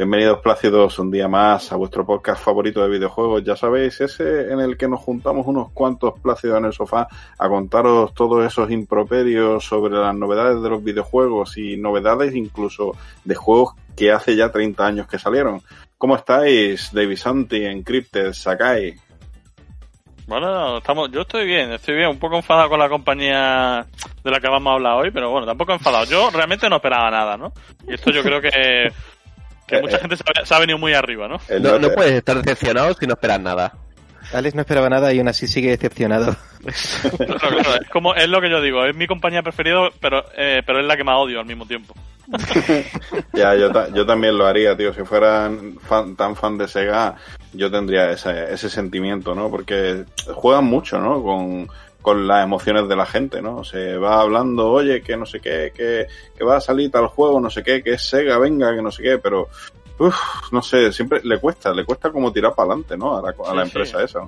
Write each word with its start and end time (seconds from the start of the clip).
Bienvenidos 0.00 0.40
plácidos 0.40 0.98
un 0.98 1.10
día 1.10 1.28
más 1.28 1.72
a 1.72 1.76
vuestro 1.76 2.06
podcast 2.06 2.42
favorito 2.42 2.82
de 2.82 2.88
videojuegos. 2.88 3.44
Ya 3.44 3.54
sabéis, 3.54 4.00
ese 4.00 4.50
en 4.50 4.58
el 4.58 4.78
que 4.78 4.88
nos 4.88 5.00
juntamos 5.00 5.46
unos 5.46 5.72
cuantos 5.72 6.18
plácidos 6.18 6.56
en 6.56 6.64
el 6.64 6.72
sofá 6.72 7.06
a 7.38 7.48
contaros 7.50 8.14
todos 8.14 8.42
esos 8.46 8.70
improperios 8.70 9.62
sobre 9.62 9.98
las 9.98 10.14
novedades 10.14 10.62
de 10.62 10.70
los 10.70 10.82
videojuegos 10.82 11.58
y 11.58 11.76
novedades 11.76 12.34
incluso 12.34 12.96
de 13.26 13.34
juegos 13.34 13.74
que 13.94 14.10
hace 14.10 14.34
ya 14.36 14.50
30 14.50 14.86
años 14.86 15.06
que 15.06 15.18
salieron. 15.18 15.60
¿Cómo 15.98 16.16
estáis, 16.16 16.90
David 16.94 17.16
Santi, 17.16 17.62
Encrypted, 17.66 18.32
Sakai? 18.32 18.94
Bueno, 20.26 20.78
estamos, 20.78 21.10
yo 21.10 21.20
estoy 21.20 21.44
bien, 21.44 21.72
estoy 21.72 21.96
bien, 21.96 22.08
un 22.08 22.18
poco 22.18 22.36
enfadado 22.36 22.70
con 22.70 22.78
la 22.78 22.88
compañía 22.88 23.84
de 24.24 24.30
la 24.30 24.40
que 24.40 24.48
vamos 24.48 24.70
a 24.70 24.74
hablar 24.76 24.94
hoy, 24.94 25.10
pero 25.10 25.28
bueno, 25.30 25.46
tampoco 25.46 25.74
enfadado. 25.74 26.06
Yo 26.06 26.30
realmente 26.30 26.70
no 26.70 26.76
esperaba 26.76 27.10
nada, 27.10 27.36
¿no? 27.36 27.52
Y 27.86 27.92
esto 27.92 28.10
yo 28.10 28.22
creo 28.22 28.40
que 28.40 28.50
que 29.70 29.76
eh, 29.76 29.82
mucha 29.82 29.96
eh. 29.96 30.00
gente 30.00 30.16
se 30.16 30.54
ha, 30.54 30.58
venido 30.58 30.78
muy 30.78 30.92
arriba, 30.92 31.28
¿no? 31.28 31.40
No, 31.60 31.78
no 31.78 31.90
puedes 31.92 32.12
estar 32.12 32.36
decepcionado 32.36 32.94
si 32.94 33.06
no 33.06 33.14
esperas 33.14 33.40
nada. 33.40 33.72
Alex 34.32 34.54
no 34.54 34.60
esperaba 34.60 34.88
nada 34.88 35.12
y 35.12 35.18
aún 35.18 35.28
así 35.28 35.46
sigue 35.46 35.70
decepcionado. 35.70 36.36
claro, 37.40 37.58
es, 37.58 37.88
como, 37.90 38.14
es 38.14 38.28
lo 38.28 38.40
que 38.40 38.50
yo 38.50 38.60
digo, 38.60 38.84
es 38.84 38.94
mi 38.94 39.06
compañía 39.06 39.42
preferida, 39.42 39.88
pero, 40.00 40.24
eh, 40.36 40.62
pero 40.64 40.80
es 40.80 40.86
la 40.86 40.96
que 40.96 41.04
más 41.04 41.16
odio 41.16 41.40
al 41.40 41.46
mismo 41.46 41.66
tiempo. 41.66 41.94
ya, 43.32 43.56
yo, 43.56 43.70
yo 43.92 44.06
también 44.06 44.38
lo 44.38 44.46
haría, 44.46 44.76
tío. 44.76 44.94
Si 44.94 45.02
fuera 45.02 45.50
tan 46.16 46.36
fan 46.36 46.58
de 46.58 46.68
Sega, 46.68 47.16
yo 47.52 47.70
tendría 47.70 48.10
ese, 48.12 48.52
ese 48.52 48.70
sentimiento, 48.70 49.34
¿no? 49.34 49.50
Porque 49.50 50.04
juegan 50.34 50.64
mucho, 50.64 51.00
¿no? 51.00 51.22
Con, 51.22 51.68
con 52.02 52.26
las 52.26 52.44
emociones 52.44 52.88
de 52.88 52.96
la 52.96 53.06
gente, 53.06 53.42
¿no? 53.42 53.64
Se 53.64 53.96
va 53.96 54.20
hablando, 54.20 54.70
oye, 54.70 55.02
que 55.02 55.16
no 55.16 55.26
sé 55.26 55.40
qué, 55.40 55.72
que, 55.74 56.06
que 56.36 56.44
va 56.44 56.56
a 56.56 56.60
salir 56.60 56.90
tal 56.90 57.06
juego, 57.08 57.40
no 57.40 57.50
sé 57.50 57.62
qué, 57.62 57.82
que 57.82 57.92
es 57.92 58.02
Sega, 58.02 58.38
venga, 58.38 58.74
que 58.74 58.82
no 58.82 58.90
sé 58.90 59.02
qué, 59.02 59.18
pero, 59.18 59.48
uff, 59.98 60.52
no 60.52 60.62
sé, 60.62 60.92
siempre 60.92 61.20
le 61.24 61.38
cuesta, 61.38 61.72
le 61.72 61.84
cuesta 61.84 62.10
como 62.10 62.32
tirar 62.32 62.54
para 62.54 62.68
adelante, 62.72 62.96
¿no? 62.96 63.18
A 63.18 63.22
la, 63.22 63.34
a 63.50 63.54
la 63.54 63.62
empresa 63.62 64.02
esa. 64.02 64.20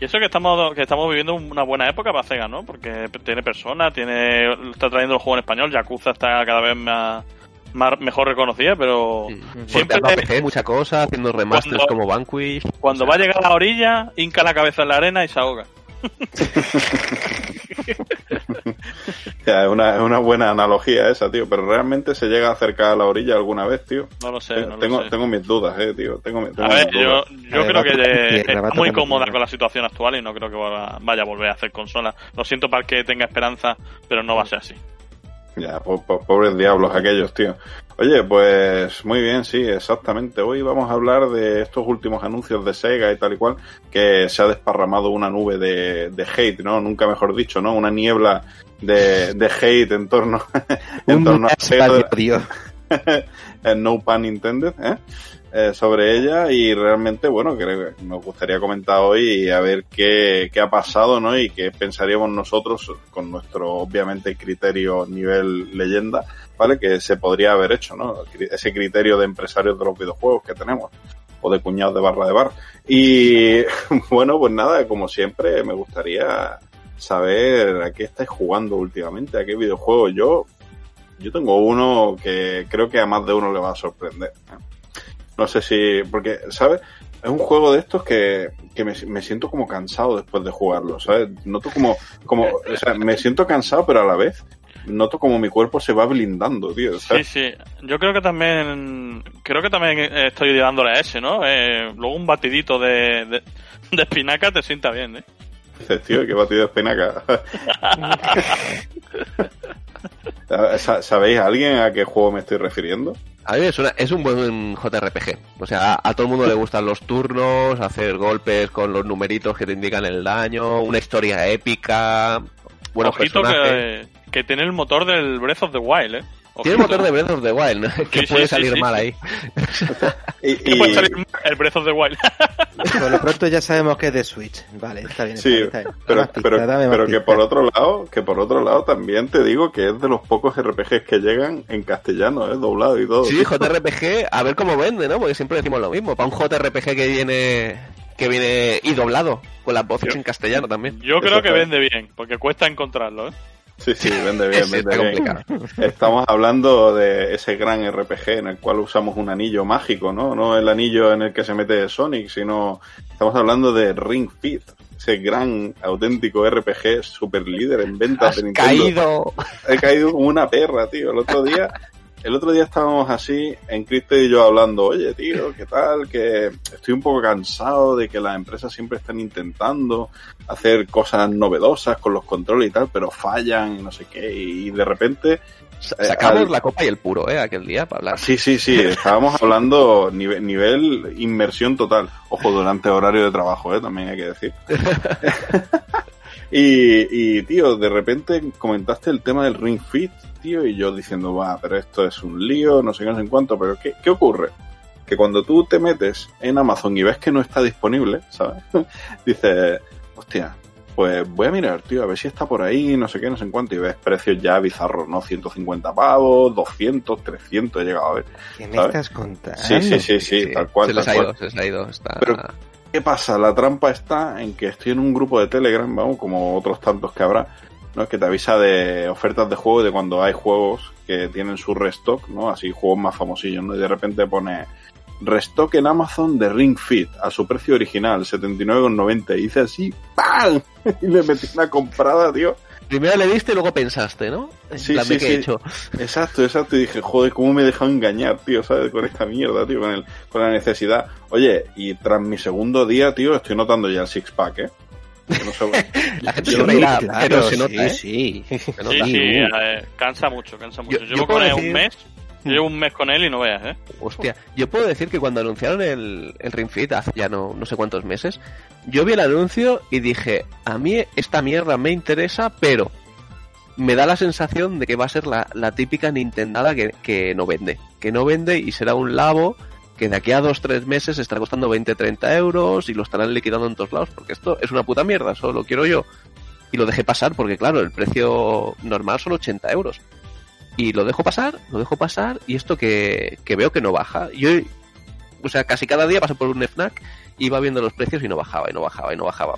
Y 0.00 0.04
eso 0.04 0.18
que 0.18 0.24
estamos, 0.24 0.74
que 0.74 0.82
estamos 0.82 1.08
viviendo 1.08 1.34
una 1.34 1.62
buena 1.62 1.88
época 1.88 2.10
para 2.10 2.24
Sega, 2.24 2.48
¿no? 2.48 2.64
Porque 2.64 3.08
tiene 3.24 3.42
personas, 3.42 3.94
tiene, 3.94 4.52
está 4.72 4.90
trayendo 4.90 5.14
el 5.14 5.20
juego 5.20 5.36
en 5.36 5.40
español, 5.40 5.70
Yakuza 5.70 6.10
está 6.10 6.44
cada 6.44 6.60
vez 6.60 6.76
más, 6.76 7.24
más 7.72 8.00
mejor 8.00 8.26
reconocida, 8.26 8.74
pero 8.74 9.28
siempre 9.66 10.00
PG, 10.00 10.42
mucha 10.42 10.64
cosa, 10.64 11.04
haciendo 11.04 11.30
remasters 11.30 11.86
como 11.86 12.04
Vanquish. 12.04 12.64
Cuando 12.80 13.06
va 13.06 13.14
a 13.14 13.18
llegar 13.18 13.38
a 13.38 13.48
la 13.48 13.54
orilla, 13.54 14.12
hinca 14.16 14.42
la 14.42 14.54
cabeza 14.54 14.82
en 14.82 14.88
la 14.88 14.96
arena 14.96 15.24
y 15.24 15.28
se 15.28 15.38
ahoga. 15.38 15.66
es, 19.46 19.68
una, 19.68 20.02
una, 20.02 20.18
buena 20.18 20.50
analogía 20.50 21.08
esa, 21.08 21.30
tío, 21.30 21.48
pero 21.48 21.66
realmente 21.66 22.14
se 22.14 22.26
llega 22.26 22.48
a 22.48 22.52
acercar 22.52 22.92
a 22.92 22.96
la 22.96 23.04
orilla 23.04 23.36
alguna 23.36 23.66
vez, 23.66 23.84
tío. 23.84 24.08
No 24.22 24.32
lo 24.32 24.40
sé. 24.40 24.54
tengo, 24.80 25.08
tengo 25.08 25.26
mis 25.26 25.46
dudas, 25.46 25.78
eh, 25.78 25.94
tío. 25.94 26.18
Tengo, 26.18 26.40
a 26.40 26.68
ver, 26.68 26.90
yo, 26.92 27.24
yo 27.50 27.66
creo 27.66 27.82
que 27.82 28.40
está 28.40 28.70
muy 28.74 28.92
cómoda 28.92 29.26
con 29.30 29.40
la 29.40 29.46
situación 29.46 29.84
actual 29.84 30.16
y 30.16 30.22
no 30.22 30.34
creo 30.34 30.50
que 30.50 30.56
vaya 30.56 31.22
a 31.22 31.26
volver 31.26 31.50
a 31.50 31.52
hacer 31.52 31.70
consola. 31.70 32.14
Lo 32.36 32.44
siento 32.44 32.68
para 32.68 32.84
que 32.84 33.04
tenga 33.04 33.26
esperanza, 33.26 33.76
pero 34.08 34.22
no 34.22 34.36
va 34.36 34.42
a 34.42 34.46
ser 34.46 34.58
así. 34.58 34.74
Ya, 35.56 35.80
pobres 35.80 36.56
diablos 36.56 36.94
aquellos, 36.94 37.34
tío. 37.34 37.56
Oye, 37.98 38.24
pues 38.24 39.04
muy 39.04 39.20
bien, 39.20 39.44
sí, 39.44 39.60
exactamente. 39.62 40.40
Hoy 40.40 40.62
vamos 40.62 40.90
a 40.90 40.94
hablar 40.94 41.28
de 41.28 41.62
estos 41.62 41.86
últimos 41.86 42.24
anuncios 42.24 42.64
de 42.64 42.72
Sega 42.72 43.12
y 43.12 43.18
tal 43.18 43.34
y 43.34 43.36
cual, 43.36 43.56
que 43.90 44.28
se 44.28 44.42
ha 44.42 44.46
desparramado 44.46 45.10
una 45.10 45.28
nube 45.28 45.58
de, 45.58 46.10
de 46.10 46.26
hate, 46.36 46.60
¿no? 46.60 46.80
Nunca 46.80 47.06
mejor 47.06 47.34
dicho, 47.34 47.60
¿no? 47.60 47.74
Una 47.74 47.90
niebla 47.90 48.42
de, 48.80 49.34
de 49.34 49.46
hate 49.46 49.92
en 49.92 50.08
torno, 50.08 50.42
en 51.06 51.22
torno 51.22 51.48
a 51.48 51.54
Sega. 51.58 51.86
no 53.76 54.00
pun 54.00 54.24
intended, 54.24 54.74
¿eh? 54.82 54.96
Eh, 55.54 55.74
sobre 55.74 56.16
ella 56.16 56.50
y 56.50 56.72
realmente, 56.72 57.28
bueno, 57.28 57.54
creo 57.58 57.94
que 57.94 58.04
nos 58.04 58.24
gustaría 58.24 58.58
comentar 58.58 59.00
hoy 59.00 59.44
y 59.44 59.50
a 59.50 59.60
ver 59.60 59.84
qué, 59.84 60.48
qué 60.50 60.60
ha 60.60 60.70
pasado, 60.70 61.20
¿no? 61.20 61.36
Y 61.36 61.50
qué 61.50 61.70
pensaríamos 61.70 62.30
nosotros 62.30 62.90
con 63.10 63.30
nuestro, 63.30 63.70
obviamente, 63.74 64.34
criterio 64.34 65.04
nivel 65.04 65.76
leyenda, 65.76 66.24
¿vale? 66.56 66.78
Que 66.78 67.02
se 67.02 67.18
podría 67.18 67.52
haber 67.52 67.72
hecho, 67.72 67.94
¿no? 67.94 68.14
Ese 68.50 68.72
criterio 68.72 69.18
de 69.18 69.26
empresarios 69.26 69.78
de 69.78 69.84
los 69.84 69.98
videojuegos 69.98 70.42
que 70.42 70.54
tenemos 70.54 70.90
o 71.42 71.52
de 71.52 71.60
cuñados 71.60 71.96
de 71.96 72.00
barra 72.00 72.26
de 72.26 72.32
bar. 72.32 72.50
Y 72.88 73.62
bueno, 74.10 74.38
pues 74.38 74.54
nada, 74.54 74.88
como 74.88 75.06
siempre, 75.06 75.62
me 75.64 75.74
gustaría 75.74 76.58
saber 76.96 77.82
a 77.82 77.92
qué 77.92 78.04
estáis 78.04 78.30
jugando 78.30 78.76
últimamente, 78.76 79.38
a 79.38 79.44
qué 79.44 79.54
videojuego. 79.54 80.08
Yo, 80.08 80.46
yo 81.18 81.30
tengo 81.30 81.58
uno 81.58 82.16
que 82.22 82.66
creo 82.70 82.88
que 82.88 83.00
a 83.00 83.06
más 83.06 83.26
de 83.26 83.34
uno 83.34 83.52
le 83.52 83.60
va 83.60 83.72
a 83.72 83.76
sorprender. 83.76 84.30
¿eh? 84.30 84.72
No 85.38 85.46
sé 85.46 85.62
si, 85.62 86.02
porque, 86.10 86.38
¿sabes? 86.50 86.80
Es 87.22 87.30
un 87.30 87.38
juego 87.38 87.72
de 87.72 87.78
estos 87.78 88.02
que, 88.02 88.50
que 88.74 88.84
me, 88.84 88.94
me, 89.06 89.22
siento 89.22 89.48
como 89.48 89.66
cansado 89.66 90.16
después 90.16 90.44
de 90.44 90.50
jugarlo, 90.50 90.98
¿sabes? 90.98 91.28
Noto 91.46 91.70
como, 91.70 91.96
como, 92.26 92.44
o 92.44 92.76
sea, 92.76 92.94
me 92.94 93.16
siento 93.16 93.46
cansado, 93.46 93.86
pero 93.86 94.00
a 94.00 94.04
la 94.04 94.16
vez 94.16 94.44
noto 94.86 95.18
como 95.18 95.38
mi 95.38 95.48
cuerpo 95.48 95.80
se 95.80 95.92
va 95.92 96.06
blindando, 96.06 96.74
tío. 96.74 96.98
¿sabes? 96.98 97.28
Sí, 97.28 97.52
sí. 97.52 97.54
Yo 97.82 97.98
creo 97.98 98.12
que 98.12 98.20
también, 98.20 99.22
creo 99.42 99.62
que 99.62 99.70
también 99.70 99.98
estoy 99.98 100.52
llevándole 100.52 100.90
a 100.90 101.00
ese, 101.00 101.20
¿no? 101.20 101.46
Eh, 101.46 101.92
luego 101.96 102.16
un 102.16 102.26
batidito 102.26 102.78
de, 102.78 103.24
de, 103.26 103.42
de, 103.90 104.02
espinaca 104.02 104.50
te 104.50 104.62
sienta 104.62 104.90
bien, 104.90 105.16
¿eh? 105.16 105.24
Dices, 105.78 106.02
tío, 106.02 106.26
qué 106.26 106.34
batido 106.34 106.60
de 106.60 106.66
espinaca. 106.66 107.22
¿Sabéis 111.00 111.38
a 111.38 111.46
alguien 111.46 111.78
a 111.78 111.92
qué 111.92 112.04
juego 112.04 112.32
me 112.32 112.40
estoy 112.40 112.58
refiriendo? 112.58 113.14
A 113.44 113.56
mí 113.56 113.66
es 113.66 114.10
un 114.12 114.22
buen 114.22 114.76
JRPG. 114.76 115.38
O 115.58 115.66
sea, 115.66 116.00
a, 116.02 116.14
todo 116.14 116.26
el 116.26 116.30
mundo 116.30 116.46
le 116.46 116.54
gustan 116.54 116.86
los 116.86 117.00
turnos, 117.00 117.80
hacer 117.80 118.16
golpes 118.16 118.70
con 118.70 118.92
los 118.92 119.04
numeritos 119.04 119.56
que 119.56 119.66
te 119.66 119.72
indican 119.72 120.04
el 120.04 120.22
daño, 120.22 120.80
una 120.82 120.98
historia 120.98 121.46
épica, 121.48 122.42
buenos 122.94 123.16
Ojito 123.16 123.42
que, 123.42 124.06
que 124.30 124.44
tiene 124.44 124.62
el 124.62 124.72
motor 124.72 125.04
del 125.04 125.40
Breath 125.40 125.64
of 125.64 125.72
the 125.72 125.78
Wild, 125.78 126.16
¿eh? 126.16 126.24
Tiene 126.62 126.72
el 126.72 126.78
motor 126.78 127.02
de 127.02 127.10
Breath 127.10 127.30
of 127.30 127.42
the 127.42 127.52
Wild, 127.52 127.80
¿no? 127.80 128.10
que 128.10 128.24
puede 128.24 128.46
salir 128.46 128.76
mal 128.78 128.94
ahí. 128.94 129.14
y, 130.42 130.76
puede 130.76 130.94
salir 130.94 131.16
mal 131.16 131.26
el 131.44 131.54
Breath 131.56 131.76
of 131.76 131.84
the 131.84 131.92
Wild. 131.92 132.18
Por 133.00 133.10
lo 133.10 133.20
pronto 133.20 133.46
ya 133.46 133.60
sabemos 133.60 133.96
que 133.96 134.08
es 134.08 134.12
de 134.12 134.24
Switch. 134.24 134.64
Vale, 134.72 135.02
está 135.02 135.24
bien. 135.24 135.38
Sí, 135.38 135.62
está 135.62 135.80
bien. 135.80 135.92
pero, 136.06 136.28
pero, 136.42 136.58
pero 136.66 137.06
que 137.06 137.20
por 137.20 137.40
otro 137.40 137.70
lado, 137.70 138.06
que 138.10 138.22
por 138.22 138.38
otro 138.40 138.62
lado 138.62 138.84
también 138.84 139.28
te 139.28 139.42
digo 139.44 139.70
que 139.70 139.90
es 139.90 140.00
de 140.00 140.08
los 140.08 140.20
pocos 140.26 140.56
RPGs 140.56 141.02
que 141.02 141.18
llegan 141.18 141.64
en 141.68 141.82
castellano, 141.82 142.52
¿eh? 142.52 142.56
doblado 142.56 143.00
y 143.00 143.06
todo. 143.06 143.24
Sí, 143.24 143.42
JRPG, 143.44 144.28
a 144.30 144.42
ver 144.42 144.54
cómo 144.54 144.76
vende, 144.76 145.08
¿no? 145.08 145.18
Porque 145.18 145.34
siempre 145.34 145.58
decimos 145.58 145.80
lo 145.80 145.90
mismo. 145.90 146.16
Para 146.16 146.28
un 146.28 146.38
JRPG 146.38 146.96
que 146.96 147.08
viene 147.08 147.80
que 148.16 148.28
viene 148.28 148.80
y 148.82 148.94
doblado 148.94 149.40
con 149.64 149.74
las 149.74 149.86
voces 149.86 150.14
en 150.14 150.22
castellano 150.22 150.68
también. 150.68 151.00
Yo 151.00 151.20
creo 151.20 151.42
que 151.42 151.50
vende 151.50 151.78
bien, 151.78 152.08
porque 152.14 152.38
cuesta 152.38 152.66
encontrarlo, 152.66 153.28
¿eh? 153.28 153.32
Sí, 153.78 153.94
sí, 153.94 154.10
vende 154.10 154.48
bien, 154.48 154.70
vende 154.70 155.10
bien. 155.10 155.44
Estamos 155.78 156.24
hablando 156.28 156.94
de 156.94 157.34
ese 157.34 157.56
gran 157.56 157.90
RPG 157.90 158.28
en 158.28 158.46
el 158.46 158.58
cual 158.58 158.80
usamos 158.80 159.16
un 159.16 159.28
anillo 159.28 159.64
mágico, 159.64 160.12
¿no? 160.12 160.34
No 160.34 160.56
el 160.56 160.68
anillo 160.68 161.12
en 161.12 161.22
el 161.22 161.32
que 161.32 161.44
se 161.44 161.54
mete 161.54 161.88
Sonic, 161.88 162.28
sino 162.28 162.80
estamos 163.10 163.34
hablando 163.34 163.72
de 163.72 163.92
Ring 163.92 164.30
Fit, 164.40 164.62
ese 164.96 165.16
gran, 165.16 165.74
auténtico 165.82 166.48
RPG 166.48 167.02
super 167.02 167.46
líder 167.48 167.80
en 167.80 167.98
ventas 167.98 168.36
de 168.36 168.44
Nintendo. 168.44 168.68
caído! 168.68 169.34
He 169.68 169.76
caído 169.76 170.12
como 170.12 170.28
una 170.28 170.48
perra, 170.48 170.88
tío. 170.88 171.10
El 171.10 171.18
otro 171.18 171.42
día 171.42 171.68
el 172.22 172.34
otro 172.34 172.52
día 172.52 172.64
estábamos 172.64 173.10
así, 173.10 173.54
en 173.68 173.84
Cristo 173.84 174.16
y 174.16 174.28
yo 174.28 174.44
hablando, 174.44 174.86
oye 174.86 175.12
tío, 175.14 175.52
¿qué 175.56 175.66
tal? 175.66 176.08
Que 176.08 176.46
estoy 176.46 176.94
un 176.94 177.02
poco 177.02 177.20
cansado 177.20 177.96
de 177.96 178.08
que 178.08 178.20
las 178.20 178.36
empresas 178.36 178.72
siempre 178.72 178.98
están 178.98 179.18
intentando 179.18 180.10
hacer 180.46 180.86
cosas 180.86 181.30
novedosas 181.30 181.98
con 181.98 182.14
los 182.14 182.24
controles 182.24 182.68
y 182.68 182.72
tal, 182.72 182.88
pero 182.92 183.10
fallan 183.10 183.82
no 183.82 183.90
sé 183.90 184.06
qué, 184.10 184.32
y 184.32 184.70
de 184.70 184.84
repente... 184.84 185.40
Sacamos 185.80 186.48
la 186.48 186.60
copa 186.60 186.84
y 186.84 186.86
el 186.86 186.96
puro, 186.96 187.28
¿eh? 187.28 187.40
Aquel 187.40 187.66
día 187.66 187.86
para 187.86 187.98
hablar. 187.98 188.18
Sí, 188.20 188.38
sí, 188.38 188.56
sí, 188.56 188.78
estábamos 188.78 189.42
hablando 189.42 190.10
nivel, 190.12 190.46
nivel 190.46 191.14
inmersión 191.18 191.76
total. 191.76 192.08
Ojo, 192.28 192.52
durante 192.52 192.88
horario 192.88 193.24
de 193.24 193.32
trabajo, 193.32 193.74
¿eh? 193.74 193.80
También 193.80 194.10
hay 194.10 194.16
que 194.16 194.26
decir. 194.26 194.52
y, 196.52 197.38
y, 197.38 197.42
tío, 197.42 197.74
de 197.74 197.88
repente 197.88 198.40
comentaste 198.58 199.10
el 199.10 199.22
tema 199.22 199.44
del 199.44 199.54
Ring 199.54 199.80
Fit 199.80 200.12
y 200.44 200.76
yo 200.76 200.94
diciendo, 200.94 201.34
va, 201.34 201.58
pero 201.60 201.78
esto 201.78 202.06
es 202.06 202.22
un 202.22 202.46
lío, 202.46 202.82
no 202.82 202.92
sé 202.92 203.04
qué, 203.04 203.10
no 203.10 203.16
sé 203.16 203.28
cuánto, 203.28 203.58
pero 203.58 203.76
¿qué, 203.80 203.94
¿qué 204.02 204.10
ocurre? 204.10 204.50
Que 205.06 205.16
cuando 205.16 205.42
tú 205.42 205.64
te 205.64 205.78
metes 205.78 206.28
en 206.40 206.58
Amazon 206.58 206.96
y 206.96 207.02
ves 207.02 207.18
que 207.18 207.32
no 207.32 207.40
está 207.40 207.62
disponible, 207.62 208.20
¿sabes? 208.30 208.62
dices, 209.26 209.80
hostia, 210.16 210.54
pues 210.94 211.28
voy 211.28 211.46
a 211.46 211.50
mirar, 211.50 211.82
tío, 211.82 212.02
a 212.02 212.06
ver 212.06 212.18
si 212.18 212.28
está 212.28 212.46
por 212.46 212.62
ahí, 212.62 212.96
no 212.96 213.08
sé 213.08 213.18
qué, 213.20 213.30
no 213.30 213.36
sé 213.36 213.48
cuánto, 213.50 213.74
y 213.74 213.78
ves 213.78 213.96
precios 213.96 214.40
ya 214.42 214.58
bizarros, 214.58 215.08
¿no? 215.08 215.22
150 215.22 215.94
pavos, 215.94 216.54
200, 216.54 217.22
300 217.22 217.82
he 217.82 217.84
llegado 217.84 218.06
a 218.06 218.14
ver. 218.14 218.24
¿Qué 218.58 218.66
me 218.66 218.76
estás 218.76 219.08
contando? 219.08 219.60
Sí, 219.62 219.80
sí, 219.82 219.98
sí, 220.00 220.20
sí, 220.20 220.52
tal 220.52 220.68
cual. 220.68 220.88
Se 220.88 220.94
les 220.94 221.08
ha 221.08 221.16
ido, 221.16 221.34
se 221.34 221.44
les 221.44 221.56
ha 221.56 221.66
ido. 221.66 221.88
Está... 221.88 222.18
Pero, 222.20 222.36
¿qué 222.92 223.00
pasa? 223.00 223.38
La 223.38 223.54
trampa 223.54 223.90
está 223.90 224.42
en 224.42 224.54
que 224.54 224.66
estoy 224.66 224.92
en 224.92 224.98
un 224.98 225.14
grupo 225.14 225.40
de 225.40 225.46
Telegram, 225.46 225.94
vamos, 225.94 226.18
como 226.18 226.56
otros 226.56 226.78
tantos 226.80 227.12
que 227.12 227.22
habrá, 227.22 227.46
¿no? 227.94 228.08
que 228.08 228.18
te 228.18 228.24
avisa 228.24 228.58
de 228.58 229.08
ofertas 229.08 229.48
de 229.50 229.56
juego 229.56 229.82
de 229.82 229.90
cuando 229.92 230.22
hay 230.22 230.32
juegos 230.32 230.92
que 231.06 231.28
tienen 231.28 231.56
su 231.58 231.74
restock, 231.74 232.28
¿no? 232.28 232.48
Así 232.50 232.70
juegos 232.70 232.98
más 232.98 233.16
famosillos, 233.16 233.62
¿no? 233.64 233.74
Y 233.74 233.78
de 233.78 233.88
repente 233.88 234.26
pone 234.26 234.66
restock 235.20 235.74
en 235.76 235.86
Amazon 235.86 236.38
de 236.38 236.48
Ring 236.48 236.76
Fit 236.78 237.08
a 237.22 237.30
su 237.30 237.46
precio 237.46 237.74
original, 237.74 238.22
79,90. 238.24 239.38
Y 239.38 239.44
hice 239.44 239.60
así, 239.60 239.94
¡pam! 240.14 240.60
Y 241.00 241.06
le 241.06 241.22
metí 241.22 241.46
una 241.54 241.70
comprada, 241.70 242.32
tío. 242.32 242.56
Primero 242.88 243.16
le 243.16 243.26
diste 243.28 243.52
y 243.52 243.54
luego 243.54 243.72
pensaste, 243.72 244.30
¿no? 244.30 244.50
En 244.70 244.78
Sí, 244.78 244.92
plan 244.94 245.08
de 245.08 245.18
sí, 245.20 245.26
he 245.26 245.34
hecho. 245.36 245.60
Exacto, 245.98 246.42
exacto. 246.42 246.76
Y 246.76 246.80
dije, 246.80 247.00
joder, 247.00 247.32
cómo 247.32 247.52
me 247.52 247.62
he 247.62 247.64
dejado 247.66 247.90
engañar, 247.90 248.38
tío, 248.38 248.62
¿sabes? 248.62 248.90
Con 248.90 249.04
esta 249.04 249.24
mierda, 249.24 249.64
tío, 249.66 249.80
con, 249.80 249.92
el, 249.92 250.04
con 250.28 250.42
la 250.42 250.50
necesidad. 250.50 251.06
Oye, 251.30 251.64
y 251.76 251.94
tras 251.94 252.20
mi 252.20 252.36
segundo 252.36 252.84
día, 252.84 253.14
tío, 253.14 253.34
estoy 253.36 253.56
notando 253.56 253.88
ya 253.88 254.02
el 254.02 254.08
six-pack, 254.08 254.58
¿eh? 254.58 254.70
Que 255.38 255.44
no 255.44 255.52
sé- 255.52 255.86
La 256.22 256.32
gente 256.32 256.50
Yo 256.50 256.56
se 256.58 256.62
no- 256.62 256.66
reirá, 256.66 256.98
claro, 256.98 257.18
pero 257.28 257.42
se 257.44 257.54
sí, 257.54 257.60
nota, 257.60 257.86
¿eh? 257.86 257.90
sí. 257.90 258.44
Se 258.48 258.58
Sí, 258.58 258.72
nota. 258.82 259.04
sí, 259.06 259.16
Uh. 259.42 259.56
eh, 259.56 259.84
cansa 259.96 260.28
mucho, 260.30 260.58
cansa 260.58 260.82
mucho. 260.82 260.98
Yo- 261.04 261.26
con 261.26 261.42
él 261.42 261.50
decir- 261.50 261.66
un 261.66 261.72
mes, 261.72 261.98
yo 262.44 262.50
llevo 262.52 262.66
un 262.66 262.78
mes 262.78 262.92
con 262.92 263.10
él 263.10 263.24
y 263.24 263.30
no 263.30 263.40
veas, 263.40 263.62
¿eh? 263.64 263.76
Hostia, 264.00 264.34
yo 264.56 264.68
puedo 264.68 264.86
decir 264.86 265.08
que 265.08 265.20
cuando 265.20 265.40
anunciaron 265.40 265.80
el, 265.82 266.34
el 266.38 266.52
Ring 266.52 266.68
Fit 266.68 266.92
hace 266.92 267.12
ya 267.14 267.28
no, 267.28 267.54
no 267.56 267.66
sé 267.66 267.76
cuántos 267.76 268.04
meses, 268.04 268.40
yo 268.86 269.04
vi 269.04 269.12
el 269.12 269.20
anuncio 269.20 269.80
y 269.90 270.00
dije, 270.00 270.44
a 270.64 270.76
mí 270.78 271.04
esta 271.16 271.40
mierda 271.42 271.76
me 271.76 271.90
interesa, 271.92 272.50
pero 272.58 272.90
me 273.76 273.94
da 273.94 274.06
la 274.06 274.16
sensación 274.16 274.78
de 274.80 274.86
que 274.86 274.96
va 274.96 275.04
a 275.06 275.08
ser 275.08 275.26
la, 275.26 275.46
la 275.54 275.72
típica 275.72 276.10
Nintendada 276.10 276.74
que, 276.74 276.94
que 277.02 277.34
no 277.34 277.46
vende. 277.46 277.78
Que 278.00 278.12
no 278.12 278.24
vende 278.24 278.58
y 278.58 278.72
será 278.72 278.94
un 278.94 279.14
labo 279.16 279.56
que 280.02 280.08
de 280.08 280.16
aquí 280.16 280.32
a 280.32 280.40
dos 280.40 280.60
tres 280.60 280.84
meses 280.84 281.16
estará 281.20 281.38
costando 281.38 281.72
20-30 281.72 282.36
euros 282.36 282.88
y 282.88 282.92
lo 282.92 283.04
estarán 283.04 283.32
liquidando 283.32 283.68
en 283.68 283.76
todos 283.76 283.92
lados, 283.92 284.08
porque 284.12 284.32
esto 284.32 284.58
es 284.60 284.72
una 284.72 284.82
puta 284.82 285.04
mierda, 285.04 285.36
solo 285.36 285.52
lo 285.52 285.64
quiero 285.64 285.86
yo. 285.86 286.04
Y 286.72 286.76
lo 286.76 286.86
dejé 286.86 287.04
pasar 287.04 287.36
porque, 287.36 287.56
claro, 287.56 287.78
el 287.78 287.92
precio 287.92 288.74
normal 288.82 289.20
son 289.20 289.34
80 289.34 289.70
euros. 289.70 290.00
Y 290.76 290.92
lo 290.92 291.04
dejo 291.04 291.22
pasar, 291.22 291.56
lo 291.70 291.78
dejo 291.78 291.94
pasar, 291.94 292.40
y 292.48 292.56
esto 292.56 292.76
que, 292.76 293.38
que 293.44 293.54
veo 293.54 293.70
que 293.70 293.80
no 293.80 293.92
baja. 293.92 294.28
Yo, 294.34 294.50
o 295.40 295.48
sea, 295.48 295.62
casi 295.62 295.86
cada 295.86 296.08
día 296.08 296.20
paso 296.20 296.34
por 296.34 296.48
un 296.48 296.60
FNAC, 296.64 297.00
iba 297.38 297.60
viendo 297.60 297.80
los 297.80 297.92
precios 297.92 298.24
y 298.24 298.28
no 298.28 298.34
bajaba, 298.34 298.70
y 298.70 298.72
no 298.72 298.80
bajaba, 298.80 299.14
y 299.14 299.16
no 299.16 299.26
bajaba. 299.26 299.54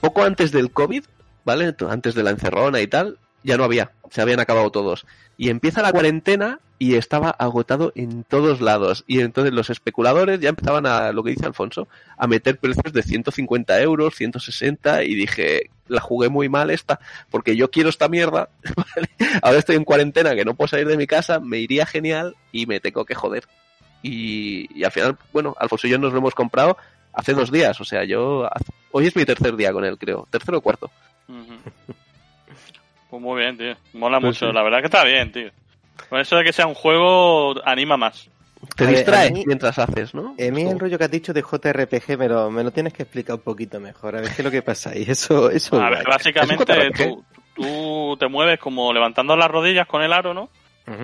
Poco 0.00 0.22
antes 0.22 0.50
del 0.50 0.70
COVID, 0.70 1.04
¿vale? 1.44 1.74
Antes 1.90 2.14
de 2.14 2.22
la 2.22 2.30
encerrona 2.30 2.80
y 2.80 2.86
tal, 2.86 3.18
ya 3.42 3.58
no 3.58 3.64
había, 3.64 3.92
se 4.10 4.22
habían 4.22 4.40
acabado 4.40 4.70
todos. 4.70 5.04
Y 5.36 5.50
empieza 5.50 5.82
la 5.82 5.92
cuarentena 5.92 6.60
y 6.78 6.94
estaba 6.94 7.30
agotado 7.30 7.92
en 7.94 8.24
todos 8.24 8.60
lados. 8.60 9.04
Y 9.06 9.20
entonces 9.20 9.52
los 9.52 9.70
especuladores 9.70 10.40
ya 10.40 10.50
empezaban 10.50 10.86
a, 10.86 11.12
lo 11.12 11.22
que 11.22 11.30
dice 11.30 11.46
Alfonso, 11.46 11.88
a 12.16 12.26
meter 12.26 12.58
precios 12.58 12.92
de 12.92 13.02
150 13.02 13.80
euros, 13.80 14.14
160, 14.14 15.04
y 15.04 15.14
dije, 15.14 15.70
la 15.88 16.00
jugué 16.00 16.28
muy 16.28 16.48
mal 16.48 16.70
esta, 16.70 17.00
porque 17.30 17.56
yo 17.56 17.70
quiero 17.70 17.88
esta 17.88 18.08
mierda. 18.08 18.48
Ahora 19.42 19.58
estoy 19.58 19.76
en 19.76 19.84
cuarentena, 19.84 20.34
que 20.34 20.44
no 20.44 20.54
puedo 20.54 20.68
salir 20.68 20.86
de 20.86 20.96
mi 20.96 21.06
casa, 21.06 21.40
me 21.40 21.58
iría 21.58 21.86
genial 21.86 22.36
y 22.52 22.66
me 22.66 22.80
tengo 22.80 23.04
que 23.04 23.14
joder. 23.14 23.44
Y, 24.02 24.68
y 24.78 24.84
al 24.84 24.92
final, 24.92 25.16
bueno, 25.32 25.56
Alfonso 25.58 25.86
y 25.86 25.90
yo 25.90 25.98
nos 25.98 26.12
lo 26.12 26.18
hemos 26.18 26.34
comprado 26.34 26.76
hace 27.16 27.32
dos 27.32 27.50
días, 27.50 27.80
o 27.80 27.84
sea, 27.84 28.04
yo, 28.04 28.48
hoy 28.92 29.06
es 29.06 29.16
mi 29.16 29.24
tercer 29.24 29.56
día 29.56 29.72
con 29.72 29.84
él, 29.84 29.96
creo, 29.96 30.28
tercero 30.30 30.58
o 30.58 30.60
cuarto. 30.60 30.90
Pues 33.10 33.22
muy 33.22 33.40
bien, 33.40 33.56
tío. 33.56 33.74
Mola 33.94 34.18
Pues 34.20 34.34
mucho. 34.34 34.48
sí. 34.48 34.52
La 34.52 34.62
verdad 34.62 34.80
que 34.80 34.86
está 34.86 35.04
bien, 35.04 35.32
tío. 35.32 35.50
Con 36.08 36.20
eso 36.20 36.36
de 36.36 36.44
que 36.44 36.52
sea 36.52 36.66
un 36.66 36.74
juego, 36.74 37.54
anima 37.64 37.96
más. 37.96 38.28
Te 38.76 38.84
A 38.84 38.88
distrae 38.88 39.28
a 39.28 39.30
mí- 39.30 39.44
mientras 39.46 39.78
haces, 39.78 40.14
¿no? 40.14 40.34
A 40.38 40.50
mí 40.52 40.62
el 40.62 40.78
rollo 40.78 40.98
que 40.98 41.04
has 41.04 41.10
dicho 41.10 41.32
de 41.32 41.42
JRPG 41.42 42.18
me 42.18 42.28
lo, 42.28 42.50
me 42.50 42.64
lo 42.64 42.70
tienes 42.72 42.92
que 42.92 43.02
explicar 43.04 43.36
un 43.36 43.42
poquito 43.42 43.78
mejor. 43.80 44.16
A 44.16 44.20
ver 44.20 44.30
qué 44.30 44.42
es 44.42 44.44
lo 44.44 44.50
que 44.50 44.62
pasa 44.62 44.90
ahí. 44.90 45.04
Eso, 45.08 45.50
eso. 45.50 45.80
A 45.80 45.90
ver, 45.90 46.04
básicamente 46.06 46.90
tú, 46.92 47.24
tú 47.54 48.16
te 48.18 48.28
mueves 48.28 48.58
como 48.58 48.92
levantando 48.92 49.36
las 49.36 49.48
rodillas 49.50 49.86
con 49.86 50.02
el 50.02 50.12
aro, 50.12 50.34
¿no? 50.34 50.48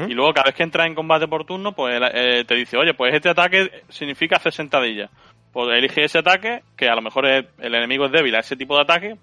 Y 0.08 0.14
luego 0.14 0.32
cada 0.32 0.44
vez 0.46 0.54
que 0.54 0.62
entras 0.62 0.86
en 0.86 0.94
combate 0.94 1.26
por 1.26 1.44
turno, 1.44 1.72
pues 1.72 2.00
eh, 2.14 2.44
te 2.46 2.54
dice, 2.54 2.76
oye, 2.76 2.94
pues 2.94 3.12
este 3.14 3.28
ataque 3.28 3.82
significa 3.88 4.36
hacer 4.36 4.52
sentadilla. 4.52 5.10
Pues 5.52 5.68
elige 5.76 6.04
ese 6.04 6.18
ataque, 6.18 6.62
que 6.76 6.88
a 6.88 6.94
lo 6.94 7.02
mejor 7.02 7.26
es- 7.26 7.46
el 7.58 7.74
enemigo 7.74 8.06
es 8.06 8.12
débil 8.12 8.34
a 8.36 8.40
ese 8.40 8.54
tipo 8.54 8.76
de 8.76 8.82
ataque, 8.82 9.16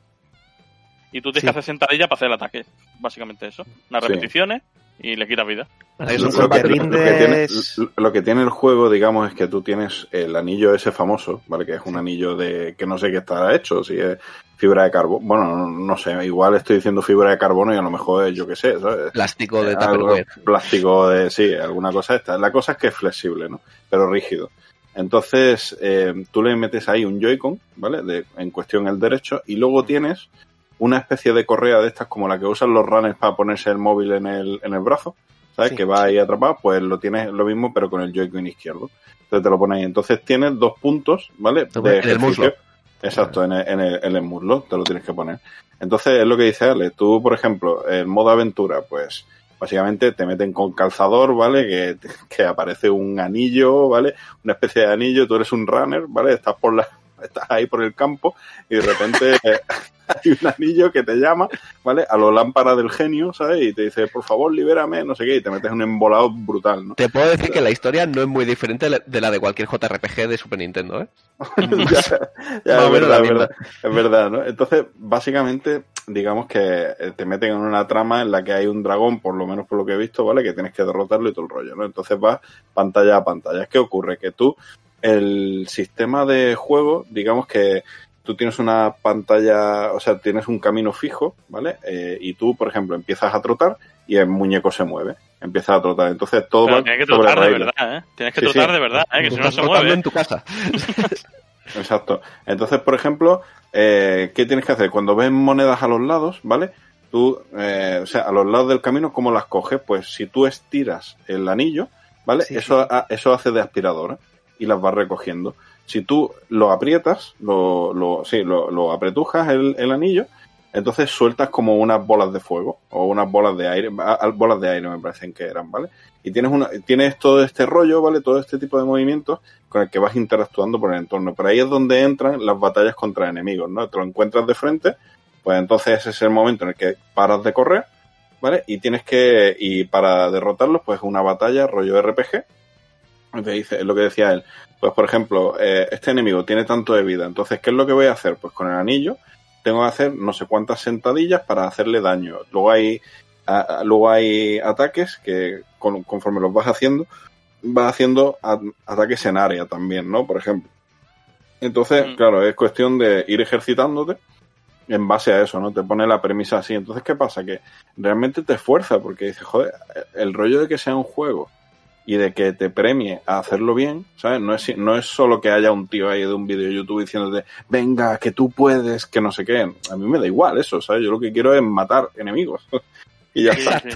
y 1.11 1.21
tú 1.21 1.31
tienes 1.31 1.41
Sí. 1.41 1.45
que 1.45 1.49
hacer 1.51 1.63
sentadilla 1.63 2.07
para 2.07 2.15
hacer 2.17 2.27
el 2.27 2.33
ataque. 2.33 2.65
Básicamente 2.99 3.47
eso. 3.47 3.65
Unas 3.89 4.03
Sí. 4.03 4.09
repeticiones 4.09 4.61
y 5.01 5.15
le 5.15 5.27
quitas 5.27 5.47
vida. 5.47 5.67
Lo, 5.97 6.05
un 6.05 6.11
Eso 6.11 6.41
lo 6.41 6.49
que, 6.49 6.59
te 6.61 6.67
lo 6.69 6.73
que 6.75 6.79
tiene, 6.89 7.47
rindes- 7.47 7.89
lo 7.97 8.11
que 8.11 8.21
tiene 8.21 8.41
el 8.41 8.49
juego, 8.49 8.89
digamos, 8.89 9.29
es 9.29 9.35
que 9.35 9.47
tú 9.47 9.61
tienes 9.61 10.07
el 10.11 10.35
anillo 10.35 10.73
ese 10.73 10.91
famoso, 10.91 11.41
¿vale? 11.47 11.65
Que 11.65 11.73
es 11.75 11.81
un 11.85 11.97
anillo 11.97 12.35
de 12.35 12.75
que 12.77 12.85
no 12.85 12.97
sé 12.97 13.09
qué 13.11 13.17
está 13.17 13.53
hecho, 13.55 13.83
si 13.83 13.97
es 13.99 14.17
fibra 14.57 14.83
de 14.83 14.91
carbono. 14.91 15.25
Bueno, 15.25 15.55
no, 15.55 15.67
no 15.69 15.97
sé, 15.97 16.11
igual 16.25 16.55
estoy 16.55 16.77
diciendo 16.77 17.01
fibra 17.01 17.31
de 17.31 17.37
carbono 17.37 17.73
y 17.73 17.77
a 17.77 17.81
lo 17.81 17.89
mejor 17.91 18.27
es, 18.27 18.35
yo 18.35 18.45
qué 18.47 18.55
sé, 18.57 18.77
¿sabes? 18.79 19.11
plástico 19.11 19.63
de 19.63 19.71
Algo 19.75 19.81
Tupperware. 19.85 20.27
plástico 20.43 21.09
de, 21.09 21.29
sí, 21.29 21.53
alguna 21.53 21.91
cosa 21.91 22.15
esta. 22.15 22.37
La 22.37 22.51
cosa 22.51 22.73
es 22.73 22.77
que 22.77 22.87
es 22.87 22.95
flexible, 22.95 23.49
¿no? 23.49 23.61
Pero 23.89 24.09
rígido. 24.11 24.49
Entonces, 24.95 25.77
eh, 25.81 26.13
tú 26.31 26.43
le 26.43 26.55
metes 26.57 26.89
ahí 26.89 27.05
un 27.05 27.21
Joy-Con, 27.21 27.59
¿vale? 27.77 28.01
De, 28.03 28.25
en 28.37 28.51
cuestión 28.51 28.87
el 28.87 28.99
derecho, 28.99 29.41
y 29.45 29.55
luego 29.55 29.85
tienes 29.85 30.27
una 30.79 30.97
especie 30.97 31.33
de 31.33 31.45
correa 31.45 31.79
de 31.79 31.87
estas 31.87 32.07
como 32.07 32.27
la 32.27 32.39
que 32.39 32.45
usan 32.45 32.73
los 32.73 32.85
runners 32.85 33.17
para 33.17 33.35
ponerse 33.35 33.69
el 33.69 33.77
móvil 33.77 34.13
en 34.13 34.27
el, 34.27 34.59
en 34.63 34.73
el 34.73 34.79
brazo, 34.79 35.15
¿sabes? 35.55 35.71
Sí. 35.71 35.77
Que 35.77 35.85
va 35.85 36.03
ahí 36.03 36.17
atrapado, 36.17 36.57
pues 36.61 36.81
lo 36.81 36.99
tienes 36.99 37.31
lo 37.31 37.45
mismo, 37.45 37.73
pero 37.73 37.89
con 37.89 38.01
el 38.01 38.13
Joy-Con 38.13 38.47
izquierdo. 38.47 38.89
Entonces 39.23 39.43
te 39.43 39.49
lo 39.49 39.59
pones 39.59 39.77
ahí. 39.77 39.83
Entonces 39.83 40.23
tienes 40.25 40.57
dos 40.57 40.73
puntos, 40.81 41.31
¿vale? 41.37 41.67
En 41.73 42.09
el 42.09 42.19
muslo. 42.19 42.51
Exacto, 43.01 43.43
en 43.43 43.53
el, 43.53 43.67
en, 43.67 43.79
el, 43.79 43.99
en 44.03 44.15
el 44.15 44.21
muslo 44.21 44.65
te 44.69 44.75
lo 44.75 44.83
tienes 44.83 45.03
que 45.03 45.13
poner. 45.13 45.39
Entonces 45.79 46.19
es 46.19 46.25
lo 46.25 46.35
que 46.35 46.43
dice 46.43 46.65
Ale. 46.65 46.91
Tú, 46.91 47.21
por 47.21 47.33
ejemplo, 47.33 47.87
el 47.87 48.07
modo 48.07 48.31
aventura, 48.31 48.81
pues 48.81 49.25
básicamente 49.59 50.13
te 50.13 50.25
meten 50.25 50.53
con 50.53 50.71
calzador, 50.71 51.35
¿vale? 51.35 51.67
Que, 51.67 51.97
que 52.29 52.43
aparece 52.43 52.89
un 52.89 53.19
anillo, 53.19 53.89
¿vale? 53.89 54.15
Una 54.43 54.53
especie 54.53 54.83
de 54.83 54.93
anillo, 54.93 55.27
tú 55.27 55.35
eres 55.35 55.51
un 55.51 55.67
runner, 55.67 56.05
¿vale? 56.07 56.33
Estás 56.33 56.55
por 56.55 56.73
la, 56.73 56.87
estás 57.21 57.45
ahí 57.49 57.67
por 57.67 57.83
el 57.83 57.93
campo 57.93 58.35
y 58.69 58.75
de 58.75 58.81
repente 58.81 59.37
hay 60.23 60.31
un 60.31 60.47
anillo 60.47 60.91
que 60.91 61.03
te 61.03 61.15
llama, 61.15 61.47
¿vale? 61.83 62.05
A 62.09 62.17
lo 62.17 62.31
lámpara 62.31 62.75
del 62.75 62.89
genio, 62.89 63.33
¿sabes? 63.33 63.61
Y 63.61 63.73
te 63.73 63.83
dice, 63.83 64.07
por 64.07 64.23
favor, 64.23 64.53
libérame, 64.53 65.05
no 65.05 65.15
sé 65.15 65.25
qué, 65.25 65.35
y 65.35 65.41
te 65.41 65.49
metes 65.49 65.67
en 65.67 65.75
un 65.75 65.81
embolado 65.83 66.29
brutal, 66.31 66.87
¿no? 66.87 66.95
Te 66.95 67.09
puedo 67.09 67.29
decir 67.29 67.51
que 67.51 67.61
la 67.61 67.69
historia 67.69 68.05
no 68.05 68.21
es 68.21 68.27
muy 68.27 68.45
diferente 68.45 68.89
de 68.89 69.21
la 69.21 69.31
de 69.31 69.39
cualquier 69.39 69.67
JRPG 69.67 70.27
de 70.27 70.37
Super 70.37 70.59
Nintendo, 70.59 71.01
¿eh? 71.01 71.07
ya, 72.65 72.85
es 72.85 72.91
verdad, 72.91 73.23
es 73.23 73.29
verdad, 73.29 73.49
es 73.83 73.95
verdad, 73.95 74.29
¿no? 74.29 74.45
Entonces, 74.45 74.85
básicamente, 74.95 75.83
digamos 76.07 76.47
que 76.47 76.59
eh, 76.59 77.13
te 77.15 77.25
meten 77.25 77.51
en 77.51 77.57
una 77.57 77.87
trama 77.87 78.21
en 78.21 78.31
la 78.31 78.43
que 78.43 78.53
hay 78.53 78.67
un 78.67 78.83
dragón, 78.83 79.19
por 79.19 79.35
lo 79.35 79.47
menos 79.47 79.67
por 79.67 79.77
lo 79.77 79.85
que 79.85 79.93
he 79.93 79.97
visto, 79.97 80.25
¿vale? 80.25 80.43
Que 80.43 80.53
tienes 80.53 80.73
que 80.73 80.83
derrotarlo 80.83 81.29
y 81.29 81.33
todo 81.33 81.45
el 81.45 81.49
rollo, 81.49 81.75
¿no? 81.75 81.85
Entonces 81.85 82.19
vas 82.19 82.39
pantalla 82.73 83.17
a 83.17 83.23
pantalla. 83.23 83.67
¿Qué 83.67 83.79
ocurre? 83.79 84.17
Que 84.17 84.31
tú, 84.31 84.55
el 85.01 85.67
sistema 85.69 86.25
de 86.25 86.55
juego, 86.55 87.05
digamos 87.09 87.47
que 87.47 87.83
tú 88.29 88.35
tienes 88.35 88.59
una 88.59 88.93
pantalla, 89.01 89.91
o 89.91 89.99
sea, 89.99 90.19
tienes 90.19 90.47
un 90.47 90.59
camino 90.59 90.93
fijo, 90.93 91.33
¿vale? 91.47 91.77
Eh, 91.83 92.15
y 92.21 92.35
tú, 92.35 92.55
por 92.55 92.67
ejemplo, 92.67 92.95
empiezas 92.95 93.33
a 93.33 93.41
trotar 93.41 93.75
y 94.05 94.17
el 94.17 94.27
muñeco 94.27 94.69
se 94.71 94.83
mueve, 94.83 95.15
empieza 95.41 95.73
a 95.73 95.81
trotar. 95.81 96.11
Entonces 96.11 96.47
todo 96.47 96.67
Pero 96.67 96.77
va 96.77 96.83
tienes 96.83 96.99
que 96.99 97.11
sobre 97.11 97.27
trotar 97.27 97.43
de 97.43 97.51
verdad, 97.57 97.97
¿eh? 97.97 98.03
Tienes 98.15 98.35
que 98.35 98.41
Sí, 98.41 98.45
trotar 98.45 98.69
sí. 98.69 98.73
de 98.73 98.79
verdad, 98.79 99.03
¿eh? 99.11 99.23
Que 99.23 99.31
si 99.31 99.37
no 99.37 99.51
se 99.51 99.63
mueve. 99.63 99.93
en 99.93 100.03
tu 100.03 100.11
casa. 100.11 100.43
Exacto. 101.75 102.21
Entonces, 102.45 102.79
por 102.81 102.93
ejemplo, 102.93 103.41
eh, 103.73 104.31
¿qué 104.35 104.45
tienes 104.45 104.63
que 104.63 104.73
hacer? 104.73 104.91
Cuando 104.91 105.15
ves 105.15 105.31
monedas 105.31 105.81
a 105.81 105.87
los 105.87 105.99
lados, 105.99 106.39
¿vale? 106.43 106.69
Tú, 107.09 107.41
eh, 107.57 108.01
o 108.03 108.05
sea, 108.05 108.21
a 108.21 108.31
los 108.31 108.45
lados 108.45 108.69
del 108.69 108.81
camino, 108.81 109.11
¿cómo 109.11 109.31
las 109.31 109.45
coges? 109.45 109.81
Pues 109.83 110.13
si 110.13 110.27
tú 110.27 110.45
estiras 110.45 111.17
el 111.25 111.49
anillo, 111.49 111.87
¿vale? 112.27 112.43
Sí, 112.43 112.55
eso, 112.55 112.87
eso 113.09 113.33
hace 113.33 113.49
de 113.49 113.61
aspiradora 113.61 114.19
y 114.59 114.67
las 114.67 114.79
vas 114.79 114.93
recogiendo. 114.93 115.55
Si 115.89 116.03
tú 116.03 116.31
lo 116.49 116.71
aprietas, 116.71 117.33
lo, 117.39 117.93
lo, 117.93 118.23
sí, 118.23 118.43
lo, 118.43 118.69
lo 118.69 118.91
apretujas 118.91 119.49
el, 119.49 119.75
el 119.79 119.91
anillo, 119.91 120.25
entonces 120.71 121.09
sueltas 121.09 121.49
como 121.49 121.77
unas 121.77 122.05
bolas 122.05 122.31
de 122.31 122.39
fuego 122.39 122.77
o 122.91 123.05
unas 123.07 123.29
bolas 123.31 123.57
de 123.57 123.67
aire, 123.67 123.89
a- 123.97 124.13
a- 124.13 124.27
bolas 124.27 124.61
de 124.61 124.69
aire 124.69 124.87
me 124.87 124.99
parecen 124.99 125.33
que 125.33 125.45
eran, 125.45 125.71
¿vale? 125.71 125.89
Y 126.21 126.31
tienes, 126.31 126.51
una, 126.51 126.69
tienes 126.85 127.17
todo 127.17 127.43
este 127.43 127.65
rollo, 127.65 128.01
¿vale? 128.03 128.21
Todo 128.21 128.37
este 128.39 128.59
tipo 128.59 128.77
de 128.77 128.85
movimientos 128.85 129.39
con 129.67 129.81
el 129.81 129.89
que 129.89 129.97
vas 129.97 130.15
interactuando 130.15 130.79
por 130.79 130.93
el 130.93 130.99
entorno. 130.99 131.33
Por 131.33 131.47
ahí 131.47 131.59
es 131.59 131.69
donde 131.69 132.01
entran 132.01 132.45
las 132.45 132.59
batallas 132.59 132.93
contra 132.93 133.27
enemigos, 133.29 133.67
¿no? 133.69 133.87
Te 133.89 133.97
lo 133.97 134.03
encuentras 134.03 134.45
de 134.45 134.53
frente, 134.53 134.95
pues 135.43 135.57
entonces 135.57 135.99
ese 136.01 136.11
es 136.11 136.21
el 136.21 136.29
momento 136.29 136.65
en 136.65 136.69
el 136.69 136.75
que 136.75 136.95
paras 137.15 137.43
de 137.43 137.51
correr, 137.53 137.85
¿vale? 138.41 138.63
Y 138.67 138.77
tienes 138.77 139.01
que, 139.03 139.55
y 139.59 139.85
para 139.85 140.29
derrotarlos, 140.29 140.83
pues 140.85 140.99
una 141.01 141.21
batalla 141.23 141.65
rollo 141.65 141.99
RPG. 141.99 142.43
Dice, 143.45 143.77
es 143.77 143.83
lo 143.85 143.93
que 143.95 144.01
decía 144.01 144.33
él. 144.33 144.43
Pues 144.79 144.93
por 144.93 145.05
ejemplo, 145.05 145.55
eh, 145.59 145.87
este 145.91 146.11
enemigo 146.11 146.45
tiene 146.45 146.63
tanto 146.63 146.93
de 146.93 147.03
vida, 147.03 147.25
entonces, 147.25 147.59
¿qué 147.59 147.69
es 147.69 147.75
lo 147.75 147.85
que 147.85 147.93
voy 147.93 148.05
a 148.05 148.13
hacer? 148.13 148.37
Pues 148.37 148.53
con 148.53 148.67
el 148.67 148.75
anillo 148.75 149.17
tengo 149.63 149.81
que 149.81 149.87
hacer 149.87 150.15
no 150.15 150.31
sé 150.31 150.45
cuántas 150.45 150.79
sentadillas 150.79 151.41
para 151.41 151.65
hacerle 151.67 151.99
daño. 151.99 152.37
Luego 152.51 152.71
hay, 152.71 153.01
a- 153.45 153.81
luego 153.83 154.09
hay 154.09 154.57
ataques 154.59 155.17
que 155.23 155.61
con- 155.77 156.03
conforme 156.03 156.39
los 156.39 156.53
vas 156.53 156.67
haciendo, 156.67 157.07
vas 157.61 157.89
haciendo 157.93 158.37
a- 158.41 158.59
ataques 158.85 159.25
en 159.25 159.35
área 159.37 159.65
también, 159.65 160.09
¿no? 160.09 160.25
Por 160.25 160.37
ejemplo. 160.37 160.69
Entonces, 161.59 162.07
Mm. 162.07 162.15
claro, 162.15 162.41
es 162.47 162.55
cuestión 162.55 162.97
de 162.97 163.25
ir 163.27 163.41
ejercitándote 163.41 164.17
en 164.87 165.05
base 165.09 165.33
a 165.33 165.41
eso, 165.41 165.59
¿no? 165.59 165.71
Te 165.73 165.83
pone 165.83 166.07
la 166.07 166.21
premisa 166.21 166.59
así. 166.59 166.73
Entonces, 166.73 167.03
¿qué 167.03 167.15
pasa? 167.15 167.43
Que 167.43 167.59
realmente 167.97 168.43
te 168.43 168.53
esfuerza 168.53 168.99
porque 168.99 169.25
dices, 169.25 169.43
joder, 169.43 169.73
el 170.15 170.33
rollo 170.33 170.61
de 170.61 170.67
que 170.69 170.77
sea 170.77 170.95
un 170.95 171.03
juego 171.03 171.49
y 172.11 172.17
de 172.17 172.33
que 172.33 172.53
te 172.53 172.71
premie 172.71 173.19
a 173.27 173.37
hacerlo 173.37 173.75
bien, 173.75 174.03
¿sabes? 174.15 174.41
No 174.41 174.55
es, 174.55 174.75
no 174.75 174.97
es 174.97 175.05
solo 175.05 175.39
que 175.39 175.51
haya 175.51 175.71
un 175.71 175.87
tío 175.87 176.09
ahí 176.09 176.21
de 176.21 176.33
un 176.33 176.47
vídeo 176.47 176.67
de 176.67 176.73
YouTube 176.73 177.01
diciéndote, 177.01 177.45
venga, 177.69 178.17
que 178.17 178.31
tú 178.31 178.49
puedes, 178.49 179.05
que 179.05 179.21
no 179.21 179.31
sé 179.31 179.45
qué. 179.45 179.61
A 179.91 179.95
mí 179.95 180.07
me 180.07 180.17
da 180.17 180.25
igual 180.25 180.57
eso, 180.57 180.81
¿sabes? 180.81 181.03
Yo 181.03 181.11
lo 181.11 181.19
que 181.19 181.31
quiero 181.31 181.53
es 181.53 181.61
matar 181.61 182.09
enemigos. 182.17 182.67
y 183.35 183.43
ya 183.43 183.53
Sí, 183.53 183.59
está. 183.59 183.79
sí. 183.79 183.89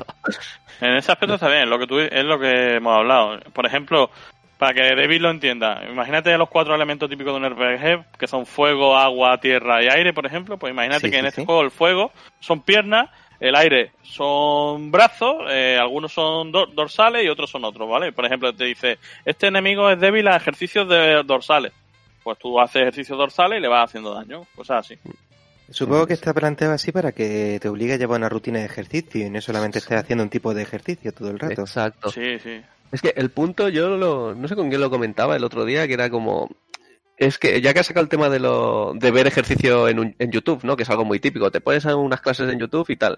En 0.81 0.95
ese 0.95 1.11
aspecto 1.11 1.33
está 1.35 1.47
bien, 1.49 1.67
lo 1.71 1.79
que 1.79 1.87
tú, 1.87 1.97
es 1.97 2.23
lo 2.23 2.37
que 2.39 2.75
hemos 2.75 2.95
hablado. 2.95 3.39
Por 3.51 3.65
ejemplo, 3.65 4.11
para 4.59 4.75
que 4.75 4.95
David 4.95 5.19
lo 5.21 5.31
entienda, 5.31 5.81
imagínate 5.89 6.37
los 6.37 6.49
cuatro 6.49 6.75
elementos 6.75 7.09
típicos 7.09 7.33
de 7.33 7.39
un 7.47 7.49
RPG, 7.51 8.17
que 8.19 8.27
son 8.27 8.45
fuego, 8.45 8.95
agua, 8.95 9.39
tierra 9.39 9.83
y 9.83 9.87
aire, 9.87 10.13
por 10.13 10.27
ejemplo. 10.27 10.57
Pues 10.59 10.71
imagínate 10.71 11.07
Sí, 11.07 11.11
que 11.11 11.17
en 11.17 11.25
este 11.25 11.41
sí. 11.41 11.45
juego 11.47 11.61
el 11.63 11.71
fuego 11.71 12.11
son 12.39 12.61
piernas, 12.61 13.09
el 13.43 13.55
aire 13.55 13.91
son 14.03 14.89
brazos, 14.89 15.35
eh, 15.49 15.77
algunos 15.77 16.13
son 16.13 16.49
do- 16.49 16.65
dorsales 16.67 17.25
y 17.25 17.27
otros 17.27 17.49
son 17.49 17.65
otros, 17.65 17.89
¿vale? 17.89 18.13
Por 18.13 18.25
ejemplo, 18.25 18.53
te 18.53 18.63
dice, 18.63 18.99
este 19.25 19.47
enemigo 19.47 19.89
es 19.89 19.99
débil 19.99 20.29
a 20.29 20.37
ejercicios 20.37 20.87
de 20.87 21.21
dorsales. 21.23 21.73
Pues 22.23 22.39
tú 22.39 22.57
haces 22.57 22.83
ejercicios 22.83 23.17
dorsales 23.17 23.59
y 23.59 23.61
le 23.61 23.67
vas 23.67 23.89
haciendo 23.89 24.13
daño, 24.13 24.47
cosas 24.55 24.85
así. 24.85 24.97
Supongo 25.69 26.07
que 26.07 26.13
está 26.13 26.33
planteado 26.33 26.73
así 26.73 26.93
para 26.93 27.11
que 27.11 27.59
te 27.61 27.67
obligue 27.67 27.93
a 27.93 27.97
llevar 27.97 28.19
una 28.19 28.29
rutina 28.29 28.59
de 28.59 28.65
ejercicio 28.65 29.25
y 29.25 29.29
no 29.29 29.41
solamente 29.41 29.79
estés 29.79 29.99
haciendo 29.99 30.23
un 30.23 30.29
tipo 30.29 30.53
de 30.53 30.61
ejercicio 30.63 31.11
todo 31.11 31.29
el 31.29 31.39
rato. 31.39 31.61
Exacto. 31.61 32.11
Sí, 32.11 32.39
sí. 32.39 32.61
Es 32.93 33.01
que 33.01 33.13
el 33.17 33.29
punto, 33.31 33.67
yo 33.67 33.97
lo, 33.97 34.35
no 34.35 34.47
sé 34.47 34.55
con 34.55 34.69
quién 34.69 34.79
lo 34.79 34.89
comentaba 34.89 35.35
el 35.35 35.43
otro 35.43 35.65
día, 35.65 35.85
que 35.87 35.95
era 35.95 36.09
como... 36.09 36.49
Es 37.17 37.37
que 37.37 37.61
ya 37.61 37.73
que 37.73 37.79
has 37.79 37.85
sacado 37.87 38.03
el 38.03 38.09
tema 38.09 38.29
de, 38.29 38.39
lo, 38.39 38.93
de 38.95 39.11
ver 39.11 39.27
ejercicio 39.27 39.87
en, 39.87 39.99
un- 39.99 40.15
en 40.17 40.31
YouTube, 40.31 40.63
¿no? 40.63 40.75
Que 40.75 40.83
es 40.83 40.89
algo 40.89 41.05
muy 41.05 41.19
típico. 41.19 41.51
Te 41.51 41.61
pones 41.61 41.85
a 41.85 41.95
unas 41.95 42.21
clases 42.21 42.51
en 42.51 42.59
YouTube 42.59 42.89
y 42.89 42.97
tal. 42.97 43.17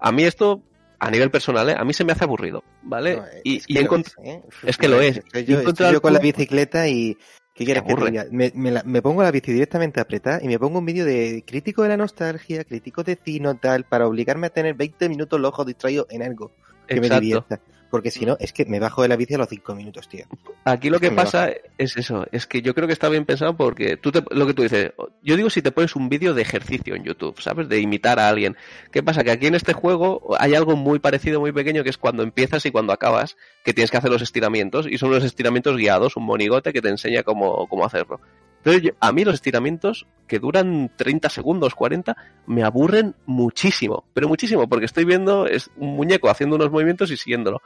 A 0.00 0.12
mí 0.12 0.24
esto, 0.24 0.62
a 0.98 1.10
nivel 1.10 1.30
personal, 1.30 1.68
¿eh? 1.70 1.74
a 1.78 1.84
mí 1.84 1.92
se 1.92 2.04
me 2.04 2.12
hace 2.12 2.24
aburrido, 2.24 2.64
¿vale? 2.82 3.16
No, 3.16 3.24
es 3.44 3.64
y 3.68 3.74
que 3.74 3.82
lo 3.82 3.96
es, 3.96 4.14
¿eh? 4.24 4.42
es 4.64 4.76
que 4.78 4.88
lo 4.88 5.00
es. 5.00 5.16
Estoy 5.18 5.44
yo, 5.44 5.60
estoy 5.60 5.92
yo 5.92 6.00
con 6.00 6.12
la 6.12 6.18
bicicleta 6.20 6.88
y... 6.88 7.16
¿Qué 7.54 7.64
quieres 7.64 7.82
que 7.82 7.88
te 7.88 7.92
aburre. 7.92 8.10
diga? 8.12 8.24
Me, 8.30 8.52
me 8.54 8.70
la- 8.70 8.84
me 8.84 9.02
pongo 9.02 9.20
la 9.24 9.32
bici 9.32 9.52
directamente 9.52 9.98
apretada 10.00 10.38
y 10.40 10.46
me 10.46 10.60
pongo 10.60 10.78
un 10.78 10.86
vídeo 10.86 11.04
de 11.04 11.42
crítico 11.44 11.82
de 11.82 11.88
la 11.88 11.96
nostalgia, 11.96 12.62
crítico 12.62 13.02
de 13.02 13.16
cine 13.16 13.52
tal, 13.60 13.82
para 13.84 14.06
obligarme 14.06 14.46
a 14.46 14.50
tener 14.50 14.74
20 14.74 15.08
minutos 15.08 15.40
los 15.40 15.48
ojos 15.48 15.66
distraídos 15.66 16.06
en 16.10 16.22
algo 16.22 16.52
que 16.86 17.00
me 17.00 17.08
divierta. 17.20 17.60
Porque 17.90 18.10
si 18.10 18.26
no, 18.26 18.36
es 18.38 18.52
que 18.52 18.64
me 18.66 18.78
bajo 18.80 19.00
de 19.02 19.08
la 19.08 19.16
bici 19.16 19.34
a 19.34 19.38
los 19.38 19.48
5 19.48 19.74
minutos, 19.74 20.08
tío. 20.08 20.26
Aquí 20.64 20.90
lo 20.90 20.96
Es 20.96 21.00
que 21.00 21.10
pasa 21.10 21.50
es 21.78 21.96
eso, 21.96 22.26
es 22.32 22.46
que 22.46 22.60
yo 22.60 22.74
creo 22.74 22.86
que 22.86 22.92
está 22.92 23.08
bien 23.08 23.24
pensado 23.24 23.56
porque 23.56 23.96
tú 23.96 24.12
te- 24.12 24.22
lo 24.30 24.46
que 24.46 24.52
tú 24.54 24.62
dices, 24.62 24.92
yo 25.22 25.36
digo 25.36 25.48
si 25.48 25.62
te 25.62 25.72
pones 25.72 25.96
un 25.96 26.08
vídeo 26.10 26.34
de 26.34 26.42
ejercicio 26.42 26.94
en 26.94 27.04
YouTube, 27.04 27.40
¿sabes? 27.40 27.68
De 27.68 27.80
imitar 27.80 28.18
a 28.18 28.28
alguien. 28.28 28.56
¿Qué 28.92 29.02
pasa? 29.02 29.24
Que 29.24 29.30
aquí 29.30 29.46
en 29.46 29.54
este 29.54 29.72
juego 29.72 30.36
hay 30.38 30.54
algo 30.54 30.76
muy 30.76 30.98
parecido, 30.98 31.40
muy 31.40 31.52
pequeño, 31.52 31.82
que 31.82 31.90
es 31.90 31.96
cuando 31.98 32.22
empiezas 32.22 32.66
y 32.66 32.70
cuando 32.70 32.92
acabas, 32.92 33.36
que 33.64 33.72
tienes 33.72 33.90
que 33.90 33.96
hacer 33.96 34.10
los 34.10 34.20
estiramientos, 34.22 34.86
y 34.86 34.98
son 34.98 35.08
unos 35.10 35.24
estiramientos 35.24 35.76
guiados, 35.76 36.16
un 36.16 36.24
monigote 36.24 36.72
que 36.74 36.82
te 36.82 36.88
enseña 36.90 37.22
cómo, 37.22 37.66
cómo 37.68 37.84
hacerlo. 37.86 38.20
Entonces, 38.68 38.82
yo- 38.82 38.96
a 39.00 39.12
mí 39.12 39.24
los 39.24 39.34
estiramientos 39.34 40.06
que 40.26 40.38
duran 40.38 40.90
30 40.96 41.28
segundos, 41.30 41.74
40, 41.74 42.16
me 42.46 42.62
aburren 42.62 43.14
muchísimo, 43.26 44.04
pero 44.12 44.28
muchísimo, 44.28 44.68
porque 44.68 44.84
estoy 44.86 45.04
viendo 45.04 45.46
es 45.46 45.70
un 45.76 45.94
muñeco 45.96 46.28
haciendo 46.28 46.56
unos 46.56 46.70
movimientos 46.70 47.10
y 47.10 47.16
siguiéndolo. 47.16 47.62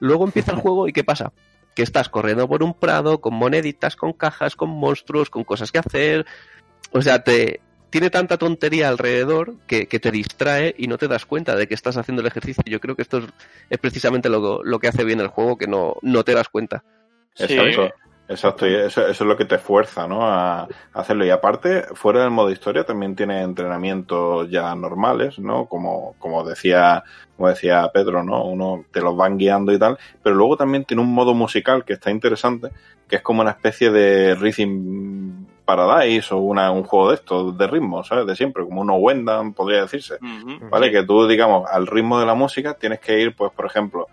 Luego 0.00 0.24
empieza 0.24 0.52
el 0.52 0.58
juego 0.62 0.88
y 0.88 0.92
¿qué 0.92 1.04
pasa? 1.04 1.32
Que 1.74 1.82
estás 1.82 2.08
corriendo 2.08 2.48
por 2.48 2.62
un 2.62 2.72
prado 2.74 3.20
con 3.20 3.34
moneditas, 3.34 3.96
con 3.96 4.12
cajas, 4.14 4.56
con 4.56 4.70
monstruos, 4.70 5.28
con 5.28 5.44
cosas 5.44 5.70
que 5.70 5.78
hacer. 5.78 6.24
O 6.92 7.02
sea, 7.02 7.22
te 7.22 7.60
tiene 7.90 8.08
tanta 8.10 8.36
tontería 8.38 8.88
alrededor 8.88 9.56
que, 9.66 9.86
que 9.86 10.00
te 10.00 10.10
distrae 10.10 10.74
y 10.78 10.86
no 10.86 10.98
te 10.98 11.08
das 11.08 11.24
cuenta 11.26 11.54
de 11.54 11.66
que 11.66 11.74
estás 11.74 11.96
haciendo 11.96 12.20
el 12.22 12.28
ejercicio. 12.28 12.62
Yo 12.66 12.80
creo 12.80 12.96
que 12.96 13.02
esto 13.02 13.18
es, 13.18 13.24
es 13.70 13.78
precisamente 13.78 14.28
lo, 14.28 14.62
lo 14.64 14.78
que 14.78 14.88
hace 14.88 15.04
bien 15.04 15.20
el 15.20 15.28
juego, 15.28 15.56
que 15.58 15.66
no, 15.66 15.96
no 16.02 16.24
te 16.24 16.34
das 16.34 16.48
cuenta. 16.48 16.82
Sí. 17.48 17.56
Exacto. 18.28 18.66
Y 18.66 18.74
eso, 18.74 19.06
eso 19.06 19.24
es 19.24 19.28
lo 19.28 19.36
que 19.36 19.44
te 19.44 19.58
fuerza, 19.58 20.06
¿no? 20.06 20.26
A, 20.26 20.68
hacerlo. 20.92 21.24
Y 21.24 21.30
aparte, 21.30 21.84
fuera 21.94 22.22
del 22.22 22.30
modo 22.30 22.50
historia 22.50 22.84
también 22.84 23.14
tiene 23.14 23.42
entrenamientos 23.42 24.50
ya 24.50 24.74
normales, 24.74 25.38
¿no? 25.38 25.66
Como, 25.66 26.14
como 26.18 26.44
decía, 26.44 27.04
como 27.36 27.48
decía 27.48 27.88
Pedro, 27.92 28.22
¿no? 28.24 28.44
Uno 28.44 28.84
te 28.90 29.00
los 29.00 29.16
van 29.16 29.38
guiando 29.38 29.72
y 29.72 29.78
tal, 29.78 29.98
pero 30.22 30.34
luego 30.34 30.56
también 30.56 30.84
tiene 30.84 31.02
un 31.02 31.12
modo 31.12 31.34
musical 31.34 31.84
que 31.84 31.94
está 31.94 32.10
interesante, 32.10 32.70
que 33.08 33.16
es 33.16 33.22
como 33.22 33.42
una 33.42 33.52
especie 33.52 33.90
de 33.90 34.34
Rhythm 34.34 35.46
Paradise 35.66 36.32
o 36.32 36.38
una, 36.38 36.70
un 36.70 36.84
juego 36.84 37.10
de 37.10 37.16
estos, 37.16 37.58
de 37.58 37.66
ritmo, 37.66 38.02
¿sabes? 38.04 38.26
De 38.26 38.36
siempre, 38.36 38.64
como 38.64 38.80
uno 38.80 38.94
Wendan, 38.96 39.52
podría 39.52 39.82
decirse. 39.82 40.16
¿vale? 40.70 40.90
Que 40.90 41.02
tú, 41.02 41.26
digamos, 41.26 41.68
al 41.68 41.86
ritmo 41.86 42.18
de 42.18 42.26
la 42.26 42.34
música 42.34 42.74
tienes 42.74 43.00
que 43.00 43.20
ir, 43.20 43.34
pues, 43.34 43.52
por 43.52 43.66
ejemplo, 43.66 44.06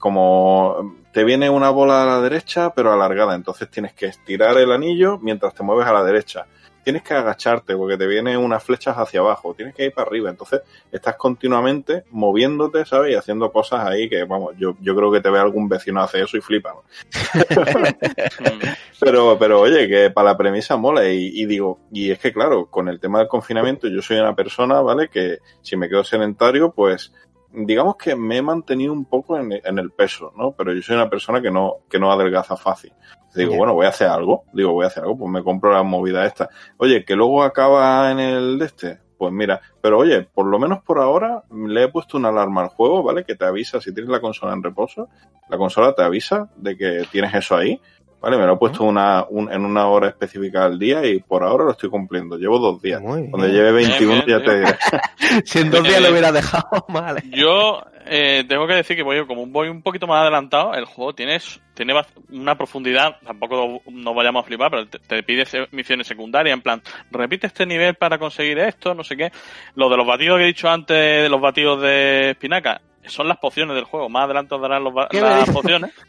como 0.00 0.96
te 1.12 1.24
viene 1.24 1.50
una 1.50 1.68
bola 1.68 2.02
a 2.02 2.06
la 2.06 2.20
derecha, 2.22 2.72
pero 2.74 2.92
alargada, 2.92 3.34
entonces 3.34 3.70
tienes 3.70 3.92
que 3.92 4.06
estirar 4.06 4.56
el 4.56 4.72
anillo 4.72 5.18
mientras 5.18 5.54
te 5.54 5.62
mueves 5.62 5.86
a 5.86 5.92
la 5.92 6.02
derecha. 6.02 6.46
Tienes 6.82 7.02
que 7.02 7.12
agacharte 7.12 7.76
porque 7.76 7.98
te 7.98 8.06
vienen 8.06 8.38
unas 8.38 8.64
flechas 8.64 8.96
hacia 8.96 9.20
abajo, 9.20 9.52
tienes 9.52 9.74
que 9.74 9.84
ir 9.84 9.92
para 9.92 10.08
arriba, 10.08 10.30
entonces 10.30 10.62
estás 10.90 11.16
continuamente 11.16 12.04
moviéndote, 12.12 12.86
¿sabes? 12.86 13.12
Y 13.12 13.14
haciendo 13.14 13.52
cosas 13.52 13.86
ahí 13.86 14.08
que, 14.08 14.24
vamos, 14.24 14.54
yo, 14.56 14.74
yo 14.80 14.96
creo 14.96 15.12
que 15.12 15.20
te 15.20 15.28
ve 15.28 15.38
algún 15.38 15.68
vecino 15.68 16.00
hace 16.00 16.22
eso 16.22 16.38
y 16.38 16.40
flipa, 16.40 16.72
¿no? 16.72 16.82
Pero, 19.00 19.38
pero 19.38 19.60
oye, 19.62 19.88
que 19.88 20.10
para 20.10 20.32
la 20.32 20.36
premisa 20.36 20.76
mola 20.76 21.08
y, 21.08 21.28
y 21.32 21.46
digo, 21.46 21.80
y 21.90 22.10
es 22.10 22.18
que 22.18 22.34
claro, 22.34 22.66
con 22.66 22.86
el 22.86 23.00
tema 23.00 23.18
del 23.18 23.28
confinamiento 23.28 23.88
yo 23.88 24.02
soy 24.02 24.18
una 24.18 24.36
persona, 24.36 24.82
¿vale? 24.82 25.08
Que 25.08 25.38
si 25.62 25.74
me 25.74 25.88
quedo 25.88 26.04
sedentario, 26.04 26.70
pues 26.70 27.10
digamos 27.52 27.96
que 27.96 28.16
me 28.16 28.38
he 28.38 28.42
mantenido 28.42 28.92
un 28.92 29.04
poco 29.04 29.36
en, 29.36 29.52
en 29.52 29.78
el 29.78 29.90
peso, 29.90 30.32
¿no? 30.36 30.52
Pero 30.52 30.72
yo 30.72 30.82
soy 30.82 30.96
una 30.96 31.10
persona 31.10 31.40
que 31.40 31.50
no, 31.50 31.78
que 31.88 31.98
no 31.98 32.12
adelgaza 32.12 32.56
fácil. 32.56 32.92
Digo, 33.34 33.56
bueno, 33.56 33.74
voy 33.74 33.86
a 33.86 33.90
hacer 33.90 34.08
algo, 34.08 34.44
digo, 34.52 34.72
voy 34.72 34.84
a 34.84 34.88
hacer 34.88 35.04
algo, 35.04 35.18
pues 35.18 35.30
me 35.30 35.44
compro 35.44 35.72
la 35.72 35.84
movida 35.84 36.26
esta. 36.26 36.48
Oye, 36.78 37.04
que 37.04 37.14
luego 37.14 37.44
acaba 37.44 38.10
en 38.10 38.18
el 38.18 38.58
de 38.58 38.64
este, 38.64 38.98
pues 39.20 39.32
mira, 39.32 39.60
pero 39.80 39.98
oye, 39.98 40.22
por 40.22 40.46
lo 40.46 40.58
menos 40.58 40.82
por 40.82 40.98
ahora 40.98 41.44
le 41.50 41.84
he 41.84 41.88
puesto 41.88 42.16
una 42.16 42.30
alarma 42.30 42.62
al 42.62 42.68
juego, 42.68 43.02
¿vale? 43.02 43.24
Que 43.24 43.36
te 43.36 43.44
avisa 43.44 43.80
si 43.80 43.94
tienes 43.94 44.10
la 44.10 44.20
consola 44.20 44.52
en 44.52 44.62
reposo, 44.62 45.08
la 45.48 45.58
consola 45.58 45.94
te 45.94 46.02
avisa 46.02 46.50
de 46.56 46.76
que 46.76 47.04
tienes 47.12 47.34
eso 47.34 47.54
ahí, 47.54 47.80
¿vale? 48.20 48.36
Me 48.38 48.46
lo 48.46 48.54
he 48.54 48.56
puesto 48.56 48.84
una, 48.84 49.24
un- 49.28 49.52
en 49.52 49.64
una 49.64 49.86
hora 49.88 50.08
específica 50.08 50.64
al 50.64 50.78
día 50.78 51.04
y 51.06 51.20
por 51.20 51.42
ahora 51.42 51.64
lo 51.64 51.70
estoy 51.72 51.90
cumpliendo. 51.90 52.36
Llevo 52.36 52.58
dos 52.58 52.80
días. 52.82 53.00
Muy 53.00 53.20
bien. 53.20 53.30
Cuando 53.30 53.48
lleve 53.48 53.72
21 53.72 54.12
Bien, 54.12 54.24
bien, 54.26 54.38
ya 54.38 54.44
te 54.44 54.58
diré. 54.58 54.78
Si 55.44 55.58
en 55.60 55.70
dos 55.70 55.82
días 55.84 56.00
lo 56.02 56.10
hubiera 56.10 56.32
dejado 56.32 56.84
mal. 56.88 57.22
Yo 57.30 57.82
eh, 58.06 58.44
tengo 58.48 58.66
que 58.66 58.74
decir 58.74 58.96
que 58.96 59.02
voy 59.04 59.24
como 59.26 59.46
voy 59.46 59.68
un 59.68 59.82
poquito 59.82 60.06
más 60.08 60.22
adelantado, 60.22 60.74
el 60.74 60.84
juego 60.86 61.14
tiene, 61.14 61.38
tiene 61.74 61.94
bast- 61.94 62.08
una 62.30 62.56
profundidad, 62.56 63.16
tampoco 63.24 63.80
nos 63.88 64.14
vayamos 64.14 64.42
a 64.42 64.46
flipar, 64.46 64.70
pero 64.70 64.88
te, 64.88 64.98
te 64.98 65.22
pide 65.22 65.44
misiones 65.70 66.06
secundarias, 66.08 66.54
en 66.54 66.62
plan, 66.62 66.82
repite 67.12 67.46
este 67.46 67.64
nivel 67.66 67.94
para 67.94 68.18
conseguir 68.18 68.58
esto, 68.58 68.94
no 68.94 69.04
sé 69.04 69.16
qué. 69.16 69.30
Lo 69.76 69.88
de 69.88 69.96
los 69.96 70.06
batidos 70.06 70.38
que 70.38 70.44
he 70.44 70.46
dicho 70.48 70.68
antes, 70.68 70.96
de 70.96 71.28
los 71.28 71.40
batidos 71.40 71.80
de 71.82 72.30
espinaca, 72.30 72.80
son 73.06 73.28
las 73.28 73.38
pociones 73.38 73.76
del 73.76 73.84
juego, 73.84 74.08
más 74.08 74.24
adelante 74.24 74.54
os 74.56 74.60
darán 74.62 74.82
los 74.82 74.92
ba- 74.94 75.08
¿Qué 75.10 75.20
me 75.20 75.28
las 75.28 75.50
pociones. 75.50 75.92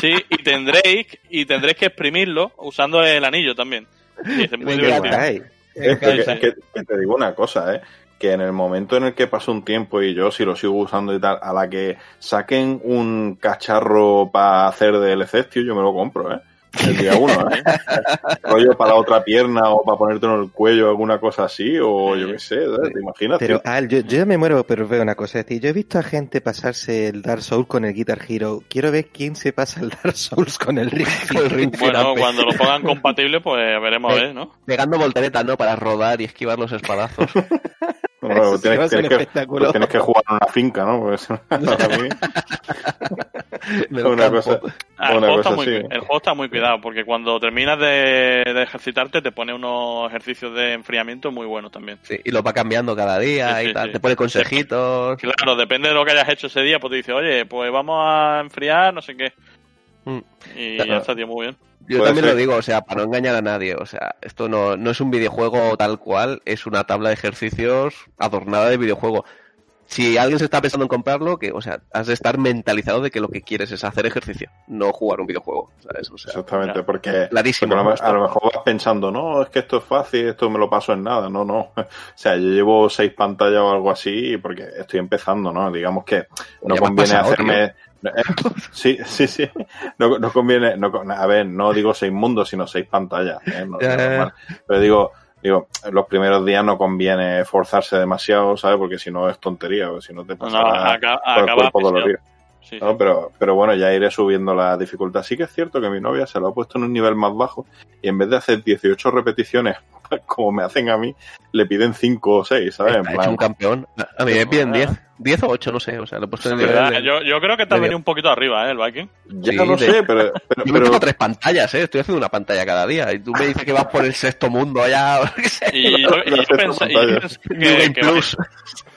Sí, 0.00 0.14
y 0.30 0.42
tendréis, 0.42 1.06
y 1.28 1.44
tendréis 1.44 1.76
que 1.76 1.86
exprimirlo 1.86 2.52
usando 2.58 3.02
el 3.04 3.24
anillo 3.24 3.54
también. 3.54 3.86
Y 4.24 4.44
es 4.44 4.58
muy 4.58 4.76
divertido. 4.76 5.16
Es 5.74 5.98
que, 5.98 6.54
te 6.84 6.98
digo 6.98 7.14
una 7.14 7.34
cosa, 7.34 7.74
¿eh? 7.74 7.80
Que 8.18 8.32
en 8.32 8.40
el 8.40 8.52
momento 8.52 8.96
en 8.96 9.04
el 9.04 9.14
que 9.14 9.28
pasa 9.28 9.52
un 9.52 9.64
tiempo 9.64 10.02
y 10.02 10.12
yo 10.14 10.32
si 10.32 10.44
lo 10.44 10.56
sigo 10.56 10.74
usando 10.74 11.14
y 11.14 11.20
tal, 11.20 11.38
a 11.40 11.52
la 11.52 11.68
que 11.68 11.96
saquen 12.18 12.80
un 12.82 13.36
cacharro 13.36 14.30
para 14.32 14.66
hacer 14.66 14.98
DLC, 14.98 15.48
tío, 15.48 15.62
yo 15.62 15.76
me 15.76 15.82
lo 15.82 15.92
compro, 15.92 16.34
¿eh? 16.34 16.40
El 16.86 16.96
día 16.96 17.16
uno, 17.16 17.32
¿eh? 17.50 17.62
Rollo 18.42 18.76
para 18.76 18.90
la 18.92 18.96
otra 19.00 19.24
pierna 19.24 19.70
o 19.70 19.82
para 19.82 19.96
ponértelo 19.98 20.34
en 20.36 20.42
el 20.42 20.50
cuello, 20.50 20.88
alguna 20.88 21.18
cosa 21.18 21.44
así, 21.44 21.78
o 21.80 22.14
yo 22.16 22.28
qué 22.32 22.38
sé, 22.38 22.56
¿eh? 22.56 22.90
¿te 22.92 23.00
imaginas? 23.00 23.38
Pero? 23.38 23.60
Al, 23.64 23.88
yo, 23.88 24.00
yo 24.00 24.18
ya 24.18 24.24
me 24.26 24.36
muero, 24.38 24.64
pero 24.64 24.86
veo 24.86 25.02
una 25.02 25.14
cosa. 25.14 25.38
Es 25.40 25.46
decir, 25.46 25.62
yo 25.62 25.70
he 25.70 25.72
visto 25.72 25.98
a 25.98 26.02
gente 26.02 26.40
pasarse 26.40 27.08
el 27.08 27.22
Dark 27.22 27.42
Souls 27.42 27.66
con 27.66 27.84
el 27.84 27.94
Guitar 27.94 28.18
Hero. 28.28 28.62
Quiero 28.68 28.90
ver 28.92 29.06
quién 29.06 29.34
se 29.36 29.52
pasa 29.52 29.80
el 29.80 29.90
Dark 29.90 30.16
Souls 30.16 30.58
con 30.58 30.78
el 30.78 30.90
Ring. 30.90 31.08
Con 31.28 31.36
el 31.38 31.50
Ring 31.50 31.74
Bueno, 31.78 32.14
cuando 32.16 32.42
lo 32.44 32.52
pongan 32.52 32.82
compatible, 32.82 33.40
pues 33.40 33.60
veremos 33.82 34.12
a 34.12 34.16
Eh, 34.16 34.20
ver, 34.26 34.34
¿no? 34.34 34.52
Pegando 34.64 34.98
volteretas, 34.98 35.44
¿no? 35.44 35.56
Para 35.56 35.76
rodar 35.76 36.20
y 36.20 36.24
esquivar 36.24 36.58
los 36.58 36.72
espadazos. 36.72 37.30
Bueno, 38.20 38.42
eso 38.42 38.54
a 38.54 38.60
tienes, 38.60 38.90
que, 38.90 39.46
pues 39.46 39.70
tienes 39.70 39.88
que 39.88 39.98
jugar 40.00 40.24
en 40.28 40.34
una 40.36 40.46
finca, 40.52 40.84
¿no? 40.84 41.00
Porque 41.00 41.18
si 41.18 41.32
no, 41.32 41.40
para 41.76 41.98
mí, 41.98 42.08
Del 43.90 44.06
una 44.06 44.30
cosa, 44.30 44.60
Ah, 44.96 45.12
el, 45.12 45.18
una 45.18 45.26
juego 45.28 45.40
está 45.40 45.50
cosa 45.50 45.56
muy, 45.56 45.66
el 45.76 46.00
juego 46.00 46.16
está 46.16 46.34
muy 46.34 46.48
cuidado, 46.48 46.80
porque 46.80 47.04
cuando 47.04 47.38
terminas 47.38 47.78
de, 47.78 48.42
de 48.52 48.62
ejercitarte 48.62 49.22
te 49.22 49.30
pone 49.30 49.54
unos 49.54 50.08
ejercicios 50.08 50.52
de 50.54 50.72
enfriamiento 50.72 51.30
muy 51.30 51.46
buenos 51.46 51.70
también. 51.70 51.98
Sí, 52.02 52.18
y 52.24 52.30
lo 52.32 52.42
va 52.42 52.52
cambiando 52.52 52.96
cada 52.96 53.18
día 53.20 53.58
Sí, 53.58 53.64
y 53.64 53.68
sí, 53.68 53.74
tal. 53.74 53.86
sí. 53.86 53.92
Te 53.92 54.00
pone 54.00 54.16
consejitos. 54.16 55.18
Claro, 55.18 55.54
depende 55.56 55.88
de 55.88 55.94
lo 55.94 56.04
que 56.04 56.12
hayas 56.12 56.28
hecho 56.28 56.48
ese 56.48 56.62
día, 56.62 56.80
pues 56.80 56.90
te 56.90 56.96
dice, 56.96 57.12
oye, 57.12 57.46
pues 57.46 57.70
vamos 57.70 58.00
a 58.04 58.40
enfriar, 58.40 58.92
no 58.92 59.00
sé 59.02 59.16
qué. 59.16 59.32
Mm. 60.04 60.18
Y 60.56 60.76
Claro. 60.76 60.90
ya 60.90 60.96
está, 60.98 61.14
tío, 61.14 61.26
muy 61.28 61.46
bien. 61.46 61.56
Yo 61.88 62.02
también 62.04 62.24
ser. 62.24 62.34
lo 62.34 62.38
digo, 62.38 62.54
o 62.54 62.62
sea, 62.62 62.82
para 62.82 63.00
no 63.00 63.06
engañar 63.06 63.34
a 63.36 63.42
nadie. 63.42 63.74
O 63.74 63.86
sea, 63.86 64.16
esto 64.20 64.48
no, 64.48 64.76
no 64.76 64.90
es 64.90 65.00
un 65.00 65.10
videojuego 65.10 65.76
tal 65.76 65.98
cual, 65.98 66.42
es 66.44 66.66
una 66.66 66.84
tabla 66.84 67.08
de 67.08 67.14
ejercicios 67.14 67.94
adornada 68.18 68.68
de 68.68 68.76
videojuego. 68.76 69.24
si 69.86 70.18
alguien 70.18 70.38
se 70.38 70.44
está 70.44 70.60
pensando 70.60 70.84
en 70.84 70.88
comprarlo, 70.88 71.38
que, 71.38 71.50
o 71.50 71.62
sea, 71.62 71.80
has 71.94 72.06
de 72.08 72.12
estar 72.12 72.36
mentalizado 72.36 73.00
de 73.00 73.10
que 73.10 73.20
lo 73.20 73.28
que 73.28 73.40
quieres 73.40 73.72
es 73.72 73.84
hacer 73.84 74.04
ejercicio, 74.04 74.50
no 74.66 74.92
jugar 74.92 75.20
un 75.22 75.26
videojuego, 75.26 75.70
¿sabes? 75.78 76.10
O 76.10 76.18
sea, 76.18 76.28
Exactamente, 76.28 76.82
porque, 76.82 77.28
clarísimo. 77.30 77.70
porque 77.74 77.80
a, 77.80 77.84
lo, 77.84 77.94
esto. 77.94 78.06
a 78.06 78.12
lo 78.12 78.22
mejor 78.22 78.52
vas 78.54 78.62
pensando, 78.64 79.10
no, 79.10 79.40
es 79.42 79.48
que 79.48 79.60
esto 79.60 79.78
es 79.78 79.84
fácil, 79.84 80.28
esto 80.28 80.50
me 80.50 80.58
lo 80.58 80.68
paso 80.68 80.92
en 80.92 81.04
nada. 81.04 81.30
No, 81.30 81.42
no. 81.44 81.72
O 81.78 82.20
sea, 82.20 82.36
yo 82.36 82.48
llevo 82.48 82.90
seis 82.90 83.12
pantallas 83.14 83.60
o 83.60 83.70
algo 83.70 83.90
así 83.90 84.36
porque 84.36 84.64
estoy 84.78 85.00
empezando, 85.00 85.52
¿no? 85.52 85.70
Digamos 85.72 86.04
que 86.04 86.26
no 86.62 86.74
Ya 86.74 86.80
conviene 86.80 87.10
pasado, 87.12 87.32
hacerme. 87.32 87.74
Eh, 88.04 88.10
Sí, 88.70 88.98
sí, 89.04 89.26
sí. 89.26 89.48
No, 89.98 90.18
no 90.18 90.32
conviene. 90.32 90.76
No, 90.76 90.92
a 91.10 91.26
ver, 91.26 91.46
no 91.46 91.72
digo 91.72 91.92
seis 91.94 92.12
mundos, 92.12 92.48
sino 92.48 92.66
seis 92.66 92.86
pantallas. 92.86 93.38
¿eh? 93.46 93.66
No, 93.68 93.78
no, 93.78 93.88
normal. 93.96 94.32
Pero 94.66 94.80
digo, 94.80 95.12
digo, 95.42 95.68
los 95.90 96.06
primeros 96.06 96.44
días 96.46 96.64
no 96.64 96.78
conviene 96.78 97.44
forzarse 97.44 97.96
demasiado, 97.98 98.56
¿sabes? 98.56 98.78
Porque 98.78 98.98
si 98.98 99.10
no 99.10 99.28
es 99.28 99.38
tontería, 99.38 99.90
o 99.90 100.00
si 100.00 100.12
no 100.14 100.24
te 100.24 100.34
No, 100.34 100.38
pasará 100.38 100.92
acá- 100.92 101.20
por 101.34 101.48
el 101.48 101.54
cuerpo 101.54 101.80
dolorido. 101.80 102.18
Sí, 102.60 102.76
sí. 102.76 102.78
¿no? 102.84 102.96
Pero, 102.98 103.32
pero 103.38 103.54
bueno, 103.54 103.74
ya 103.74 103.92
iré 103.94 104.10
subiendo 104.10 104.54
la 104.54 104.76
dificultad. 104.76 105.22
Sí 105.22 105.36
que 105.36 105.44
es 105.44 105.52
cierto 105.52 105.80
que 105.80 105.88
mi 105.90 106.00
novia 106.00 106.26
se 106.26 106.38
lo 106.38 106.48
ha 106.48 106.54
puesto 106.54 106.76
en 106.78 106.84
un 106.84 106.92
nivel 106.92 107.14
más 107.16 107.34
bajo 107.34 107.66
y 108.02 108.08
en 108.08 108.18
vez 108.18 108.28
de 108.30 108.36
hacer 108.36 108.62
18 108.62 109.10
repeticiones, 109.10 109.76
como 110.26 110.52
me 110.52 110.62
hacen 110.62 110.88
a 110.90 110.96
mí, 110.96 111.14
le 111.52 111.66
piden 111.66 111.94
5 111.94 112.36
o 112.36 112.44
6, 112.44 112.74
¿sabes? 112.74 112.96
En 112.96 113.08
hecho 113.08 113.30
un 113.30 113.36
campeón. 113.36 113.86
A 114.18 114.24
mí 114.24 114.32
me 114.34 114.46
piden 114.46 114.70
Ah. 114.70 114.76
10. 114.76 114.90
10 115.20 115.42
o 115.42 115.48
8, 115.48 115.72
no 115.72 115.80
sé. 115.80 115.98
O 115.98 116.06
sea, 116.06 116.18
lo 116.20 116.26
he 116.26 116.28
puesto 116.28 116.48
en 116.48 116.54
el 116.54 116.60
De 116.60 116.66
verdad, 116.66 116.90
nivel 116.90 117.02
de- 117.02 117.08
yo, 117.08 117.22
yo 117.22 117.40
creo 117.40 117.56
que 117.56 117.66
te 117.66 117.74
has 117.74 117.80
venido 117.80 117.96
un 117.96 118.04
poquito 118.04 118.28
arriba, 118.30 118.68
¿eh? 118.68 118.70
El 118.70 118.76
Viking. 118.78 119.08
ya 119.40 119.50
sí, 119.52 119.56
no 119.58 119.76
de- 119.76 119.78
sé, 119.78 120.02
pero, 120.04 120.32
pero, 120.48 120.64
Yo 120.64 120.72
me 120.72 120.78
pero- 120.78 120.86
pongo 120.86 121.00
tres 121.00 121.14
pantallas, 121.14 121.74
¿eh? 121.74 121.82
Estoy 121.82 122.02
haciendo 122.02 122.18
una 122.18 122.28
pantalla 122.28 122.64
cada 122.64 122.86
día. 122.86 123.12
Y 123.12 123.18
tú 123.18 123.32
me 123.32 123.46
dices 123.48 123.64
que 123.64 123.72
vas 123.72 123.86
por 123.86 124.04
el 124.04 124.14
sexto 124.14 124.48
mundo 124.48 124.82
allá. 124.82 125.20
Y 125.72 125.90
yo, 126.02 126.08
y 126.24 126.30
yo 126.30 126.36
yo 126.36 126.56
pensaba 126.56 126.86
que, 126.88 127.28
Game 127.48 127.92
que 127.92 128.00
Plus. 128.00 128.36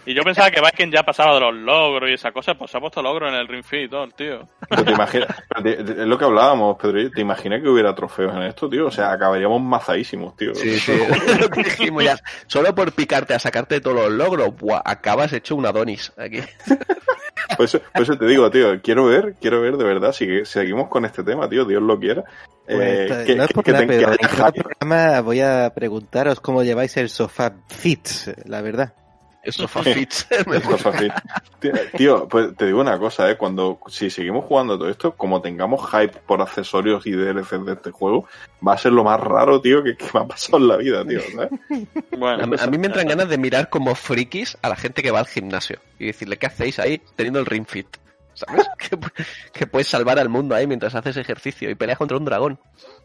y 0.06 0.13
yo 0.13 0.22
pensaba 0.24 0.51
que 0.51 0.62
Viking 0.62 0.91
ya 0.91 1.01
pasaba 1.03 1.34
de 1.36 1.39
los 1.41 1.56
logros 1.56 2.10
y 2.10 2.13
esa 2.13 2.32
cosa, 2.32 2.53
pues 2.53 2.70
se 2.70 2.77
ha 2.77 2.80
puesto 2.80 3.01
logro 3.01 3.27
en 3.27 3.34
el 3.34 3.48
Ring 3.48 3.63
Fit 3.63 3.86
y 3.86 3.89
todo, 3.89 4.03
el 4.03 4.13
tío. 4.13 4.48
pero 4.70 4.84
te 4.86 4.91
imaginas, 4.91 5.27
es 5.65 5.98
lo 6.08 6.18
que 6.20 6.25
hablábamos, 6.25 6.77
Pedro, 6.80 7.10
¿te 7.10 7.22
imaginas 7.22 7.62
que 7.63 7.70
hubiera 7.70 7.96
trofeos 7.96 8.36
en 8.36 8.44
esto, 8.44 8.70
tío? 8.70 8.88
O 8.88 8.91
sea, 8.91 9.12
acabaríamos 9.12 9.60
mazadísimos, 9.62 10.36
tío. 10.36 10.53
Sí, 10.53 10.80
sí. 10.80 10.94
Lo 11.39 11.50
que 11.51 11.63
dijimos 11.63 12.03
ya. 12.03 12.17
Solo 12.48 12.74
por 12.75 12.91
picarte 12.93 13.34
a 13.34 13.39
sacarte 13.39 13.81
todos 13.81 13.96
los 13.98 14.12
logros, 14.12 14.55
buah, 14.55 14.81
acabas 14.84 15.34
hecho 15.34 15.55
un 15.55 15.65
Adonis 15.65 16.12
aquí. 16.17 16.41
Por 17.58 17.65
eso, 17.65 17.81
por 17.93 18.03
eso 18.03 18.17
te 18.17 18.25
digo, 18.27 18.50
tío, 18.50 18.81
quiero 18.81 19.05
ver, 19.05 19.36
quiero 19.41 19.62
ver 19.62 19.75
de 19.75 19.84
verdad, 19.84 20.13
si 20.13 20.25
que- 20.25 20.46
seguimos 20.46 20.88
con 20.88 21.03
este 21.05 21.22
tema, 21.24 21.50
tío, 21.50 21.65
Dios 21.65 21.81
lo 21.81 22.00
quiera. 22.00 22.24
Pues, 22.65 23.12
eh, 23.12 23.24
que, 23.25 23.36
no 23.36 23.43
es 23.43 23.51
por 23.51 23.63
que 23.63 23.72
nada, 23.74 23.86
te- 23.88 23.91
que 23.93 24.00
pero 24.00 24.12
en 24.13 24.17
cada 24.20 24.51
hype. 24.51 24.63
programa 24.63 25.22
voy 25.22 25.41
a 25.41 25.70
preguntaros 25.75 26.39
cómo 26.39 26.63
lleváis 26.63 26.96
el 26.98 27.10
sofá 27.10 27.53
Fits, 27.67 28.31
la 28.46 28.62
verdad. 28.62 28.93
Es 29.43 29.57
fácil. 30.79 31.12
Tío, 31.60 31.71
tío, 31.98 32.27
pues 32.27 32.55
te 32.55 32.65
digo 32.67 32.81
una 32.81 32.98
cosa, 33.00 33.29
¿eh? 33.29 33.38
Cuando, 33.38 33.79
si 33.88 34.10
seguimos 34.10 34.45
jugando 34.45 34.77
todo 34.77 34.89
esto, 34.89 35.15
como 35.15 35.41
tengamos 35.41 35.89
hype 35.91 36.19
por 36.27 36.41
accesorios 36.41 37.05
y 37.07 37.12
DLCs 37.12 37.65
de 37.65 37.74
este 37.74 37.91
juego, 37.91 38.27
va 38.65 38.74
a 38.74 38.77
ser 38.77 38.91
lo 38.93 39.03
más 39.03 39.19
raro, 39.19 39.60
tío, 39.62 39.83
que, 39.83 39.95
que 39.98 40.05
me 40.13 40.19
ha 40.21 40.27
pasado 40.27 40.57
en 40.60 40.67
la 40.67 40.77
vida, 40.77 41.05
tío, 41.05 41.21
¿sabes? 41.36 41.50
Bueno, 42.17 42.43
A, 42.43 42.48
mí- 42.48 42.55
a 42.60 42.67
mí 42.67 42.77
me 42.77 42.88
entran 42.88 43.07
ganas 43.07 43.29
de 43.29 43.38
mirar 43.38 43.69
como 43.69 43.95
frikis 43.95 44.57
a 44.62 44.69
la 44.69 44.75
gente 44.75 45.01
que 45.03 45.12
va 45.12 45.19
al 45.19 45.27
gimnasio 45.27 45.79
y 46.00 46.07
decirle, 46.07 46.38
¿qué 46.38 46.45
hacéis 46.48 46.79
ahí 46.79 47.01
teniendo 47.15 47.39
el 47.39 47.45
ring 47.45 47.65
fit? 47.67 47.88
¿Sabes? 48.48 48.67
Que, 48.91 48.98
pu- 48.98 49.25
que 49.53 49.67
puedes 49.67 49.88
salvar 49.88 50.19
al 50.19 50.27
mundo 50.27 50.53
ahí 50.55 50.67
mientras 50.67 50.93
haces 50.95 51.15
ejercicio 51.15 51.69
y 51.69 51.75
peleas 51.75 51.98
contra 51.98 52.17
un 52.17 52.25
dragón. 52.25 52.60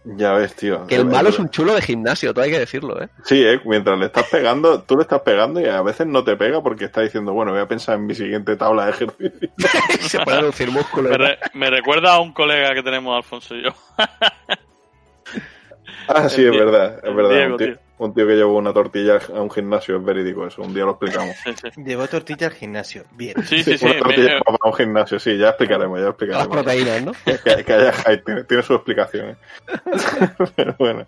Ya 0.05 0.33
ves, 0.33 0.55
tío. 0.57 0.87
Que 0.87 0.97
el 0.97 1.05
malo 1.05 1.29
es 1.29 1.39
un 1.39 1.49
chulo 1.51 1.75
de 1.75 1.83
gimnasio, 1.83 2.33
todo 2.35 2.45
hay 2.45 2.51
que 2.51 2.59
decirlo, 2.59 3.01
¿eh? 3.01 3.09
Sí, 3.25 3.45
¿eh? 3.47 3.61
Mientras 3.65 3.97
le 3.99 4.07
estás 4.07 4.25
pegando, 4.29 4.83
tú 4.83 4.97
le 4.97 5.03
estás 5.03 5.21
pegando 5.21 5.61
y 5.61 5.67
a 5.67 5.83
veces 5.83 6.07
no 6.09 6.25
te 6.25 6.35
pega 6.37 6.61
porque 6.63 6.87
está 6.87 7.03
diciendo, 7.03 7.33
bueno, 7.35 7.53
voy 7.53 7.61
a 7.61 7.69
pensar 7.69 7.97
en 7.97 8.07
mi 8.07 8.15
siguiente 8.15 8.57
tabla 8.57 8.87
de 8.87 8.91
ejercicio. 8.93 9.51
Se 10.01 10.19
a 10.19 10.25
reducir 10.25 10.71
músculo. 10.73 11.11
me, 11.11 11.19
re- 11.19 11.39
me 11.55 11.71
recuerda 11.71 12.15
a 12.15 12.21
un 12.21 12.33
colega 12.33 12.75
que 12.75 12.83
tenemos, 12.83 13.15
Alfonso 13.17 13.55
y 13.55 13.63
yo. 13.65 13.71
Ah, 16.09 16.29
sí, 16.29 16.43
El 16.43 16.55
es 16.55 16.59
verdad, 16.59 17.01
es 17.05 17.15
verdad. 17.15 17.31
Diego, 17.31 17.53
un, 17.53 17.59
tío, 17.59 17.67
tío. 17.75 17.79
Un 17.99 18.13
tío 18.13 18.27
que 18.27 18.35
llevó 18.35 18.57
una 18.59 18.73
tortilla 18.73 19.19
a 19.35 19.41
un 19.41 19.51
gimnasio, 19.51 19.97
es 19.97 20.05
verídico 20.05 20.47
eso, 20.47 20.63
un 20.63 20.75
día 20.75 20.85
lo 20.85 20.93
explicamos. 20.93 21.35
Sí, 21.45 21.53
sí. 21.75 21.83
Llevo 21.83 22.07
tortilla 22.07 22.47
al 22.49 22.53
gimnasio. 22.53 23.05
Bien. 23.13 23.35
Sí, 23.45 23.63
sí, 23.63 23.79
sí. 23.79 23.85
una 23.87 23.99
tortilla 23.99 24.35
me- 24.35 24.41
para 24.43 24.59
un 24.71 24.75
gimnasio, 24.75 25.19
sí, 25.19 25.37
ya 25.39 25.49
explicaremos, 25.49 25.99
ya 25.99 26.05
Las 26.05 26.11
explicaremos. 26.11 26.49
proteínas, 26.49 27.03
¿no? 27.05 27.13
que, 27.25 27.65
que 27.65 27.73
haya 27.73 27.93
hype, 27.93 28.19
tiene, 28.19 28.45
tiene 28.45 28.63
su 28.63 28.75
explicación. 28.75 29.31
¿eh? 29.31 29.37
Pero 30.57 30.75
bueno, 30.79 31.07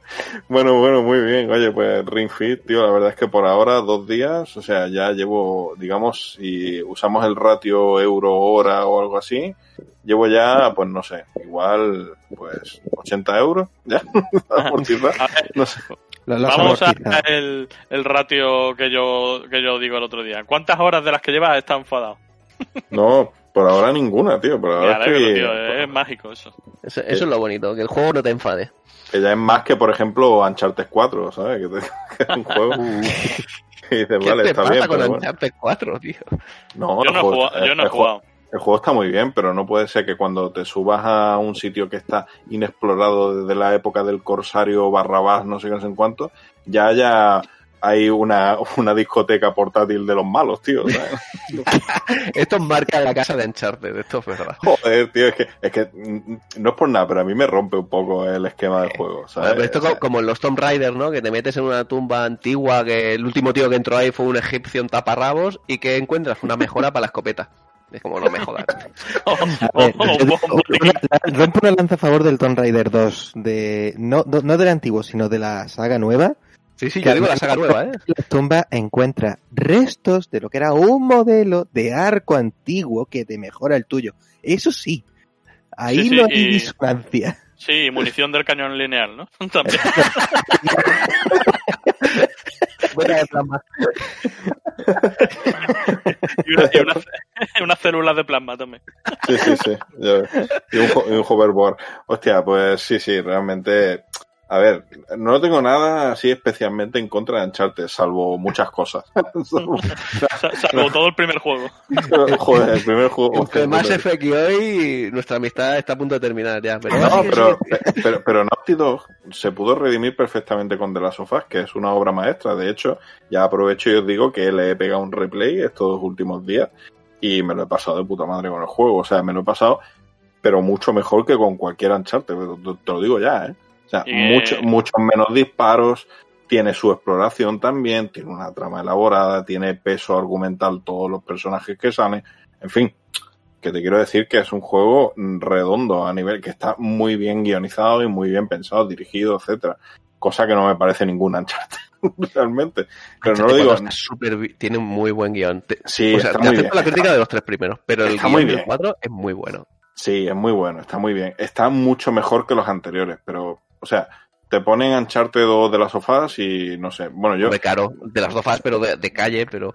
bueno, 0.49 0.79
bueno, 0.79 1.03
muy 1.03 1.21
bien. 1.21 1.51
Oye, 1.51 1.71
pues 1.73 2.05
Ring 2.07 2.31
Fit, 2.31 2.65
tío, 2.67 2.85
la 2.87 2.93
verdad 2.93 3.11
es 3.11 3.17
que 3.17 3.29
por 3.29 3.47
ahora 3.47 3.75
dos 3.83 4.07
días, 4.07 4.57
o 4.57 4.63
sea, 4.63 4.89
ya 4.89 5.13
llevo, 5.13 5.75
digamos, 5.77 6.35
si 6.39 6.83
usamos 6.83 7.25
el 7.27 7.37
ratio 7.37 8.01
euro-hora 8.01 8.87
o 8.87 9.01
algo 9.01 9.19
así, 9.19 9.55
llevo 10.05 10.27
ya, 10.27 10.73
pues 10.75 10.89
no 10.89 11.03
sé, 11.03 11.25
igual, 11.45 12.13
pues 12.35 12.81
80 12.97 13.39
euros, 13.39 13.69
ya, 13.85 14.03
amortizar. 14.51 15.13
A 15.21 15.27
ver, 15.27 15.51
No 15.55 15.67
sé. 15.67 15.81
Vamos 16.37 16.83
a 16.83 16.93
el, 17.27 17.69
el 17.91 18.05
ratio 18.05 18.75
que 18.77 18.91
yo, 18.91 19.43
que 19.51 19.63
yo 19.63 19.79
digo 19.79 19.97
el 19.97 20.03
otro 20.03 20.23
día. 20.23 20.45
¿Cuántas 20.45 20.79
horas 20.79 21.05
de 21.05 21.13
las 21.13 21.23
que 21.23 21.33
llevas 21.33 21.57
estás 21.59 21.79
enfadado? 21.79 22.19
No, 22.91 23.33
por 23.53 23.69
ahora 23.69 23.93
ninguna, 23.93 24.41
tío, 24.41 24.61
por 24.61 24.73
ahora 24.73 24.97
alegro, 24.97 25.17
estoy- 25.19 25.35
tío, 25.35 25.53
es 25.83 25.89
mágico 25.89 26.33
eso. 26.33 26.53
Eso, 26.83 27.01
eso 27.01 27.25
es 27.25 27.31
lo 27.31 27.39
bonito, 27.39 27.75
que 27.75 27.83
el 27.83 27.87
juego 27.89 28.13
no 28.13 28.23
te 28.23 28.31
enfade. 28.31 28.71
que 29.11 29.21
ya 29.21 29.31
es 29.33 29.37
más 29.37 29.63
que, 29.63 29.75
por 29.77 29.91
ejemplo, 29.91 30.41
Uncharted 30.41 30.87
4, 30.91 31.33
¿sabes? 31.33 31.61
Que, 31.63 31.69
te- 31.81 31.87
que 32.17 32.23
es 32.33 32.37
un 32.37 32.45
juego 32.45 32.75
y 33.91 33.95
dices, 33.97 34.19
¿Qué 34.21 34.29
vale, 34.31 34.43
te 34.43 34.51
está 34.51 34.63
pasa 34.63 34.73
bien, 34.75 34.87
con 34.87 34.97
pero 34.97 35.09
bueno. 35.09 35.15
Uncharted 35.15 35.53
4, 35.59 36.01
tío? 36.01 36.15
No, 36.75 37.03
Yo 37.05 37.09
el 37.11 37.15
no 37.15 37.19
he 37.19 37.23
jugado. 37.23 37.67
Yo 37.67 37.75
no 37.75 37.87
he 37.87 37.89
jugado. 37.89 38.23
El 38.51 38.59
juego 38.59 38.77
está 38.77 38.93
muy 38.93 39.09
bien, 39.09 39.33
pero 39.33 39.53
no 39.53 39.67
puede 39.67 39.89
ser 39.89 40.07
que 40.07 40.17
cuando 40.17 40.51
te 40.51 40.65
subas 40.65 41.03
a 41.05 41.37
un 41.39 41.55
sitio 41.55 41.89
que 41.89 41.97
está 41.97 42.27
inexplorado 42.51 43.43
desde 43.43 43.55
la 43.55 43.75
época 43.75 44.03
del 44.03 44.23
Corsario 44.23 44.91
Barrabás, 44.91 45.45
no 45.45 45.61
sé 45.61 45.69
qué, 45.69 45.75
no 45.75 45.81
sé 45.81 45.87
en 45.87 45.95
cuánto, 45.95 46.33
ya 46.65 46.87
haya 46.87 47.43
hay 47.81 48.11
una, 48.11 48.57
una 48.77 48.95
discoteca 48.95 49.55
portátil 49.55 50.07
de 50.07 50.15
los 50.15 50.25
malos, 50.25 50.63
tío. 50.63 50.85
¿sabes? 50.89 51.21
Esto 52.35 52.57
es 52.57 52.63
marca 52.63 52.99
de 52.99 53.05
la 53.05 53.15
casa 53.15 53.37
de 53.37 53.47
Uncharted, 53.47 53.97
esto 53.97 54.19
es 54.19 54.27
verdad. 54.27 54.57
Joder, 54.59 55.13
tío, 55.13 55.29
es 55.29 55.35
que, 55.35 55.49
es 55.63 55.73
que 55.73 55.85
mm, 55.93 56.37
no 56.59 56.71
es 56.71 56.77
por 56.77 56.89
nada, 56.89 57.07
pero 57.07 57.21
a 57.21 57.25
mí 57.25 57.35
me 57.35 57.47
rompe 57.47 57.77
un 57.77 57.89
poco 57.89 58.27
el 58.27 58.45
esquema 58.47 58.83
del 58.83 58.97
juego. 58.97 59.29
¿sabes? 59.29 59.51
Vale, 59.51 59.69
pero 59.69 59.87
esto 59.87 59.99
como 59.99 60.21
en 60.21 60.27
los 60.27 60.41
Tomb 60.41 60.59
Raider, 60.59 60.95
¿no? 60.95 61.11
Que 61.11 61.23
te 61.23 61.31
metes 61.31 61.57
en 61.57 61.65
una 61.65 61.85
tumba 61.85 62.25
antigua, 62.25 62.85
que 62.85 63.15
el 63.15 63.25
último 63.25 63.53
tío 63.53 63.69
que 63.71 63.77
entró 63.77 63.97
ahí 63.97 64.11
fue 64.11 64.27
un 64.27 64.37
egipcio 64.37 64.81
en 64.81 64.89
taparrabos 64.89 65.61
y 65.67 65.79
que 65.79 65.97
encuentras 65.97 66.43
una 66.43 66.57
mejora 66.57 66.93
para 66.93 67.03
la 67.03 67.07
escopeta. 67.07 67.51
Es 67.91 68.03
como, 68.03 68.21
no 68.21 68.31
me 68.31 68.39
jodas. 68.39 68.67
Ver, 69.75 69.95
oh, 69.99 69.99
oh, 69.99 70.39
oh, 70.51 70.61
rompo 71.33 71.61
una 71.63 71.71
lanza 71.73 71.95
a 71.95 71.99
favor 71.99 72.23
del 72.23 72.39
Tomb 72.39 72.59
Raider 72.59 72.91
2, 72.91 73.33
de, 73.37 73.95
no, 73.97 74.25
no, 74.27 74.41
no 74.43 74.59
del 74.59 74.69
antiguo, 74.69 75.03
sino 75.03 75.29
de 75.29 75.39
la 75.39 75.69
saga 75.69 75.99
nueva. 75.99 76.35
Sí, 76.77 76.91
sí, 76.91 77.03
yo 77.03 77.15
digo 77.15 77.27
la 77.27 77.37
saga 77.37 77.57
nueva, 77.57 77.85
¿eh? 77.85 77.93
La 78.07 78.25
tumba 78.25 78.67
encuentra 78.71 79.39
restos 79.51 80.31
de 80.31 80.41
lo 80.41 80.51
que 80.51 80.59
era 80.59 80.73
un 80.75 81.07
modelo 81.07 81.67
de 81.73 81.95
arco 81.95 82.37
antiguo 82.37 83.07
que 83.07 83.25
te 83.25 83.39
mejora 83.39 83.77
el 83.77 83.87
tuyo. 83.87 84.15
Eso 84.43 84.71
sí, 84.71 85.03
ahí 85.77 86.03
Sí, 86.03 86.09
sí, 86.11 86.17
no 86.17 86.25
hay 86.27 86.33
y- 86.35 86.47
disonancia. 86.53 87.39
Sí, 87.57 87.91
munición 87.91 88.31
del 88.31 88.45
cañón 88.45 88.79
lineal, 88.79 89.17
¿no? 89.17 89.27
También. 89.51 89.81
Buena 92.99 93.17
de 93.19 93.27
plasma. 93.27 93.63
Y, 96.47 96.55
una- 96.55 96.71
y 96.73 96.79
una- 96.81 96.95
unas 97.65 97.79
células 97.79 98.17
de 98.17 98.25
plasma 98.25 98.57
también. 98.57 98.83
Sí, 99.27 99.39
sí, 99.39 99.57
sí. 99.65 99.79
Y 100.73 100.79
un, 100.79 100.89
y 101.09 101.13
un 101.17 101.25
hoverboard. 101.29 101.77
Hostia, 102.07 102.43
pues 102.45 102.81
sí, 102.83 102.99
sí, 102.99 103.21
realmente. 103.21 104.05
A 104.51 104.57
ver, 104.59 104.85
no 105.19 105.39
tengo 105.43 105.61
nada 105.61 106.13
así 106.13 106.31
especialmente 106.31 106.99
en 106.99 107.07
contra 107.09 107.41
de 107.41 107.47
Uncharted, 107.49 107.87
salvo 107.87 108.39
muchas 108.39 108.71
cosas. 108.71 109.05
Salvo- 109.45 109.79
Sa- 110.41 110.51
Salvo 110.57 110.91
todo 110.91 111.09
el 111.09 111.15
primer 111.15 111.39
juego. 111.39 111.69
Joder, 112.39 112.71
el 112.79 112.83
primer 112.85 113.09
juego. 113.09 113.35
Entre 113.41 113.67
Mass 113.67 113.91
Effect 113.91 114.23
y 114.23 114.33
hoy, 114.33 115.11
nuestra 115.13 115.37
amistad 115.37 115.77
está 115.77 115.93
a 115.93 115.99
punto 115.99 116.15
de 116.15 116.21
terminar 116.21 116.63
ya. 116.63 116.81
Pero 116.81 116.99
No, 116.99 117.23
pero, 117.31 117.59
pero, 118.03 118.23
pero 118.25 118.45
Naughty 118.45 118.75
Dog 118.75 119.03
se 119.33 119.53
pudo 119.53 119.75
redimir 119.75 120.17
perfectamente 120.17 120.79
con 120.79 120.95
The 120.95 121.01
Last 121.01 121.21
of 121.21 121.31
Us, 121.33 121.45
que 121.47 121.61
es 121.61 121.75
una 121.75 121.93
obra 121.93 122.11
maestra. 122.13 122.55
De 122.55 122.71
hecho, 122.71 122.99
ya 123.31 123.45
aprovecho 123.45 123.91
y 123.91 123.97
os 123.97 124.07
digo 124.07 124.33
que 124.33 124.51
le 124.51 124.71
he 124.71 124.77
pegado 124.77 125.03
un 125.03 125.13
replay 125.13 125.61
estos 125.61 125.99
últimos 126.03 126.47
días 126.47 126.71
y 127.21 127.43
me 127.43 127.55
lo 127.55 127.65
he 127.65 127.67
pasado 127.67 127.99
de 127.99 128.05
puta 128.05 128.25
madre 128.25 128.49
con 128.49 128.63
el 128.63 128.67
juego. 128.67 128.97
O 128.97 129.05
sea, 129.05 129.23
me 129.23 129.35
lo 129.35 129.41
he 129.41 129.45
pasado, 129.45 129.81
pero 130.41 130.63
mucho 130.63 130.95
mejor 130.95 131.27
que 131.27 131.37
con 131.37 131.59
cualquier 131.59 131.93
Uncharted. 131.93 132.35
Te, 132.35 132.71
te 132.85 132.93
lo 132.93 133.01
digo 133.03 133.21
ya, 133.21 133.45
¿eh? 133.47 133.55
O 133.89 133.91
sea, 133.91 134.05
mucho, 134.07 134.63
muchos 134.63 134.93
menos 134.99 135.33
disparos, 135.33 136.07
tiene 136.47 136.75
su 136.75 136.93
exploración 136.93 137.59
también, 137.59 138.11
tiene 138.11 138.31
una 138.31 138.53
trama 138.53 138.83
elaborada, 138.83 139.45
tiene 139.45 139.75
peso 139.75 140.17
argumental 140.17 140.83
todos 140.85 141.11
los 141.11 141.23
personajes 141.25 141.79
que 141.79 141.91
salen. 141.91 142.23
En 142.61 142.69
fin, 142.71 142.95
que 143.61 143.73
te 143.73 143.81
quiero 143.81 143.99
decir 143.99 144.29
que 144.29 144.39
es 144.39 144.53
un 144.53 144.61
juego 144.61 145.15
redondo 145.17 146.07
a 146.07 146.13
nivel 146.13 146.41
que 146.41 146.51
está 146.51 146.75
muy 146.79 147.17
bien 147.17 147.43
guionizado 147.45 148.03
y 148.03 148.09
muy 148.09 148.29
bien 148.31 148.47
pensado, 148.47 148.87
dirigido, 148.87 149.37
etcétera. 149.37 149.79
cosa 150.19 150.47
que 150.47 150.55
no 150.55 150.67
me 150.67 150.77
parece 150.77 151.07
ningún 151.07 151.35
Uncharted, 151.37 151.79
realmente. 152.35 152.87
Pero 153.23 153.37
no 153.37 153.47
lo 153.49 153.55
digo. 153.55 153.69
4 153.71 153.85
está 153.87 153.91
súper 153.97 154.37
bi- 154.37 154.55
tiene 154.55 154.77
un 154.79 154.85
muy 154.85 155.11
buen 155.13 155.33
guion. 155.33 155.63
Te- 155.63 155.79
Sí, 155.87 156.15
o 156.15 156.21
sea, 156.21 156.31
está 156.33 156.41
te 156.43 156.49
muy 156.49 156.57
acepto 156.57 156.75
bien. 156.75 156.85
la 156.85 156.91
crítica 156.91 157.13
de 157.13 157.19
los 157.19 157.29
tres 157.29 157.43
primeros, 157.43 157.79
pero 157.87 158.05
el 158.05 158.19
guion 158.19 158.33
muy 158.33 158.45
del 158.45 158.55
bien. 158.57 158.67
4 158.67 158.97
es 159.01 159.11
muy 159.11 159.33
bueno. 159.33 159.67
Sí, 159.95 160.29
es 160.29 160.35
muy 160.35 160.53
bueno, 160.53 160.81
está 160.81 160.97
muy 160.99 161.13
bien. 161.13 161.35
Está 161.39 161.69
mucho 161.71 162.13
mejor 162.13 162.47
que 162.47 162.55
los 162.55 162.69
anteriores, 162.69 163.19
pero, 163.25 163.59
o 163.81 163.87
sea, 163.87 164.09
te 164.49 164.61
ponen 164.61 164.95
Uncharted 164.97 165.43
2 165.43 165.71
de 165.73 165.79
las 165.79 165.93
sofás 165.93 166.39
y 166.39 166.77
no 166.79 166.91
sé. 166.91 167.09
Bueno, 167.09 167.37
yo. 167.37 167.51
De 167.51 167.61
caro, 167.61 167.93
de 168.01 168.21
las 168.21 168.33
dos 168.35 168.45
fases, 168.45 168.63
pero 168.63 168.79
de, 168.79 168.97
de 168.97 169.13
calle, 169.13 169.47
pero 169.47 169.75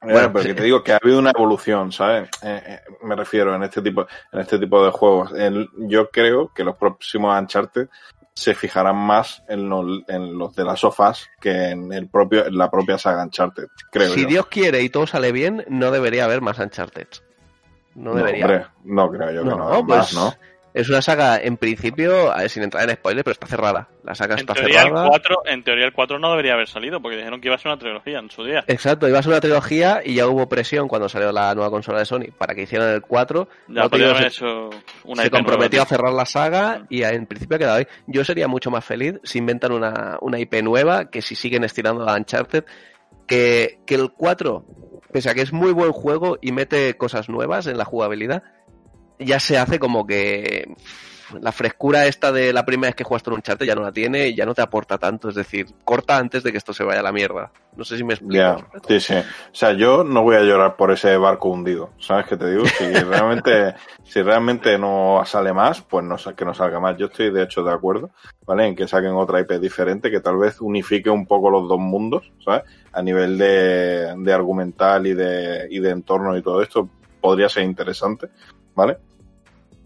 Bueno, 0.00 0.14
Bueno, 0.14 0.32
pero 0.32 0.44
que 0.46 0.54
te 0.54 0.62
digo 0.62 0.82
que 0.82 0.92
ha 0.92 0.98
habido 1.02 1.18
una 1.18 1.30
evolución, 1.34 1.92
¿sabes? 1.92 2.28
Eh, 2.42 2.62
eh, 2.66 2.80
me 3.02 3.14
refiero 3.16 3.54
en 3.54 3.62
este 3.64 3.82
tipo, 3.82 4.06
en 4.32 4.40
este 4.40 4.58
tipo 4.58 4.84
de 4.84 4.90
juegos. 4.90 5.32
El- 5.32 5.68
yo 5.88 6.10
creo 6.10 6.52
que 6.54 6.64
los 6.64 6.76
próximos 6.76 7.38
Uncharted 7.38 7.88
se 8.34 8.54
fijarán 8.54 8.96
más 8.96 9.42
en 9.48 9.68
los, 9.68 9.86
en 10.08 10.36
los 10.38 10.54
de 10.54 10.64
las 10.64 10.80
sofás 10.80 11.26
que 11.40 11.70
en 11.70 11.90
el 11.92 12.08
propio, 12.08 12.44
en 12.46 12.56
la 12.58 12.70
propia 12.70 12.98
saga 12.98 13.22
Uncharted, 13.24 13.64
creo 13.90 14.10
si 14.12 14.22
yo. 14.22 14.28
Dios 14.28 14.46
quiere 14.48 14.82
y 14.82 14.90
todo 14.90 15.06
sale 15.06 15.32
bien, 15.32 15.64
no 15.68 15.90
debería 15.90 16.24
haber 16.26 16.42
más 16.42 16.58
Uncharted. 16.58 17.08
No 17.94 18.10
no, 18.10 18.16
debería. 18.16 18.44
hombre, 18.44 18.66
no 18.84 19.10
creo 19.10 19.30
yo 19.30 19.42
que 19.42 19.48
No, 19.48 19.56
no. 19.56 19.86
pues 19.86 19.98
más, 19.98 20.14
¿no? 20.14 20.34
Es 20.78 20.88
una 20.90 21.00
saga, 21.00 21.38
en 21.42 21.56
principio, 21.56 22.30
a 22.32 22.38
ver, 22.38 22.50
sin 22.50 22.62
entrar 22.62 22.88
en 22.88 22.94
spoilers, 22.96 23.24
pero 23.24 23.32
está 23.32 23.46
cerrada. 23.46 23.88
La 24.04 24.14
saga 24.14 24.34
En 24.34 24.40
está 24.40 24.52
teoría, 24.54 24.82
el 24.82 24.86
cerrada. 24.88 25.08
4, 25.08 25.36
en 25.46 25.64
teoría 25.64 25.86
el 25.86 25.92
4 25.92 26.18
no 26.18 26.30
debería 26.30 26.52
haber 26.52 26.68
salido, 26.68 27.00
porque 27.00 27.16
dijeron 27.16 27.40
que 27.40 27.48
iba 27.48 27.54
a 27.54 27.58
ser 27.58 27.72
una 27.72 27.78
trilogía 27.80 28.18
en 28.18 28.30
su 28.30 28.44
día. 28.44 28.62
Exacto, 28.66 29.08
iba 29.08 29.18
a 29.18 29.22
ser 29.22 29.32
una 29.32 29.40
trilogía 29.40 30.02
y 30.04 30.14
ya 30.14 30.26
hubo 30.28 30.48
presión 30.48 30.86
cuando 30.86 31.08
salió 31.08 31.32
la 31.32 31.54
nueva 31.54 31.70
consola 31.70 32.00
de 32.00 32.04
Sony 32.04 32.26
para 32.36 32.54
que 32.54 32.62
hicieran 32.62 32.90
el 32.90 33.00
4. 33.02 33.48
Ya 33.68 33.74
No, 33.74 33.82
haber 33.84 34.18
se- 34.18 34.26
hecho 34.28 34.70
una 35.04 35.22
se 35.22 35.28
IP 35.28 35.32
comprometió 35.34 35.82
a 35.82 35.86
cerrar 35.86 36.12
la 36.12 36.26
saga 36.26 36.86
y 36.90 37.02
en 37.02 37.26
principio 37.26 37.56
ha 37.56 37.58
quedado 37.58 37.76
ahí. 37.78 37.86
Yo 38.06 38.22
sería 38.24 38.46
mucho 38.46 38.70
más 38.70 38.84
feliz 38.84 39.14
si 39.24 39.38
inventan 39.38 39.72
una, 39.72 40.18
una 40.20 40.38
IP 40.38 40.62
nueva, 40.62 41.10
que 41.10 41.22
si 41.22 41.34
siguen 41.34 41.64
estirando 41.64 42.04
la 42.04 42.14
Uncharted, 42.14 42.64
que, 43.26 43.80
que 43.86 43.94
el 43.94 44.10
4, 44.12 44.64
pese 45.12 45.30
a 45.30 45.34
que 45.34 45.40
es 45.42 45.52
muy 45.52 45.72
buen 45.72 45.92
juego 45.92 46.38
y 46.40 46.52
mete 46.52 46.96
cosas 46.96 47.28
nuevas 47.28 47.66
en 47.66 47.78
la 47.78 47.84
jugabilidad, 47.84 48.42
ya 49.18 49.40
se 49.40 49.58
hace 49.58 49.78
como 49.78 50.06
que 50.06 50.68
la 51.40 51.52
frescura 51.52 52.06
esta 52.06 52.32
de 52.32 52.52
la 52.52 52.64
primera 52.64 52.88
vez 52.88 52.94
que 52.94 53.04
juegas 53.04 53.22
con 53.22 53.32
un 53.32 53.38
Uncharted 53.38 53.66
ya 53.66 53.74
no 53.74 53.82
la 53.82 53.92
tiene 53.92 54.28
y 54.28 54.34
ya 54.34 54.46
no 54.46 54.54
te 54.54 54.62
aporta 54.62 54.98
tanto, 54.98 55.28
es 55.28 55.34
decir, 55.34 55.66
corta 55.84 56.16
antes 56.16 56.42
de 56.42 56.52
que 56.52 56.58
esto 56.58 56.72
se 56.72 56.84
vaya 56.84 57.00
a 57.00 57.02
la 57.02 57.12
mierda. 57.12 57.50
No 57.76 57.84
sé 57.84 57.96
si 57.96 58.04
me 58.04 58.14
explico. 58.14 58.34
Ya, 58.34 58.56
sí, 58.88 59.00
sí. 59.00 59.14
O 59.14 59.54
sea, 59.54 59.72
yo 59.72 60.02
no 60.02 60.22
voy 60.22 60.36
a 60.36 60.42
llorar 60.42 60.76
por 60.76 60.90
ese 60.92 61.16
barco 61.16 61.48
hundido. 61.48 61.90
¿Sabes 61.98 62.26
qué 62.26 62.36
te 62.36 62.50
digo? 62.50 62.64
Si 62.66 62.84
realmente, 63.04 63.74
si 64.04 64.22
realmente 64.22 64.78
no 64.78 65.22
sale 65.26 65.52
más, 65.52 65.82
pues 65.82 66.04
no, 66.04 66.16
que 66.34 66.44
no 66.44 66.54
salga 66.54 66.80
más. 66.80 66.96
Yo 66.96 67.06
estoy 67.06 67.30
de 67.30 67.42
hecho 67.42 67.62
de 67.62 67.72
acuerdo, 67.72 68.10
¿vale? 68.46 68.66
En 68.66 68.76
que 68.76 68.88
saquen 68.88 69.12
otra 69.12 69.40
IP 69.40 69.52
diferente 69.60 70.10
que 70.10 70.20
tal 70.20 70.38
vez 70.38 70.60
unifique 70.60 71.10
un 71.10 71.26
poco 71.26 71.50
los 71.50 71.68
dos 71.68 71.78
mundos, 71.78 72.32
¿sabes? 72.42 72.62
A 72.92 73.02
nivel 73.02 73.36
de, 73.36 74.14
de 74.16 74.32
argumental 74.32 75.06
y 75.06 75.14
de, 75.14 75.66
y 75.70 75.80
de 75.80 75.90
entorno 75.90 76.36
y 76.36 76.42
todo 76.42 76.62
esto 76.62 76.88
podría 77.20 77.48
ser 77.48 77.64
interesante, 77.64 78.28
¿vale? 78.76 78.98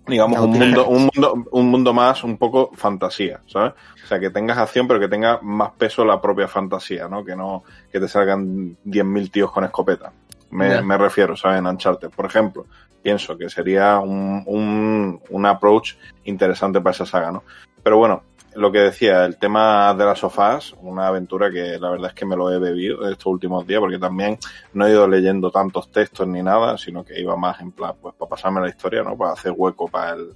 Digamos, 0.07 0.41
un 0.41 0.51
mundo, 0.51 0.89
un 0.89 1.03
mundo, 1.15 1.45
un 1.53 1.71
mundo 1.71 1.95
más 1.95 2.25
un 2.25 2.37
poco 2.37 2.71
fantasía, 2.75 3.41
¿sabes? 3.47 3.75
O 4.03 4.07
sea, 4.07 4.19
que 4.19 4.31
tengas 4.31 4.59
acción, 4.59 4.89
pero 4.89 4.99
que 4.99 5.09
tenga 5.09 5.39
más 5.41 5.71
peso 5.73 6.05
la 6.05 6.21
propia 6.21 6.49
fantasía, 6.49 7.07
¿no? 7.09 7.25
Que 7.25 7.37
no, 7.37 7.63
que 7.93 8.01
te 8.01 8.09
salgan 8.09 8.77
10.000 8.85 9.31
tíos 9.31 9.53
con 9.53 9.65
escopeta. 9.65 10.13
Me, 10.51 10.83
me 10.83 10.99
refiero, 10.99 11.37
¿sabes? 11.37 11.61
En 11.61 11.67
Uncharted, 11.67 12.11
por 12.11 12.27
ejemplo. 12.27 12.67
Pienso 13.03 13.39
que 13.39 13.49
sería 13.49 14.01
un, 14.01 14.43
un, 14.47 15.21
un 15.31 15.47
approach 15.47 15.95
interesante 16.25 16.81
para 16.81 16.93
esa 16.93 17.07
saga, 17.07 17.31
¿no? 17.31 17.45
Pero 17.83 17.97
bueno, 17.99 18.23
lo 18.55 18.73
que 18.73 18.79
decía, 18.81 19.25
el 19.25 19.37
tema 19.39 19.95
de 19.95 20.05
las 20.05 20.19
sofás, 20.19 20.75
una 20.81 21.07
aventura 21.07 21.51
que 21.51 21.79
la 21.79 21.91
verdad 21.91 22.09
es 22.09 22.15
que 22.15 22.27
me 22.27 22.37
lo 22.37 22.51
he 22.53 22.59
bebido 22.59 23.09
estos 23.09 23.27
últimos 23.27 23.67
días, 23.67 23.81
porque 23.81 23.99
también 23.99 24.39
no 24.73 24.87
he 24.87 24.91
ido 24.91 25.07
leyendo 25.07 25.51
tantos 25.51 25.91
textos 25.91 26.27
ni 26.27 26.43
nada, 26.43 26.77
sino 26.79 27.05
que 27.05 27.21
iba 27.21 27.37
más 27.37 27.61
en 27.61 27.73
plan, 27.73 27.95
pues 28.01 28.15
para 28.17 28.29
pasarme 28.29 28.61
la 28.61 28.69
historia, 28.69 29.03
¿no? 29.03 29.17
Para 29.17 29.33
hacer 29.33 29.53
hueco 29.57 29.87
para 29.89 30.15
el, 30.15 30.35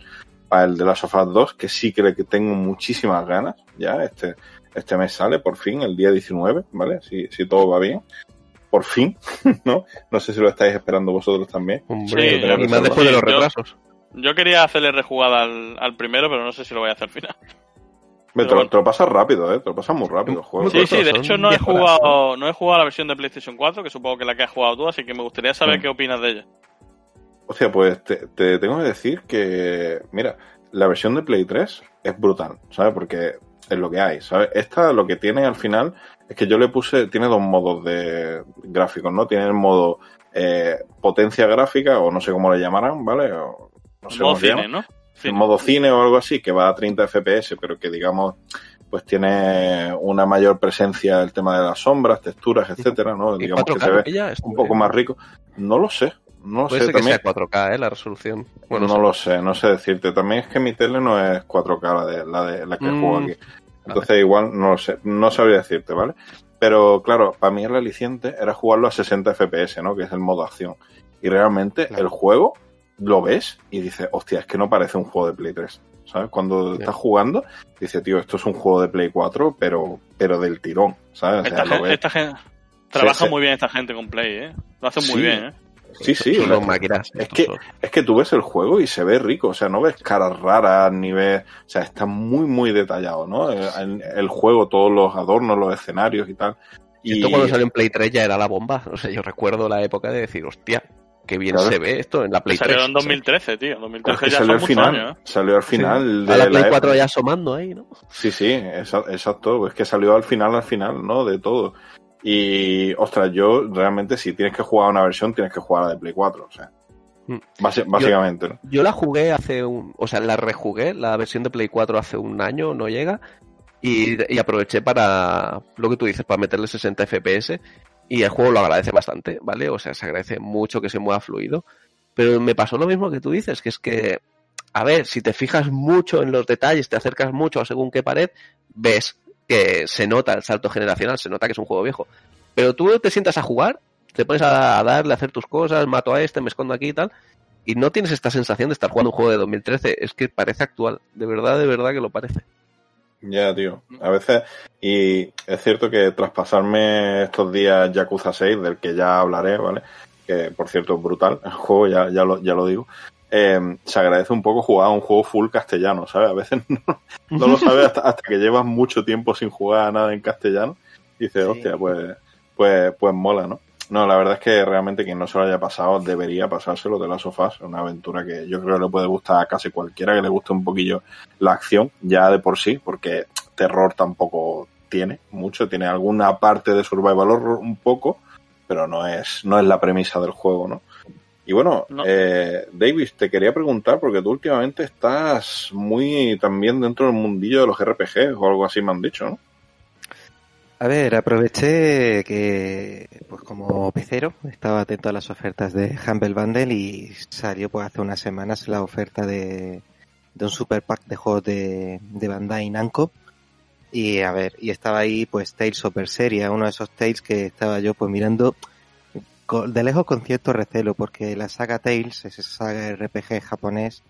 para 0.48 0.64
el 0.64 0.76
de 0.76 0.84
las 0.84 0.98
sofás 0.98 1.26
2, 1.32 1.54
que 1.54 1.68
sí 1.68 1.92
creo 1.92 2.14
que 2.14 2.24
tengo 2.24 2.54
muchísimas 2.54 3.26
ganas, 3.26 3.56
ya, 3.78 4.02
este, 4.04 4.34
este 4.74 4.96
mes 4.96 5.12
sale, 5.12 5.38
por 5.40 5.56
fin, 5.56 5.82
el 5.82 5.96
día 5.96 6.10
19, 6.10 6.64
¿vale? 6.72 7.00
Si, 7.02 7.26
si 7.28 7.46
todo 7.46 7.68
va 7.68 7.78
bien. 7.78 8.00
Por 8.70 8.82
fin, 8.84 9.16
¿no? 9.64 9.84
No 10.10 10.18
sé 10.20 10.32
si 10.32 10.40
lo 10.40 10.48
estáis 10.48 10.74
esperando 10.74 11.12
vosotros 11.12 11.46
también. 11.46 11.84
Hombre, 11.88 12.30
Sí, 12.30 12.36
y 12.44 12.68
más 12.68 12.82
después 12.82 13.06
de 13.06 13.12
los 13.12 13.20
yo- 13.20 13.26
retrasos. 13.26 13.76
Yo 14.16 14.32
quería 14.36 14.62
hacerle 14.62 14.92
rejugada 14.92 15.42
al, 15.42 15.76
al 15.80 15.96
primero, 15.96 16.28
pero 16.28 16.44
no 16.44 16.52
sé 16.52 16.64
si 16.64 16.72
lo 16.72 16.80
voy 16.80 16.88
a 16.88 16.92
hacer 16.92 17.04
al 17.08 17.10
final. 17.10 17.36
Pero 18.34 18.48
te, 18.48 18.54
lo- 18.54 18.56
bueno. 18.56 18.70
te 18.70 18.76
lo 18.78 18.84
pasas 18.84 19.08
rápido, 19.08 19.54
¿eh? 19.54 19.60
Te 19.60 19.70
lo 19.70 19.74
pasas 19.76 19.94
muy 19.96 20.08
rápido 20.08 20.38
el 20.38 20.44
juego. 20.44 20.68
Sí, 20.70 20.86
sí, 20.86 21.02
de 21.02 21.10
hecho 21.10 21.38
no 21.38 21.48
he 21.48 21.56
10 21.58 21.62
horas, 21.68 21.98
jugado, 21.98 22.36
no 22.36 22.48
he 22.48 22.52
jugado 22.52 22.78
la 22.78 22.84
versión 22.84 23.08
de 23.08 23.16
PlayStation 23.16 23.56
4, 23.56 23.82
que 23.82 23.90
supongo 23.90 24.16
que 24.18 24.24
es 24.24 24.26
la 24.26 24.34
que 24.34 24.42
has 24.42 24.50
jugado 24.50 24.76
tú, 24.76 24.88
así 24.88 25.04
que 25.04 25.14
me 25.14 25.22
gustaría 25.22 25.54
saber 25.54 25.80
qué 25.80 25.88
opinas 25.88 26.20
de 26.20 26.30
ella. 26.30 26.46
O 27.46 27.52
sea, 27.52 27.70
pues 27.70 28.02
te, 28.04 28.26
te 28.28 28.58
tengo 28.58 28.78
que 28.78 28.84
decir 28.84 29.22
que, 29.28 30.00
mira, 30.12 30.36
la 30.72 30.86
versión 30.88 31.14
de 31.14 31.22
Play 31.22 31.44
3 31.44 31.82
es 32.02 32.18
brutal, 32.18 32.58
¿sabes? 32.70 32.92
Porque 32.94 33.34
es 33.70 33.78
lo 33.78 33.90
que 33.90 34.00
hay, 34.00 34.20
¿sabes? 34.20 34.48
Esta 34.54 34.92
lo 34.92 35.06
que 35.06 35.16
tiene 35.16 35.44
al 35.44 35.54
final 35.54 35.94
es 36.28 36.34
que 36.36 36.46
yo 36.46 36.58
le 36.58 36.68
puse, 36.68 37.06
tiene 37.08 37.26
dos 37.28 37.40
modos 37.40 37.84
de 37.84 38.42
gráficos, 38.64 39.12
¿no? 39.12 39.26
Tiene 39.26 39.44
el 39.44 39.52
modo 39.52 39.98
eh, 40.32 40.78
potencia 41.00 41.46
gráfica, 41.46 41.98
o 42.00 42.10
no 42.10 42.20
sé 42.20 42.32
cómo 42.32 42.52
le 42.52 42.58
llamarán, 42.58 43.04
¿vale? 43.04 43.30
O, 43.32 43.70
no 44.02 44.10
sé 44.10 44.18
modo 44.22 44.34
cómo 44.34 44.46
llama. 44.46 44.62
cine, 44.62 44.68
¿no? 44.78 44.84
En 45.14 45.20
Cine. 45.20 45.32
modo 45.38 45.58
cine 45.58 45.90
o 45.90 46.02
algo 46.02 46.16
así, 46.16 46.40
que 46.40 46.52
va 46.52 46.68
a 46.68 46.74
30 46.74 47.06
FPS, 47.06 47.56
pero 47.60 47.78
que 47.78 47.90
digamos, 47.90 48.34
pues 48.90 49.04
tiene 49.04 49.94
una 50.00 50.26
mayor 50.26 50.58
presencia 50.58 51.22
el 51.22 51.32
tema 51.32 51.58
de 51.58 51.66
las 51.66 51.78
sombras, 51.78 52.20
texturas, 52.20 52.68
etcétera, 52.70 53.14
¿no? 53.16 53.36
Y 53.36 53.38
Digamos 53.40 53.64
que 53.64 53.72
4K, 53.74 53.80
se 53.80 53.90
ve 53.90 54.34
un 54.42 54.54
poco 54.54 54.74
más 54.74 54.90
rico. 54.90 55.16
No 55.56 55.78
lo 55.78 55.88
sé, 55.88 56.12
no 56.44 56.62
lo 56.62 56.68
Puede 56.68 56.80
sé 56.80 56.86
ser 56.86 56.94
que 56.94 57.00
también. 57.00 57.20
sea 57.22 57.32
4K, 57.32 57.74
¿eh? 57.74 57.78
La 57.78 57.90
resolución. 57.90 58.46
Bueno, 58.68 58.86
no 58.86 58.98
lo 58.98 59.12
sé, 59.14 59.40
no 59.40 59.54
sé 59.54 59.68
decirte. 59.68 60.12
También 60.12 60.42
es 60.42 60.46
que 60.48 60.60
mi 60.60 60.74
tele 60.74 61.00
no 61.00 61.18
es 61.18 61.42
4K 61.46 61.82
la 61.94 62.04
de 62.06 62.26
la, 62.26 62.44
de, 62.44 62.66
la 62.66 62.76
que 62.78 62.86
Mm, 62.86 63.00
juego 63.00 63.18
aquí. 63.18 63.34
Entonces 63.86 64.18
igual 64.18 64.50
no 64.58 64.70
lo 64.70 64.78
sé, 64.78 64.98
no 65.04 65.30
sabría 65.30 65.58
decirte, 65.58 65.92
¿vale? 65.92 66.14
Pero 66.58 67.02
claro, 67.02 67.32
para 67.38 67.52
mí 67.52 67.64
el 67.64 67.74
aliciente 67.76 68.34
era 68.40 68.54
jugarlo 68.54 68.88
a 68.88 68.90
60 68.90 69.34
FPS, 69.34 69.82
¿no? 69.82 69.94
Que 69.94 70.04
es 70.04 70.12
el 70.12 70.20
modo 70.20 70.42
acción. 70.44 70.76
Y 71.20 71.28
realmente 71.28 71.86
Claro. 71.88 72.02
el 72.02 72.08
juego 72.08 72.54
lo 72.98 73.22
ves 73.22 73.58
y 73.70 73.80
dices, 73.80 74.08
hostia, 74.12 74.40
es 74.40 74.46
que 74.46 74.58
no 74.58 74.68
parece 74.68 74.96
un 74.98 75.04
juego 75.04 75.28
de 75.28 75.34
Play 75.34 75.52
3. 75.52 75.80
¿Sabes? 76.06 76.28
Cuando 76.30 76.74
estás 76.74 76.94
jugando, 76.94 77.44
dices, 77.80 78.02
tío, 78.02 78.18
esto 78.18 78.36
es 78.36 78.44
un 78.44 78.52
juego 78.52 78.82
de 78.82 78.88
Play 78.88 79.10
4, 79.10 79.56
pero, 79.58 79.98
pero 80.18 80.38
del 80.38 80.60
tirón, 80.60 80.94
¿sabes? 81.14 81.40
O 81.40 81.44
sea, 81.54 81.62
Esta, 81.64 81.76
lo 81.76 81.82
ves. 81.82 81.92
esta 81.94 82.10
gente 82.10 82.36
trabaja 82.90 83.24
sí. 83.24 83.30
muy 83.30 83.40
bien 83.40 83.54
esta 83.54 83.68
gente 83.70 83.94
con 83.94 84.08
Play, 84.08 84.36
¿eh? 84.36 84.52
Lo 84.82 84.88
hacen 84.88 85.02
Sí. 85.02 85.12
muy 85.12 85.22
bien, 85.22 85.44
¿eh? 85.46 85.52
Sí, 86.00 86.14
sí. 86.14 86.36
o 86.38 86.46
sea, 86.46 86.60
máquinas. 86.60 87.10
es 87.14 87.28
que-. 87.28 87.46
Es 87.80 87.90
que 87.90 88.02
tú 88.02 88.16
ves 88.16 88.32
el 88.34 88.42
juego 88.42 88.80
y 88.80 88.86
se 88.86 89.02
ve 89.02 89.18
rico, 89.18 89.48
o 89.48 89.54
sea, 89.54 89.68
no 89.70 89.80
ves 89.80 89.96
caras 89.96 90.38
raras, 90.40 90.92
ni 90.92 91.10
ves, 91.12 91.42
o 91.42 91.68
sea, 91.70 91.82
está 91.82 92.04
muy, 92.04 92.46
muy 92.46 92.72
detallado, 92.72 93.26
¿no? 93.26 93.50
El, 93.50 93.62
el- 93.80 94.02
el 94.02 94.28
juego, 94.28 94.68
todos 94.68 94.92
los 94.92 95.16
adornos, 95.16 95.56
los 95.56 95.72
escenarios 95.72 96.28
y 96.28 96.34
tal. 96.34 96.56
Y 97.02 97.14
Esto 97.18 97.30
cuando 97.30 97.48
salió 97.48 97.64
en 97.64 97.70
Play 97.70 97.88
3 97.90 98.10
ya 98.10 98.24
era 98.24 98.36
la 98.36 98.46
bomba. 98.48 98.82
O 98.92 98.96
sea, 98.96 99.10
yo 99.10 99.22
recuerdo 99.22 99.68
la 99.68 99.82
época 99.82 100.10
de 100.10 100.20
decir, 100.20 100.44
hostia, 100.44 100.82
qué 101.26 101.38
bien 101.38 101.54
Claro. 101.56 101.70
se 101.70 101.78
ve 101.78 101.98
esto 102.00 102.24
en 102.24 102.30
la 102.32 102.42
Play 102.42 102.56
Salió 102.56 102.74
3. 102.76 102.86
en 102.86 102.92
2013, 102.94 103.56
tío. 103.58 103.68
En 103.72 103.74
Pero 103.74 103.86
es 103.86 104.02
2013 104.02 104.24
que 104.24 104.30
ya 104.30 104.38
salió 104.38 104.52
al 104.54 104.60
final, 104.60 104.94
años, 104.94 105.16
¿eh? 105.16 105.20
salió 105.24 105.56
al 105.56 105.62
final 105.62 106.26
de 106.26 106.32
a 106.32 106.36
la 106.36 106.44
Play 106.48 106.62
la 106.62 106.68
4 106.68 106.88
época. 106.90 106.96
ya 106.98 107.04
asomando 107.04 107.54
ahí, 107.54 107.74
¿no? 107.74 107.86
Sí, 108.10 108.30
sí, 108.30 108.52
exacto, 108.52 109.66
es 109.66 109.74
que 109.74 109.84
salió 109.84 110.14
al 110.14 110.22
final, 110.24 110.54
al 110.54 110.62
final, 110.62 111.06
¿no? 111.06 111.24
De 111.24 111.38
todo. 111.38 111.74
Y, 112.22 112.94
ostras, 112.94 113.30
yo 113.32 113.68
realmente 113.70 114.16
si 114.16 114.32
tienes 114.32 114.56
que 114.56 114.62
jugar 114.62 114.88
una 114.90 115.02
versión, 115.02 115.34
tienes 115.34 115.52
que 115.52 115.60
jugar 115.60 115.84
la 115.84 115.90
de 115.90 115.98
Play 115.98 116.12
4, 116.12 116.46
o 116.48 116.50
sea, 116.50 116.70
Mm. 117.26 117.38
básicamente, 117.86 118.48
¿no? 118.50 118.58
Yo 118.64 118.82
la 118.82 118.92
jugué 118.92 119.32
hace 119.32 119.64
un. 119.64 119.94
O 119.96 120.06
sea, 120.06 120.20
la 120.20 120.36
rejugué, 120.36 120.92
la 120.92 121.16
versión 121.16 121.42
de 121.42 121.48
Play 121.50 121.68
4 121.68 121.98
hace 121.98 122.18
un 122.18 122.40
año, 122.42 122.74
no 122.74 122.86
llega. 122.88 123.18
Y, 123.80 124.16
y 124.34 124.38
aproveché 124.38 124.82
para 124.82 125.60
lo 125.76 125.88
que 125.90 125.96
tú 125.96 126.04
dices, 126.06 126.24
para 126.24 126.38
meterle 126.40 126.66
60 126.66 127.06
FPS. 127.06 127.60
Y 128.08 128.22
el 128.22 128.28
juego 128.28 128.52
lo 128.52 128.60
agradece 128.60 128.90
bastante, 128.90 129.38
¿vale? 129.42 129.68
O 129.70 129.78
sea, 129.78 129.94
se 129.94 130.06
agradece 130.06 130.38
mucho 130.38 130.80
que 130.80 130.90
se 130.90 130.98
mueva 130.98 131.20
fluido. 131.20 131.64
Pero 132.14 132.40
me 132.40 132.54
pasó 132.54 132.78
lo 132.78 132.86
mismo 132.86 133.10
que 133.10 133.20
tú 133.20 133.30
dices, 133.30 133.60
que 133.60 133.68
es 133.70 133.78
que, 133.78 134.20
a 134.72 134.84
ver, 134.84 135.06
si 135.06 135.20
te 135.20 135.32
fijas 135.32 135.70
mucho 135.70 136.22
en 136.22 136.30
los 136.30 136.46
detalles, 136.46 136.88
te 136.88 136.96
acercas 136.96 137.32
mucho 137.32 137.60
a 137.60 137.64
según 137.64 137.90
qué 137.90 138.02
pared, 138.02 138.30
ves 138.74 139.16
que 139.48 139.86
se 139.86 140.06
nota 140.06 140.32
el 140.32 140.42
salto 140.42 140.70
generacional, 140.70 141.18
se 141.18 141.28
nota 141.28 141.46
que 141.46 141.52
es 141.52 141.58
un 141.58 141.64
juego 141.64 141.82
viejo. 141.82 142.06
Pero 142.54 142.74
tú 142.74 142.98
te 143.00 143.10
sientas 143.10 143.36
a 143.36 143.42
jugar, 143.42 143.80
te 144.12 144.24
pones 144.24 144.42
a, 144.42 144.82
darle, 144.82 145.12
a 145.12 145.16
hacer 145.16 145.32
tus 145.32 145.46
cosas, 145.46 145.86
mato 145.86 146.14
a 146.14 146.22
este, 146.22 146.40
me 146.40 146.48
escondo 146.48 146.72
aquí 146.72 146.88
y 146.88 146.92
tal, 146.92 147.10
y 147.64 147.74
no 147.74 147.90
tienes 147.90 148.12
esta 148.12 148.30
sensación 148.30 148.68
de 148.68 148.74
estar 148.74 148.90
jugando 148.90 149.10
un 149.10 149.16
juego 149.16 149.30
de 149.30 149.38
2013, 149.38 149.96
es 149.98 150.14
que 150.14 150.28
parece 150.28 150.62
actual, 150.62 151.00
de 151.14 151.26
verdad, 151.26 151.58
de 151.58 151.66
verdad 151.66 151.92
que 151.92 152.00
lo 152.00 152.10
parece. 152.10 152.42
Ya, 153.26 153.54
tío. 153.54 153.82
A 154.00 154.10
veces, 154.10 154.42
y 154.80 155.32
es 155.46 155.62
cierto 155.62 155.90
que 155.90 156.10
tras 156.12 156.30
pasarme 156.30 157.24
estos 157.24 157.52
días 157.52 157.90
Yakuza 157.92 158.32
6, 158.32 158.60
del 158.60 158.76
que 158.76 158.94
ya 158.94 159.20
hablaré, 159.20 159.56
¿vale? 159.56 159.82
Que 160.26 160.50
por 160.50 160.68
cierto 160.68 160.96
es 160.96 161.02
brutal, 161.02 161.40
el 161.44 161.52
juego, 161.52 161.88
ya, 161.88 162.10
ya, 162.10 162.24
lo, 162.24 162.42
ya 162.42 162.54
lo 162.54 162.66
digo. 162.66 162.86
eh, 163.30 163.78
se 163.84 163.98
agradece 163.98 164.32
un 164.32 164.42
poco 164.42 164.62
jugar 164.62 164.88
a 164.88 164.90
un 164.90 165.00
juego 165.00 165.24
full 165.24 165.48
castellano, 165.48 166.06
¿sabes? 166.06 166.30
A 166.30 166.34
veces 166.34 166.62
no, 166.68 167.00
no 167.30 167.46
lo 167.46 167.58
sabes 167.58 167.86
hasta, 167.86 168.02
hasta, 168.02 168.22
que 168.22 168.36
llevas 168.38 168.64
mucho 168.64 169.04
tiempo 169.04 169.34
sin 169.34 169.50
jugar 169.50 169.88
a 169.88 169.92
nada 169.92 170.12
en 170.12 170.20
castellano 170.20 170.76
y 171.18 171.24
dices, 171.24 171.44
sí. 171.44 171.50
hostia, 171.50 171.76
pues, 171.78 172.16
pues, 172.54 172.94
pues 172.98 173.14
mola, 173.14 173.46
¿no? 173.46 173.60
No, 173.90 174.06
la 174.06 174.16
verdad 174.16 174.34
es 174.34 174.40
que 174.40 174.64
realmente 174.64 175.04
quien 175.04 175.18
no 175.18 175.26
se 175.26 175.38
lo 175.38 175.44
haya 175.44 175.58
pasado 175.58 176.00
debería 176.00 176.48
pasárselo 176.48 176.98
de 176.98 177.08
las 177.08 177.22
sofás. 177.22 177.60
Una 177.60 177.80
aventura 177.80 178.24
que 178.24 178.48
yo 178.48 178.62
creo 178.62 178.76
que 178.76 178.84
le 178.84 178.90
puede 178.90 179.06
gustar 179.06 179.42
a 179.42 179.46
casi 179.46 179.70
cualquiera 179.70 180.14
que 180.14 180.22
le 180.22 180.28
guste 180.28 180.52
un 180.52 180.64
poquillo 180.64 181.02
la 181.38 181.52
acción, 181.52 181.90
ya 182.00 182.30
de 182.30 182.38
por 182.38 182.58
sí, 182.58 182.78
porque 182.78 183.24
terror 183.54 183.94
tampoco 183.94 184.68
tiene 184.88 185.18
mucho, 185.30 185.68
tiene 185.68 185.86
alguna 185.86 186.38
parte 186.38 186.72
de 186.72 186.84
survival 186.84 187.30
horror 187.30 187.58
un 187.58 187.76
poco, 187.76 188.18
pero 188.66 188.86
no 188.86 189.06
es, 189.06 189.44
no 189.44 189.58
es 189.58 189.66
la 189.66 189.80
premisa 189.80 190.20
del 190.20 190.30
juego, 190.30 190.68
¿no? 190.68 190.82
Y 191.46 191.52
bueno, 191.52 191.84
no. 191.90 192.04
eh, 192.06 192.66
Davis, 192.72 193.14
te 193.14 193.30
quería 193.30 193.52
preguntar, 193.52 194.00
porque 194.00 194.22
tú 194.22 194.30
últimamente 194.30 194.84
estás 194.84 195.68
muy 195.72 196.38
también 196.40 196.80
dentro 196.80 197.06
del 197.06 197.14
mundillo 197.14 197.60
de 197.60 197.66
los 197.66 197.78
RPG 197.78 198.38
o 198.40 198.48
algo 198.48 198.64
así 198.64 198.80
me 198.80 198.92
han 198.92 199.02
dicho, 199.02 199.26
¿no? 199.26 199.38
A 200.78 200.88
ver, 200.88 201.14
aproveché 201.14 202.24
que, 202.24 203.08
pues 203.28 203.42
como 203.42 203.90
pecero, 203.92 204.34
estaba 204.50 204.80
atento 204.80 205.08
a 205.08 205.12
las 205.12 205.30
ofertas 205.30 205.72
de 205.72 205.96
Humble 206.06 206.34
Bundle 206.34 206.74
y 206.74 207.14
salió 207.30 207.70
pues 207.70 207.86
hace 207.86 208.00
unas 208.00 208.20
semanas 208.20 208.66
la 208.68 208.82
oferta 208.82 209.24
de, 209.24 209.82
de 210.34 210.44
un 210.44 210.50
super 210.50 210.82
pack 210.82 211.06
de 211.06 211.16
juegos 211.16 211.44
de, 211.44 212.00
de 212.02 212.28
Bandai 212.28 212.68
Namco. 212.70 213.12
Y 213.92 214.20
a 214.20 214.32
ver, 214.32 214.54
y 214.58 214.70
estaba 214.70 214.98
ahí 214.98 215.26
pues 215.26 215.54
Tales 215.54 215.84
of 215.84 215.94
Berseria, 215.94 216.50
uno 216.50 216.64
de 216.64 216.70
esos 216.70 216.90
Tales 216.90 217.22
que 217.22 217.46
estaba 217.46 217.78
yo 217.78 217.94
pues 217.94 218.10
mirando 218.10 218.56
de 219.68 219.84
lejos 219.84 220.04
con 220.04 220.22
cierto 220.22 220.52
recelo, 220.52 220.94
porque 220.94 221.36
la 221.36 221.48
saga 221.48 221.78
Tales 221.78 222.24
es 222.24 222.38
esa 222.40 222.50
saga 222.50 222.90
RPG 222.96 223.40
japonés 223.42 224.02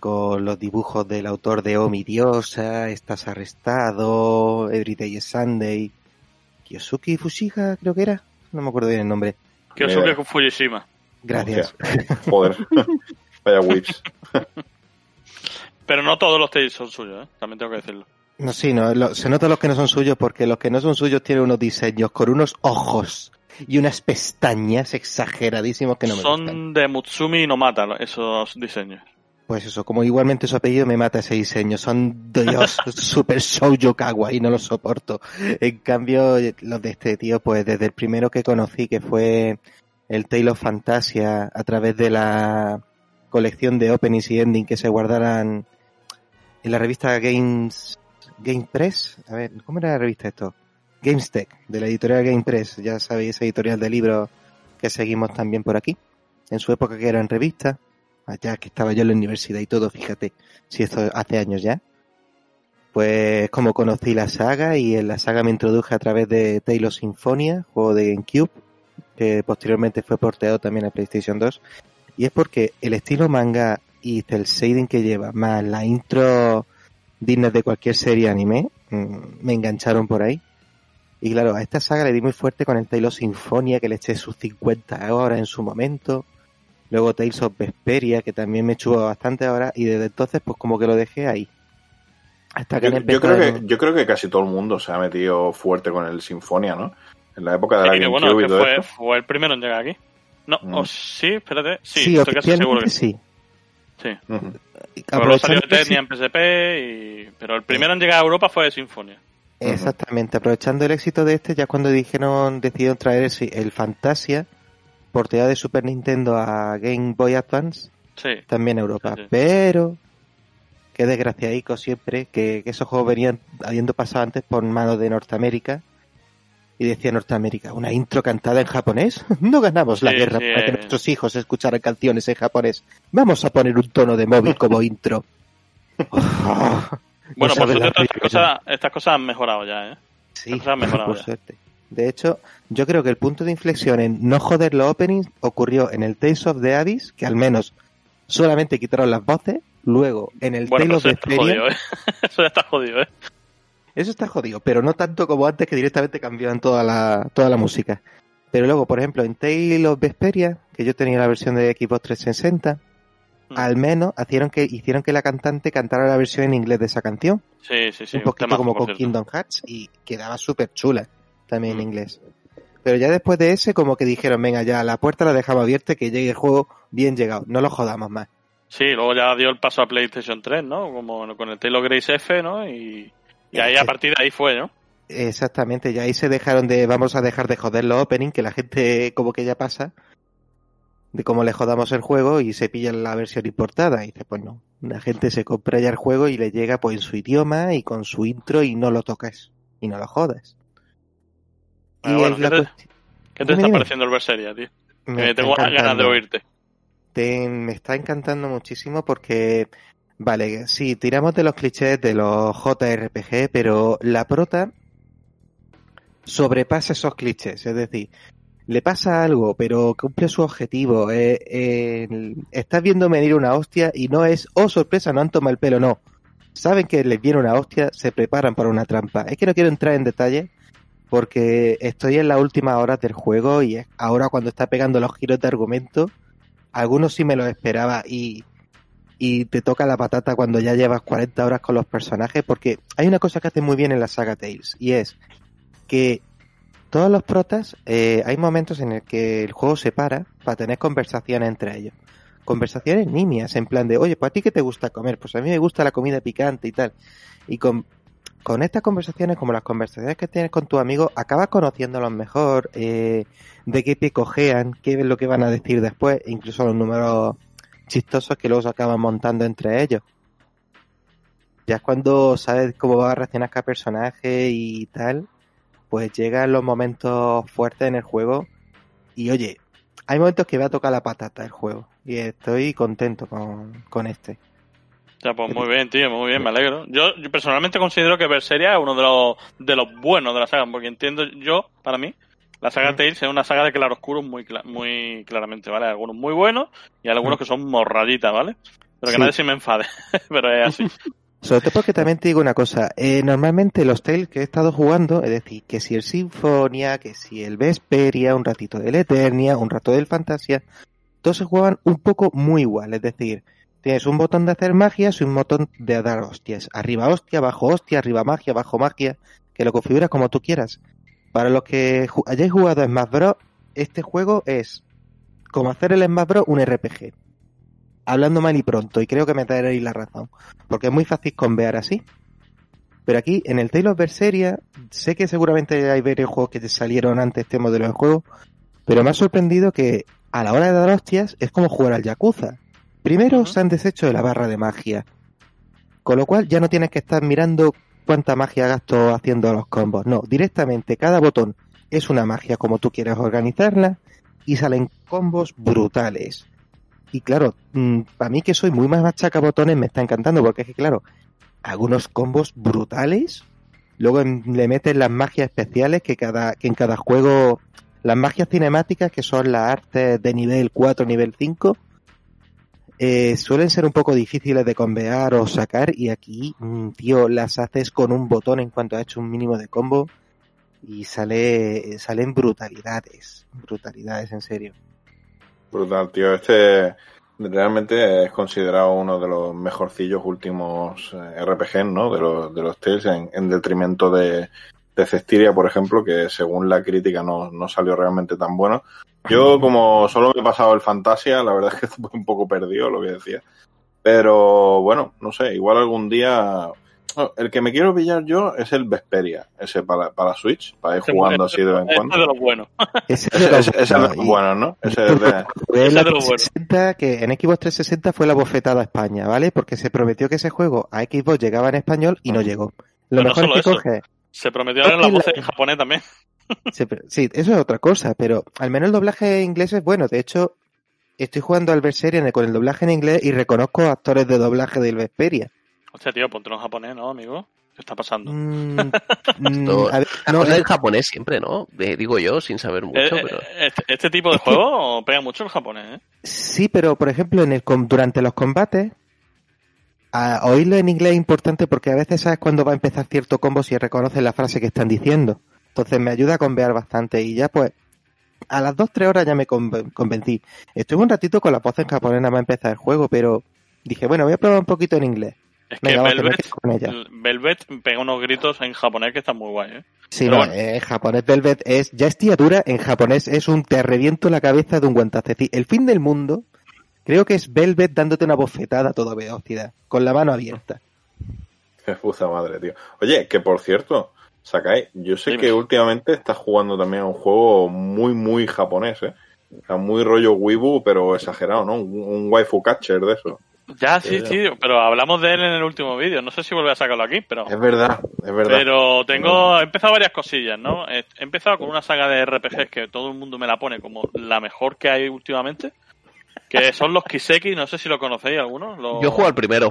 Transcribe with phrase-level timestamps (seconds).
[0.00, 5.90] con los dibujos del autor de Omi Diosa, Estás arrestado, Everyday is Sunday,
[6.64, 9.36] Kyosuke Fushika creo que era, no me acuerdo bien el nombre.
[9.76, 10.86] Kyosuke eh, Fujishima.
[11.22, 11.74] Gracias.
[12.28, 12.56] Joder,
[13.44, 14.02] vaya whips.
[15.86, 17.28] Pero no todos los Tales son suyos, ¿eh?
[17.38, 18.06] también tengo que decirlo.
[18.38, 20.80] No, sí, no, lo, se nota los que no son suyos porque los que no
[20.80, 23.32] son suyos tienen unos diseños con unos ojos
[23.68, 26.72] y unas pestañas exageradísimos que no me Son gustan.
[26.72, 29.02] de Mutsumi no mata esos diseños.
[29.50, 31.76] Pues eso, como igualmente su apellido me mata ese diseño.
[31.76, 35.20] Son Dios, super shoujo kawaii, no los soporto.
[35.40, 39.58] En cambio, los de este tío, pues desde el primero que conocí, que fue
[40.08, 42.80] el Tale of Fantasia, a través de la
[43.28, 45.66] colección de openings y ending que se guardaran
[46.62, 47.98] en la revista Games,
[48.38, 49.16] Game Press.
[49.26, 50.54] A ver, ¿cómo era la revista esto?
[51.02, 52.76] GameStech, de la editorial Game Press.
[52.76, 54.30] Ya sabéis, esa editorial de libros
[54.78, 55.96] que seguimos también por aquí.
[56.50, 57.80] En su época que era en revista
[58.30, 60.32] allá que estaba yo en la universidad y todo, fíjate,
[60.68, 61.80] si esto hace años ya.
[62.92, 66.92] Pues como conocí la saga y en la saga me introduje a través de Taylor
[66.92, 68.50] Symphonia, juego de GameCube,
[69.16, 71.60] que posteriormente fue porteado también a PlayStation 2.
[72.16, 76.66] Y es porque el estilo manga y el shading que lleva, más la intro
[77.20, 80.40] dignas de cualquier serie anime, me engancharon por ahí.
[81.20, 83.96] Y claro, a esta saga le di muy fuerte con el Taylor Symphonia, que le
[83.96, 86.24] eché sus 50 horas en su momento
[86.90, 90.78] luego Tales of Vesperia, que también me chupa bastante ahora, y desde entonces pues como
[90.78, 91.48] que lo dejé ahí.
[92.54, 94.98] Hasta que yo, yo creo que yo creo que casi todo el mundo se ha
[94.98, 96.92] metido fuerte con el Sinfonia, ¿no?
[97.36, 98.82] En la época de la sí, GameCube bueno, y que todo fue, esto.
[98.96, 99.96] fue el primero en llegar aquí.
[100.46, 100.74] No, Mm.
[100.74, 101.78] o sí, espérate.
[101.82, 103.16] Sí, Sí, estoy casi seguro que sí.
[104.02, 104.08] sí.
[104.28, 104.52] Ujú.
[105.06, 106.36] Pero luego salió Eternia en PSP,
[106.80, 107.30] y...
[107.38, 109.18] pero el primero en llegar a Europa fue Sinfonia.
[109.60, 114.46] Exactamente, aprovechando el éxito de este, ya cuando dijeron, decidieron traer el, el Fantasia,
[115.12, 118.30] porteado de Super Nintendo a Game Boy Advance, Sí.
[118.46, 119.14] también a Europa.
[119.16, 119.28] Sí, sí.
[119.30, 119.96] Pero,
[120.92, 125.82] qué desgraciadico siempre, que, que esos juegos venían habiendo pasado antes por manos de Norteamérica.
[126.78, 129.22] Y decía Norteamérica, ¿una intro cantada en japonés?
[129.40, 130.72] No ganamos la guerra para que eh.
[130.72, 132.82] nuestros hijos escucharan canciones en japonés.
[133.12, 135.24] Vamos a poner un tono de móvil como intro.
[135.98, 136.06] No
[137.36, 139.96] Bueno, por suerte estas cosas, estas cosas han mejorado ya, ¿eh?
[140.32, 141.38] Sí, por ya.
[141.90, 145.90] De hecho, yo creo que el punto de inflexión en no joder los openings ocurrió
[145.92, 147.74] en el Tales of the Abyss, que al menos
[148.26, 149.60] solamente quitaron las voces.
[149.84, 151.76] Luego, en el Bueno, Tale pero of está Vesperia, jodido, ¿eh?
[152.22, 153.08] Eso ya está jodido, ¿eh?
[153.94, 157.56] eso está jodido, pero no tanto como antes que directamente cambiaban toda la, toda la
[157.56, 158.00] música.
[158.50, 162.02] Pero luego, por ejemplo, en Tale of Vesperia, que yo tenía la versión de Xbox
[162.02, 162.78] 360,
[163.50, 163.58] Mm.
[163.58, 167.02] al menos hicieron que, hicieron que la cantante cantara la versión en inglés de esa
[167.02, 167.42] canción.
[167.62, 168.16] Sí, sí, sí.
[168.18, 168.98] un poquito como con cierto.
[168.98, 171.08] Kingdom Hearts y quedaba súper chula
[171.50, 171.80] también Mm.
[171.80, 172.20] en inglés.
[172.82, 175.96] Pero ya después de ese como que dijeron, venga ya, la puerta la dejamos abierta
[175.96, 178.28] que llegue el juego bien llegado, no lo jodamos más.
[178.68, 180.92] Sí, luego ya dio el paso a PlayStation 3, ¿no?
[180.92, 182.66] Como con el Taylor Grace F, ¿no?
[182.66, 183.12] Y,
[183.50, 184.70] y ahí a partir de ahí fue, ¿no?
[185.08, 188.52] Exactamente, ya ahí se dejaron de, vamos a dejar de joder los opening, que la
[188.52, 189.92] gente como que ya pasa
[191.12, 194.04] de cómo le jodamos el juego y se pilla la versión importada.
[194.04, 196.96] Y dice, pues no, la gente se compra ya el juego y le llega pues
[196.96, 200.56] en su idioma y con su intro y no lo tocas y no lo jodas.
[202.02, 202.88] Bueno, ¿qué te- cuesti-
[203.34, 203.72] ¿Qué te Dime, está dime.
[203.72, 204.68] pareciendo el Berseria, tío?
[205.06, 206.42] Me tengo ganas de oírte.
[207.12, 209.68] Te- me está encantando muchísimo porque,
[210.18, 214.70] vale, sí, tiramos de los clichés de los JRPG, pero la prota
[216.24, 218.08] sobrepasa esos clichés, es decir,
[218.66, 221.10] le pasa algo, pero cumple su objetivo.
[221.10, 225.50] eh, eh, estás viendo venir una hostia y no es, oh sorpresa, no han tomado
[225.52, 225.98] el pelo, no.
[226.52, 229.22] Saben que les viene una hostia, se preparan para una trampa.
[229.22, 230.50] Es que no quiero entrar en detalle
[231.10, 235.40] porque estoy en las últimas horas del juego y ahora cuando está pegando los giros
[235.40, 236.10] de argumento
[236.72, 238.44] algunos sí me los esperaba y,
[239.18, 243.06] y te toca la patata cuando ya llevas 40 horas con los personajes, porque hay
[243.06, 245.16] una cosa que hace muy bien en la saga Tales, y es
[245.86, 246.22] que
[246.90, 250.78] todos los protas, eh, hay momentos en el que el juego se para para tener
[250.78, 251.94] conversaciones entre ellos.
[252.44, 255.18] Conversaciones niñas, en plan de, oye, pues a ti qué te gusta comer?
[255.18, 256.92] Pues a mí me gusta la comida picante y tal.
[257.46, 257.84] Y con,
[258.42, 263.24] con estas conversaciones, como las conversaciones que tienes con tus amigos, acabas conociéndolos mejor, eh,
[263.66, 266.74] de qué pie cojean, qué es lo que van a decir después, e incluso los
[266.74, 267.36] números
[267.86, 270.02] chistosos que luego se acaban montando entre ellos.
[271.66, 275.28] Ya es cuando sabes cómo va a reaccionar cada personaje y tal,
[275.88, 278.46] pues llegan los momentos fuertes en el juego.
[279.14, 279.58] Y oye,
[280.06, 281.88] hay momentos que va a tocar la patata el juego.
[282.04, 284.38] Y estoy contento con, con este.
[285.22, 286.86] Ya, pues muy bien, tío, muy bien, me alegro.
[286.88, 290.46] Yo, yo personalmente considero que Berseria es uno de los, de los buenos de la
[290.46, 292.14] saga, porque entiendo yo, para mí,
[292.60, 292.96] la saga.
[292.96, 295.86] Tales es una saga de claroscuros muy, muy claramente, ¿vale?
[295.86, 296.68] Algunos muy buenos
[297.02, 298.56] y algunos que son morraditas, ¿vale?
[299.00, 299.20] Pero que Sí.
[299.20, 299.84] nadie se me enfade,
[300.28, 300.84] pero es así.
[301.42, 304.72] Sobre todo porque también te digo una cosa, eh, normalmente los Tales que he estado
[304.72, 309.56] jugando, es decir, que si el Sinfonia, que si el Vesperia, un ratito del Eternia,
[309.56, 310.62] un rato del Fantasia,
[311.22, 313.42] todos se juegan un poco muy igual, es decir,
[313.82, 317.66] tienes un botón de hacer magias y un botón de dar hostias, arriba hostia, abajo
[317.66, 319.18] hostia, arriba magia, abajo magia,
[319.54, 320.80] que lo configuras como tú quieras.
[321.32, 323.34] Para los que hayáis jugado Smash Bros,
[323.74, 324.84] este juego es
[325.52, 327.12] como hacer el Smash Bros un RPG.
[328.04, 330.30] Hablando mal y pronto, y creo que me traeréis la razón
[330.70, 332.02] porque es muy fácil convear así.
[333.04, 337.18] Pero aquí, en el Tale of Berseria, sé que seguramente hay varios juegos que salieron
[337.18, 338.24] antes este modelo de juego,
[338.84, 342.04] pero me ha sorprendido que a la hora de dar hostias es como jugar al
[342.04, 342.58] Yakuza.
[343.02, 345.06] Primero se han deshecho de la barra de magia,
[346.02, 350.04] con lo cual ya no tienes que estar mirando cuánta magia gasto haciendo los combos.
[350.04, 351.56] No, directamente cada botón
[351.90, 353.98] es una magia como tú quieras organizarla
[354.44, 356.46] y salen combos brutales.
[357.12, 357.54] Y claro,
[358.18, 361.02] para mí que soy muy más machaca botones me está encantando porque es que claro,
[361.62, 363.44] algunos combos brutales,
[363.98, 367.60] luego le meten las magias especiales que cada que en cada juego
[368.02, 371.76] las magias cinemáticas que son las artes de nivel 4, nivel 5
[373.02, 377.58] eh, suelen ser un poco difíciles de convear o sacar y aquí, mm, tío, las
[377.58, 380.06] haces con un botón en cuanto has hecho un mínimo de combo
[380.86, 384.74] y sale salen brutalidades, brutalidades en serio.
[385.72, 386.34] Brutal, tío.
[386.34, 386.94] Este
[387.38, 392.12] realmente es considerado uno de los mejorcillos últimos eh, RPG, ¿no?
[392.12, 394.48] De los, de los en, en detrimento de, de
[395.06, 398.82] Cestiria, por ejemplo, que según la crítica no, no salió realmente tan bueno.
[399.28, 402.46] Yo, como solo me he pasado el Fantasia, la verdad es que estoy un poco
[402.48, 403.42] perdido lo que decía.
[404.02, 406.68] Pero bueno, no sé, igual algún día.
[407.16, 410.96] no, el que me quiero pillar yo es el Vesperia, ese para, para Switch, para
[410.96, 412.14] ir Ese jugando así de vez en cuando.
[412.14, 412.68] es de los buenos.
[413.08, 414.76] Ese Ese, es de ese- ese es de los buenos, ¿no?
[414.80, 415.26] Ese es de...
[415.28, 416.18] Ese la de bueno.
[416.26, 419.50] 360 que en Xbox 360 fue la bofetada a España, ¿vale?
[419.52, 422.72] Porque se prometió que ese juego a Xbox llegaba en español y no llegó.
[423.10, 423.72] Lo Pero mejor es que eso.
[423.74, 424.02] coge.
[424.30, 426.02] Se prometió dar la voz la- en japonés también.
[426.72, 430.08] Sí, eso es otra cosa, pero al menos el doblaje inglés es bueno.
[430.08, 430.56] De hecho,
[431.16, 434.96] estoy jugando al Berseria con el doblaje en inglés y reconozco actores de doblaje del
[434.96, 435.48] Vesperia.
[435.92, 437.46] Hostia, tío, ponte en japonés, ¿no, amigo?
[437.76, 438.32] ¿Qué está pasando?
[438.32, 438.78] Mm,
[439.38, 441.68] mm, Esto- a ver, no, Habla eh, en japonés siempre, ¿no?
[441.78, 443.38] Eh, digo yo, sin saber mucho, Eh, eh, pero...
[443.60, 446.00] este, este tipo de juego pega mucho el japonés, ¿eh?
[446.24, 448.90] Sí, pero por ejemplo, en el com- durante los combates,
[450.12, 453.38] a oírlo en inglés es importante porque a veces sabes cuando va a empezar cierto
[453.38, 455.40] combo si reconoces la frase que están diciendo.
[455.68, 457.72] Entonces me ayuda a convear bastante y ya pues
[458.48, 460.42] a las 2-3 horas ya me conven- convencí.
[460.74, 463.42] Estuve un ratito con la voz en japonés nada más empezar el juego, pero
[463.84, 465.34] dije, bueno, voy a probar un poquito en inglés.
[465.68, 466.92] Es que Venga, Velvet, quedo con ella.
[467.12, 469.84] Velvet pega unos gritos en japonés que están muy guay, ¿eh?
[470.08, 470.52] Sí, no, bueno.
[470.54, 474.40] eh, japonés Velvet es, ya es tía dura, en japonés es un te reviento la
[474.40, 475.30] cabeza de un guantazo.
[475.30, 476.42] Es decir, el fin del mundo,
[477.10, 480.80] creo que es Velvet dándote una bofetada a toda velocidad, con la mano abierta.
[481.84, 482.72] Qué puta madre, tío.
[483.00, 484.12] Oye, que por cierto,
[484.44, 485.42] Sakai, yo sé Dime.
[485.42, 489.12] que últimamente estás jugando también a un juego muy, muy japonés, ¿eh?
[489.60, 491.74] O sea, muy rollo Wibu, pero exagerado, ¿no?
[491.74, 493.40] Un, un waifu catcher de eso.
[493.78, 496.22] Ya, sí, Sí, sí, pero hablamos de él en el último vídeo.
[496.22, 497.46] No sé si volveré a sacarlo aquí, pero...
[497.48, 498.56] Es verdad, es verdad.
[498.58, 500.88] Pero tengo, he empezado varias cosillas, ¿no?
[500.88, 503.80] He he empezado con una saga de RPGs que todo el mundo me la pone
[503.80, 505.72] como la mejor que hay últimamente,
[506.48, 508.76] que son los Kiseki, no sé si lo conocéis alguno.
[508.76, 509.70] Los- Yo juego al primero.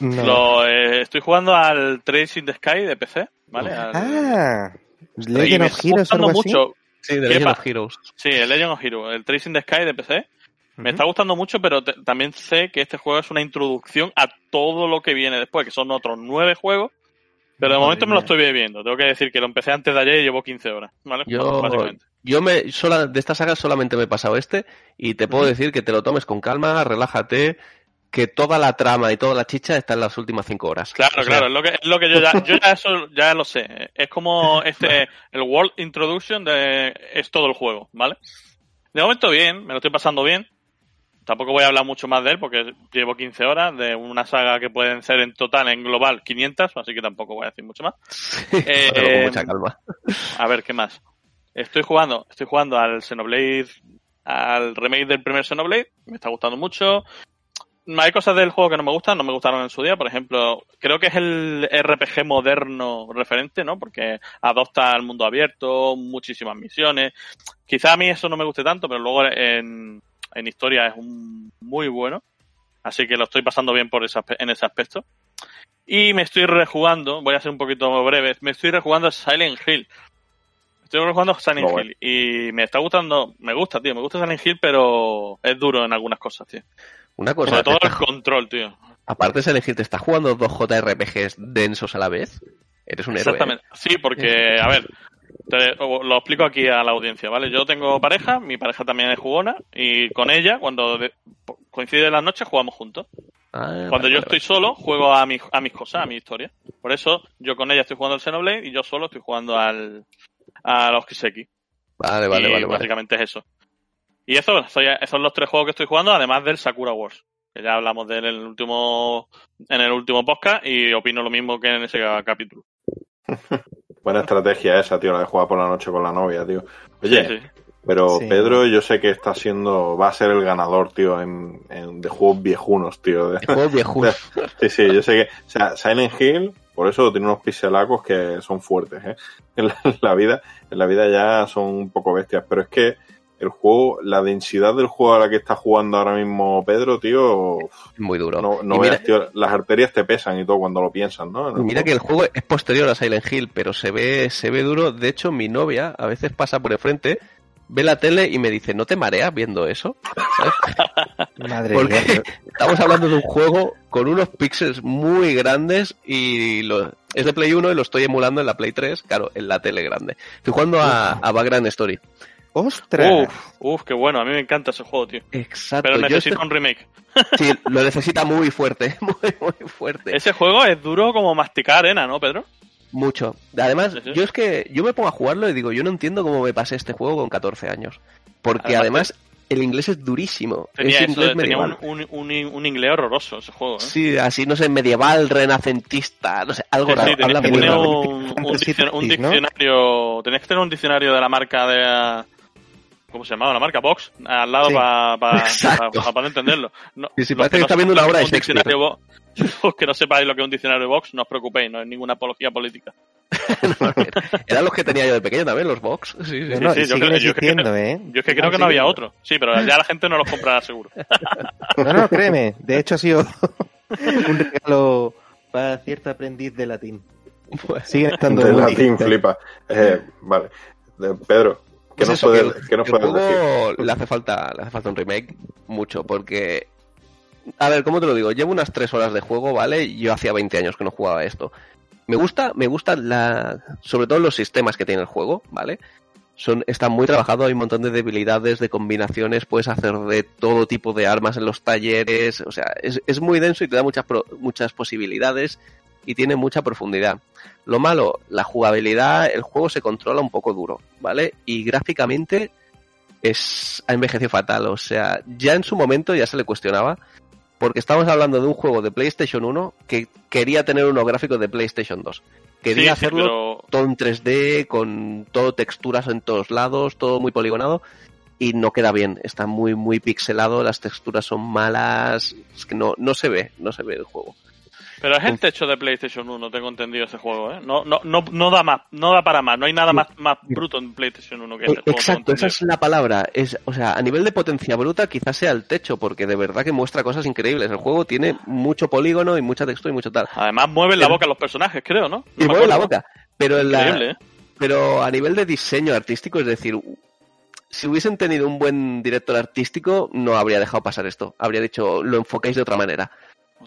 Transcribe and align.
No. 0.00 0.24
lo, 0.24 0.66
eh, 0.66 1.02
estoy 1.02 1.20
jugando 1.20 1.54
al 1.54 2.02
Trace 2.02 2.40
in 2.40 2.46
the 2.46 2.54
Sky 2.54 2.80
de 2.80 2.96
PC, 2.96 3.28
¿vale? 3.48 3.72
Al- 3.72 3.90
Ah, 3.94 4.72
Legend 5.16 5.64
of 5.64 5.84
Heroes 5.84 6.12
algo 6.12 6.30
así. 6.30 6.36
mucho. 6.48 6.74
Sí, 7.00 7.14
de 7.16 7.22
¿Qué 7.22 7.28
Legend 7.34 7.48
of 7.50 7.66
Heroes. 7.66 7.98
Sí, 8.16 8.28
el 8.30 8.48
Legend 8.48 8.70
of 8.72 8.84
Heroes, 8.84 9.14
el 9.16 9.24
Trace 9.24 9.48
in 9.48 9.52
the 9.54 9.60
Sky 9.62 9.84
de 9.84 9.94
PC. 9.94 10.26
Me 10.76 10.90
está 10.90 11.04
gustando 11.04 11.36
mucho, 11.36 11.60
pero 11.60 11.84
te- 11.84 11.92
también 12.04 12.32
sé 12.32 12.70
que 12.72 12.80
este 12.80 12.96
juego 12.96 13.18
es 13.18 13.30
una 13.30 13.42
introducción 13.42 14.10
a 14.16 14.26
todo 14.50 14.88
lo 14.88 15.02
que 15.02 15.12
viene 15.12 15.38
después, 15.38 15.64
que 15.66 15.70
son 15.70 15.90
otros 15.90 16.18
nueve 16.18 16.54
juegos. 16.54 16.90
Pero 17.58 17.74
de 17.74 17.78
Madre 17.78 17.84
momento 17.84 18.06
me 18.06 18.14
lo 18.14 18.20
estoy 18.20 18.38
bebiendo. 18.38 18.82
Tengo 18.82 18.96
que 18.96 19.04
decir 19.04 19.30
que 19.30 19.38
lo 19.40 19.46
empecé 19.46 19.70
antes 19.70 19.94
de 19.94 20.00
ayer 20.00 20.14
y 20.20 20.22
llevo 20.22 20.42
15 20.42 20.70
horas, 20.70 20.90
¿vale? 21.04 21.24
Yo- 21.26 21.60
Básicamente. 21.60 22.04
Yo 22.22 22.40
me, 22.40 22.70
sola, 22.70 23.06
de 23.06 23.18
esta 23.18 23.34
saga 23.34 23.56
solamente 23.56 23.96
me 23.96 24.04
he 24.04 24.08
pasado 24.08 24.36
este 24.36 24.64
y 24.96 25.14
te 25.14 25.26
puedo 25.26 25.44
decir 25.44 25.72
que 25.72 25.82
te 25.82 25.92
lo 25.92 26.02
tomes 26.02 26.24
con 26.24 26.40
calma, 26.40 26.84
relájate, 26.84 27.58
que 28.12 28.26
toda 28.26 28.58
la 28.58 28.74
trama 28.74 29.10
y 29.10 29.16
toda 29.16 29.34
la 29.34 29.46
chicha 29.46 29.76
está 29.76 29.94
en 29.94 30.00
las 30.00 30.16
últimas 30.18 30.46
cinco 30.46 30.68
horas. 30.68 30.92
Claro, 30.92 31.14
O 31.18 31.24
sea, 31.24 31.24
claro, 31.24 31.46
es 31.46 31.52
lo 31.52 31.62
que, 31.62 31.70
es 31.70 31.88
lo 31.88 31.98
que 31.98 32.10
yo 32.10 32.20
ya, 32.20 32.32
yo 32.44 32.56
ya 32.62 32.72
eso 32.72 33.08
ya 33.16 33.34
lo 33.34 33.44
sé. 33.44 33.90
Es 33.94 34.08
como 34.08 34.62
este, 34.64 35.08
el 35.32 35.40
World 35.40 35.72
Introduction 35.78 36.44
de, 36.44 36.94
es 37.14 37.30
todo 37.30 37.46
el 37.46 37.54
juego, 37.54 37.88
¿vale? 37.92 38.18
De 38.92 39.00
momento 39.00 39.30
bien, 39.30 39.64
me 39.64 39.72
lo 39.72 39.78
estoy 39.78 39.90
pasando 39.90 40.22
bien. 40.22 40.46
Tampoco 41.24 41.52
voy 41.52 41.62
a 41.62 41.68
hablar 41.68 41.86
mucho 41.86 42.06
más 42.06 42.22
de 42.22 42.32
él 42.32 42.38
porque 42.38 42.74
llevo 42.92 43.16
15 43.16 43.44
horas 43.44 43.76
de 43.76 43.94
una 43.94 44.26
saga 44.26 44.60
que 44.60 44.70
pueden 44.70 45.02
ser 45.02 45.20
en 45.20 45.32
total, 45.32 45.68
en 45.68 45.82
global, 45.82 46.22
500, 46.22 46.76
así 46.76 46.94
que 46.94 47.00
tampoco 47.00 47.34
voy 47.34 47.46
a 47.46 47.50
decir 47.50 47.64
mucho 47.64 47.84
más. 47.84 47.94
Eh, 48.52 48.90
pero 48.94 49.06
con 49.06 49.22
mucha 49.22 49.44
calma. 49.44 49.78
A 50.38 50.46
ver, 50.48 50.62
¿qué 50.62 50.72
más? 50.72 51.00
Estoy 51.54 51.82
jugando, 51.82 52.26
estoy 52.30 52.46
jugando 52.46 52.78
al 52.78 53.02
Xenoblade, 53.02 53.68
al 54.24 54.74
remake 54.74 55.06
del 55.06 55.22
primer 55.22 55.44
Xenoblade, 55.44 55.92
me 56.06 56.14
está 56.14 56.30
gustando 56.30 56.56
mucho. 56.56 57.04
Hay 57.98 58.12
cosas 58.12 58.36
del 58.36 58.50
juego 58.50 58.70
que 58.70 58.76
no 58.76 58.84
me 58.84 58.92
gustan, 58.92 59.18
no 59.18 59.24
me 59.24 59.32
gustaron 59.32 59.62
en 59.62 59.70
su 59.70 59.82
día, 59.82 59.96
por 59.96 60.06
ejemplo, 60.06 60.62
creo 60.78 61.00
que 61.00 61.08
es 61.08 61.16
el 61.16 61.68
RPG 61.70 62.24
moderno 62.24 63.08
referente, 63.12 63.64
¿no? 63.64 63.78
Porque 63.78 64.20
adopta 64.40 64.94
el 64.94 65.02
mundo 65.02 65.24
abierto, 65.24 65.96
muchísimas 65.96 66.56
misiones. 66.56 67.12
Quizá 67.66 67.92
a 67.92 67.96
mí 67.96 68.08
eso 68.08 68.28
no 68.28 68.36
me 68.36 68.44
guste 68.44 68.62
tanto, 68.62 68.88
pero 68.88 69.00
luego 69.00 69.24
en, 69.24 70.00
en 70.34 70.46
historia 70.46 70.86
es 70.86 70.94
un 70.96 71.52
muy 71.60 71.88
bueno. 71.88 72.22
Así 72.84 73.06
que 73.06 73.16
lo 73.16 73.24
estoy 73.24 73.42
pasando 73.42 73.72
bien 73.72 73.90
por 73.90 74.04
ese, 74.04 74.20
en 74.38 74.50
ese 74.50 74.64
aspecto. 74.64 75.04
Y 75.84 76.14
me 76.14 76.22
estoy 76.22 76.46
rejugando, 76.46 77.20
voy 77.22 77.34
a 77.34 77.40
ser 77.40 77.50
un 77.50 77.58
poquito 77.58 78.04
breve, 78.04 78.36
me 78.40 78.52
estoy 78.52 78.70
rejugando 78.70 79.10
Silent 79.10 79.58
Hill. 79.66 79.88
Estoy 80.92 81.06
rejugando 81.06 81.34
Silent 81.36 81.70
bueno. 81.70 81.88
Hill 81.88 81.96
y 82.00 82.52
me 82.52 82.64
está 82.64 82.78
gustando, 82.78 83.34
me 83.38 83.54
gusta, 83.54 83.80
tío, 83.80 83.94
me 83.94 84.02
gusta 84.02 84.20
Silent 84.20 84.46
Hill, 84.46 84.58
pero 84.60 85.40
es 85.42 85.58
duro 85.58 85.86
en 85.86 85.92
algunas 85.94 86.18
cosas, 86.18 86.46
tío. 86.46 86.60
Una 87.16 87.34
cosa, 87.34 87.48
Sobre 87.52 87.62
todo 87.62 87.78
el 87.80 88.06
control, 88.06 88.46
tío. 88.50 88.76
aparte 89.06 89.40
de 89.40 89.50
elegir, 89.52 89.74
¿te 89.74 89.80
estás 89.80 90.02
jugando 90.02 90.34
dos 90.34 90.52
JRPGs 90.52 91.36
densos 91.38 91.94
a 91.94 91.98
la 91.98 92.10
vez? 92.10 92.40
Eres 92.84 93.06
un 93.08 93.16
héroe. 93.16 93.32
¿eh? 93.32 93.36
Exactamente. 93.36 93.64
Sí, 93.72 93.96
porque, 93.96 94.58
a 94.60 94.68
ver, 94.68 94.86
te- 95.48 95.76
lo 95.76 96.14
explico 96.18 96.44
aquí 96.44 96.68
a 96.68 96.84
la 96.84 96.90
audiencia, 96.92 97.30
¿vale? 97.30 97.50
Yo 97.50 97.64
tengo 97.64 97.98
pareja, 97.98 98.38
mi 98.38 98.58
pareja 98.58 98.84
también 98.84 99.10
es 99.12 99.18
jugona, 99.18 99.56
y 99.74 100.10
con 100.10 100.30
ella, 100.30 100.58
cuando 100.58 100.98
de- 100.98 101.14
coincide 101.70 102.10
las 102.10 102.22
noches, 102.22 102.46
jugamos 102.46 102.74
juntos. 102.74 103.06
Ah, 103.54 103.86
Cuando 103.88 104.08
vale, 104.08 104.10
yo 104.10 104.16
vale, 104.16 104.24
estoy 104.26 104.40
solo, 104.40 104.74
juego 104.74 105.14
a, 105.14 105.24
mi, 105.24 105.38
a 105.52 105.60
mis 105.62 105.72
cosas, 105.72 106.02
a 106.02 106.06
mi 106.06 106.16
historia. 106.16 106.50
Por 106.82 106.92
eso, 106.92 107.22
yo 107.38 107.56
con 107.56 107.70
ella 107.70 107.80
estoy 107.80 107.96
jugando 107.96 108.14
al 108.16 108.20
Xenoblade 108.20 108.66
y 108.68 108.72
yo 108.72 108.82
solo 108.82 109.06
estoy 109.06 109.22
jugando 109.24 109.58
al, 109.58 110.04
a 110.64 110.90
los 110.90 111.06
Kiseki. 111.06 111.46
Vale, 111.98 112.28
vale, 112.28 112.48
y 112.48 112.52
vale. 112.52 112.64
vale. 112.64 112.66
básicamente 112.66 113.14
es 113.16 113.20
eso. 113.22 113.44
Y 114.26 114.36
eso, 114.36 114.62
soy- 114.68 114.86
esos 114.86 115.10
son 115.10 115.22
los 115.22 115.32
tres 115.32 115.48
juegos 115.48 115.66
que 115.66 115.70
estoy 115.70 115.86
jugando, 115.86 116.12
además 116.12 116.44
del 116.44 116.58
Sakura 116.58 116.92
Wars. 116.92 117.24
Que 117.54 117.62
ya 117.62 117.74
hablamos 117.74 118.06
de 118.08 118.18
él 118.18 118.24
en 118.24 118.34
el 118.36 118.46
último, 118.46 119.28
en 119.68 119.80
el 119.80 119.92
último 119.92 120.24
podcast 120.24 120.64
y 120.64 120.92
opino 120.94 121.22
lo 121.22 121.28
mismo 121.30 121.60
que 121.60 121.68
en 121.68 121.82
ese 121.82 122.00
capítulo. 122.24 122.64
Buena 124.02 124.20
estrategia 124.20 124.80
esa, 124.80 124.98
tío, 124.98 125.12
la 125.12 125.20
de 125.20 125.24
jugar 125.26 125.46
por 125.48 125.58
la 125.58 125.68
noche 125.68 125.90
con 125.90 126.02
la 126.02 126.12
novia, 126.12 126.46
tío. 126.46 126.64
Oye, 127.02 127.28
Sí, 127.28 127.38
sí. 127.38 127.46
pero 127.86 128.18
Sí. 128.18 128.26
Pedro 128.26 128.66
yo 128.66 128.80
sé 128.80 129.00
que 129.00 129.10
está 129.10 129.34
siendo, 129.34 129.96
va 129.96 130.08
a 130.08 130.12
ser 130.12 130.30
el 130.30 130.42
ganador, 130.42 130.92
tío, 130.92 131.20
en, 131.20 131.60
en- 131.70 132.00
de 132.00 132.08
juegos 132.08 132.42
viejunos, 132.42 133.00
tío. 133.02 133.30
de- 133.30 133.46
Juegos 133.46 133.72
viejos. 133.72 134.30
Sí, 134.60 134.68
sí, 134.70 134.92
yo 134.92 135.02
sé 135.02 135.12
que, 135.14 135.22
o 135.46 135.48
sea, 135.50 135.76
Silent 135.76 136.20
Hill, 136.20 136.52
por 136.74 136.88
eso 136.88 137.10
tiene 137.12 137.26
unos 137.26 137.40
pixelacos 137.42 138.02
que 138.02 138.40
son 138.40 138.60
fuertes, 138.60 139.04
¿eh? 139.04 139.16
En 139.56 139.66
la, 139.66 139.76
en 139.84 139.98
la 140.00 140.14
vida, 140.14 140.42
en 140.70 140.78
la 140.78 140.86
vida 140.86 141.08
ya 141.10 141.46
son 141.46 141.64
un 141.64 141.90
poco 141.90 142.14
bestias, 142.14 142.44
pero 142.48 142.62
es 142.62 142.68
que 142.68 142.96
el 143.42 143.48
juego, 143.48 143.98
la 144.02 144.22
densidad 144.22 144.74
del 144.76 144.86
juego 144.86 145.14
a 145.14 145.18
la 145.18 145.28
que 145.28 145.34
está 145.36 145.56
jugando 145.56 145.96
ahora 145.96 146.14
mismo 146.14 146.64
Pedro, 146.64 147.00
tío, 147.00 147.58
Muy 147.98 148.16
duro. 148.18 148.40
no, 148.40 148.62
no 148.62 148.78
mira, 148.78 148.90
veas, 148.92 149.02
tío, 149.02 149.30
las 149.34 149.52
arterias 149.52 149.92
te 149.92 150.04
pesan 150.04 150.38
y 150.38 150.46
todo 150.46 150.60
cuando 150.60 150.80
lo 150.80 150.92
piensas, 150.92 151.26
¿no? 151.26 151.52
Mira 151.54 151.80
juego. 151.80 151.84
que 151.84 151.92
el 151.92 151.98
juego 151.98 152.24
es 152.32 152.42
posterior 152.44 152.88
a 152.88 152.94
Silent 152.94 153.30
Hill, 153.30 153.50
pero 153.52 153.72
se 153.72 153.90
ve, 153.90 154.30
se 154.30 154.50
ve 154.50 154.62
duro. 154.62 154.92
De 154.92 155.08
hecho, 155.08 155.32
mi 155.32 155.48
novia 155.48 155.92
a 155.98 156.06
veces 156.06 156.32
pasa 156.32 156.60
por 156.60 156.70
el 156.72 156.78
frente, 156.78 157.18
ve 157.74 157.82
la 157.82 157.96
tele 157.96 158.28
y 158.28 158.38
me 158.38 158.50
dice, 158.50 158.74
¿no 158.74 158.84
te 158.84 158.96
mareas 158.96 159.32
viendo 159.32 159.66
eso? 159.66 159.96
Madre 161.38 161.74
Porque 161.74 162.00
mía. 162.06 162.22
estamos 162.46 162.78
hablando 162.80 163.08
de 163.08 163.14
un 163.14 163.22
juego 163.22 163.74
con 163.88 164.08
unos 164.08 164.28
píxeles 164.28 164.82
muy 164.82 165.34
grandes 165.34 165.94
y 166.04 166.62
lo, 166.62 166.92
es 167.14 167.24
de 167.24 167.32
Play 167.32 167.54
1 167.54 167.72
y 167.72 167.74
lo 167.74 167.82
estoy 167.82 168.04
emulando 168.04 168.40
en 168.42 168.46
la 168.46 168.56
Play 168.56 168.72
3, 168.72 169.02
claro, 169.02 169.30
en 169.34 169.48
la 169.48 169.60
tele 169.60 169.82
grande. 169.82 170.16
Estoy 170.36 170.52
jugando 170.52 170.80
a, 170.82 171.12
a 171.12 171.32
Background 171.32 171.66
Story. 171.68 171.98
¡Ostras! 172.52 173.10
Uf, 173.28 173.34
uf, 173.60 173.82
qué 173.84 173.94
bueno. 173.94 174.20
A 174.20 174.24
mí 174.26 174.32
me 174.32 174.40
encanta 174.40 174.70
ese 174.72 174.82
juego, 174.84 175.06
tío. 175.06 175.20
Exacto. 175.32 175.84
Pero 175.84 175.96
yo 175.96 176.02
necesito 176.08 176.34
este- 176.34 176.44
un 176.44 176.50
remake. 176.50 176.86
sí, 177.38 177.52
lo 177.70 177.82
necesita 177.84 178.24
muy 178.26 178.50
fuerte, 178.50 178.98
muy, 179.00 179.14
muy 179.40 179.68
fuerte. 179.68 180.14
Ese 180.14 180.32
juego 180.32 180.62
es 180.66 180.80
duro 180.82 181.12
como 181.14 181.34
masticar 181.34 181.78
arena, 181.78 182.06
¿no, 182.06 182.20
Pedro? 182.20 182.44
Mucho. 182.92 183.34
Además, 183.58 183.94
Sí, 184.04 184.12
yo 184.14 184.22
es 184.22 184.32
que 184.32 184.70
yo 184.72 184.84
me 184.84 184.92
pongo 184.92 185.08
a 185.08 185.12
jugarlo 185.12 185.48
y 185.48 185.52
digo, 185.54 185.72
yo 185.72 185.82
no 185.82 185.90
entiendo 185.90 186.22
cómo 186.22 186.42
me 186.42 186.52
pasé 186.54 186.76
este 186.76 186.92
juego 186.92 187.16
con 187.16 187.28
14 187.28 187.68
años. 187.68 188.00
Porque 188.42 188.76
Además, 188.76 189.12
además, 189.12 189.14
el 189.48 189.62
inglés 189.62 189.88
es 189.90 190.04
durísimo. 190.04 190.68
Tenía, 190.74 191.00
es 191.00 191.02
eso, 191.10 191.12
inglés 191.22 191.36
tenía 191.36 191.58
un, 191.58 191.76
un, 191.82 192.06
un, 192.10 192.30
un 192.54 192.66
inglés 192.66 192.90
horroroso 192.92 193.38
ese 193.38 193.52
juego, 193.52 193.76
¿eh? 193.76 193.80
Sí, 193.80 194.16
así, 194.18 194.46
no 194.46 194.56
sé, 194.56 194.68
medieval, 194.68 195.28
renacentista, 195.28 196.44
no 196.44 196.54
sé, 196.54 196.64
algo 196.70 196.90
Sí, 196.90 196.94
raro. 196.96 197.08
sí, 197.10 197.16
tenías 197.16 197.40
que 197.42 197.50
tener 197.50 198.90
un, 198.92 199.08
diccionario. 199.08 200.20
Tenías 200.22 200.42
que 200.42 200.48
tener 200.48 200.62
un 200.62 200.70
diccionario 200.70 201.12
de 201.14 201.20
la 201.20 201.28
marca 201.28 201.66
de. 201.66 202.24
¿Cómo 203.10 203.24
se 203.24 203.30
llamaba? 203.34 203.52
La 203.52 203.60
marca 203.60 203.80
Vox. 203.80 204.10
Al 204.24 204.50
lado 204.50 204.68
Sí. 204.68 204.74
para 204.74 205.38
Exacto. 205.46 206.00
poder 206.12 206.26
entenderlo. 206.28 206.72
No, 206.94 207.08
Sí, 207.16 207.24
sí, 207.26 207.34
parece 207.34 207.56
que 207.56 207.62
está 207.62 207.74
no 207.74 207.78
viendo 207.78 207.92
una 207.92 208.06
obra 208.06 208.20
de 208.20 208.24
Shakespeare. 208.24 208.58
diccionario 208.58 208.98
Los 209.62 209.74
que 209.74 209.86
no 209.86 209.94
sepáis 209.94 210.26
lo 210.26 210.34
que 210.34 210.40
es 210.42 210.44
un 210.44 210.50
diccionario 210.50 210.88
Vox, 210.88 211.14
no 211.14 211.22
os 211.22 211.28
preocupéis, 211.28 211.70
no 211.70 211.80
es 211.80 211.86
ninguna 211.86 212.14
apología 212.14 212.50
política. 212.50 212.92
Eran 214.46 214.64
los 214.64 214.72
que 214.74 214.84
tenía 214.84 215.06
yo 215.06 215.14
de 215.14 215.20
pequeño 215.20 215.44
también, 215.44 215.66
los 215.66 215.80
box. 215.80 216.16
Sí, 216.22 216.30
sí. 216.30 216.40
No, 216.50 216.60
no, 216.60 216.74
sí, 216.74 216.80
y 216.80 216.84
yo 216.86 216.96
creo- 216.96 217.08
yo 217.16 217.34
creo- 217.34 217.52
existiendo, 217.52 217.76
¿eh? 217.76 218.00
Yo 218.12 218.20
es 218.20 218.26
que 218.26 218.34
creo 218.36 218.50
que 218.50 218.58
no 218.58 218.66
había 218.66 218.84
otro. 218.84 219.14
Sí, 219.22 219.38
pero 219.38 219.54
ya 219.62 219.78
la 219.78 219.84
gente 219.84 220.08
no 220.08 220.18
los 220.18 220.30
comprará 220.30 220.60
seguro. 220.60 220.90
No, 221.78 221.92
no, 221.92 222.08
créeme. 222.08 222.54
De 222.58 222.78
hecho, 222.78 222.96
ha 222.96 222.98
sido 222.98 223.26
un 224.28 224.38
regalo 224.38 225.14
para 225.50 225.78
cierto 225.78 226.10
aprendiz 226.10 226.54
de 226.54 226.66
latín. 226.66 227.02
Pues, 227.66 227.88
Siguen 227.88 228.12
estando 228.14 228.42
De 228.44 228.52
latín 228.52 228.98
flipa. 228.98 229.38
Eh, 229.68 230.00
vale. 230.20 230.48
De- 230.98 231.14
Pedro, 231.26 231.62
¿qué 231.96 232.04
pues 232.04 232.08
nos 232.10 232.18
eso, 232.18 232.26
puedes, 232.28 232.52
que 232.54 232.68
qué 232.68 232.76
nos 232.76 232.88
puedes 232.90 233.12
decir? 233.14 233.84
le 233.84 233.92
hace 233.92 234.06
falta 234.06 234.52
le 234.56 234.62
hace 234.62 234.70
falta 234.70 234.88
un 234.90 234.96
remake 234.96 235.34
mucho 235.66 236.04
porque 236.04 236.68
a 237.64 237.68
ver 237.68 237.84
cómo 237.84 238.00
te 238.00 238.06
lo 238.06 238.14
digo 238.14 238.32
llevo 238.32 238.52
unas 238.52 238.72
tres 238.72 238.92
horas 238.94 239.12
de 239.12 239.20
juego 239.20 239.52
vale 239.52 239.94
yo 239.96 240.12
hacía 240.12 240.32
20 240.32 240.58
años 240.58 240.76
que 240.76 240.84
no 240.84 240.90
jugaba 240.90 241.24
esto. 241.24 241.52
Me 242.06 242.16
gusta 242.16 242.52
me 242.54 242.66
gusta 242.66 242.96
la 242.96 243.62
sobre 243.80 244.06
todo 244.06 244.18
los 244.18 244.34
sistemas 244.34 244.76
que 244.76 244.84
tiene 244.84 245.02
el 245.02 245.06
juego 245.06 245.42
vale 245.50 245.78
son 246.34 246.64
están 246.66 246.92
muy 246.92 247.06
trabajados 247.06 247.46
hay 247.46 247.52
un 247.52 247.58
montón 247.58 247.82
de 247.82 247.90
debilidades 247.90 248.58
de 248.58 248.68
combinaciones 248.68 249.44
puedes 249.46 249.68
hacer 249.68 249.96
de 249.98 250.22
todo 250.22 250.66
tipo 250.66 250.92
de 250.92 251.06
armas 251.06 251.36
en 251.36 251.44
los 251.44 251.62
talleres 251.62 252.40
o 252.40 252.50
sea 252.50 252.72
es, 252.82 253.00
es 253.06 253.20
muy 253.20 253.38
denso 253.38 253.64
y 253.64 253.68
te 253.68 253.76
da 253.76 253.82
muchas 253.82 254.04
pro- 254.04 254.24
muchas 254.40 254.72
posibilidades 254.72 255.58
y 256.04 256.16
tiene 256.16 256.34
mucha 256.34 256.62
profundidad. 256.62 257.20
Lo 257.64 257.78
malo, 257.78 258.18
la 258.28 258.42
jugabilidad, 258.42 259.30
el 259.32 259.42
juego 259.42 259.68
se 259.68 259.80
controla 259.80 260.20
un 260.20 260.30
poco 260.30 260.52
duro, 260.52 260.80
¿vale? 261.00 261.34
Y 261.44 261.62
gráficamente 261.62 262.50
es 263.22 263.84
ha 263.86 263.92
envejecido 263.92 264.28
fatal, 264.28 264.66
o 264.66 264.76
sea, 264.76 265.20
ya 265.38 265.54
en 265.54 265.62
su 265.62 265.76
momento 265.76 266.12
ya 266.14 266.26
se 266.26 266.36
le 266.36 266.42
cuestionaba, 266.42 266.98
porque 267.62 267.78
estamos 267.78 268.08
hablando 268.08 268.40
de 268.40 268.46
un 268.48 268.54
juego 268.54 268.82
de 268.82 268.90
PlayStation 268.90 269.44
1 269.44 269.72
que 269.86 270.08
quería 270.28 270.64
tener 270.64 270.84
unos 270.84 271.04
gráficos 271.04 271.38
de 271.38 271.48
PlayStation 271.48 272.02
2. 272.02 272.20
Quería 272.60 272.74
Sí, 272.74 272.82
sí, 272.82 272.88
hacerlo 272.88 273.22
pero 273.22 273.64
todo 273.70 273.84
en 273.84 273.96
3D, 273.96 274.66
con 274.66 275.28
todo 275.30 275.54
texturas 275.54 276.08
en 276.08 276.22
todos 276.22 276.50
lados, 276.50 276.96
todo 276.96 277.20
muy 277.20 277.30
poligonado, 277.30 277.80
y 278.40 278.54
no 278.54 278.72
queda 278.72 278.90
bien, 278.90 279.20
está 279.22 279.46
muy, 279.46 279.76
muy 279.76 280.00
pixelado, 280.00 280.64
las 280.64 280.80
texturas 280.80 281.24
son 281.24 281.40
malas, 281.40 282.34
es 282.52 282.66
que 282.66 282.74
no, 282.74 282.94
no 282.98 283.14
se 283.14 283.28
ve, 283.28 283.52
no 283.58 283.70
se 283.70 283.84
ve 283.84 283.94
el 283.94 284.02
juego. 284.02 284.34
Pero 285.02 285.16
es 285.16 285.24
el 285.24 285.38
techo 285.40 285.66
de 285.66 285.76
PlayStation 285.76 286.28
1, 286.30 286.50
tengo 286.50 286.68
entendido 286.68 287.04
ese 287.06 287.18
juego, 287.18 287.52
¿eh? 287.52 287.60
No, 287.62 287.84
no, 287.84 288.00
no, 288.04 288.24
no 288.30 288.50
da 288.50 288.62
más, 288.62 288.82
no 288.92 289.12
da 289.12 289.22
para 289.22 289.42
más, 289.42 289.58
no 289.58 289.66
hay 289.66 289.72
nada 289.72 289.92
más, 289.92 290.06
más 290.16 290.38
bruto 290.42 290.78
en 290.78 290.94
PlayStation 290.94 291.40
1 291.40 291.58
que 291.58 291.64
ese 291.64 291.72
Eh, 291.72 291.82
juego. 291.84 291.98
Exacto, 291.98 292.32
esa 292.32 292.46
es 292.46 292.62
la 292.62 292.78
palabra. 292.78 293.28
Es, 293.34 293.58
o 293.64 293.72
sea, 293.72 293.94
a 293.94 294.00
nivel 294.00 294.22
de 294.22 294.30
potencia 294.30 294.76
bruta 294.76 295.08
quizás 295.08 295.36
sea 295.36 295.50
el 295.50 295.64
techo, 295.64 295.96
porque 295.96 296.24
de 296.26 296.36
verdad 296.36 296.64
que 296.64 296.70
muestra 296.70 297.02
cosas 297.02 297.26
increíbles. 297.26 297.68
El 297.68 297.78
juego 297.78 298.04
tiene 298.04 298.38
mucho 298.46 298.88
polígono 298.88 299.36
y 299.36 299.42
mucha 299.42 299.66
textura 299.66 299.90
y 299.90 299.94
mucho 299.94 300.12
tal. 300.12 300.28
Además 300.36 300.68
mueven 300.68 301.00
la 301.00 301.08
boca 301.08 301.26
los 301.26 301.36
personajes, 301.36 301.82
creo, 301.84 302.08
¿no? 302.08 302.24
Y 302.38 302.42
me 302.42 302.50
mueve 302.50 302.68
la 302.68 302.76
boca. 302.78 303.04
Pero, 303.36 303.58
en 303.58 303.72
la, 303.72 303.88
¿eh? 303.98 304.16
pero 304.56 305.02
a 305.02 305.10
nivel 305.10 305.34
de 305.34 305.44
diseño 305.44 305.94
artístico, 305.94 306.38
es 306.38 306.46
decir, 306.46 306.78
si 307.68 307.88
hubiesen 307.88 308.16
tenido 308.16 308.46
un 308.46 308.58
buen 308.60 309.02
director 309.02 309.34
artístico, 309.34 310.10
no 310.12 310.36
habría 310.36 310.60
dejado 310.60 310.82
pasar 310.82 311.06
esto. 311.06 311.34
Habría 311.38 311.60
dicho, 311.60 312.04
lo 312.04 312.18
enfocáis 312.18 312.54
de 312.54 312.62
otra 312.62 312.76
manera. 312.76 313.10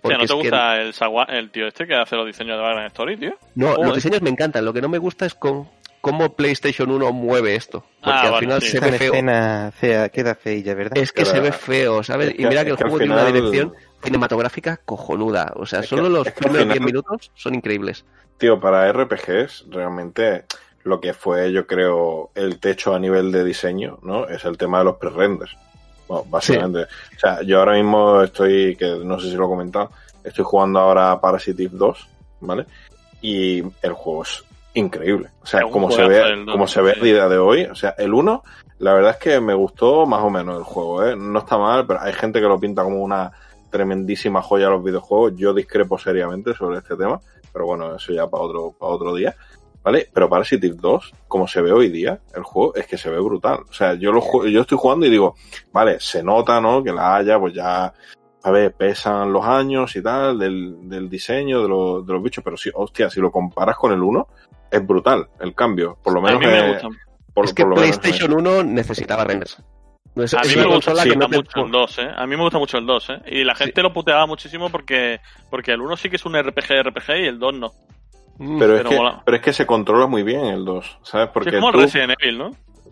Hostia, 0.01 0.17
¿no 0.17 0.25
te 0.25 0.33
gusta 0.33 0.81
el, 0.81 0.93
sagua- 0.93 1.27
el 1.29 1.49
tío 1.51 1.67
este 1.67 1.87
que 1.87 1.95
hace 1.95 2.15
los 2.15 2.25
diseños 2.25 2.57
de 2.57 2.63
Background 2.63 2.87
Story, 2.87 3.17
tío? 3.17 3.33
No, 3.55 3.67
Joder. 3.73 3.85
los 3.87 3.95
diseños 3.95 4.21
me 4.21 4.29
encantan. 4.29 4.63
Lo 4.65 4.73
que 4.73 4.81
no 4.81 4.89
me 4.89 4.97
gusta 4.97 5.25
es 5.25 5.33
cómo, 5.35 5.71
cómo 6.01 6.35
PlayStation 6.35 6.91
1 6.91 7.11
mueve 7.11 7.55
esto. 7.55 7.79
Porque 8.03 8.17
Ah, 8.19 8.21
al 8.25 8.31
vale, 8.31 8.45
final 8.45 8.61
sí. 8.61 8.67
se 8.69 8.79
ve 8.79 8.91
feo. 8.93 9.13
escena 9.13 9.71
fea, 9.75 10.09
queda 10.09 10.35
feilla, 10.35 10.73
¿verdad? 10.75 10.97
Es 10.97 11.11
que 11.11 11.23
Pero- 11.23 11.33
se 11.35 11.39
ve 11.41 11.51
feo, 11.51 12.03
¿sabes? 12.03 12.29
es 12.29 12.39
y 12.39 12.45
mira 12.45 12.63
que 12.63 12.71
el 12.71 12.77
que 12.77 12.83
juego 12.83 12.97
tiene 12.99 13.13
una 13.13 13.25
dirección 13.25 13.73
cinematográfica 14.03 14.77
cojonuda. 14.85 15.53
O 15.55 15.65
sea, 15.65 15.79
Es 15.79 15.87
solo 15.87 16.03
que- 16.03 16.09
los 16.09 16.31
primeros 16.31 16.67
10 16.67 16.73
final- 16.73 16.85
minutos 16.85 17.31
son 17.33 17.55
increíbles. 17.55 18.05
Tío, 18.37 18.59
para 18.59 18.87
RPGs, 18.91 19.65
realmente 19.71 20.45
lo 20.83 21.01
que 21.01 21.13
fue, 21.13 21.51
yo 21.51 21.65
creo, 21.65 22.29
el 22.35 22.59
techo 22.59 22.93
a 22.93 22.99
nivel 22.99 23.31
de 23.31 23.43
diseño, 23.43 23.97
¿no? 24.03 24.27
Es 24.27 24.45
el 24.45 24.57
tema 24.57 24.79
de 24.79 24.83
los 24.85 24.97
pre-renders. 24.97 25.55
Bueno, 26.07 26.25
básicamente. 26.29 26.83
O 26.83 27.19
sea, 27.19 27.41
yo 27.41 27.59
ahora 27.59 27.73
mismo 27.73 28.21
estoy, 28.21 28.75
que 28.75 28.99
no 29.03 29.19
sé 29.19 29.29
si 29.29 29.35
lo 29.35 29.45
he 29.45 29.49
comentado, 29.49 29.91
estoy 30.23 30.45
jugando 30.45 30.79
ahora 30.79 31.19
Parasitive 31.19 31.75
2, 31.77 32.07
¿vale? 32.41 32.65
Y 33.21 33.59
el 33.81 33.93
juego 33.93 34.23
es 34.23 34.43
increíble. 34.73 35.29
O 35.41 35.45
sea, 35.45 35.61
como 35.63 35.89
se 35.89 36.03
ve, 36.07 36.21
el 36.21 36.45
como 36.45 36.67
se 36.67 36.81
ve 36.81 36.91
a 36.91 37.03
día 37.03 37.27
de 37.27 37.37
hoy, 37.37 37.63
o 37.63 37.75
sea, 37.75 37.95
el 37.97 38.13
1, 38.13 38.43
la 38.79 38.93
verdad 38.93 39.11
es 39.11 39.17
que 39.17 39.39
me 39.39 39.53
gustó 39.53 40.05
más 40.05 40.21
o 40.21 40.29
menos 40.29 40.57
el 40.57 40.63
juego, 40.63 41.05
¿eh? 41.05 41.15
No 41.15 41.39
está 41.39 41.57
mal, 41.57 41.85
pero 41.87 42.01
hay 42.01 42.13
gente 42.13 42.39
que 42.39 42.47
lo 42.47 42.59
pinta 42.59 42.83
como 42.83 43.01
una 43.01 43.31
tremendísima 43.69 44.41
joya 44.41 44.67
a 44.67 44.71
los 44.71 44.83
videojuegos. 44.83 45.33
Yo 45.35 45.53
discrepo 45.53 45.97
seriamente 45.97 46.53
sobre 46.53 46.79
este 46.79 46.95
tema, 46.95 47.19
pero 47.51 47.65
bueno, 47.65 47.95
eso 47.95 48.13
ya 48.13 48.27
para 48.27 48.43
otro, 48.43 48.73
para 48.77 48.91
otro 48.91 49.13
día. 49.13 49.35
¿Vale? 49.85 50.09
Pero 50.11 50.27
Parasitive 50.27 50.75
2, 50.79 51.13
como 51.27 51.47
se 51.47 51.61
ve 51.61 51.71
hoy 51.71 51.89
día, 51.89 52.19
el 52.35 52.41
juego 52.41 52.73
es 52.73 52.87
que 52.87 52.97
se 52.97 53.07
ve 53.11 53.19
brutal. 53.19 53.59
O 53.69 53.71
sea, 53.73 53.93
yo 53.93 54.11
lo 54.11 54.21
yo 54.47 54.61
estoy 54.61 54.79
jugando 54.79 55.05
y 55.05 55.11
digo, 55.11 55.35
vale, 55.71 55.99
se 55.99 56.23
nota, 56.23 56.59
¿no? 56.59 56.83
Que 56.83 56.91
la 56.91 57.15
haya, 57.17 57.37
pues 57.39 57.53
ya, 57.53 57.93
a 58.43 58.51
ver, 58.51 58.73
pesan 58.73 59.31
los 59.31 59.45
años 59.45 59.95
y 59.95 60.01
tal, 60.01 60.39
del, 60.39 60.89
del 60.89 61.07
diseño 61.07 61.61
de, 61.61 61.69
los- 61.69 62.05
de 62.07 62.13
los 62.13 62.23
bichos, 62.23 62.43
pero 62.43 62.57
sí, 62.57 62.71
hostia, 62.73 63.11
si 63.11 63.19
lo 63.21 63.31
comparas 63.31 63.77
con 63.77 63.91
el 63.93 64.01
1, 64.01 64.27
es 64.71 64.87
brutal 64.87 65.27
el 65.39 65.53
cambio. 65.53 65.99
Por 66.03 66.13
lo 66.13 66.19
A 66.19 66.23
menos 66.23 66.39
mí 66.39 66.47
me 66.47 66.57
eh, 66.59 66.71
gusta. 66.73 66.87
por- 67.31 67.45
es 67.45 67.53
que 67.53 67.63
por 67.63 67.75
lo 67.75 67.81
menos, 67.81 67.99
PlayStation 67.99 68.33
1 68.33 68.63
necesitaba 68.63 69.23
renders. 69.23 69.61
No 70.15 70.23
es, 70.23 70.33
A 70.33 70.41
mí 70.41 70.55
me 70.55 70.65
gusta, 70.65 70.95
sí, 70.95 71.09
que 71.11 71.15
no 71.15 71.27
mucho 71.27 71.63
el 71.63 71.71
2, 71.71 71.99
¿eh? 71.99 72.09
A 72.15 72.25
mí 72.25 72.35
me 72.35 72.41
gusta 72.41 72.57
mucho 72.57 72.77
el 72.79 72.85
2, 72.87 73.09
¿eh? 73.11 73.21
Y 73.27 73.43
la 73.43 73.53
gente 73.53 73.83
lo 73.83 73.93
puteaba 73.93 74.25
muchísimo 74.25 74.69
porque, 74.71 75.19
porque 75.51 75.73
el 75.73 75.81
1 75.81 75.95
sí 75.97 76.09
que 76.09 76.15
es 76.15 76.25
un 76.25 76.35
RPG 76.41 76.71
RPG 76.87 77.09
y 77.21 77.27
el 77.27 77.37
2 77.37 77.53
no. 77.53 77.71
Mm, 78.37 78.59
Pero 78.59 78.73
es, 78.75 78.79
pero 78.79 78.89
que, 78.89 78.97
mola. 78.97 79.21
pero 79.23 79.37
es 79.37 79.43
que 79.43 79.53
se 79.53 79.65
controla 79.65 80.07
muy 80.07 80.23
bien 80.23 80.45
el 80.45 80.65
2, 80.65 80.99
¿sabes? 81.03 81.27
Sí, 81.27 81.31
Porque 81.33 81.49
es 81.49 81.55
como 81.55 81.71
tú- 81.71 81.79
el 81.79 81.83
Resident 81.85 82.13
Evil, 82.21 82.37
¿no? 82.37 82.51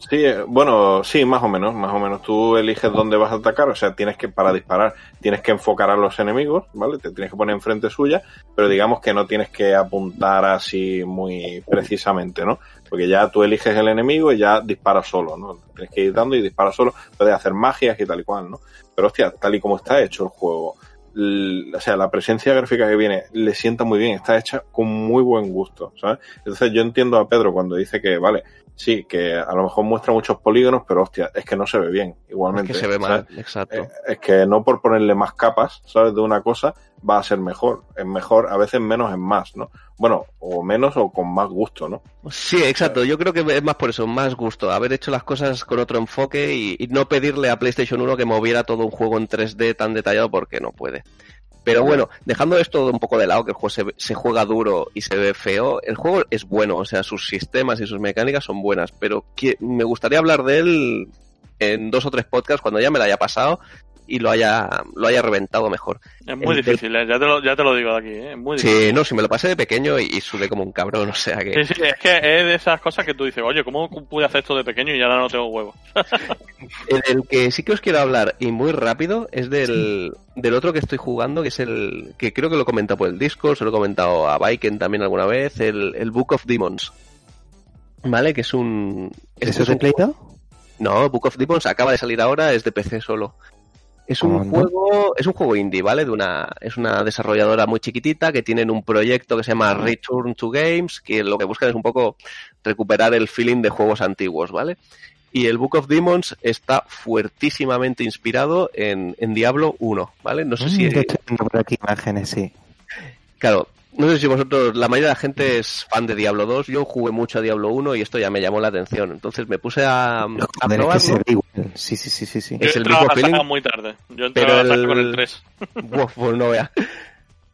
Sí, 0.10 0.18
eh, 0.26 0.44
bueno, 0.46 1.02
sí, 1.04 1.24
más 1.24 1.42
o 1.44 1.48
menos, 1.48 1.74
más 1.74 1.94
o 1.94 2.00
menos. 2.00 2.22
Tú 2.24 2.58
eliges 2.58 2.92
dónde 2.92 3.16
vas 3.16 3.32
a 3.32 3.36
atacar, 3.36 3.70
o 3.70 3.76
sea, 3.76 3.96
tienes 3.96 4.18
que, 4.18 4.28
para 4.28 4.52
disparar, 4.52 4.94
tienes 5.22 5.42
que 5.42 5.52
enfocar 5.52 5.90
a 5.92 5.96
los 5.96 6.20
enemigos, 6.20 6.66
¿vale? 6.74 6.98
Te 6.98 7.12
tienes 7.12 7.32
que 7.32 7.38
poner 7.38 7.54
enfrente 7.56 7.90
suya, 7.90 8.22
pero 8.54 8.68
digamos 8.68 9.00
que 9.00 9.14
no 9.14 9.26
tienes 9.28 9.50
que 9.50 9.74
apuntar 9.76 10.44
así 10.44 11.04
muy 11.06 11.64
precisamente, 11.70 12.44
¿no? 12.46 12.60
Porque 12.90 13.08
ya 13.08 13.30
tú 13.30 13.44
eliges 13.44 13.78
el 13.78 13.88
enemigo 13.88 14.34
y 14.34 14.40
ya 14.40 14.60
disparas 14.60 15.08
solo, 15.08 15.38
¿no? 15.38 15.60
Tienes 15.74 15.94
que 15.94 16.02
ir 16.02 16.14
dando 16.14 16.36
y 16.36 16.42
disparas 16.42 16.76
solo, 16.76 16.94
puedes 17.18 17.34
hacer 17.34 17.54
magias 17.54 17.98
y 17.98 18.06
tal 18.06 18.20
y 18.20 18.24
cual, 18.24 18.50
¿no? 18.52 18.60
Pero 18.96 19.08
hostia, 19.08 19.32
tal 19.32 19.56
y 19.56 19.62
como 19.62 19.78
está 19.78 20.02
hecho 20.02 20.24
el 20.24 20.30
juego, 20.30 20.76
o 21.16 21.80
sea, 21.80 21.96
la 21.96 22.10
presencia 22.10 22.54
gráfica 22.54 22.88
que 22.88 22.96
viene 22.96 23.24
le 23.34 23.54
sienta 23.54 23.84
muy 23.84 24.00
bien, 24.00 24.16
está 24.16 24.38
hecha 24.38 24.64
con 24.72 24.88
muy 24.88 25.22
buen 25.22 25.52
gusto, 25.52 25.94
¿sabes? 26.00 26.20
Entonces 26.38 26.72
yo 26.74 26.82
entiendo 26.82 27.18
a 27.18 27.28
Pedro 27.28 27.54
cuando 27.54 27.76
dice 27.76 28.02
que, 28.02 28.18
vale, 28.18 28.44
sí, 28.76 29.06
que 29.06 29.34
a 29.36 29.54
lo 29.54 29.64
mejor 29.64 29.84
muestra 29.86 30.14
muchos 30.14 30.38
polígonos, 30.40 30.84
pero 30.88 31.04
hostia, 31.04 31.32
es 31.34 31.46
que 31.46 31.56
no 31.56 31.66
se 31.68 31.80
ve 31.80 31.90
bien, 31.90 32.16
es 32.26 32.32
igualmente. 32.32 32.74
que 32.74 32.80
se 32.80 32.88
ve 32.88 32.96
¿sabes? 33.00 33.10
mal, 33.10 33.28
exacto. 33.40 33.76
Eh, 33.76 33.90
Es 34.08 34.20
que 34.20 34.46
no 34.46 34.64
por 34.64 34.82
ponerle 34.82 35.16
más 35.16 35.34
capas, 35.34 35.82
¿sabes? 35.86 36.14
De 36.16 36.22
una 36.22 36.42
cosa 36.42 36.74
va 37.08 37.18
a 37.20 37.24
ser 37.24 37.38
mejor. 37.40 37.84
Es 37.96 38.06
mejor, 38.06 38.48
a 38.50 38.58
veces 38.58 38.80
menos 38.80 39.12
es 39.12 39.18
más, 39.18 39.56
¿no? 39.56 39.70
Bueno, 39.98 40.26
o 40.40 40.64
menos 40.64 40.98
o 40.98 41.12
con 41.12 41.34
más 41.34 41.48
gusto, 41.50 41.88
¿no? 41.88 42.02
Sí, 42.30 42.64
exacto. 42.64 43.04
Yo 43.04 43.18
creo 43.18 43.32
que 43.34 43.42
es 43.56 43.64
más 43.64 43.76
por 43.76 43.90
eso, 43.90 44.08
más 44.08 44.36
gusto. 44.36 44.72
Haber 44.72 44.92
hecho 44.94 45.12
las 45.12 45.24
cosas 45.24 45.66
con 45.66 45.80
otro 45.80 45.98
enfoque 46.00 46.54
y, 46.56 46.76
y 46.80 46.88
no 46.88 47.08
pedirle 47.08 47.50
a 47.50 47.60
PlayStation 47.60 48.02
1 48.02 48.18
que 48.18 48.26
moviera 48.26 48.64
todo 48.64 48.86
un 48.86 48.92
juego 48.92 49.18
en 49.18 49.28
3D 49.28 49.76
tan 49.76 49.94
detallado 49.94 50.32
porque 50.32 50.60
no 50.60 50.72
puede. 50.72 51.04
Pero 51.64 51.84
bueno, 51.84 52.10
dejando 52.26 52.58
esto 52.58 52.88
un 52.88 53.00
poco 53.00 53.18
de 53.18 53.28
lado, 53.28 53.46
que 53.46 53.52
el 53.52 53.56
juego 53.56 53.70
se, 53.70 53.86
se 53.98 54.14
juega 54.14 54.44
duro 54.46 54.90
y 54.94 55.02
se 55.02 55.16
ve 55.16 55.34
feo, 55.34 55.82
el 55.82 55.96
juego 55.96 56.24
es 56.30 56.44
bueno, 56.48 56.78
o 56.78 56.86
sea, 56.86 57.04
sus 57.04 57.28
sistemas 57.28 57.80
y 57.80 57.88
sus 57.88 58.00
mecánicas 58.00 58.44
son 58.44 58.62
buenas, 58.62 58.92
pero 58.92 59.24
que- 59.36 59.56
me 59.60 59.84
gustaría 59.84 60.20
hablar 60.20 60.44
de 60.44 60.58
él 60.60 61.08
en 61.60 61.90
dos 61.92 62.06
o 62.06 62.12
tres 62.12 62.26
podcasts 62.26 62.62
cuando 62.62 62.80
ya 62.82 62.92
me 62.92 63.00
lo 63.00 63.06
haya 63.06 63.18
pasado 63.18 63.60
y 64.08 64.20
lo 64.20 64.30
haya, 64.30 64.70
lo 64.96 65.08
haya 65.08 65.22
reventado 65.22 65.70
mejor. 65.70 66.00
Es 66.26 66.38
muy 66.38 66.56
El- 66.58 66.64
difícil, 66.64 66.96
¿eh? 66.96 67.06
Ya 67.08 67.18
te, 67.20 67.26
lo, 67.26 67.42
ya 67.44 67.56
te 67.56 67.64
lo 67.64 67.76
digo 67.76 67.92
de 67.94 67.98
aquí, 68.00 68.10
¿eh? 68.10 68.32
Es 68.32 68.38
muy 68.38 68.58
difícil. 68.58 68.88
Sí, 68.88 68.94
no, 68.94 69.04
si 69.04 69.16
me 69.16 69.22
lo 69.22 69.30
pasé 69.30 69.48
de 69.50 69.56
pequeño 69.56 70.00
y, 70.00 70.04
y 70.06 70.22
sudé 70.22 70.50
como 70.50 70.64
un 70.64 70.72
cabrón, 70.72 71.10
o 71.12 71.14
sea 71.16 71.38
que... 71.38 71.64
Sí, 71.66 71.74
sí, 71.76 71.82
es 71.84 71.96
que 71.96 72.18
es 72.18 72.46
de 72.46 72.56
esas 72.56 72.80
cosas 72.82 73.06
que 73.06 73.14
tú 73.14 73.26
dices, 73.26 73.44
oye, 73.46 73.64
¿cómo 73.64 73.90
pude 73.90 74.26
hacer 74.26 74.42
esto 74.42 74.56
de 74.56 74.64
pequeño 74.64 74.94
y 74.96 75.02
ahora 75.02 75.18
no 75.20 75.28
tengo 75.30 75.48
huevo? 75.48 75.74
El, 76.88 77.02
el 77.08 77.28
que 77.28 77.52
sí 77.52 77.64
que 77.64 77.74
os 77.74 77.82
quiero 77.82 78.00
hablar 78.00 78.36
y 78.40 78.52
muy 78.52 78.72
rápido 78.72 79.28
es 79.34 79.50
del, 79.50 80.14
del 80.36 80.54
otro 80.54 80.72
que 80.72 80.80
estoy 80.80 80.98
jugando, 80.98 81.42
que 81.42 81.50
es 81.50 81.60
el 81.60 82.14
que 82.18 82.32
creo 82.32 82.50
que 82.50 82.56
lo 82.56 82.62
he 82.62 82.66
comentado 82.66 82.98
por 82.98 83.10
el 83.10 83.20
Discord, 83.20 83.58
se 83.58 83.66
lo 83.66 83.70
he 83.70 83.74
comentado 83.74 84.30
a 84.30 84.38
Viken 84.38 84.80
también 84.80 85.02
alguna 85.04 85.26
vez, 85.26 85.60
el, 85.60 85.94
el 85.96 86.12
Book 86.12 86.32
of 86.34 86.46
Demons. 86.46 86.94
¿Vale? 88.06 88.34
Que 88.34 88.42
es 88.42 88.54
un... 88.54 89.12
¿Eso 89.40 89.64
es 89.64 89.70
un- 89.70 89.78
Play 89.78 89.94
2? 89.98 90.12
No, 90.80 91.10
Book 91.10 91.26
of 91.28 91.38
Demons 91.38 91.66
acaba 91.66 91.92
de 91.92 91.98
salir 91.98 92.20
ahora, 92.22 92.54
es 92.54 92.64
de 92.64 92.72
PC 92.72 93.02
solo. 93.02 93.36
Es 94.06 94.22
un 94.22 94.50
juego, 94.50 95.16
es 95.16 95.26
un 95.26 95.34
juego 95.34 95.56
indie, 95.56 95.82
¿vale? 95.82 96.04
De 96.04 96.12
una, 96.12 96.50
es 96.60 96.76
una 96.76 97.04
desarrolladora 97.04 97.66
muy 97.66 97.80
chiquitita 97.80 98.32
que 98.34 98.44
tienen 98.44 98.70
un 98.70 98.84
proyecto 98.84 99.38
que 99.38 99.44
se 99.44 99.52
llama 99.52 99.74
Return 99.74 100.36
to 100.36 100.50
Games, 100.50 101.00
que 101.00 101.24
lo 101.24 101.38
que 101.38 101.46
buscan 101.46 101.70
es 101.70 101.76
un 101.76 101.82
poco 101.82 102.18
recuperar 102.64 103.14
el 103.14 103.28
feeling 103.30 103.62
de 103.62 103.70
juegos 103.70 104.02
antiguos, 104.02 104.52
¿vale? 104.52 104.78
Y 105.32 105.48
el 105.48 105.58
Book 105.58 105.76
of 105.76 105.88
Demons 105.88 106.36
está 106.42 106.84
fuertísimamente 106.88 108.04
inspirado 108.04 108.70
en, 108.74 109.16
en 109.20 109.34
Diablo 109.34 109.76
1, 109.80 110.14
¿vale? 110.22 110.46
No 110.46 110.58
sé 110.58 110.70
si, 110.70 110.86
Mm, 110.86 110.90
yo 110.90 111.00
estoy 111.00 111.18
viendo 111.26 111.46
por 111.46 111.60
aquí 111.60 111.78
imágenes, 111.82 112.30
sí. 112.30 112.52
claro, 113.40 113.68
no 113.98 114.10
sé 114.10 114.20
si 114.20 114.28
vosotros, 114.28 114.76
la 114.76 114.88
mayoría 114.88 115.10
de 115.10 115.14
la 115.14 115.20
gente 115.20 115.58
es 115.60 115.86
fan 115.90 116.06
de 116.08 116.16
Diablo 116.16 116.46
2, 116.46 116.68
yo 116.68 116.86
jugué 116.86 117.12
mucho 117.12 117.40
a 117.40 117.42
Diablo 117.42 117.70
1 117.70 117.96
y 117.96 118.02
esto 118.02 118.18
ya 118.20 118.30
me 118.30 118.42
llamó 118.42 118.60
la 118.60 118.70
atención, 118.70 119.12
entonces 119.12 119.48
me 119.48 119.60
puse 119.60 119.86
a, 119.86 120.24
a 120.24 120.28
que 120.28 121.00
se 121.00 121.14
probarlo. 121.14 121.42
Sí, 121.76 121.96
sí, 121.96 122.10
sí, 122.10 122.26
sí, 122.26 122.42
sí. 122.42 122.58
Yo 122.60 122.68
Es 122.68 122.76
el 122.76 122.84
a 122.84 123.16
mismo 123.16 123.44
muy 123.44 123.62
tarde. 123.62 123.96
Yo 124.10 124.26
entré 124.26 124.44
Pero 124.44 124.54
a 124.60 124.64
la 124.64 124.70
saga 124.70 124.82
el- 124.82 124.88
con 124.88 125.00
el 125.00 125.12
3. 125.14 125.44
Buah, 125.84 126.08
pues 126.08 126.38
no 126.38 126.50
vea. 126.50 126.72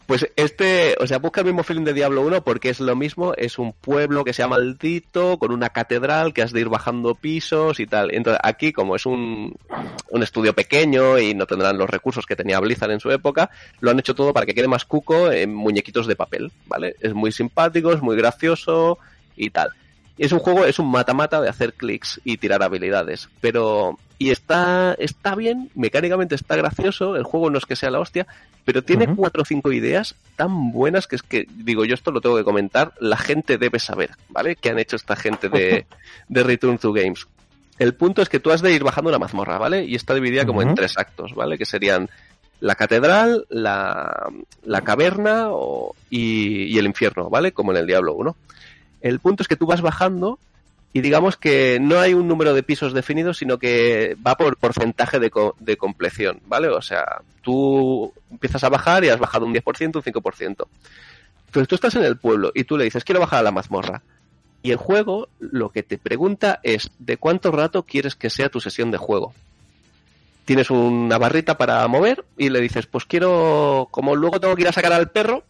Pues 0.09 0.27
este, 0.37 0.95
o 0.99 1.05
sea, 1.05 1.19
busca 1.19 1.41
el 1.41 1.45
mismo 1.45 1.61
feeling 1.61 1.83
de 1.83 1.93
Diablo 1.93 2.23
1 2.23 2.43
porque 2.43 2.69
es 2.69 2.79
lo 2.79 2.95
mismo, 2.95 3.35
es 3.35 3.59
un 3.59 3.73
pueblo 3.73 4.23
que 4.23 4.33
sea 4.33 4.47
maldito, 4.47 5.37
con 5.37 5.51
una 5.51 5.69
catedral 5.69 6.33
que 6.33 6.41
has 6.41 6.51
de 6.51 6.61
ir 6.61 6.67
bajando 6.67 7.13
pisos 7.13 7.79
y 7.79 7.85
tal. 7.85 8.11
Entonces, 8.15 8.41
aquí, 8.43 8.73
como 8.73 8.95
es 8.95 9.05
un, 9.05 9.55
un 10.09 10.23
estudio 10.23 10.55
pequeño 10.55 11.19
y 11.19 11.35
no 11.35 11.45
tendrán 11.45 11.77
los 11.77 11.87
recursos 11.87 12.25
que 12.25 12.35
tenía 12.35 12.59
Blizzard 12.59 12.89
en 12.89 12.99
su 12.99 13.11
época, 13.11 13.51
lo 13.81 13.91
han 13.91 13.99
hecho 13.99 14.15
todo 14.15 14.33
para 14.33 14.47
que 14.47 14.55
quede 14.55 14.67
más 14.67 14.83
cuco 14.83 15.31
en 15.31 15.53
muñequitos 15.53 16.07
de 16.07 16.15
papel, 16.15 16.51
¿vale? 16.65 16.95
Es 17.01 17.13
muy 17.13 17.31
simpático, 17.31 17.93
es 17.93 18.01
muy 18.01 18.17
gracioso 18.17 18.97
y 19.35 19.51
tal. 19.51 19.69
Es 20.17 20.31
un 20.31 20.39
juego, 20.39 20.65
es 20.65 20.79
un 20.79 20.89
mata-mata 20.89 21.39
de 21.39 21.49
hacer 21.49 21.73
clics 21.73 22.19
y 22.23 22.37
tirar 22.37 22.63
habilidades, 22.63 23.29
pero 23.41 23.99
y 24.19 24.29
está 24.29 24.93
está 24.99 25.33
bien, 25.33 25.71
mecánicamente 25.73 26.35
está 26.35 26.55
gracioso, 26.55 27.15
el 27.15 27.23
juego 27.23 27.49
no 27.49 27.57
es 27.57 27.65
que 27.65 27.75
sea 27.75 27.89
la 27.89 27.99
hostia, 27.99 28.27
pero 28.65 28.83
tiene 28.83 29.07
cuatro 29.15 29.41
o 29.41 29.45
cinco 29.45 29.71
ideas 29.71 30.13
tan 30.35 30.71
buenas 30.71 31.07
que 31.07 31.15
es 31.15 31.23
que, 31.23 31.47
digo, 31.55 31.85
yo 31.85 31.95
esto 31.95 32.11
lo 32.11 32.21
tengo 32.21 32.37
que 32.37 32.43
comentar, 32.43 32.93
la 32.99 33.17
gente 33.17 33.57
debe 33.57 33.79
saber, 33.79 34.11
¿vale? 34.29 34.55
¿Qué 34.57 34.69
han 34.69 34.77
hecho 34.77 34.97
esta 34.97 35.15
gente 35.15 35.49
de, 35.49 35.87
de 36.27 36.43
Return 36.43 36.77
to 36.77 36.93
Games? 36.93 37.25
El 37.79 37.95
punto 37.95 38.21
es 38.21 38.27
que 38.29 38.41
tú 38.41 38.51
has 38.51 38.61
de 38.61 38.73
ir 38.73 38.83
bajando 38.83 39.09
una 39.09 39.19
mazmorra, 39.19 39.57
¿vale? 39.57 39.85
Y 39.85 39.95
está 39.95 40.13
dividida 40.13 40.45
como 40.45 40.61
en 40.61 40.75
tres 40.75 40.97
actos, 40.97 41.33
¿vale? 41.33 41.57
Que 41.57 41.65
serían 41.65 42.09
la 42.59 42.75
catedral, 42.75 43.45
la, 43.47 44.27
la 44.65 44.81
caverna 44.81 45.45
o- 45.51 45.95
y, 46.09 46.63
y 46.65 46.77
el 46.77 46.85
infierno, 46.87 47.29
¿vale? 47.29 47.53
Como 47.53 47.71
en 47.71 47.77
el 47.77 47.87
Diablo 47.87 48.15
1. 48.15 48.35
El 48.99 49.19
punto 49.21 49.43
es 49.43 49.47
que 49.47 49.55
tú 49.55 49.65
vas 49.65 49.79
bajando 49.81 50.39
y 50.93 51.01
digamos 51.01 51.37
que 51.37 51.77
no 51.79 51.99
hay 51.99 52.13
un 52.13 52.27
número 52.27 52.53
de 52.53 52.63
pisos 52.63 52.93
definido, 52.93 53.33
sino 53.33 53.57
que 53.59 54.17
va 54.25 54.35
por 54.35 54.57
porcentaje 54.57 55.19
de, 55.19 55.29
co- 55.29 55.55
de 55.59 55.77
compleción, 55.77 56.39
¿vale? 56.47 56.67
O 56.69 56.81
sea, 56.81 57.21
tú 57.41 58.11
empiezas 58.31 58.63
a 58.63 58.69
bajar 58.69 59.03
y 59.03 59.09
has 59.09 59.19
bajado 59.19 59.45
un 59.45 59.53
10%, 59.53 59.95
un 59.95 60.01
5%. 60.03 60.65
Entonces 61.47 61.67
tú 61.67 61.75
estás 61.75 61.95
en 61.95 62.03
el 62.03 62.17
pueblo 62.17 62.51
y 62.55 62.63
tú 62.63 62.77
le 62.77 62.85
dices, 62.85 63.03
quiero 63.03 63.19
bajar 63.21 63.39
a 63.39 63.43
la 63.43 63.51
mazmorra. 63.51 64.01
Y 64.61 64.71
el 64.71 64.77
juego 64.77 65.29
lo 65.39 65.69
que 65.69 65.83
te 65.83 65.97
pregunta 65.97 66.59
es, 66.63 66.91
¿de 66.99 67.17
cuánto 67.17 67.51
rato 67.51 67.83
quieres 67.83 68.15
que 68.15 68.29
sea 68.29 68.49
tu 68.49 68.59
sesión 68.59 68.91
de 68.91 68.97
juego? 68.97 69.33
Tienes 70.45 70.71
una 70.71 71.17
barrita 71.19 71.57
para 71.57 71.87
mover 71.87 72.25
y 72.37 72.49
le 72.49 72.59
dices, 72.59 72.87
pues 72.87 73.05
quiero, 73.05 73.87
como 73.91 74.15
luego 74.15 74.39
tengo 74.39 74.55
que 74.55 74.63
ir 74.63 74.67
a 74.67 74.71
sacar 74.73 74.91
al 74.91 75.11
perro, 75.11 75.43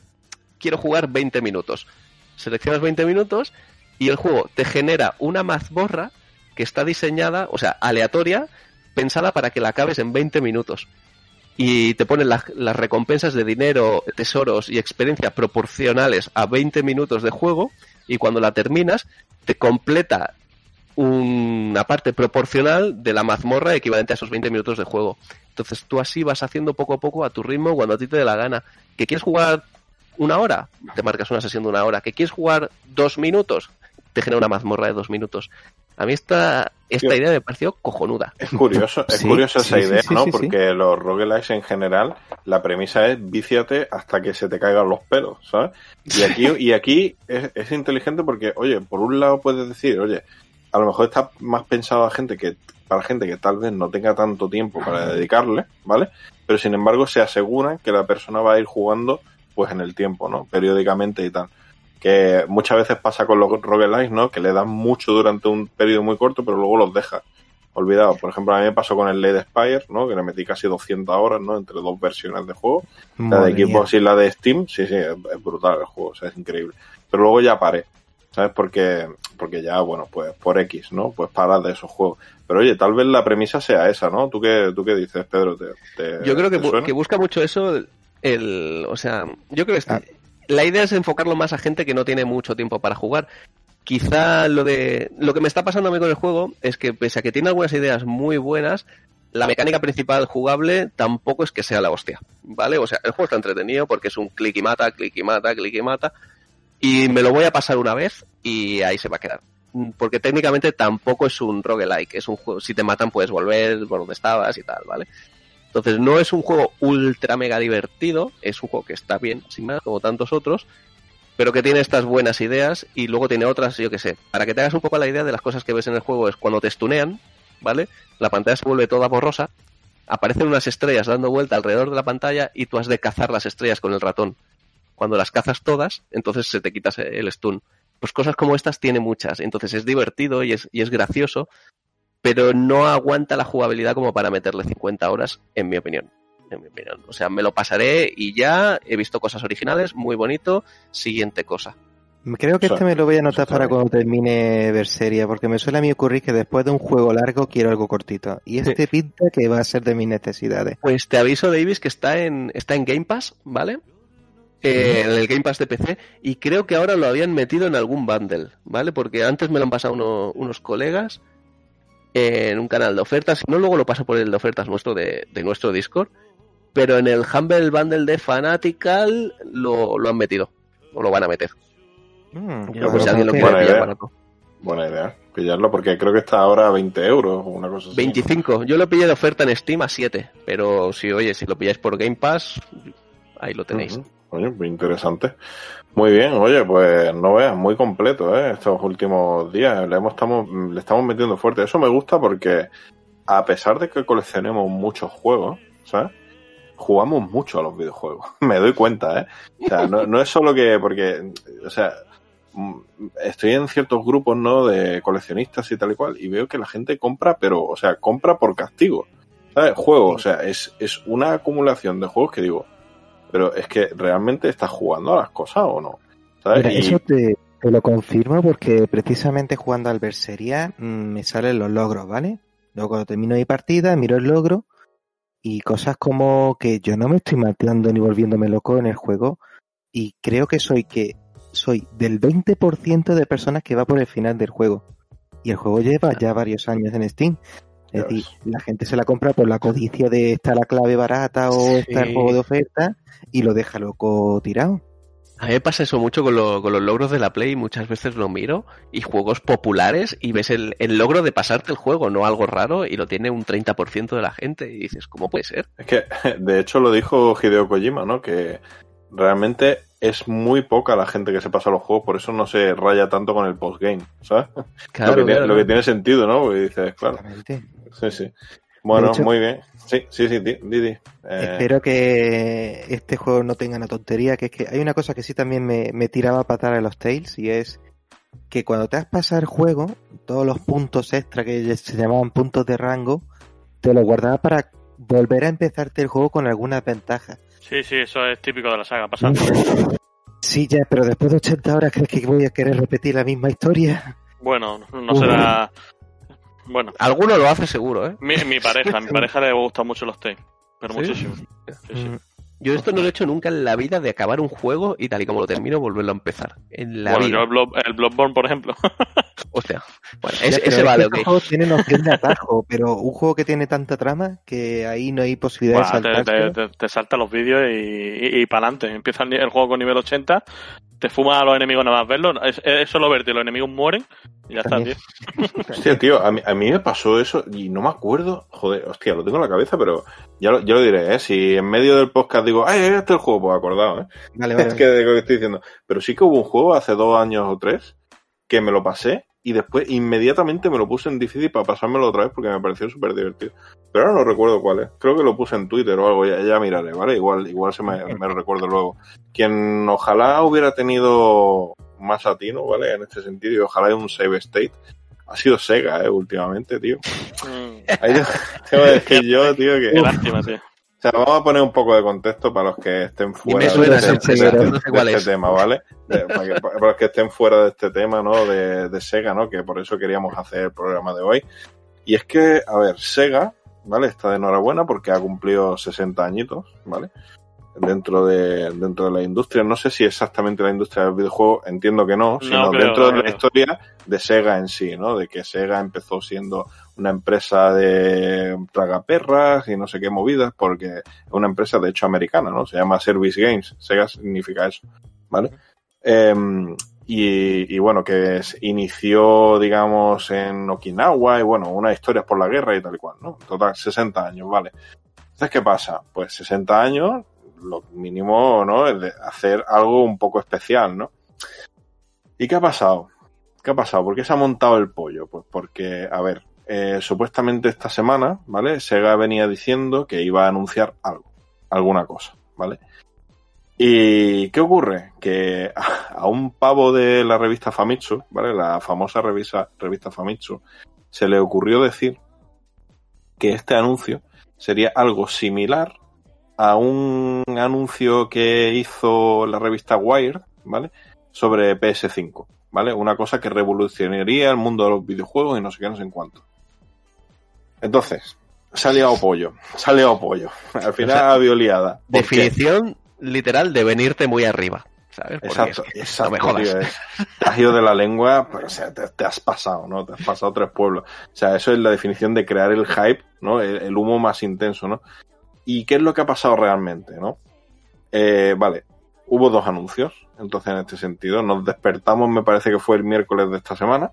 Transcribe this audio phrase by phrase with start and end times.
[0.60, 1.88] quiero jugar 20 minutos.
[2.36, 3.54] Seleccionas 20 minutos
[4.00, 6.12] y el juego te genera una mazmorra
[6.56, 8.48] que está diseñada, o sea, aleatoria,
[8.96, 10.88] pensada para que la acabes en 20 minutos.
[11.58, 12.46] Y te ponen las,
[12.76, 17.72] recompensas de dinero, tesoros y experiencia proporcionales a 20 minutos de juego
[18.08, 19.08] y cuando la terminas
[19.44, 20.36] te completa
[20.96, 25.18] una parte proporcional de la mazmorra equivalente a esos 20 minutos de juego.
[25.50, 28.18] Entonces tú así vas haciendo poco a poco a tu ritmo cuando a ti te
[28.18, 28.64] dé la gana.
[28.96, 29.64] ¿Que quieres jugar
[30.18, 30.70] una hora?
[30.96, 32.02] Te marcas una sesión de una hora.
[32.02, 33.70] ¿Que quieres jugar dos minutos?
[34.14, 35.50] Te genera una mazmorra de dos minutos.
[35.98, 38.34] A mí esta, esta idea me pareció cojonuda.
[38.38, 40.26] Es curioso, es Sí, curiosa esa sí, idea, sí, ¿no?
[40.28, 45.02] Porque los roguelikes en general, la premisa es víciate hasta que se te caigan los
[45.02, 45.72] pelos, ¿sabes?
[46.06, 50.24] Y aquí, y aquí es, es inteligente porque, oye, por un lado puedes decir, oye,
[50.72, 52.56] a lo mejor está más pensado a gente que,
[52.88, 56.10] para gente que tal vez no tenga tanto tiempo para dedicarle, ¿vale?
[56.46, 59.22] Pero sin embargo se aseguran que la persona va a ir jugando
[59.54, 60.46] pues en el tiempo, ¿no?
[60.46, 61.50] Periódicamente y tal.
[62.00, 64.30] Que muchas veces pasa con los roguelikes, ¿no?
[64.32, 67.22] Que le dan mucho durante un periodo muy corto, pero luego los deja
[67.74, 68.16] olvidado.
[68.16, 70.08] Por ejemplo, a mí me pasó con el Led Spire, ¿no?
[70.08, 71.58] Que le metí casi 200 horas, ¿no?
[71.58, 72.84] Entre dos versiones de juego.
[73.18, 76.30] La de Xbox y la de Steam, sí, sí, es, brutal el juego, o sea,
[76.30, 76.74] es increíble.
[77.12, 77.86] Pero luego ya paré,
[78.32, 78.52] ¿sabes?
[78.56, 81.12] Porque, porque ya, bueno, pues por X, ¿no?
[81.12, 82.18] Pues paras de esos juegos.
[82.48, 84.30] Pero oye, tal vez la premisa sea esa, ¿no?
[84.30, 85.56] ¿Tú qué, tú qué dices, Pedro?
[85.58, 85.66] ¿Te,
[85.98, 86.86] te- Yo creo que, te bu- suena?
[86.86, 87.80] que busca mucho eso,
[88.22, 90.02] el, o sea, yo creo que es- Ah.
[90.50, 93.28] La idea es enfocarlo más a gente que no tiene mucho tiempo para jugar.
[93.84, 96.94] Quizá lo de lo que me está pasando a mí con el juego es que
[96.94, 98.86] pese a que tiene algunas ideas muy buenas,
[99.32, 102.80] la mecánica principal jugable tampoco es que sea la hostia, ¿vale?
[102.80, 105.54] O sea, el juego está entretenido porque es un clic y mata, clic y mata,
[105.54, 106.14] clic y mata,
[106.80, 109.42] y me lo voy a pasar una vez y ahí se va a quedar.
[109.98, 114.00] Porque técnicamente tampoco es un roguelike, es un juego, si te matan puedes volver por
[114.00, 115.08] donde estabas y tal, ¿vale?
[115.70, 119.68] Entonces no es un juego ultra mega divertido, es un juego que está bien, sin
[119.68, 120.66] más, como tantos otros,
[121.38, 124.18] pero que tiene estas buenas ideas y luego tiene otras, yo que sé.
[124.32, 126.00] Para que te hagas un poco la idea de las cosas que ves en el
[126.00, 127.20] juego es cuando te stunean,
[127.62, 127.88] ¿vale?
[128.18, 129.52] La pantalla se vuelve toda borrosa,
[130.08, 133.46] aparecen unas estrellas dando vuelta alrededor de la pantalla y tú has de cazar las
[133.46, 134.36] estrellas con el ratón.
[134.96, 137.62] Cuando las cazas todas, entonces se te quitas el stun.
[138.00, 141.48] Pues cosas como estas tiene muchas, entonces es divertido y es, y es gracioso,
[142.22, 146.10] pero no aguanta la jugabilidad como para meterle 50 horas, en mi opinión.
[146.52, 147.02] En mi opinión.
[147.08, 150.64] O sea, me lo pasaré y ya he visto cosas originales, muy bonito.
[150.92, 151.76] Siguiente cosa.
[152.38, 153.70] Creo que este me lo voy a anotar para bien.
[153.70, 157.48] cuando termine Berseria, porque me suele a mí ocurrir que después de un juego largo
[157.48, 158.42] quiero algo cortito.
[158.46, 160.78] Y este pinta que va a ser de mis necesidades.
[160.82, 163.80] Pues te aviso, Davis, que está en, está en Game Pass, ¿vale?
[164.62, 167.76] Eh, en el Game Pass de PC y creo que ahora lo habían metido en
[167.76, 168.92] algún bundle, ¿vale?
[168.92, 171.24] Porque antes me lo han pasado uno- unos colegas eh,
[172.14, 175.28] en un canal de ofertas, no luego lo paso por el de ofertas nuestro de,
[175.32, 176.10] de nuestro Discord,
[176.74, 180.50] pero en el Humble Bundle de Fanatical lo, lo han metido,
[180.94, 181.50] o lo van a meter.
[182.32, 183.80] Mm, Yo, pues si bueno, alguien lo que- quiere Buena pillar idea.
[183.80, 184.12] barato.
[184.62, 187.96] Buena idea, pillarlo, porque creo que está ahora a 20 euros o una cosa así.
[187.96, 188.66] 25.
[188.66, 191.78] Yo lo pillé de oferta en Steam a 7, pero si, oye, si lo pilláis
[191.78, 192.60] por Game Pass,
[193.40, 193.98] ahí lo tenéis.
[194.32, 195.34] Oye, muy interesante.
[195.96, 198.52] Muy bien, oye, pues no veas, muy completo, ¿eh?
[198.52, 201.64] Estos últimos días le, hemos, estamos, le estamos metiendo fuerte.
[201.64, 202.68] Eso me gusta porque,
[203.26, 206.12] a pesar de que coleccionemos muchos juegos, ¿sabes?
[206.76, 208.26] Jugamos mucho a los videojuegos.
[208.40, 209.28] me doy cuenta, ¿eh?
[209.66, 211.34] O sea, no, es solo que, porque,
[211.66, 211.94] o sea,
[213.24, 214.68] estoy en ciertos grupos, ¿no?
[214.68, 217.96] De coleccionistas y tal y cual, y veo que la gente compra, pero, o sea,
[217.96, 219.08] compra por castigo.
[219.56, 219.74] ¿Sabes?
[219.76, 222.68] Juegos, o sea, es, es una acumulación de juegos que digo,
[223.32, 226.00] pero es que realmente estás jugando a las cosas o no.
[226.44, 226.66] ¿Sabes?
[226.66, 231.60] Mira, Y- eso te, te lo confirmo porque precisamente jugando al Berseria mm, me salen
[231.60, 232.40] los logros, ¿vale?
[232.74, 234.66] Luego cuando termino mi partida, miro el logro
[235.42, 239.40] y cosas como que yo no me estoy matando ni volviéndome loco en el juego
[239.92, 241.16] y creo que soy que
[241.52, 244.84] soy del 20% de personas que va por el final del juego.
[245.44, 247.38] Y el juego lleva ya varios años en Steam.
[247.92, 248.54] Es Ya decir, ves.
[248.54, 252.02] la gente se la compra por la codicia de esta la clave barata o está
[252.02, 252.14] el Sí.
[252.14, 252.96] juego de oferta
[253.32, 254.82] y lo deja loco tirado.
[255.42, 257.88] A mí me pasa eso mucho con, lo- con los logros de la Play, muchas
[257.88, 262.10] veces lo miro y juegos populares y ves el, el logro de pasarte el juego,
[262.10, 265.46] no algo raro, y lo tiene un 30% de la gente y dices, ¿cómo puede
[265.46, 265.68] ser?
[265.78, 266.04] Es que,
[266.40, 268.22] de hecho, lo dijo Hideo Kojima, ¿no?
[268.22, 268.60] Que
[269.12, 272.74] realmente es muy poca la gente que se pasa los juegos, por eso no se
[272.74, 274.48] raya tanto con el postgame, ¿sabes?
[274.92, 275.48] Claro, lo, que tiene, claro.
[275.48, 276.42] lo que tiene sentido, ¿no?
[276.42, 277.64] Porque dices, claro, Exactamente.
[277.94, 278.32] Sí, sí.
[278.84, 279.60] Bueno, hecho- muy bien.
[279.86, 280.90] Sí, sí, sí, di- Didi.
[280.90, 281.00] Eh,
[281.42, 285.24] Espero que este juego no tenga una tontería, que es que hay una cosa que
[285.24, 287.80] sí también me, me tiraba a patar a los Tales y es
[288.50, 289.88] que cuando te has pasado el juego,
[290.26, 293.22] todos los puntos extra que se llamaban puntos de rango,
[293.82, 297.40] te los guardaba para volver a empezarte el juego con algunas ventajas.
[297.60, 299.08] Sí, sí, eso es típico de la saga.
[299.08, 299.32] Pasa.
[300.42, 303.50] Sí, ya, pero después de 80 horas, ¿crees que voy a querer repetir la misma
[303.50, 304.16] historia?
[304.42, 305.70] Bueno, no será.
[306.70, 308.16] Bueno, Alguno lo hace seguro, ¿eh?
[308.22, 310.38] mi, mi pareja, a mi pareja le gustan mucho los Tales.
[310.80, 311.00] Pero ¿Sí?
[311.00, 311.36] muchísimo.
[311.36, 311.46] Sí,
[311.94, 311.94] sí.
[312.10, 312.18] Mm,
[312.62, 315.10] Yo esto no lo he hecho nunca en la vida de acabar un juego y
[315.10, 316.56] tal y como lo termino volverlo a empezar.
[316.70, 317.38] En la Bueno, vida.
[317.38, 317.44] yo
[317.76, 318.76] el, el Bloodborne, por ejemplo.
[319.52, 319.82] Hostia.
[320.22, 323.46] Bueno, Ya, ese, es vale, estos juegos tienen opción de atajo, pero un juego que
[323.46, 326.52] tiene tanta trama que ahí no hay posibilidad Buah, de te, saltarse.
[326.52, 328.94] te, te- te salta los vídeos y, y, para adelante.
[328.94, 330.44] Empieza el, el juego con nivel 80,
[331.00, 332.36] te fuma a los enemigos nada más verlos.
[332.44, 334.06] Es, es solo verte, los enemigos mueren
[334.50, 334.98] y ya está, También.
[335.36, 335.46] tío.
[335.70, 338.48] Hostia, tío, a mí, a mí me pasó eso y no me acuerdo.
[338.50, 340.04] Joder, hostia, lo tengo en la cabeza, pero
[340.40, 341.20] ya lo, ya lo diré, ¿eh?
[341.20, 344.08] Si en medio del podcast digo, ay, este es el juego, pues acordado, ¿eh?
[344.36, 344.68] Vale, vale.
[344.70, 345.62] Es que de lo que estoy diciendo.
[345.86, 347.96] Pero sí que hubo un juego hace dos años o tres
[348.50, 352.24] que me lo pasé y después inmediatamente me lo puse en difícil para pasármelo otra
[352.24, 353.54] vez porque me pareció súper divertido.
[353.94, 354.90] Pero ahora no recuerdo cuál es.
[355.00, 357.16] Creo que lo puse en Twitter o algo, ya, ya miraré, ¿vale?
[357.16, 358.98] Igual, igual se me, me recuerdo luego.
[359.34, 362.94] Quien ojalá hubiera tenido más atino, ¿vale?
[362.94, 364.74] En este sentido, y ojalá un save state.
[365.28, 366.10] Ha sido Sega, ¿eh?
[366.10, 366.98] Últimamente, tío.
[367.48, 368.14] Mm, Ahí
[368.70, 369.92] tengo que decir yo, tío, que...
[369.94, 370.60] qué lástima, tío.
[371.00, 373.96] O sea, vamos a poner un poco de contexto para los que estén fuera de,
[374.14, 375.26] este- de- no sé de cuál este es.
[375.26, 375.82] tema, ¿vale?
[376.10, 378.46] De- para, que- para los que estén fuera de este tema, ¿no?
[378.46, 379.50] De, de Sega, ¿no?
[379.50, 381.46] Que por eso queríamos hacer el programa de hoy.
[382.04, 383.54] Y es que, a ver, Sega,
[383.86, 384.08] ¿vale?
[384.08, 387.12] Está de enhorabuena porque ha cumplido 60 añitos, ¿vale?
[387.76, 389.64] Dentro de, dentro de la industria.
[389.64, 393.24] No sé si exactamente la industria del videojuego, entiendo que no, sino dentro no de
[393.24, 395.18] la historia de Sega en sí, ¿no?
[395.18, 396.66] De que Sega empezó siendo
[397.00, 402.06] una empresa de tragaperras y no sé qué movidas, porque es una empresa de hecho
[402.06, 402.66] americana, ¿no?
[402.66, 403.76] Se llama Service Games.
[403.80, 404.88] Sega significa eso,
[405.30, 405.50] ¿vale?
[406.02, 406.76] Em,
[407.06, 412.48] y, y bueno, que es- inició, digamos, en Okinawa y bueno, unas historias por la
[412.48, 413.38] guerra y tal y cual, ¿no?
[413.48, 414.72] Total, 60 años, ¿vale?
[415.18, 416.02] Entonces, ¿qué pasa?
[416.14, 417.26] Pues 60 años,
[417.64, 418.88] lo mínimo, ¿no?
[418.88, 421.12] Es de hacer algo un poco especial, ¿no?
[422.38, 423.08] ¿Y qué ha pasado?
[423.64, 424.04] ¿Qué ha pasado?
[424.06, 425.28] ¿Por qué se ha montado el pollo?
[425.28, 428.80] Pues porque, a ver, eh, supuestamente esta semana, ¿vale?
[428.80, 431.26] Sega venía diciendo que iba a anunciar algo,
[431.68, 432.78] alguna cosa, ¿vale?
[433.76, 435.14] ¿Y qué ocurre?
[435.20, 438.54] Que a un pavo de la revista Famitsu, ¿vale?
[438.54, 440.62] La famosa revista, revista Famitsu,
[441.10, 442.20] se le ocurrió decir
[443.40, 444.22] que este anuncio
[444.56, 445.94] sería algo similar
[446.56, 450.92] a un anuncio que hizo la revista Wired, ¿vale?
[451.32, 452.94] Sobre PS5, ¿vale?
[452.94, 456.04] Una cosa que revolucionaría el mundo de los videojuegos y no sé qué, no sé
[456.04, 456.44] en cuánto.
[457.82, 458.38] Entonces,
[458.74, 460.50] se ha liado pollo, se ha liado pollo.
[460.74, 462.00] Al final sea, ha habido liada.
[462.12, 462.38] ¿Por qué?
[462.44, 464.86] Definición literal de venirte muy arriba.
[465.12, 465.40] ¿Sabes?
[465.42, 466.24] Exacto, exacto.
[466.26, 466.64] no me jodas.
[466.64, 467.00] tío, es-
[467.40, 470.06] te has ido de la lengua, pero o sea, te, te has pasado, ¿no?
[470.06, 471.04] Te has pasado tres pueblos.
[471.04, 473.60] O sea, eso es la definición de crear el hype, ¿no?
[473.60, 475.02] El, el humo más intenso, ¿no?
[475.66, 477.38] ¿Y qué es lo que ha pasado realmente, no?
[478.12, 478.84] Eh, vale,
[479.28, 483.50] hubo dos anuncios, entonces en este sentido nos despertamos, me parece que fue el miércoles
[483.52, 484.12] de esta semana,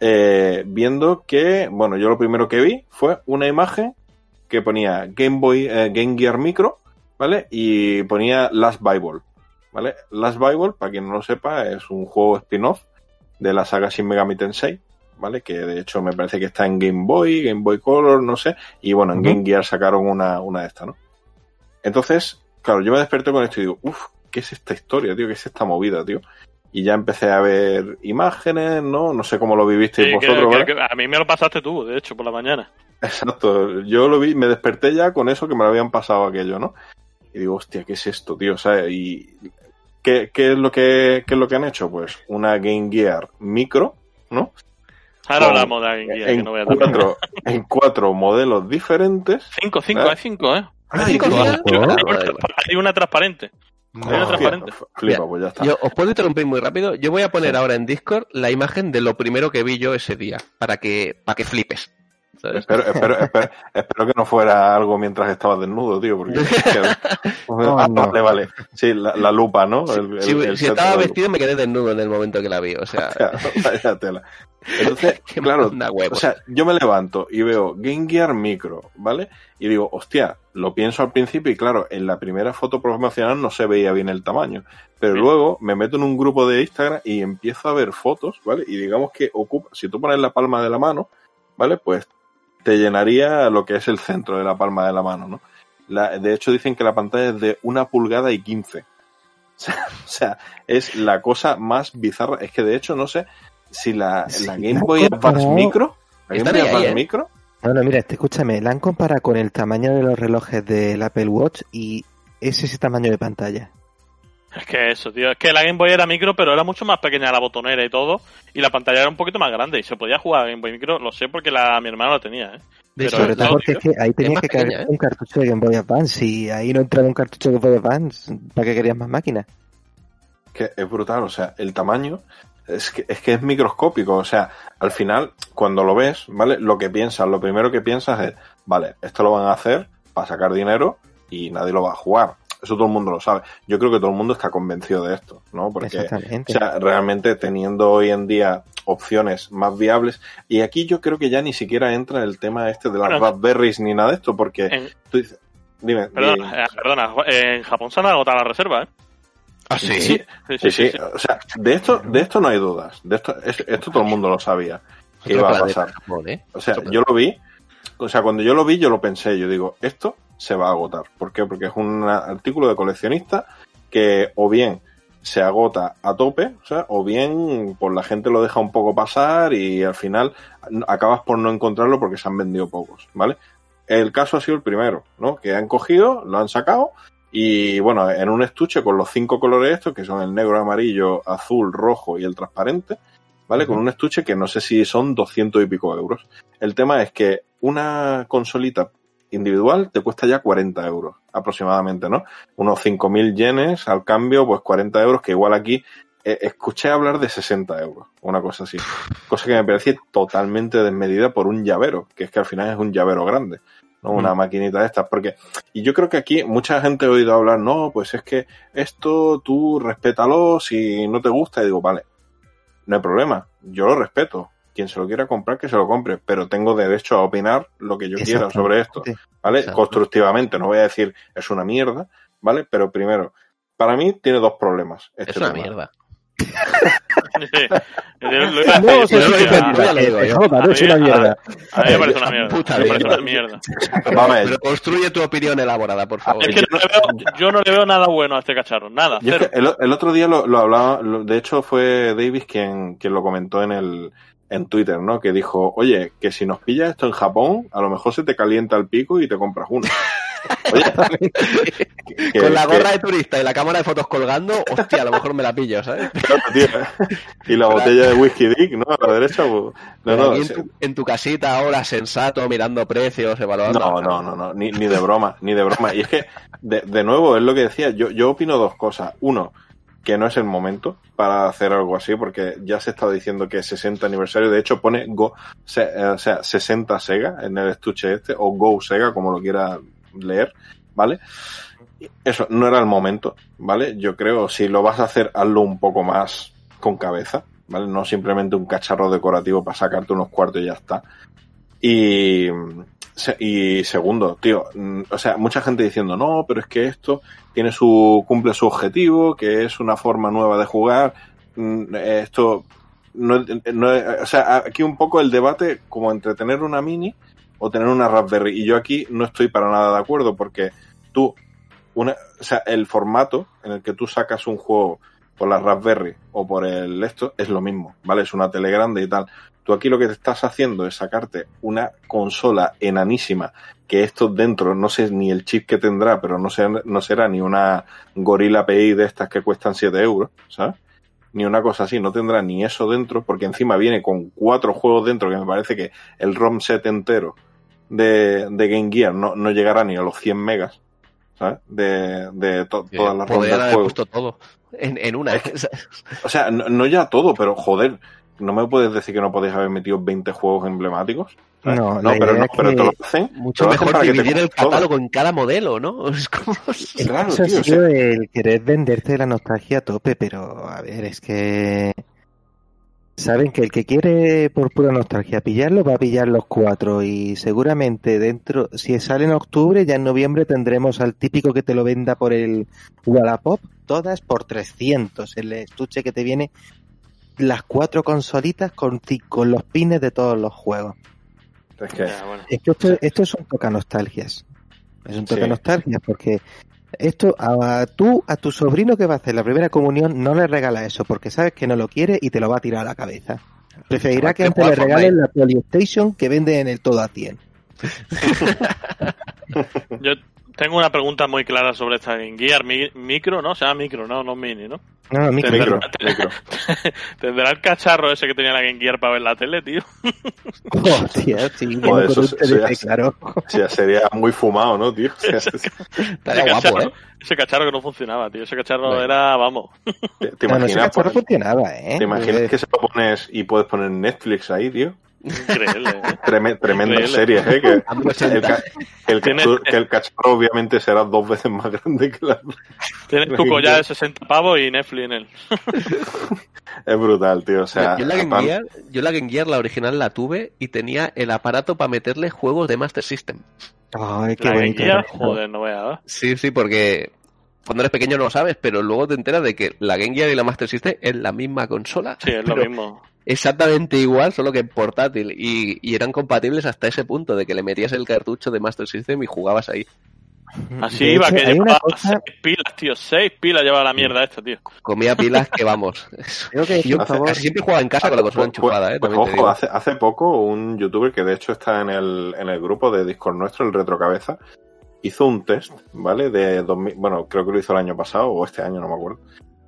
[0.00, 3.94] eh, viendo que, bueno, yo lo primero que vi fue una imagen
[4.48, 6.78] que ponía Game Boy, eh, Game Gear Micro,
[7.18, 7.46] ¿vale?
[7.50, 9.20] Y ponía Last Bible,
[9.72, 9.94] ¿vale?
[10.10, 12.82] Last Bible, para quien no lo sepa, es un juego spin-off
[13.38, 14.80] de la saga Shin Megami Tensei,
[15.18, 15.42] ¿vale?
[15.42, 18.56] Que de hecho me parece que está en Game Boy, Game Boy Color, no sé,
[18.80, 19.22] y bueno, en.
[19.22, 20.96] Game Gear sacaron una, una de estas, ¿no?
[21.82, 25.26] Entonces, claro, yo me desperté con esto y digo, uff, ¿qué es esta historia, tío?
[25.26, 26.20] ¿Qué es esta movida, tío?
[26.72, 29.12] Y ya empecé a ver imágenes, ¿no?
[29.12, 31.60] No sé cómo lo vivisteis Sí, que- vosotros, que- que a mí me lo pasaste
[31.60, 32.70] tú, de hecho, por la mañana.
[33.02, 36.58] Exacto, yo lo vi, me desperté ya con eso que me lo habían pasado aquello,
[36.58, 36.74] ¿no?
[37.34, 38.54] Y digo, hostia, ¿qué es esto, tío?
[38.54, 39.36] O sea, y
[40.02, 41.90] ¿qué, qué es lo que qué es lo que han hecho?
[41.90, 43.94] Pues una Game Gear micro,
[44.30, 44.52] ¿no?
[45.28, 47.16] Ahora Con- hablamos de alguien que, que En no voy a cuatro,
[47.46, 49.48] en cuatro modelos diferentes.
[49.60, 50.10] Cinco, cinco, ¿Eh?
[50.10, 50.64] hay cinco, ¿eh?
[50.90, 51.58] Ah, cinco una,
[52.68, 53.50] hay una transparente.
[53.92, 54.72] Hostia, transparente.
[54.96, 55.64] Flipa, pues ya está.
[55.64, 56.94] Yo os puedo interrumpir muy rápido.
[56.94, 57.56] Yo voy a poner Sí.
[57.56, 61.20] ahora en Discord la imagen de lo primero que vi yo ese día, para que,
[61.24, 61.92] para que flipes.
[62.38, 62.60] ¿Sabes?
[62.60, 66.38] Espero, espero, espero, espero que no fuera algo mientras estabas desnudo, tío, porque...
[67.48, 68.06] Ah, no.
[68.06, 68.48] Vale, vale.
[68.74, 69.84] Sí, la, la lupa, ¿no?
[69.92, 72.48] El- el- si el si set estaba vestido me quedé desnudo en el momento que
[72.48, 73.10] la vi, o sea.
[73.64, 74.22] Vaya tela.
[74.80, 75.70] Entonces, claro.
[76.10, 79.28] O sea, yo me levanto y veo Game Gear Micro, ¿vale?
[79.58, 83.50] Y digo, hostia, lo pienso al principio y claro, en la primera foto promocional no
[83.50, 84.64] se veía bien el tamaño.
[85.00, 85.20] Pero Sí.
[85.20, 88.64] luego me meto en un grupo de Instagram y empiezo a ver fotos, ¿vale?
[88.68, 91.08] Y digamos que ocupa, si tú pones la palma de la mano,
[91.56, 91.76] ¿vale?
[91.78, 92.06] Pues
[92.62, 95.40] te llenaría lo que es el centro de la palma de la mano, ¿no?
[95.88, 98.84] La- de hecho dicen que la pantalla es de una pulgada y quince.
[99.60, 102.38] O sea, o sea, es la cosa más bizarra.
[102.40, 103.26] Es que de hecho no sé
[103.70, 105.96] si la, Sí, la Game Boy Advance comparado- Micro,
[106.28, 106.94] la Game Boy Advance ¿eh?
[106.94, 107.28] Micro,
[107.62, 111.28] Bueno, mira, este, escúchame, la han comparado con el tamaño de los relojes del Apple
[111.28, 112.04] Watch y
[112.40, 113.70] es ese tamaño de pantalla.
[114.54, 115.30] Es que eso, tío.
[115.30, 117.90] Es que la Game Boy era micro, pero era mucho más pequeña la botonera y
[117.90, 118.20] todo.
[118.52, 119.78] Y la pantalla era un poquito más grande.
[119.78, 122.20] Y se podía jugar a Game Boy micro, lo sé porque la, mi hermano la
[122.20, 122.58] tenía, ¿eh?
[122.96, 124.86] De Pero Sobre todo no, porque es que ahí tenías que pequeña, cargar ¿eh?
[124.88, 127.78] un cartucho de Game Boy Advance y ahí no entraba un cartucho de Game Boy
[127.78, 128.36] Advance.
[128.52, 129.46] ¿Para qué querías más máquinas?
[130.52, 132.20] que es brutal, o sea, el tamaño
[132.66, 136.58] es que, es que es microscópico, o sea, al final, cuando lo ves, ¿vale?
[136.58, 138.34] Lo que piensas, lo primero que piensas es,
[138.66, 140.98] vale, esto lo van a hacer para sacar dinero
[141.30, 142.34] y nadie lo va a jugar.
[142.62, 143.42] Eso todo el mundo lo sabe.
[143.66, 145.70] Yo creo que todo el mundo está convencido de esto, ¿no?
[145.72, 146.52] Porque, Exactamente.
[146.54, 151.30] o sea, realmente teniendo hoy en día opciones más viables, y aquí yo creo que
[151.30, 153.24] ya ni siquiera entra el tema este de las Bueno.
[153.26, 155.38] Raspberries ni nada de esto, porque En- tú dices,
[155.80, 158.88] dime, di- Perdona, eh, perdona, en Japón se han agotado la reserva, ¿eh?
[159.68, 160.20] ¿Ah, sí, sí?
[160.48, 163.00] Sí, Sí, sí, o sea, de esto, de esto no hay dudas.
[163.04, 164.80] De esto, es- esto todo el mundo lo sabía
[165.24, 165.92] que iba a pasar.
[166.26, 166.42] ¿eh?
[166.52, 167.36] O sea, yo lo vi,
[167.96, 170.70] o sea, cuando yo lo vi, yo lo pensé, yo digo, esto se va a
[170.70, 171.02] agotar.
[171.18, 171.44] ¿Por qué?
[171.44, 173.44] Porque es un artículo de coleccionista
[173.90, 174.80] que o bien
[175.20, 178.94] se agota a tope, o sea, o bien pues la gente lo deja un poco
[178.94, 180.32] pasar y al final
[180.88, 183.36] acabas por no encontrarlo porque se han vendido pocos, ¿vale?
[183.86, 185.36] El caso ha sido el primero, ¿no?
[185.36, 186.92] Que han cogido, lo han sacado
[187.30, 191.20] y bueno, en un estuche con los cinco colores estos, que son el negro, amarillo,
[191.28, 192.96] azul, rojo y el transparente,
[193.46, 193.66] ¿vale?
[193.66, 196.26] Con un estuche que no sé si son 200 y pico euros.
[196.58, 198.90] El tema es que una consolita
[199.30, 202.24] individual te cuesta ya 40 euros aproximadamente, ¿no?
[202.56, 205.84] Unos 5.000 yenes al cambio, pues 40 euros, que igual aquí
[206.24, 208.76] eh, escuché hablar de 60 euros, una cosa así.
[209.28, 212.76] Cosa que me parece totalmente desmedida por un llavero, que es que al final es
[212.76, 213.60] un llavero grande,
[214.02, 214.10] ¿no?
[214.10, 214.38] Una Mm.
[214.38, 215.36] maquinita de estas, porque,
[215.72, 219.40] y yo creo que aquí mucha gente ha oído hablar, no, pues es que esto
[219.40, 222.02] tú respétalo si no te gusta, y digo, vale,
[222.86, 224.50] no hay problema, yo lo respeto.
[224.80, 227.98] Quien se lo quiera comprar, que se lo compre, pero tengo derecho a opinar lo
[227.98, 229.02] que yo quiera sobre esto.
[229.42, 229.66] ¿vale?
[229.66, 232.08] Constructivamente, no voy a decir es una mierda,
[232.40, 232.64] ¿vale?
[232.70, 233.34] Pero primero,
[233.76, 235.10] para mí tiene dos problemas.
[235.18, 235.62] Este Es una tema.
[235.62, 235.90] mierda.
[238.20, 239.12] No, es
[240.82, 241.36] una mierda.
[241.72, 242.48] A mí me parece una mierda.
[242.48, 243.60] Puta me parece mierda.
[244.10, 246.48] una Pero construye tu opinión elaborada, por favor.
[246.48, 248.90] Es que no le veo- yo no le veo nada bueno a este cacharro.
[248.90, 249.18] Nada.
[249.22, 252.96] es que el, el otro día lo, lo hablaba, lo- de hecho fue Davis quien,
[252.96, 254.12] quien lo comentó en el
[254.50, 255.20] en Twitter, ¿no?
[255.20, 258.34] Que dijo, oye, que si nos pilla esto en Japón, a lo mejor se te
[258.36, 259.88] calienta el pico y te compras uno.
[260.72, 260.84] Oye,
[262.32, 265.04] que- Con la que- gorra de turista y la cámara de fotos colgando, hostia, a
[265.04, 266.10] lo mejor me la pillo, ¿sabes?
[266.22, 266.66] claro, tío.
[267.46, 268.84] y la botella de whisky dick, ¿no?
[268.88, 269.74] A la derecha, pues,
[270.04, 273.78] no, no, tu, en tu casita ahora, sensato, mirando precios, evaluando.
[273.78, 275.94] No, no, no, no, ni, ni de broma, ni de broma.
[275.94, 276.24] Y es que,
[276.62, 279.14] de, de nuevo, es lo que decía, yo, yo opino dos cosas.
[279.20, 279.52] Uno,
[280.02, 283.58] que no es el momento para hacer algo así, porque ya se está diciendo que
[283.58, 285.34] es 60 aniversario, de hecho pone Go,
[285.76, 289.78] eh, o sea, 60 Sega en el estuche este, o Go Sega, como lo quiera
[290.18, 290.52] leer,
[290.94, 291.20] ¿vale?
[292.24, 293.96] Eso, no era el momento, ¿vale?
[293.98, 297.86] Yo creo, si lo vas a hacer, hazlo un poco más con cabeza, ¿vale?
[297.86, 301.02] No simplemente un cacharro decorativo para sacarte unos cuartos y ya está.
[301.82, 302.48] Y,
[303.38, 307.72] y segundo, tío, mm, o sea, mucha gente diciendo, no, pero es que esto tiene
[307.72, 311.14] su, cumple su objetivo, que es una forma nueva de jugar,
[311.56, 312.64] mm, esto,
[313.14, 313.90] no, no-
[314.22, 317.14] o sea, aquí un poco el debate como entre tener una mini
[317.58, 320.70] o tener una Raspberry, y yo aquí no estoy para nada de acuerdo, porque
[321.12, 321.34] tú,
[321.94, 325.00] una, o sea, el formato en el que tú sacas un juego
[325.36, 328.22] por la Raspberry o por el esto es lo mismo, ¿vale?
[328.22, 329.26] Es una tele grande y tal.
[329.64, 333.52] Tú aquí lo que te estás haciendo es sacarte una consola enanísima,
[333.86, 337.28] que esto dentro, no sé ni el chip que tendrá, pero no, será, no será
[337.28, 337.84] ni una
[338.14, 340.76] Gorilla PI de estas que cuestan 7 euros, ¿sabes?
[341.32, 345.06] Ni una cosa así, no tendrá ni eso dentro, porque encima viene con cuatro juegos
[345.06, 347.34] dentro, que me parece que el ROM set entero
[347.88, 350.80] de, de Game Gear no, no llegará ni a los 100 megas,
[351.38, 351.58] ¿sabes?
[351.68, 353.82] De, de to- todas las Podrían del juego.
[353.84, 354.38] puesto todo
[354.72, 355.32] en, en una.
[356.24, 357.98] O sea, no, no ya todo, pero joder,
[358.40, 361.36] no me puedes decir que no podéis haber metido 20 juegos emblemáticos.
[361.62, 361.78] ¿sabes?
[361.78, 363.30] No, no pero no, es pero te lo hacen.
[363.34, 366.08] Mucho te lo hacen mejor para que te dividir el catálogo en cada modelo, ¿no?
[366.10, 366.56] Es como...
[366.68, 370.80] Eso ha tío, o sido sea, el querer venderte la nostalgia a tope, pero a
[370.82, 371.92] ver, es que
[373.20, 377.36] saben que el que quiere por pura nostalgia pillarlo va a pillar los cuatro y
[377.36, 381.84] seguramente dentro, si sale en octubre, ya en noviembre tendremos al típico que te lo
[381.84, 382.66] venda por el
[383.04, 386.50] Wallapop, todas por 300, el estuche que te viene
[387.40, 390.96] las cuatro consolitas con, con los pines de todos los juegos.
[391.80, 392.44] es que Ya, bueno.
[392.48, 394.44] Es que esto, esto es un toca nostalgias.
[395.04, 395.48] Es un toca Sí.
[395.48, 396.40] nostalgias porque
[396.98, 400.46] esto a, tú, a tu sobrino que va a hacer la primera comunión, no le
[400.46, 402.84] regala eso porque sabes que no lo quiere y te lo va a tirar a
[402.90, 403.38] la cabeza.
[403.88, 407.38] Preferirá que antes le regalen la PlayStation que vende en el todo a 100.
[410.00, 410.12] Yo,
[410.56, 413.54] tengo una pregunta muy clara sobre esta Game Gear Mi- micro, ¿no?
[413.54, 414.80] Se llama micro, no, no mini, ¿no?
[415.10, 415.50] No, micro.
[415.50, 416.30] Micro, Tendrá- micro.
[417.20, 419.80] ¿Tendrá el cacharro ese que tenía la Game Gear para ver la tele, tío?
[420.72, 422.86] Hostia, sí, con eso- eso ya sé.
[422.86, 423.14] claro.
[423.20, 425.10] O sea, sería muy fumado, ¿no, tío?
[425.16, 425.70] O sea, Ese
[426.24, 426.92] guapo, cacharro, ¿eh?
[427.20, 428.44] ese cacharro que no funcionaba, tío.
[428.44, 429.02] Ese cacharro Bueno.
[429.02, 429.70] era, vamos.
[430.18, 431.96] ¿Te, te No, no, ese imaginas, cacharro pues, funcionaba, ¿eh?
[431.98, 434.94] ¿te imaginas que se lo pones y puedes poner Netflix ahí, tío?
[435.22, 435.90] Increíble.
[435.90, 436.18] ¿eh?
[436.24, 437.42] Treme- tremendas Increíble.
[437.42, 437.60] series, ¿eh?
[437.60, 437.68] Que
[438.32, 438.62] el, ca-
[439.64, 442.40] que el cacharro obviamente será dos veces más grande que la...
[443.08, 445.26] Tienes tu collar de 60 pavos y Netflix en él.
[446.86, 447.64] Es brutal, tío.
[447.64, 450.52] O sea, yo, la Game aparte- Gear, yo la Game Gear, la original, la tuve
[450.58, 453.38] y tenía el aparato para meterle juegos de Master System.
[453.92, 454.82] Ay, qué La Game bonito.
[454.84, 455.98] Gear, joder, no veas.
[455.98, 456.02] ¿eh?
[456.06, 457.10] Sí, sí, porque
[457.66, 460.30] cuando eres pequeño no lo sabes, pero luego te enteras de que la Game Gear
[460.30, 462.16] y la Master System es la misma consola.
[462.22, 463.02] Sí, es lo mismo.
[463.26, 465.32] Exactamente igual, solo que en portátil.
[465.36, 468.86] Y, y eran compatibles hasta ese punto, de que le metías el cartucho de Master
[468.88, 469.86] System y jugabas ahí.
[470.80, 472.96] Así De iba, hecho, que llevaba cosa, seis pilas, tío.
[472.96, 474.58] Seis pilas llevaba la mierda esta, tío.
[474.82, 476.08] Comía pilas que vamos.
[476.50, 478.98] creo que Yo favor, casi siempre jugaba en casa con la consola Pues- enchufada, ¿eh?
[478.98, 479.48] pues, te ojo, digo.
[479.48, 483.04] hace, hace poco un youtuber que de hecho está en el, en el grupo de
[483.04, 484.38] Discord nuestro, el Retrocabeza,
[485.02, 486.30] hizo un test, ¿vale?
[486.30, 488.94] De 2000, bueno, creo que lo hizo el año pasado o este año, no me
[488.94, 489.20] acuerdo.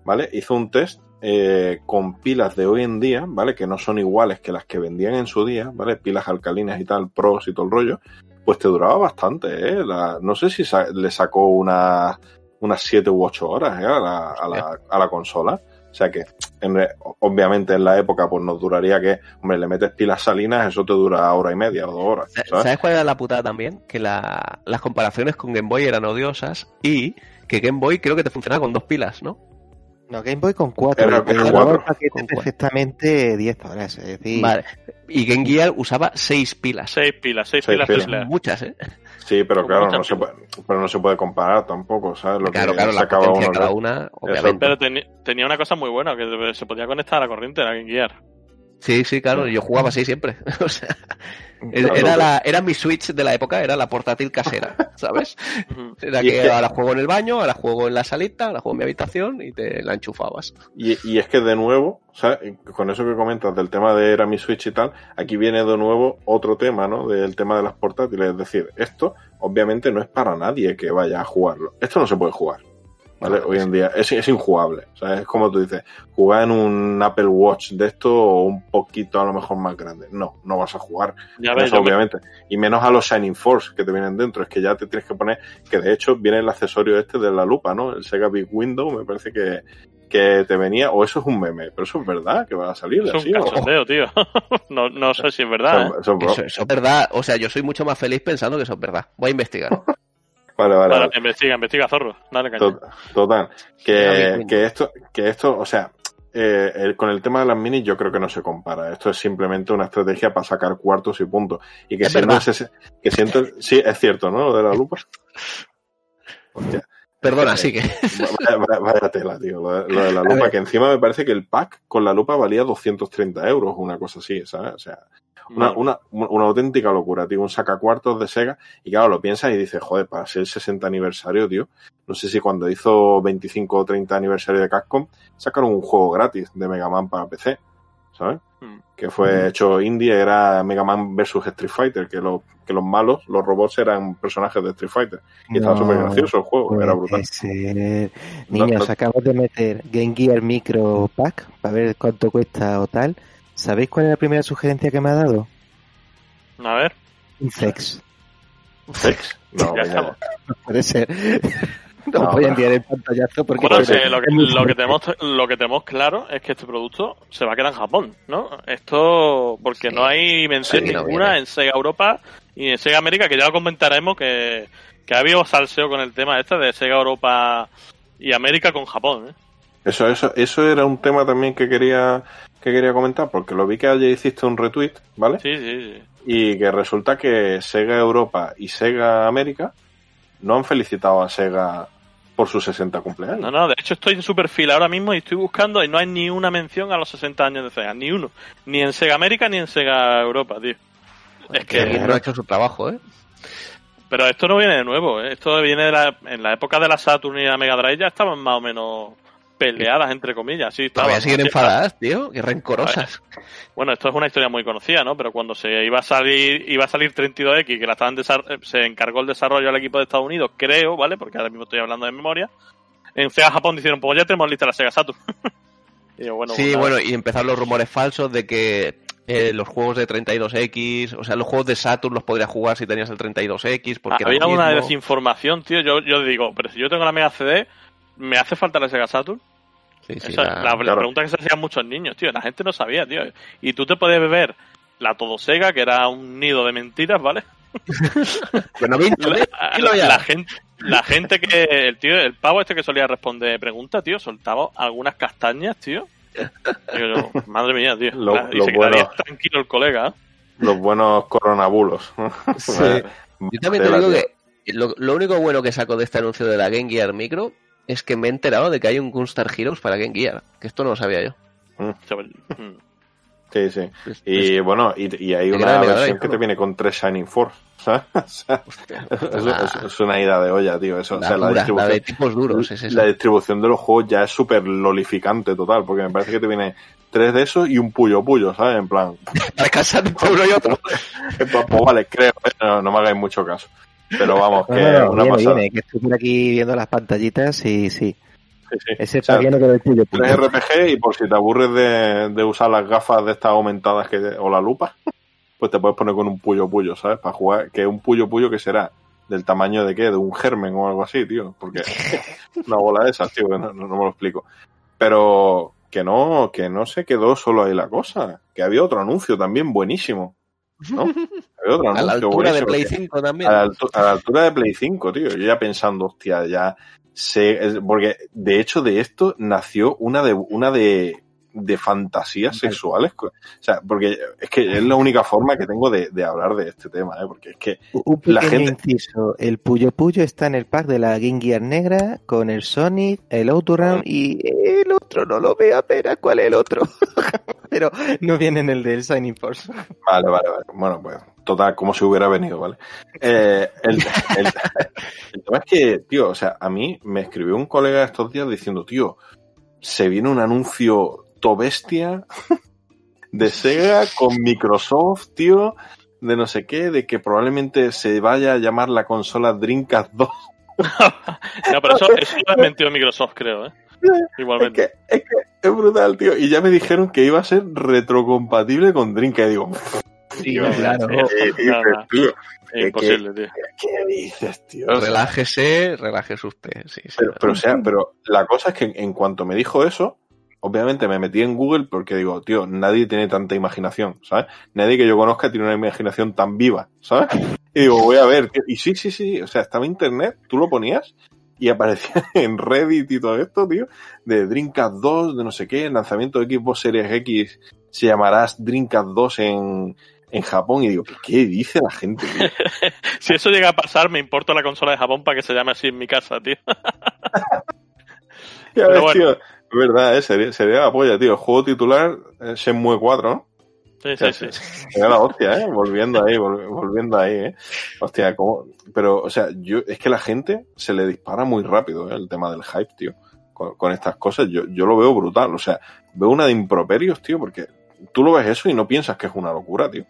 [0.04, 0.28] ¿Vale?
[0.32, 3.54] Hizo un test eh, con pilas de hoy en día, ¿vale?
[3.54, 5.96] Que no son iguales que las que vendían en su día, ¿vale?
[5.96, 8.00] Pilas alcalinas y tal, pros y todo el rollo.
[8.44, 9.84] Pues te duraba bastante, ¿eh?
[9.84, 12.16] La- no sé si sa- le sacó unas
[12.58, 13.84] unas 7 u 8 horas ¿eh?
[13.86, 15.60] a, la, a, la, a la consola.
[15.90, 16.24] O sea que,
[16.60, 16.78] en
[17.18, 20.92] obviamente en la época, pues nos duraría que, hombre, le metes pilas salinas, eso te
[20.92, 22.32] dura hora y media o dos horas.
[22.32, 22.62] Sa- ¿sabes?
[22.62, 23.80] ¿Sabes cuál era la putada también?
[23.88, 27.14] Que la- las comparaciones con Game Boy eran odiosas y
[27.48, 29.38] que Game Boy creo que te funcionaba con dos pilas, ¿no?
[30.12, 31.04] No, Game Boy con 4.
[31.08, 31.80] Era- Te era duraba cuatro.
[31.80, 33.98] el paquete Con perfectamente 10 horas.
[33.98, 34.64] Es decir, Vale.
[35.08, 36.90] Y Game Gear usaba seis pilas.
[36.90, 38.04] Seis pilas, seis, Seis pilas pilas.
[38.06, 38.26] triples.
[38.28, 38.74] Muchas, ¿eh?
[39.18, 40.32] Sí, pero claro, no se puede,
[40.66, 42.40] pero no se puede comparar tampoco, ¿sabes?
[42.40, 44.58] Lo claro, que claro, la sacaba potencia uno, cada una, obviamente.
[44.58, 47.74] Pero teni- tenía una cosa muy buena, que se podía conectar a la corriente, la
[47.74, 48.20] Game Gear.
[48.82, 50.36] Sí, sí, claro, yo jugaba así siempre.
[50.60, 50.88] o sea,
[51.70, 55.36] Claro, era, la, era mi Switch de la época, era la portátil casera, ¿sabes?
[56.00, 58.58] Era es que que- ahora juego en el baño, ahora juego en la salita, ahora
[58.60, 60.54] juego en mi habitación y te la enchufabas.
[60.76, 62.54] Y, y es que de nuevo, ¿sabes?
[62.74, 65.76] con eso que comentas del tema de era mi Switch y tal, aquí viene de
[65.76, 67.06] nuevo otro tema, ¿no?
[67.06, 68.30] Del tema de las portátiles.
[68.30, 71.76] Es decir, esto obviamente no es para nadie que vaya a jugarlo.
[71.80, 72.58] Esto no se puede jugar.
[73.46, 74.86] Hoy en día es, es injugable.
[74.94, 75.82] O sea, es como tú dices,
[76.14, 80.08] jugar en un Apple Watch de esto o un poquito a lo mejor más grande.
[80.10, 81.14] No, no vas a jugar.
[81.38, 82.18] Ya ves, Eso, me- obviamente.
[82.48, 84.42] Y menos a los Shining Force que te vienen dentro.
[84.42, 85.38] Es que ya te tienes que poner,
[85.70, 87.92] que de hecho viene el accesorio este de la lupa, ¿no?
[87.94, 89.60] El Sega Big Window, me parece que,
[90.08, 92.74] que te venía, o eso es un meme, pero eso es verdad que va a
[92.74, 93.32] salir es un así.
[93.34, 94.04] o- cachondeo, tío.
[94.68, 95.90] no, no sé si es verdad, ¿eh?
[96.46, 99.06] Eso es verdad, o sea, yo soy mucho más feliz pensando que eso es verdad.
[99.16, 99.70] Voy a investigar.
[100.62, 102.16] Vale, vale, Vale, investiga, investiga, zorro.
[102.30, 102.58] Dale caña.
[102.60, 102.80] Tot-
[103.14, 103.48] Total.
[103.84, 105.90] Que, esto, que esto, o sea,
[106.34, 108.92] eh, el- con el tema de las minis yo creo que no se compara.
[108.92, 111.60] Esto es simplemente una estrategia para sacar cuartos y puntos.
[111.88, 112.48] Y que Es siendo verdad.
[112.48, 112.70] ese,
[113.02, 114.38] que siento, sí, es cierto, ¿no?
[114.50, 114.96] Lo de la lupa.
[116.54, 116.86] Hostia.
[117.22, 117.80] Perdona, sigue.
[117.80, 119.60] Vaya, vaya- vaya tela, tío.
[119.60, 122.12] Lo de, lo de la lupa, que encima me parece que el pack con la
[122.12, 124.74] lupa valía 230 euros, una cosa así, ¿sabes?
[124.74, 124.98] O sea,
[125.50, 127.40] una, una, una auténtica locura, tío.
[127.40, 128.58] Un sacacuartos de Sega.
[128.84, 131.68] Y claro, lo piensas y dices, joder, para ser el 60 aniversario, tío.
[132.06, 135.06] No sé si cuando hizo 25 o 30 aniversario de Capcom,
[135.36, 137.58] sacaron un juego gratis de Mega Man para PC,
[138.22, 138.38] ¿sabes?
[138.60, 138.78] Mm.
[138.96, 143.26] Que fue hecho indie, era Mega Man vs Street Fighter, que, lo- que los malos,
[143.28, 145.20] los robots eran personajes de Street Fighter.
[145.48, 147.10] Y estaba súper gracioso el juego, era brutal.
[147.10, 148.10] puede ser.
[148.48, 148.92] Niños, no.
[148.92, 153.16] acabamos de meter Game Gear Micro Pack para ver cuánto cuesta o tal.
[153.54, 155.48] ¿Sabéis cuál es la primera sugerencia que me ha dado?
[156.64, 156.92] A ver.
[157.40, 158.00] Un sex.
[158.94, 159.36] Sex.
[159.52, 159.74] No
[160.64, 161.08] puede ser.
[162.12, 162.52] No, No, voy a no.
[162.54, 164.10] enviar el pantallazo porque Bueno, puede que ser.
[164.10, 167.56] lo, que, lo, tenemos, lo que tenemos claro es que este producto se va a
[167.56, 168.50] quedar en Japón, ¿no?
[168.66, 169.94] Esto, porque Sí.
[169.94, 171.38] no hay mención no ninguna viene.
[171.40, 172.20] en Sega Europa
[172.54, 174.68] y en Sega América, que ya lo comentaremos, que,
[175.06, 177.68] que ha habido salseo con el tema este de Sega Europa
[178.18, 179.32] y América con Japón, ¿eh?
[179.84, 182.22] Eso, eso, eso era un tema también que quería,
[182.60, 185.40] que quería comentar, porque lo vi que ayer hiciste un retweet, ¿vale?
[185.40, 186.02] Sí, sí, sí.
[186.24, 189.72] Y que resulta que Sega Europa y Sega América
[190.40, 191.88] no han felicitado a Sega
[192.42, 193.38] por sus 60 cumpleaños.
[193.38, 195.96] No, no, de hecho estoy en su perfil ahora mismo y estoy buscando y no
[195.96, 198.32] hay ni una mención a los 60 años de Sega, ni uno.
[198.66, 200.74] Ni en Sega América ni en Sega Europa, tío.
[201.52, 201.98] Es Que que...
[202.00, 202.98] no ha hecho su trabajo, ¿eh?
[204.08, 205.34] Pero esto no viene de nuevo, ¿eh?
[205.34, 208.08] esto viene de la, en la época de la Saturn y la Mega Drive ya
[208.08, 209.10] estaban más o menos
[209.62, 210.74] peleadas, entre comillas.
[210.74, 211.46] Sí, Todavía estaban, siguen ¿no?
[211.46, 212.30] enfadadas, tío.
[212.30, 213.22] Qué rencorosas.
[213.74, 215.16] Bueno, esto es una historia muy conocida, ¿no?
[215.16, 218.16] Pero cuando se iba a salir iba a salir 32X, que la estaban
[218.62, 221.16] se encargó el desarrollo al equipo de Estados Unidos, creo, ¿vale?
[221.16, 222.50] Porque ahora mismo estoy hablando de memoria.
[223.14, 225.18] En Sega Japón dijeron, pues ya tenemos lista la Sega Saturn.
[226.18, 229.66] y yo, bueno, sí, pues bueno, y empezaron los rumores falsos de que eh, los
[229.66, 233.16] juegos de 32X, o sea, los juegos de Saturn los podrías jugar si tenías el
[233.16, 235.80] 32X, porque era había una desinformación, tío.
[235.80, 237.66] Yo, yo digo, pero si yo tengo la Mega CD,
[238.18, 239.40] ¿me hace falta la Sega Saturn?
[240.06, 240.98] Sí, sí, Esa- la- la, la claro.
[240.98, 242.32] pregunta que se hacían muchos niños, tío.
[242.32, 243.22] La gente no sabía, tío.
[243.60, 244.54] Y tú te podías beber
[244.98, 247.42] la Todo Sega, que era un nido de mentiras, ¿vale?
[248.78, 249.46] Pero no me interesa,
[249.78, 254.04] La, la gente, la gente que el tío, el pavo este que solía responder preguntas,
[254.04, 256.06] tío, soltaba algunas castañas, tío.
[256.98, 258.10] Yo, madre mía, tío.
[258.14, 259.22] Lo- y lo se quedaría bueno.
[259.24, 260.08] tranquilo el colega.
[260.08, 260.12] ¿eh?
[260.58, 262.12] Los buenos coronabulos.
[262.58, 262.72] Sí.
[263.40, 266.56] Yo también te digo que lo, lo único bueno que saco de este anuncio de
[266.56, 267.52] la Game Gear Micro
[267.86, 270.42] es que me he enterado de que hay un Gunstar Heroes para Game Gear.
[270.60, 271.34] Que esto no lo sabía yo.
[271.78, 272.76] O sea, mm.
[273.52, 273.90] Sí, sí.
[274.24, 277.54] Y bueno, y, y hay De una versión que te viene con tres Shining Force.
[277.76, 278.04] ¿sabes?
[278.14, 278.62] O sea,
[279.10, 280.98] es, es- es una ida de olla, tío.
[280.98, 283.68] Eso, o la, sea, la, dura, la distribución, de tipos duros es la distribución de
[283.68, 286.74] los juegos ya es súper lolificante total, porque me parece que te viene
[287.10, 288.78] tres de esos y un puyo puyo, ¿sabes?
[288.78, 289.16] En plan,
[289.56, 290.78] Para casar entre uno y otro.
[291.36, 292.50] pues, pues vale, creo, ¿eh?
[292.58, 293.68] no, no me hagáis mucho caso.
[294.18, 295.54] Pero vamos, que No, una viene, pasada.
[295.56, 298.14] viene, que estoy por aquí viendo las pantallitas y sí.
[298.70, 298.94] Sí, sí.
[298.98, 300.04] Ese O sea, con el tuyo.
[300.10, 304.08] Tres RPG y por si te aburres de, de usar las gafas de estas aumentadas
[304.08, 304.96] que o la lupa,
[305.58, 307.18] pues te puedes poner con un puyo puyo, ¿sabes?
[307.18, 308.90] Para jugar, que un puyo puyo que será
[309.28, 311.82] del tamaño de qué, de un germen o algo así, tío, porque
[312.66, 314.44] una bola de esas, tío, que no, no- no me lo explico.
[314.98, 319.36] Pero que no, que no se quedó solo ahí la cosa, que había otro anuncio
[319.36, 320.34] también buenísimo,
[320.90, 321.02] ¿no?
[321.64, 323.50] Había otro A la altura de Play que- 5 también.
[323.50, 325.28] a la, a la altura de Play 5, tío.
[325.28, 326.76] Yo ya pensando, hostia, ya
[327.12, 331.22] sé, porque de hecho de esto nació una de una de,
[331.54, 333.12] de fantasías sexuales.
[333.18, 333.30] O
[333.60, 336.88] sea, porque es que es la única forma que tengo de, de hablar de este
[336.88, 337.24] tema, ¿eh?
[337.26, 339.34] Porque es que Un La gente- inciso.
[339.38, 343.20] El Puyo Puyo está en el pack de la Game Gear negra con el Sonic,
[343.30, 346.82] el Outrun y el otro no lo veo apenas cuál es el otro.
[347.70, 347.90] Pero
[348.20, 349.70] no viene en el del Signing Force.
[350.06, 350.64] Vale, vale, vale.
[350.74, 352.76] Bueno, pues total, como si hubiera venido, ¿vale?
[353.20, 353.96] Eh, el,
[354.36, 354.46] el-
[355.32, 358.48] el tema es que, tío, o sea, a mí me escribió un colega estos días
[358.48, 359.16] diciendo, tío,
[359.80, 361.26] se viene un anuncio
[361.56, 362.24] bestia
[363.32, 365.74] de Sega con Microsoft, tío,
[366.20, 370.28] de no sé qué, de que probablemente se vaya a llamar la consola Dreamcast 2.
[371.72, 373.72] No, pero eso, eso lo ha mentido Microsoft, creo, ¿eh?
[374.02, 374.92] Es Igualmente.
[375.08, 376.36] que, es que es brutal, tío.
[376.36, 379.48] Y ya me dijeron que iba a ser retrocompatible con Dreamcast.
[379.48, 379.70] Y digo,
[380.30, 381.12] Sí, tío, claro.
[381.12, 381.52] imposible,
[383.34, 383.48] tío.
[383.80, 384.86] ¿Qué dices, tío?
[384.88, 386.82] Relájese, relájese usted.
[386.86, 387.16] Sí, sí.
[387.18, 390.18] Pero, pero, o sea, pero la cosa es que en cuanto me dijo eso,
[390.64, 394.46] obviamente me metí en Google porque digo, tío, nadie tiene tanta imaginación, ¿sabes?
[394.74, 397.28] Nadie que yo conozca tiene una imaginación tan viva, ¿sabes?
[397.74, 398.62] Y digo, voy a ver, tío.
[398.66, 401.14] Y sí, sí, sí, o sea, estaba en internet, tú lo ponías
[401.58, 403.88] y aparecía en Reddit y todo esto, tío,
[404.24, 407.60] de Dreamcast 2, de no sé qué, el lanzamiento de Xbox Series X
[407.90, 409.96] se llamará Dreamcast 2 en,
[410.30, 412.48] en Japón y digo, ¿qué dice la gente, tío?
[413.18, 415.72] Si eso llega a pasar, me importa la consola de Japón para que se llame
[415.72, 416.56] así en mi casa, tío.
[418.74, 419.20] Ya Pero ves, bueno.
[419.20, 419.38] tío,
[419.72, 420.22] es verdad, ¿eh?
[420.22, 421.36] sería, sería la polla, tío.
[421.36, 423.46] Juego titular, eh, Shenmue 4, ¿no?
[424.02, 424.46] Sí, sí, sí.
[424.90, 425.66] Sería la hostia, ¿eh?
[425.70, 427.54] Volviendo ahí, vol- volviendo ahí, ¿eh?
[428.00, 428.64] Hostia, ¿cómo?
[428.92, 432.14] Pero, o sea, yo, es que la gente se le dispara muy rápido, ¿eh?
[432.16, 433.14] El tema del hype, tío.
[433.52, 435.54] Con, con estas cosas, yo, yo lo veo brutal.
[435.54, 435.78] O sea,
[436.14, 437.66] veo una de improperios, tío, porque
[438.12, 440.04] tú lo ves eso y no piensas que es una locura, tío.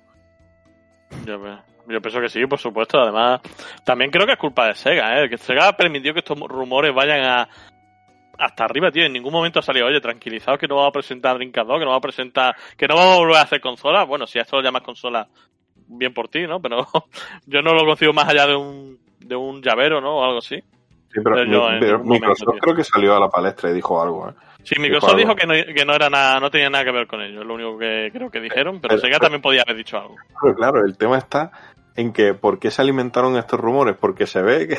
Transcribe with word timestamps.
Yo, 1.27 1.39
pe- 1.43 1.59
yo 1.93 2.01
pienso 2.01 2.21
que 2.21 2.29
sí, 2.31 2.47
por 2.47 2.59
supuesto. 2.59 2.99
Además, 2.99 3.43
también 3.85 4.11
creo 4.11 4.25
que 4.27 4.33
es 4.33 4.39
culpa 4.39 4.69
de 4.69 4.75
Sega, 4.75 5.23
¿eh? 5.23 5.29
Que 5.29 5.37
Sega 5.37 5.77
permitió 5.77 6.15
que 6.15 6.21
estos 6.21 6.39
rumores 6.39 6.95
vayan 6.95 7.21
a 7.25 7.49
hasta 8.45 8.65
arriba, 8.65 8.91
tío. 8.91 9.05
En 9.05 9.13
ningún 9.13 9.33
momento 9.33 9.59
ha 9.59 9.63
salido, 9.63 9.87
oye, 9.87 10.01
tranquilizados 10.01 10.59
que 10.59 10.69
no 10.69 10.77
vamos 10.77 10.91
a 10.91 10.93
presentar 10.93 11.39
2, 11.39 11.51
que 11.53 11.65
no 11.65 11.71
vamos 11.71 11.97
a 11.97 12.01
presentar, 12.01 12.57
que 12.77 12.87
no 12.89 12.97
vamos 12.97 13.15
a 13.17 13.19
volver 13.19 13.37
a 13.37 13.43
hacer 13.43 13.61
consolas. 13.61 14.07
Bueno, 14.07 14.27
si 14.27 14.39
a 14.39 14.43
esto 14.43 14.57
lo 14.57 14.63
llamas 14.63 14.83
consola, 14.83 15.27
bien 15.89 16.13
por 16.15 16.29
ti, 16.29 16.47
¿no? 16.47 16.61
Pero 16.61 16.87
yo 17.47 17.63
no 17.63 17.75
lo 17.75 17.85
consigo 17.85 18.13
más 18.13 18.29
allá 18.29 18.47
de 18.47 18.57
un, 18.57 18.99
de 19.21 19.37
un 19.37 19.63
llavero, 19.63 20.01
¿no? 20.01 20.19
O 20.19 20.25
algo 20.25 20.39
así. 20.39 20.57
Sí, 20.57 21.21
pero, 21.23 21.37
Pero 21.37 21.45
yo 21.53 21.67
pero 21.79 21.99
momento, 21.99 22.29
Microsoft 22.29 22.59
creo 22.61 22.75
que 22.75 22.85
salió 22.85 23.15
a 23.15 23.21
la 23.21 23.29
palestra 23.29 23.71
y 23.71 23.75
dijo 23.75 24.01
algo, 24.01 24.31
¿eh? 24.31 24.33
Sí, 24.65 24.77
Dijo 24.77 24.83
Microsoft 24.83 25.11
algo. 25.11 25.19
dijo 25.21 25.35
que 25.37 25.47
no, 25.47 25.75
que 25.75 25.85
no 25.85 25.95
era 25.95 26.09
nada, 26.09 26.41
no 26.41 26.51
tenía 26.51 26.71
nada 26.71 26.85
que 26.85 26.93
ver 26.93 27.07
con 27.07 27.21
ello, 27.21 27.41
es 27.43 27.47
lo 27.47 27.55
único 27.55 27.77
que 27.77 28.11
creo 28.13 28.31
que 28.31 28.41
dijeron, 28.41 28.81
pero 28.81 28.95
Pero- 28.95 29.01
Sega 29.03 29.19
también 29.19 29.43
podía 29.43 29.63
haber 29.63 29.77
dicho 29.77 29.99
algo. 29.99 30.17
Pero 30.41 30.55
claro, 30.55 30.85
el 30.87 30.97
tema 30.97 31.19
está 31.19 31.51
en 31.97 32.13
que 32.15 32.33
¿por 32.33 32.59
qué 32.59 32.71
se 32.71 32.81
alimentaron 32.81 33.37
estos 33.37 33.61
rumores? 33.61 33.97
Porque 34.01 34.27
se 34.27 34.41
ve 34.41 34.69
que... 34.69 34.79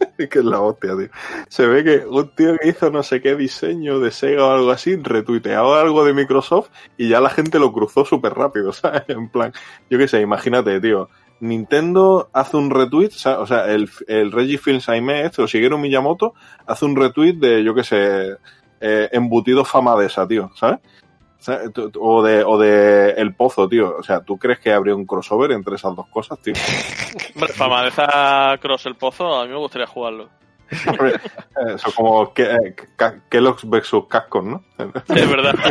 que 0.16 0.38
es 0.38 0.44
la 0.44 0.60
hostia, 0.60 0.96
tío. 0.96 1.08
Se 1.48 1.66
ve 1.66 1.84
que 1.84 2.06
un 2.06 2.28
tío 2.34 2.56
que 2.58 2.68
hizo 2.68 2.90
no 2.90 3.02
sé 3.02 3.20
qué 3.20 3.36
diseño 3.36 4.00
de 4.00 4.10
Sega 4.10 4.46
o 4.46 4.52
algo 4.52 4.70
así, 4.70 4.96
retuiteaba 4.96 5.80
algo 5.80 6.04
de 6.04 6.12
Microsoft 6.12 6.70
y 6.96 7.08
ya 7.08 7.20
la 7.20 7.30
gente 7.30 7.58
lo 7.58 7.72
cruzó 7.72 8.04
súper 8.04 8.34
rápido, 8.34 8.72
¿sabes? 8.72 9.02
En 9.08 9.28
plan, 9.28 9.52
yo 9.88 9.98
qué 9.98 10.08
sé, 10.08 10.20
imagínate, 10.20 10.80
tío. 10.80 11.08
Nintendo 11.40 12.28
hace 12.34 12.58
un 12.58 12.70
retweet, 12.70 13.12
o 13.38 13.46
sea, 13.46 13.72
el, 13.72 13.88
el 14.08 14.30
Reggie 14.30 14.58
Fils-Aimé 14.58 15.24
este, 15.24 15.40
o 15.40 15.46
Shigeru 15.46 15.78
Miyamoto, 15.78 16.34
hace 16.66 16.84
un 16.84 16.96
retweet 16.96 17.34
de, 17.34 17.64
yo 17.64 17.74
qué 17.74 17.82
sé, 17.82 18.36
eh, 18.80 19.08
embutido 19.12 19.64
fama 19.64 19.98
de 19.98 20.06
esa, 20.06 20.28
tío, 20.28 20.50
¿sabes? 20.54 20.80
O 21.98 22.22
de, 22.22 22.44
o 22.44 22.58
de 22.58 23.10
El 23.12 23.34
Pozo, 23.34 23.68
tío. 23.68 23.96
O 23.98 24.02
sea, 24.02 24.20
¿tú 24.20 24.36
crees 24.38 24.58
que 24.60 24.72
habría 24.72 24.94
un 24.94 25.06
crossover 25.06 25.52
entre 25.52 25.76
esas 25.76 25.94
dos 25.96 26.06
cosas, 26.08 26.38
tío? 26.40 26.54
Hombre, 27.34 27.52
fama 27.54 27.82
de 27.82 27.88
esa 27.88 28.58
Cross 28.60 28.86
el 28.86 28.96
Pozo, 28.96 29.34
a 29.40 29.44
mí 29.46 29.50
me 29.52 29.58
gustaría 29.58 29.86
jugarlo. 29.86 30.28
Eso 30.70 31.88
es 31.88 31.94
como 31.96 32.32
que, 32.32 32.42
eh, 32.44 32.76
Ca- 32.94 33.22
Kellogg's 33.28 33.68
versus 33.68 34.06
Cascos, 34.06 34.44
¿no? 34.44 34.62
Es 35.08 35.28
verdad. 35.28 35.54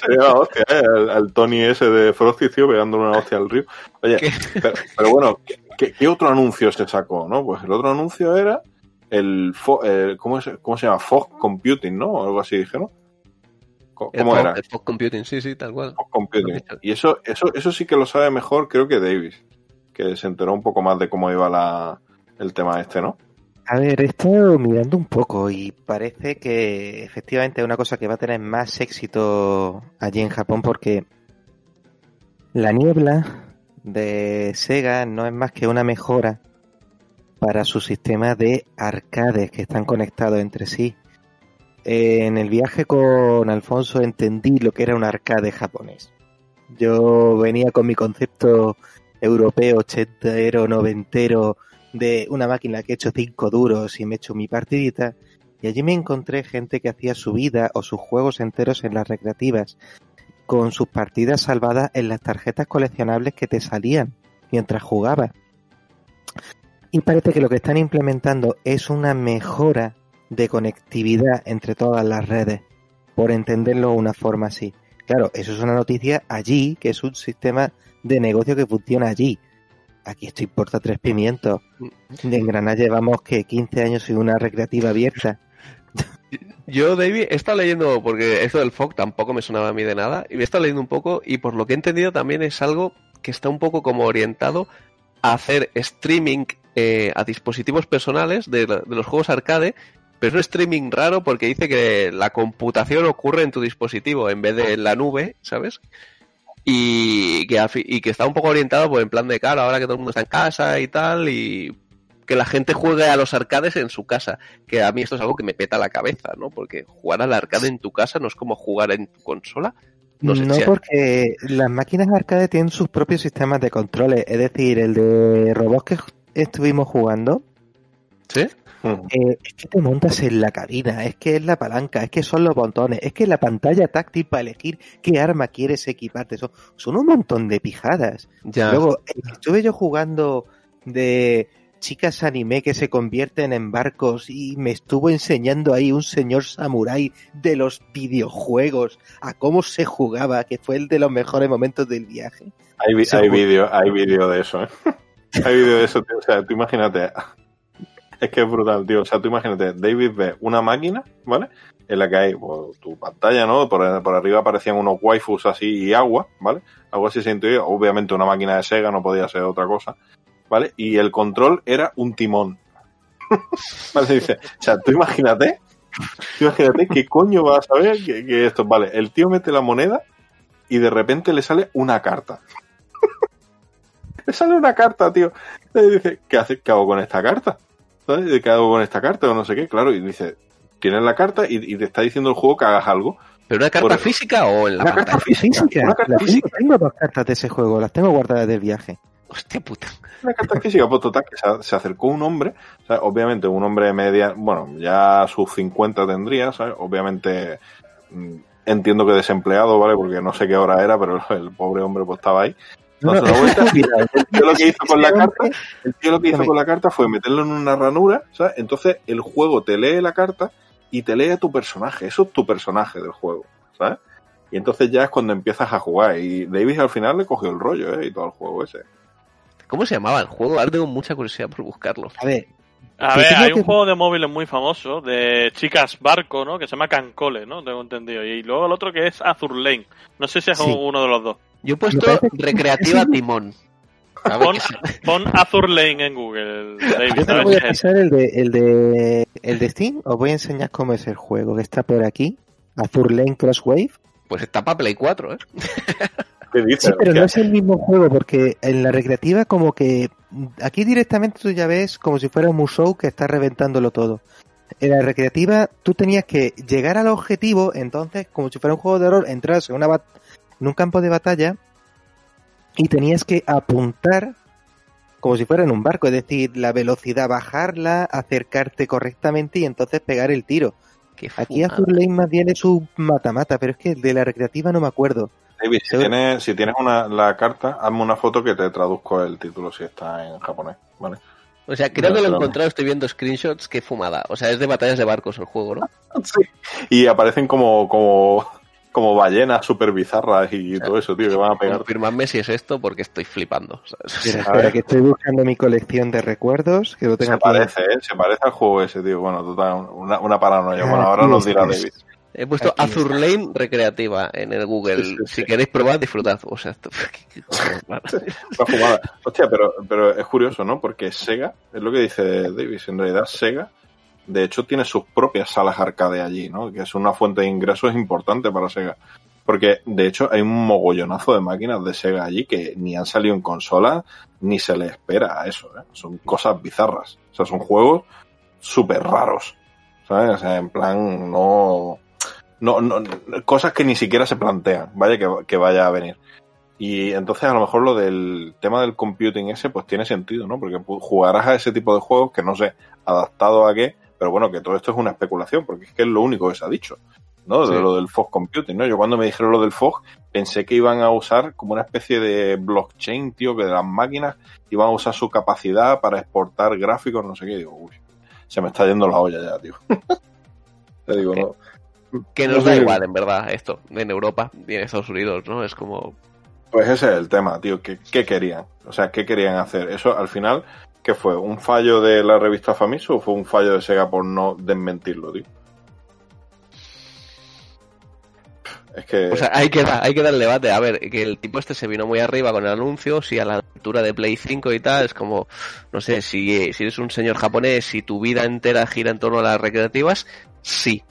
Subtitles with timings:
[0.00, 0.82] Sería la hostia, ¿eh?
[0.82, 3.64] El, el Tony ese de Frosty, tío, pegándole una hostia al río.
[4.02, 4.18] Oye,
[4.60, 7.44] pero, pero bueno, ¿qué- ¿qué, qué otro anuncio se sacó, no?
[7.44, 8.60] Pues el otro anuncio era
[9.10, 10.98] el, Fo- el- ¿cómo, es- ¿cómo se llama?
[10.98, 12.10] Fog Computing, ¿no?
[12.12, 12.88] O algo así dijeron.
[14.12, 14.52] El ¿Cómo fog- era?
[14.52, 15.94] El fog computing, sí, sí, tal cual.
[15.94, 16.60] Fog Computing.
[16.82, 19.40] Y eso, eso, eso sí que lo sabe mejor, creo que Davis,
[19.92, 22.00] que se enteró un poco más de cómo iba la,
[22.40, 23.16] el tema este, ¿no?
[23.66, 28.08] A ver, he estado mirando un poco y parece que efectivamente es una cosa que
[28.08, 31.06] va a tener más éxito allí en Japón porque
[32.52, 33.44] la niebla
[33.84, 36.40] de Sega no es más que una mejora
[37.44, 40.96] para su sistema de arcades que están conectados entre sí.
[41.84, 46.10] Eh, En el viaje con Alfonso entendí lo que era un arcade japonés.
[46.78, 48.78] Yo venía con mi concepto
[49.20, 51.58] europeo, ochentero, noventero,
[51.92, 55.14] de una máquina que he hecho cinco duros y me he hecho mi partidita.
[55.60, 59.06] Y allí me encontré gente que hacía su vida o sus juegos enteros en las
[59.06, 59.76] recreativas,
[60.46, 64.14] con sus partidas salvadas en las tarjetas coleccionables que te salían
[64.50, 65.32] mientras jugabas.
[66.94, 69.96] Y parece que lo que están implementando es una mejora
[70.30, 72.60] de conectividad entre todas las redes,
[73.16, 74.72] por entenderlo de una forma así.
[75.04, 77.72] Claro, eso es una noticia allí, que es un sistema
[78.04, 79.40] de negocio que funciona allí.
[80.04, 81.62] Aquí esto importa tres pimientos.
[82.22, 85.40] En Granada llevamos que 15 años y una recreativa abierta.
[86.68, 89.96] Yo, David, he estado leyendo, porque esto del fog tampoco me sonaba a mí de
[89.96, 92.42] nada, y me he estado leyendo un poco, y por lo que he entendido también
[92.42, 94.68] es algo que está un poco como orientado
[95.22, 96.44] a hacer streaming
[96.76, 99.74] eh, a dispositivos personales de, los juegos arcade,
[100.18, 104.42] pero es un streaming raro porque dice que la computación ocurre en tu dispositivo en
[104.42, 105.80] vez de en la nube, ¿sabes?
[106.64, 109.94] Y que, y está un poco orientado pues, en plan de cara, ahora que todo
[109.94, 111.76] el mundo está en casa y tal, y
[112.26, 115.20] que la gente juegue a los arcades en su casa que a mí esto es
[115.20, 116.50] algo que me peta la cabeza, ¿no?
[116.50, 119.74] Porque jugar al arcade en tu casa no es como jugar en tu consola.
[120.20, 124.24] No sé, si- porque las máquinas arcade tienen sus propios sistemas de controles.
[124.26, 125.98] Es decir, el de robots que
[126.34, 127.42] estuvimos jugando,
[128.28, 128.46] ¿Sí?
[128.84, 132.22] Eh, es que te montas en la cabina, es que es la palanca, es que
[132.22, 136.36] son los botones, es que la pantalla táctil para elegir qué arma quieres equiparte.
[136.36, 138.28] Son, son un montón de pijadas.
[138.42, 138.70] Ya.
[138.70, 140.44] Luego, eh, estuve yo jugando
[140.84, 141.48] de
[141.80, 147.12] chicas anime que se convierten en barcos y me estuvo enseñando ahí un señor samurái
[147.32, 152.06] de los videojuegos a cómo se jugaba, que fue el de los mejores momentos del
[152.06, 152.52] viaje.
[152.78, 154.68] Hay, hay vídeo, hay vídeo de eso, ¿eh?
[155.42, 156.18] Hay vídeo de eso, tío.
[156.18, 157.12] O sea, tú imagínate.
[158.20, 159.02] Es que es brutal, tío.
[159.02, 161.48] O sea, tú imagínate, David ve una máquina, ¿vale?
[161.88, 163.68] En la que hay pues, tu pantalla, ¿no?
[163.68, 166.62] Por, arriba aparecían unos waifus así y agua, ¿vale?
[166.90, 167.62] Algo así se intuía.
[167.62, 169.96] Obviamente una máquina de Sega no podía ser otra cosa,
[170.48, 170.72] ¿vale?
[170.76, 172.58] Y el control era un timón.
[173.94, 174.18] ¿Vale?
[174.18, 175.60] O sea, tú imagínate,
[176.38, 179.60] tú imagínate qué coño vas a saber que, que esto, vale, el tío mete la
[179.60, 180.02] moneda
[180.68, 182.40] y de repente le sale una carta.
[184.26, 185.32] le sale una carta, tío.
[185.74, 187.58] Y dice, ¿qué, hace, ¿qué hago con esta carta?
[188.06, 188.40] ¿Sabes?
[188.42, 189.30] ¿Qué hago con esta carta?
[189.30, 189.68] O no sé qué.
[189.68, 190.36] Claro, y dice,
[190.78, 193.16] tienes la carta y, y te está diciendo el juego que hagas algo.
[193.48, 195.62] ¿Pero una carta Por- física o en la Una carta física.
[195.64, 196.48] Física, Una carta física.
[196.58, 198.98] tengo dos cartas de ese juego, las tengo guardadas del viaje.
[199.28, 199.88] Hostia puta.
[200.22, 203.62] Una carta física, pues total, que se, se acercó un hombre, o sea, obviamente un
[203.64, 206.74] hombre media, bueno, ya sus 50 tendría, ¿sabes?
[206.78, 207.58] Obviamente
[208.10, 208.34] mm,
[208.64, 209.94] entiendo que desempleado, ¿vale?
[209.96, 212.56] Porque no sé qué hora era, pero el pobre hombre pues estaba ahí.
[213.00, 213.64] No, vuelta.
[213.64, 215.44] El tío lo que hizo con la carta,
[215.84, 218.54] el tío lo que hizo con la carta fue meterlo en una ranura, ¿sabes?
[218.56, 220.50] Entonces el juego te lee la carta
[220.90, 223.44] y te lee a tu personaje, eso es tu personaje del juego,
[223.76, 223.98] ¿sabes?
[224.50, 226.18] Y entonces ya es cuando empiezas a jugar.
[226.18, 228.06] Y Davis al final le cogió el rollo, ¿eh?
[228.06, 228.78] Y todo el juego ese.
[229.66, 230.58] ¿Cómo se llamaba el juego?
[230.58, 232.08] Ahora tengo mucha curiosidad por buscarlo.
[232.20, 232.46] A ver,
[232.98, 236.58] A ver, hay un juego de móviles muy famoso de chicas barco, ¿no?
[236.58, 237.64] Que se llama Cancole, ¿no?
[237.64, 238.22] Tengo entendido.
[238.24, 239.86] Y luego el otro que es Azur Lane.
[240.20, 240.72] No sé si es Sí.
[240.78, 241.36] uno de los dos.
[241.64, 243.04] Yo he puesto Recreativa.
[243.06, 243.52] Timón.
[244.22, 244.56] Pon,
[245.04, 247.12] pon Azur Lane en Google, David.
[247.14, 250.32] yo te voy a pasar el de, el de el de Steam, os voy a
[250.34, 252.38] enseñar cómo es el juego, que está por aquí,
[252.74, 253.90] Azur Lane Crosswave.
[254.28, 255.38] Pues está para Play 4, ¿eh?
[256.78, 260.08] Sí, pero no es el mismo juego, porque en la recreativa como que
[260.62, 264.20] aquí directamente tú ya ves como si fuera un Musou que está reventándolo todo.
[264.80, 268.98] En la recreativa tú tenías que llegar al objetivo, entonces como si fuera un juego
[269.00, 270.04] de horror, entras en, una bat-
[270.64, 271.56] en un campo de batalla
[272.76, 274.34] y tenías que apuntar
[275.20, 280.00] como si fuera en un barco, es decir, la velocidad bajarla, acercarte correctamente y entonces
[280.00, 280.74] pegar el tiro.
[281.16, 281.62] Qué Aquí.
[281.62, 284.86] Azur Lane más bien es un mata-mata, pero es que de la recreativa no me
[284.86, 285.30] acuerdo.
[285.62, 289.38] David, si tienes, si tienes una, la carta, hazme una foto que te traduzco el
[289.38, 291.18] título si está en japonés, ¿vale?
[291.66, 294.24] O sea, creo No, que lo he encontrado, estoy viendo screenshots, qué fumada.
[294.28, 295.88] O sea, es de batallas de barcos el juego, ¿no?
[296.24, 296.42] Sí.
[296.90, 298.46] Y aparecen como, como,
[298.94, 301.78] como ballenas super bizarras y todo eso, tío, que van a pegar.
[301.78, 303.82] Confirmadme si es esto porque estoy flipando.
[303.84, 304.16] ¿sabes?
[304.16, 304.56] O sea, Mira, A ver.
[304.66, 307.42] espera, que estoy buscando mi colección de recuerdos, que lo tengo Se aquí.
[307.42, 307.98] parece, ¿eh?
[308.00, 309.18] Se parece al juego ese, tío.
[309.20, 310.84] Bueno, total, una, una paranoia.
[310.84, 311.62] Bueno, ahora nos dirá.
[311.62, 311.92] David.
[312.32, 315.02] he puesto Aquí Azur Lane recreativa en el Google.
[315.04, 315.44] Sí, sí, si sí.
[315.44, 316.38] queréis probar, disfrutad.
[316.44, 316.88] O sea, esto...
[319.24, 320.80] Hostia, pero, pero es curioso, ¿no?
[320.80, 322.22] Porque Sega, es lo que dice
[322.52, 323.70] Davis, en realidad Sega,
[324.26, 326.72] de hecho, tiene sus propias salas arcade allí, ¿no?
[326.72, 328.96] Que es una fuente de ingresos importante para Sega.
[329.44, 333.34] Porque, de hecho, hay un mogollonazo de máquinas de Sega allí que ni han salido
[333.34, 334.04] en consola,
[334.40, 335.82] ni se le espera a eso, ¿eh?
[335.92, 337.18] Son cosas bizarras.
[337.32, 338.02] O sea, son juegos
[338.60, 339.56] súper raros.
[340.08, 340.34] ¿Sabes?
[340.34, 341.98] O sea, en plan, no,
[342.60, 343.02] no, no,
[343.44, 346.16] cosas que ni siquiera se plantean, vaya que, que vaya a venir.
[346.78, 350.58] Y entonces a lo mejor lo del tema del computing ese pues tiene sentido, ¿no?
[350.58, 352.74] Porque jugarás a ese tipo de juegos que no sé,
[353.04, 356.08] adaptado a qué, pero bueno, que todo esto es una especulación, porque es que es
[356.08, 356.98] lo único que se ha dicho,
[357.46, 357.66] ¿no?
[357.66, 357.82] De Sí.
[357.82, 358.86] lo del fog computing, ¿no?
[358.86, 362.20] Yo cuando me dijeron lo del fog, pensé que iban a usar como una especie
[362.20, 364.36] de blockchain, tío, que de las máquinas
[364.70, 367.92] iban a usar su capacidad para exportar gráficos, no sé qué, y digo, uy,
[368.46, 369.74] se me está yendo la olla ya, tío.
[371.06, 371.54] Te digo, no.
[372.32, 373.80] Que No nos da igual, en verdad, esto.
[373.90, 375.64] En Europa y en Estados Unidos, ¿no?
[375.64, 376.14] Es como...
[376.70, 377.82] Pues ese es el tema, tío.
[377.82, 378.64] ¿Qué, qué querían?
[378.86, 379.90] O sea, ¿qué querían hacer?
[379.90, 380.64] Eso al final,
[381.04, 381.36] ¿qué fue?
[381.36, 385.30] ¿Un fallo de la revista Famitsu o fue un fallo de Sega por no desmentirlo,
[385.30, 385.44] tío?
[388.96, 389.26] Es que.
[389.32, 390.70] O sea, hay que, dar, hay que dar el debate.
[390.70, 393.44] A ver, que el tipo este se vino muy arriba con el anuncio, si a
[393.44, 395.48] la altura de Play 5 y tal, es como,
[395.92, 399.40] no sé, si, si eres un señor japonés, si tu vida entera gira en torno
[399.40, 400.26] a las recreativas,
[400.62, 401.02] sí.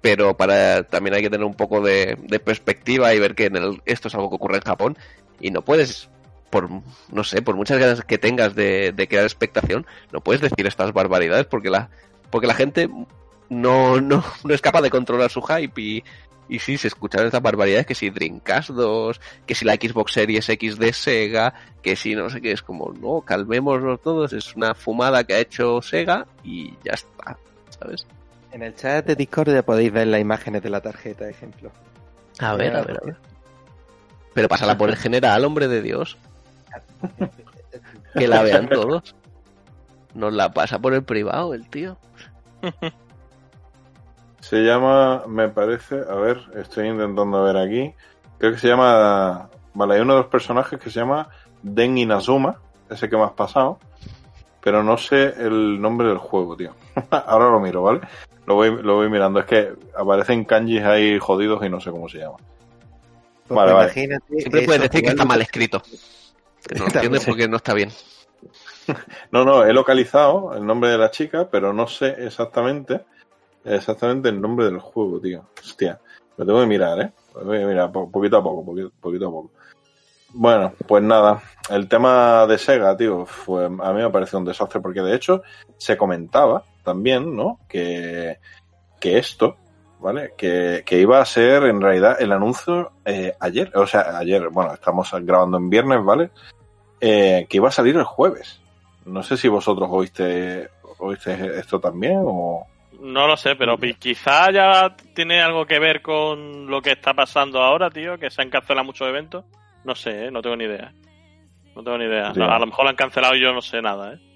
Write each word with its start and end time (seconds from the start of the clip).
Pero 0.00 0.36
para 0.36 0.84
también 0.84 1.14
hay 1.14 1.22
que 1.22 1.30
tener 1.30 1.44
un 1.46 1.54
poco 1.54 1.80
de, 1.80 2.16
de 2.22 2.40
perspectiva 2.40 3.12
y 3.14 3.18
ver 3.20 3.34
que 3.34 3.46
en 3.46 3.56
el- 3.56 3.82
esto 3.84 4.08
es 4.08 4.14
algo 4.14 4.28
que 4.30 4.36
ocurre 4.36 4.56
en 4.56 4.62
Japón 4.62 4.98
y 5.40 5.50
no 5.50 5.62
puedes, 5.62 6.08
por, 6.52 6.68
no 7.10 7.24
sé, 7.24 7.40
por 7.40 7.56
muchas 7.56 7.78
ganas 7.78 8.04
que 8.04 8.18
tengas 8.18 8.54
de, 8.54 8.92
de 8.92 9.08
crear 9.08 9.24
expectación, 9.24 9.86
no 10.12 10.20
puedes 10.20 10.42
decir 10.42 10.66
estas 10.66 10.92
barbaridades 10.92 11.46
porque 11.46 11.70
la, 11.70 11.88
porque 12.28 12.46
la 12.46 12.52
gente 12.52 12.90
no, 13.48 14.02
no, 14.02 14.22
no 14.44 14.54
es 14.54 14.60
capaz 14.60 14.82
de 14.82 14.90
controlar 14.90 15.30
su 15.30 15.40
hype 15.40 15.80
y, 15.80 16.04
y 16.50 16.58
sí, 16.58 16.76
se 16.76 16.88
escucharon 16.88 17.26
estas 17.26 17.40
barbaridades, 17.40 17.86
que 17.86 17.94
si 17.94 18.10
Dreamcast 18.10 18.68
2, 18.68 19.18
que 19.46 19.54
si 19.54 19.64
la 19.64 19.76
Xbox 19.76 20.12
Series 20.12 20.46
X 20.46 20.78
de 20.78 20.92
Sega, 20.92 21.54
que 21.80 21.96
si 21.96 22.14
no 22.14 22.28
sé 22.28 22.42
qué, 22.42 22.52
es 22.52 22.60
como, 22.60 22.92
no, 22.92 23.22
calmémonos 23.22 24.02
todos, 24.02 24.34
es 24.34 24.54
una 24.54 24.74
fumada 24.74 25.24
que 25.24 25.32
ha 25.32 25.38
hecho 25.38 25.80
Sega 25.80 26.26
y 26.44 26.74
ya 26.84 26.92
está, 26.92 27.38
¿sabes? 27.70 28.06
En 28.52 28.62
el 28.62 28.76
chat 28.76 29.06
de 29.06 29.16
Discord 29.16 29.54
ya 29.54 29.62
podéis 29.62 29.90
ver 29.90 30.06
las 30.08 30.20
imágenes 30.20 30.62
de 30.62 30.68
la 30.68 30.82
tarjeta, 30.82 31.26
ejemplo. 31.30 31.72
A 32.40 32.54
ver, 32.56 32.76
a 32.76 32.82
ver, 32.82 32.98
a 33.02 33.06
ver. 33.06 33.16
Pero 34.34 34.48
pásala 34.48 34.76
por 34.76 34.90
el 34.90 34.96
general, 34.96 35.46
hombre 35.46 35.66
de 35.68 35.80
Dios. 35.80 36.18
Que 38.14 38.28
la 38.28 38.42
vean 38.42 38.68
todos. 38.68 39.14
Nos 40.14 40.32
la 40.32 40.52
pasa 40.52 40.78
por 40.78 40.94
el 40.94 41.04
privado, 41.04 41.54
el 41.54 41.68
tío. 41.68 41.96
Se 44.40 44.58
llama, 44.58 45.24
me 45.26 45.48
parece, 45.48 45.94
a 45.96 46.14
ver, 46.14 46.38
estoy 46.56 46.88
intentando 46.88 47.42
ver 47.42 47.56
aquí. 47.56 47.94
Creo 48.38 48.52
que 48.52 48.58
se 48.58 48.68
llama. 48.68 49.48
Vale, 49.74 49.94
hay 49.94 50.00
uno 50.00 50.14
de 50.14 50.20
los 50.20 50.28
personajes 50.30 50.78
que 50.78 50.90
se 50.90 51.00
llama 51.00 51.28
Den 51.62 51.96
Inazuma, 51.96 52.58
ese 52.90 53.08
que 53.08 53.16
me 53.16 53.22
has 53.22 53.32
pasado. 53.32 53.78
Pero 54.60 54.82
no 54.82 54.98
sé 54.98 55.34
el 55.38 55.80
nombre 55.80 56.08
del 56.08 56.18
juego, 56.18 56.56
tío. 56.56 56.74
Ahora 57.10 57.50
lo 57.50 57.60
miro, 57.60 57.82
¿vale? 57.82 58.00
Lo 58.46 58.56
voy, 58.56 58.82
lo 58.82 58.96
voy 58.96 59.08
mirando. 59.08 59.40
Es 59.40 59.46
que 59.46 59.72
aparecen 59.96 60.44
kanjis 60.44 60.82
ahí 60.82 61.18
jodidos 61.18 61.64
y 61.64 61.70
no 61.70 61.80
sé 61.80 61.90
cómo 61.90 62.08
se 62.08 62.18
llama. 62.18 62.36
Pues 63.46 63.56
Vale, 63.56 63.72
vale. 63.72 63.84
imagínate 63.86 64.40
Siempre 64.40 64.62
puedes 64.62 64.82
decir 64.82 65.02
que 65.02 65.10
está 65.10 65.24
mal 65.24 65.40
escrito. 65.40 65.82
Que 66.66 66.74
no 66.76 66.86
lo 66.86 66.86
entiendes 66.94 67.24
porque 67.24 67.48
no 67.48 67.56
está 67.56 67.74
bien. 67.74 67.90
No, 69.30 69.44
no, 69.44 69.64
he 69.64 69.72
localizado 69.72 70.54
el 70.56 70.66
nombre 70.66 70.90
de 70.90 70.98
la 70.98 71.10
chica, 71.10 71.48
pero 71.50 71.72
no 71.72 71.86
sé 71.86 72.14
exactamente 72.18 73.00
exactamente 73.64 74.28
el 74.28 74.40
nombre 74.40 74.64
del 74.66 74.78
juego, 74.80 75.20
tío. 75.20 75.44
Hostia, 75.60 76.00
lo 76.36 76.44
tengo 76.44 76.60
que 76.60 76.66
mirar, 76.66 77.00
¿eh? 77.00 77.12
Lo 77.34 77.40
tengo 77.42 77.52
que 77.52 77.66
mirar 77.66 77.92
po- 77.92 78.10
poquito 78.10 78.38
a 78.38 78.42
poco, 78.42 78.64
poquito, 78.64 78.90
poquito 79.00 79.28
a 79.28 79.30
poco. 79.30 79.50
Bueno, 80.34 80.72
pues 80.88 81.02
nada, 81.04 81.42
el 81.70 81.88
tema 81.88 82.46
de 82.46 82.58
Sega, 82.58 82.96
tío, 82.96 83.24
fue, 83.26 83.66
a 83.66 83.68
mí 83.92 84.02
me 84.02 84.10
pareció 84.10 84.38
un 84.38 84.44
desastre 84.46 84.80
porque 84.80 85.00
de 85.02 85.14
hecho 85.14 85.42
se 85.76 85.96
comentaba 85.96 86.64
también, 86.82 87.36
¿no? 87.36 87.60
Que, 87.68 88.38
que 88.98 89.18
esto, 89.18 89.58
¿vale? 90.02 90.32
Que, 90.36 90.82
que 90.84 90.98
iba 90.98 91.20
a 91.20 91.24
ser 91.24 91.62
en 91.64 91.80
realidad 91.80 92.20
el 92.20 92.32
anuncio 92.32 92.92
eh, 93.04 93.32
ayer, 93.40 93.70
o 93.74 93.86
sea, 93.86 94.18
ayer, 94.18 94.48
bueno, 94.50 94.74
estamos 94.74 95.10
grabando 95.22 95.56
en 95.56 95.70
viernes, 95.70 96.04
¿vale? 96.04 96.30
Eh, 97.00 97.46
que 97.48 97.56
iba 97.56 97.68
a 97.68 97.72
salir 97.72 97.96
el 97.96 98.04
jueves. 98.04 98.60
No 99.06 99.22
sé 99.22 99.36
si 99.36 99.48
vosotros 99.48 99.88
oíste, 99.90 100.68
oíste 100.98 101.58
esto 101.58 101.80
también 101.80 102.18
o... 102.24 102.66
No 103.00 103.26
lo 103.26 103.36
sé, 103.36 103.56
pero 103.56 103.76
quizá 103.78 104.52
ya 104.52 104.94
tiene 105.14 105.40
algo 105.40 105.66
que 105.66 105.80
ver 105.80 106.02
con 106.02 106.66
lo 106.66 106.80
que 106.82 106.92
está 106.92 107.14
pasando 107.14 107.60
ahora, 107.60 107.90
tío, 107.90 108.18
que 108.18 108.30
se 108.30 108.42
han 108.42 108.50
cancelado 108.50 108.84
muchos 108.84 109.08
eventos. 109.08 109.44
No 109.84 109.94
sé, 109.94 110.26
¿eh? 110.26 110.30
no 110.30 110.42
tengo 110.42 110.56
ni 110.56 110.64
idea. 110.64 110.92
No 111.74 111.82
tengo 111.82 111.98
ni 111.98 112.04
idea. 112.04 112.32
Sí. 112.32 112.38
No, 112.38 112.50
a 112.50 112.58
lo 112.58 112.66
mejor 112.66 112.84
lo 112.84 112.90
han 112.90 112.96
cancelado 112.96 113.34
y 113.34 113.42
yo 113.42 113.52
no 113.52 113.60
sé 113.60 113.82
nada, 113.82 114.14
¿eh? 114.14 114.31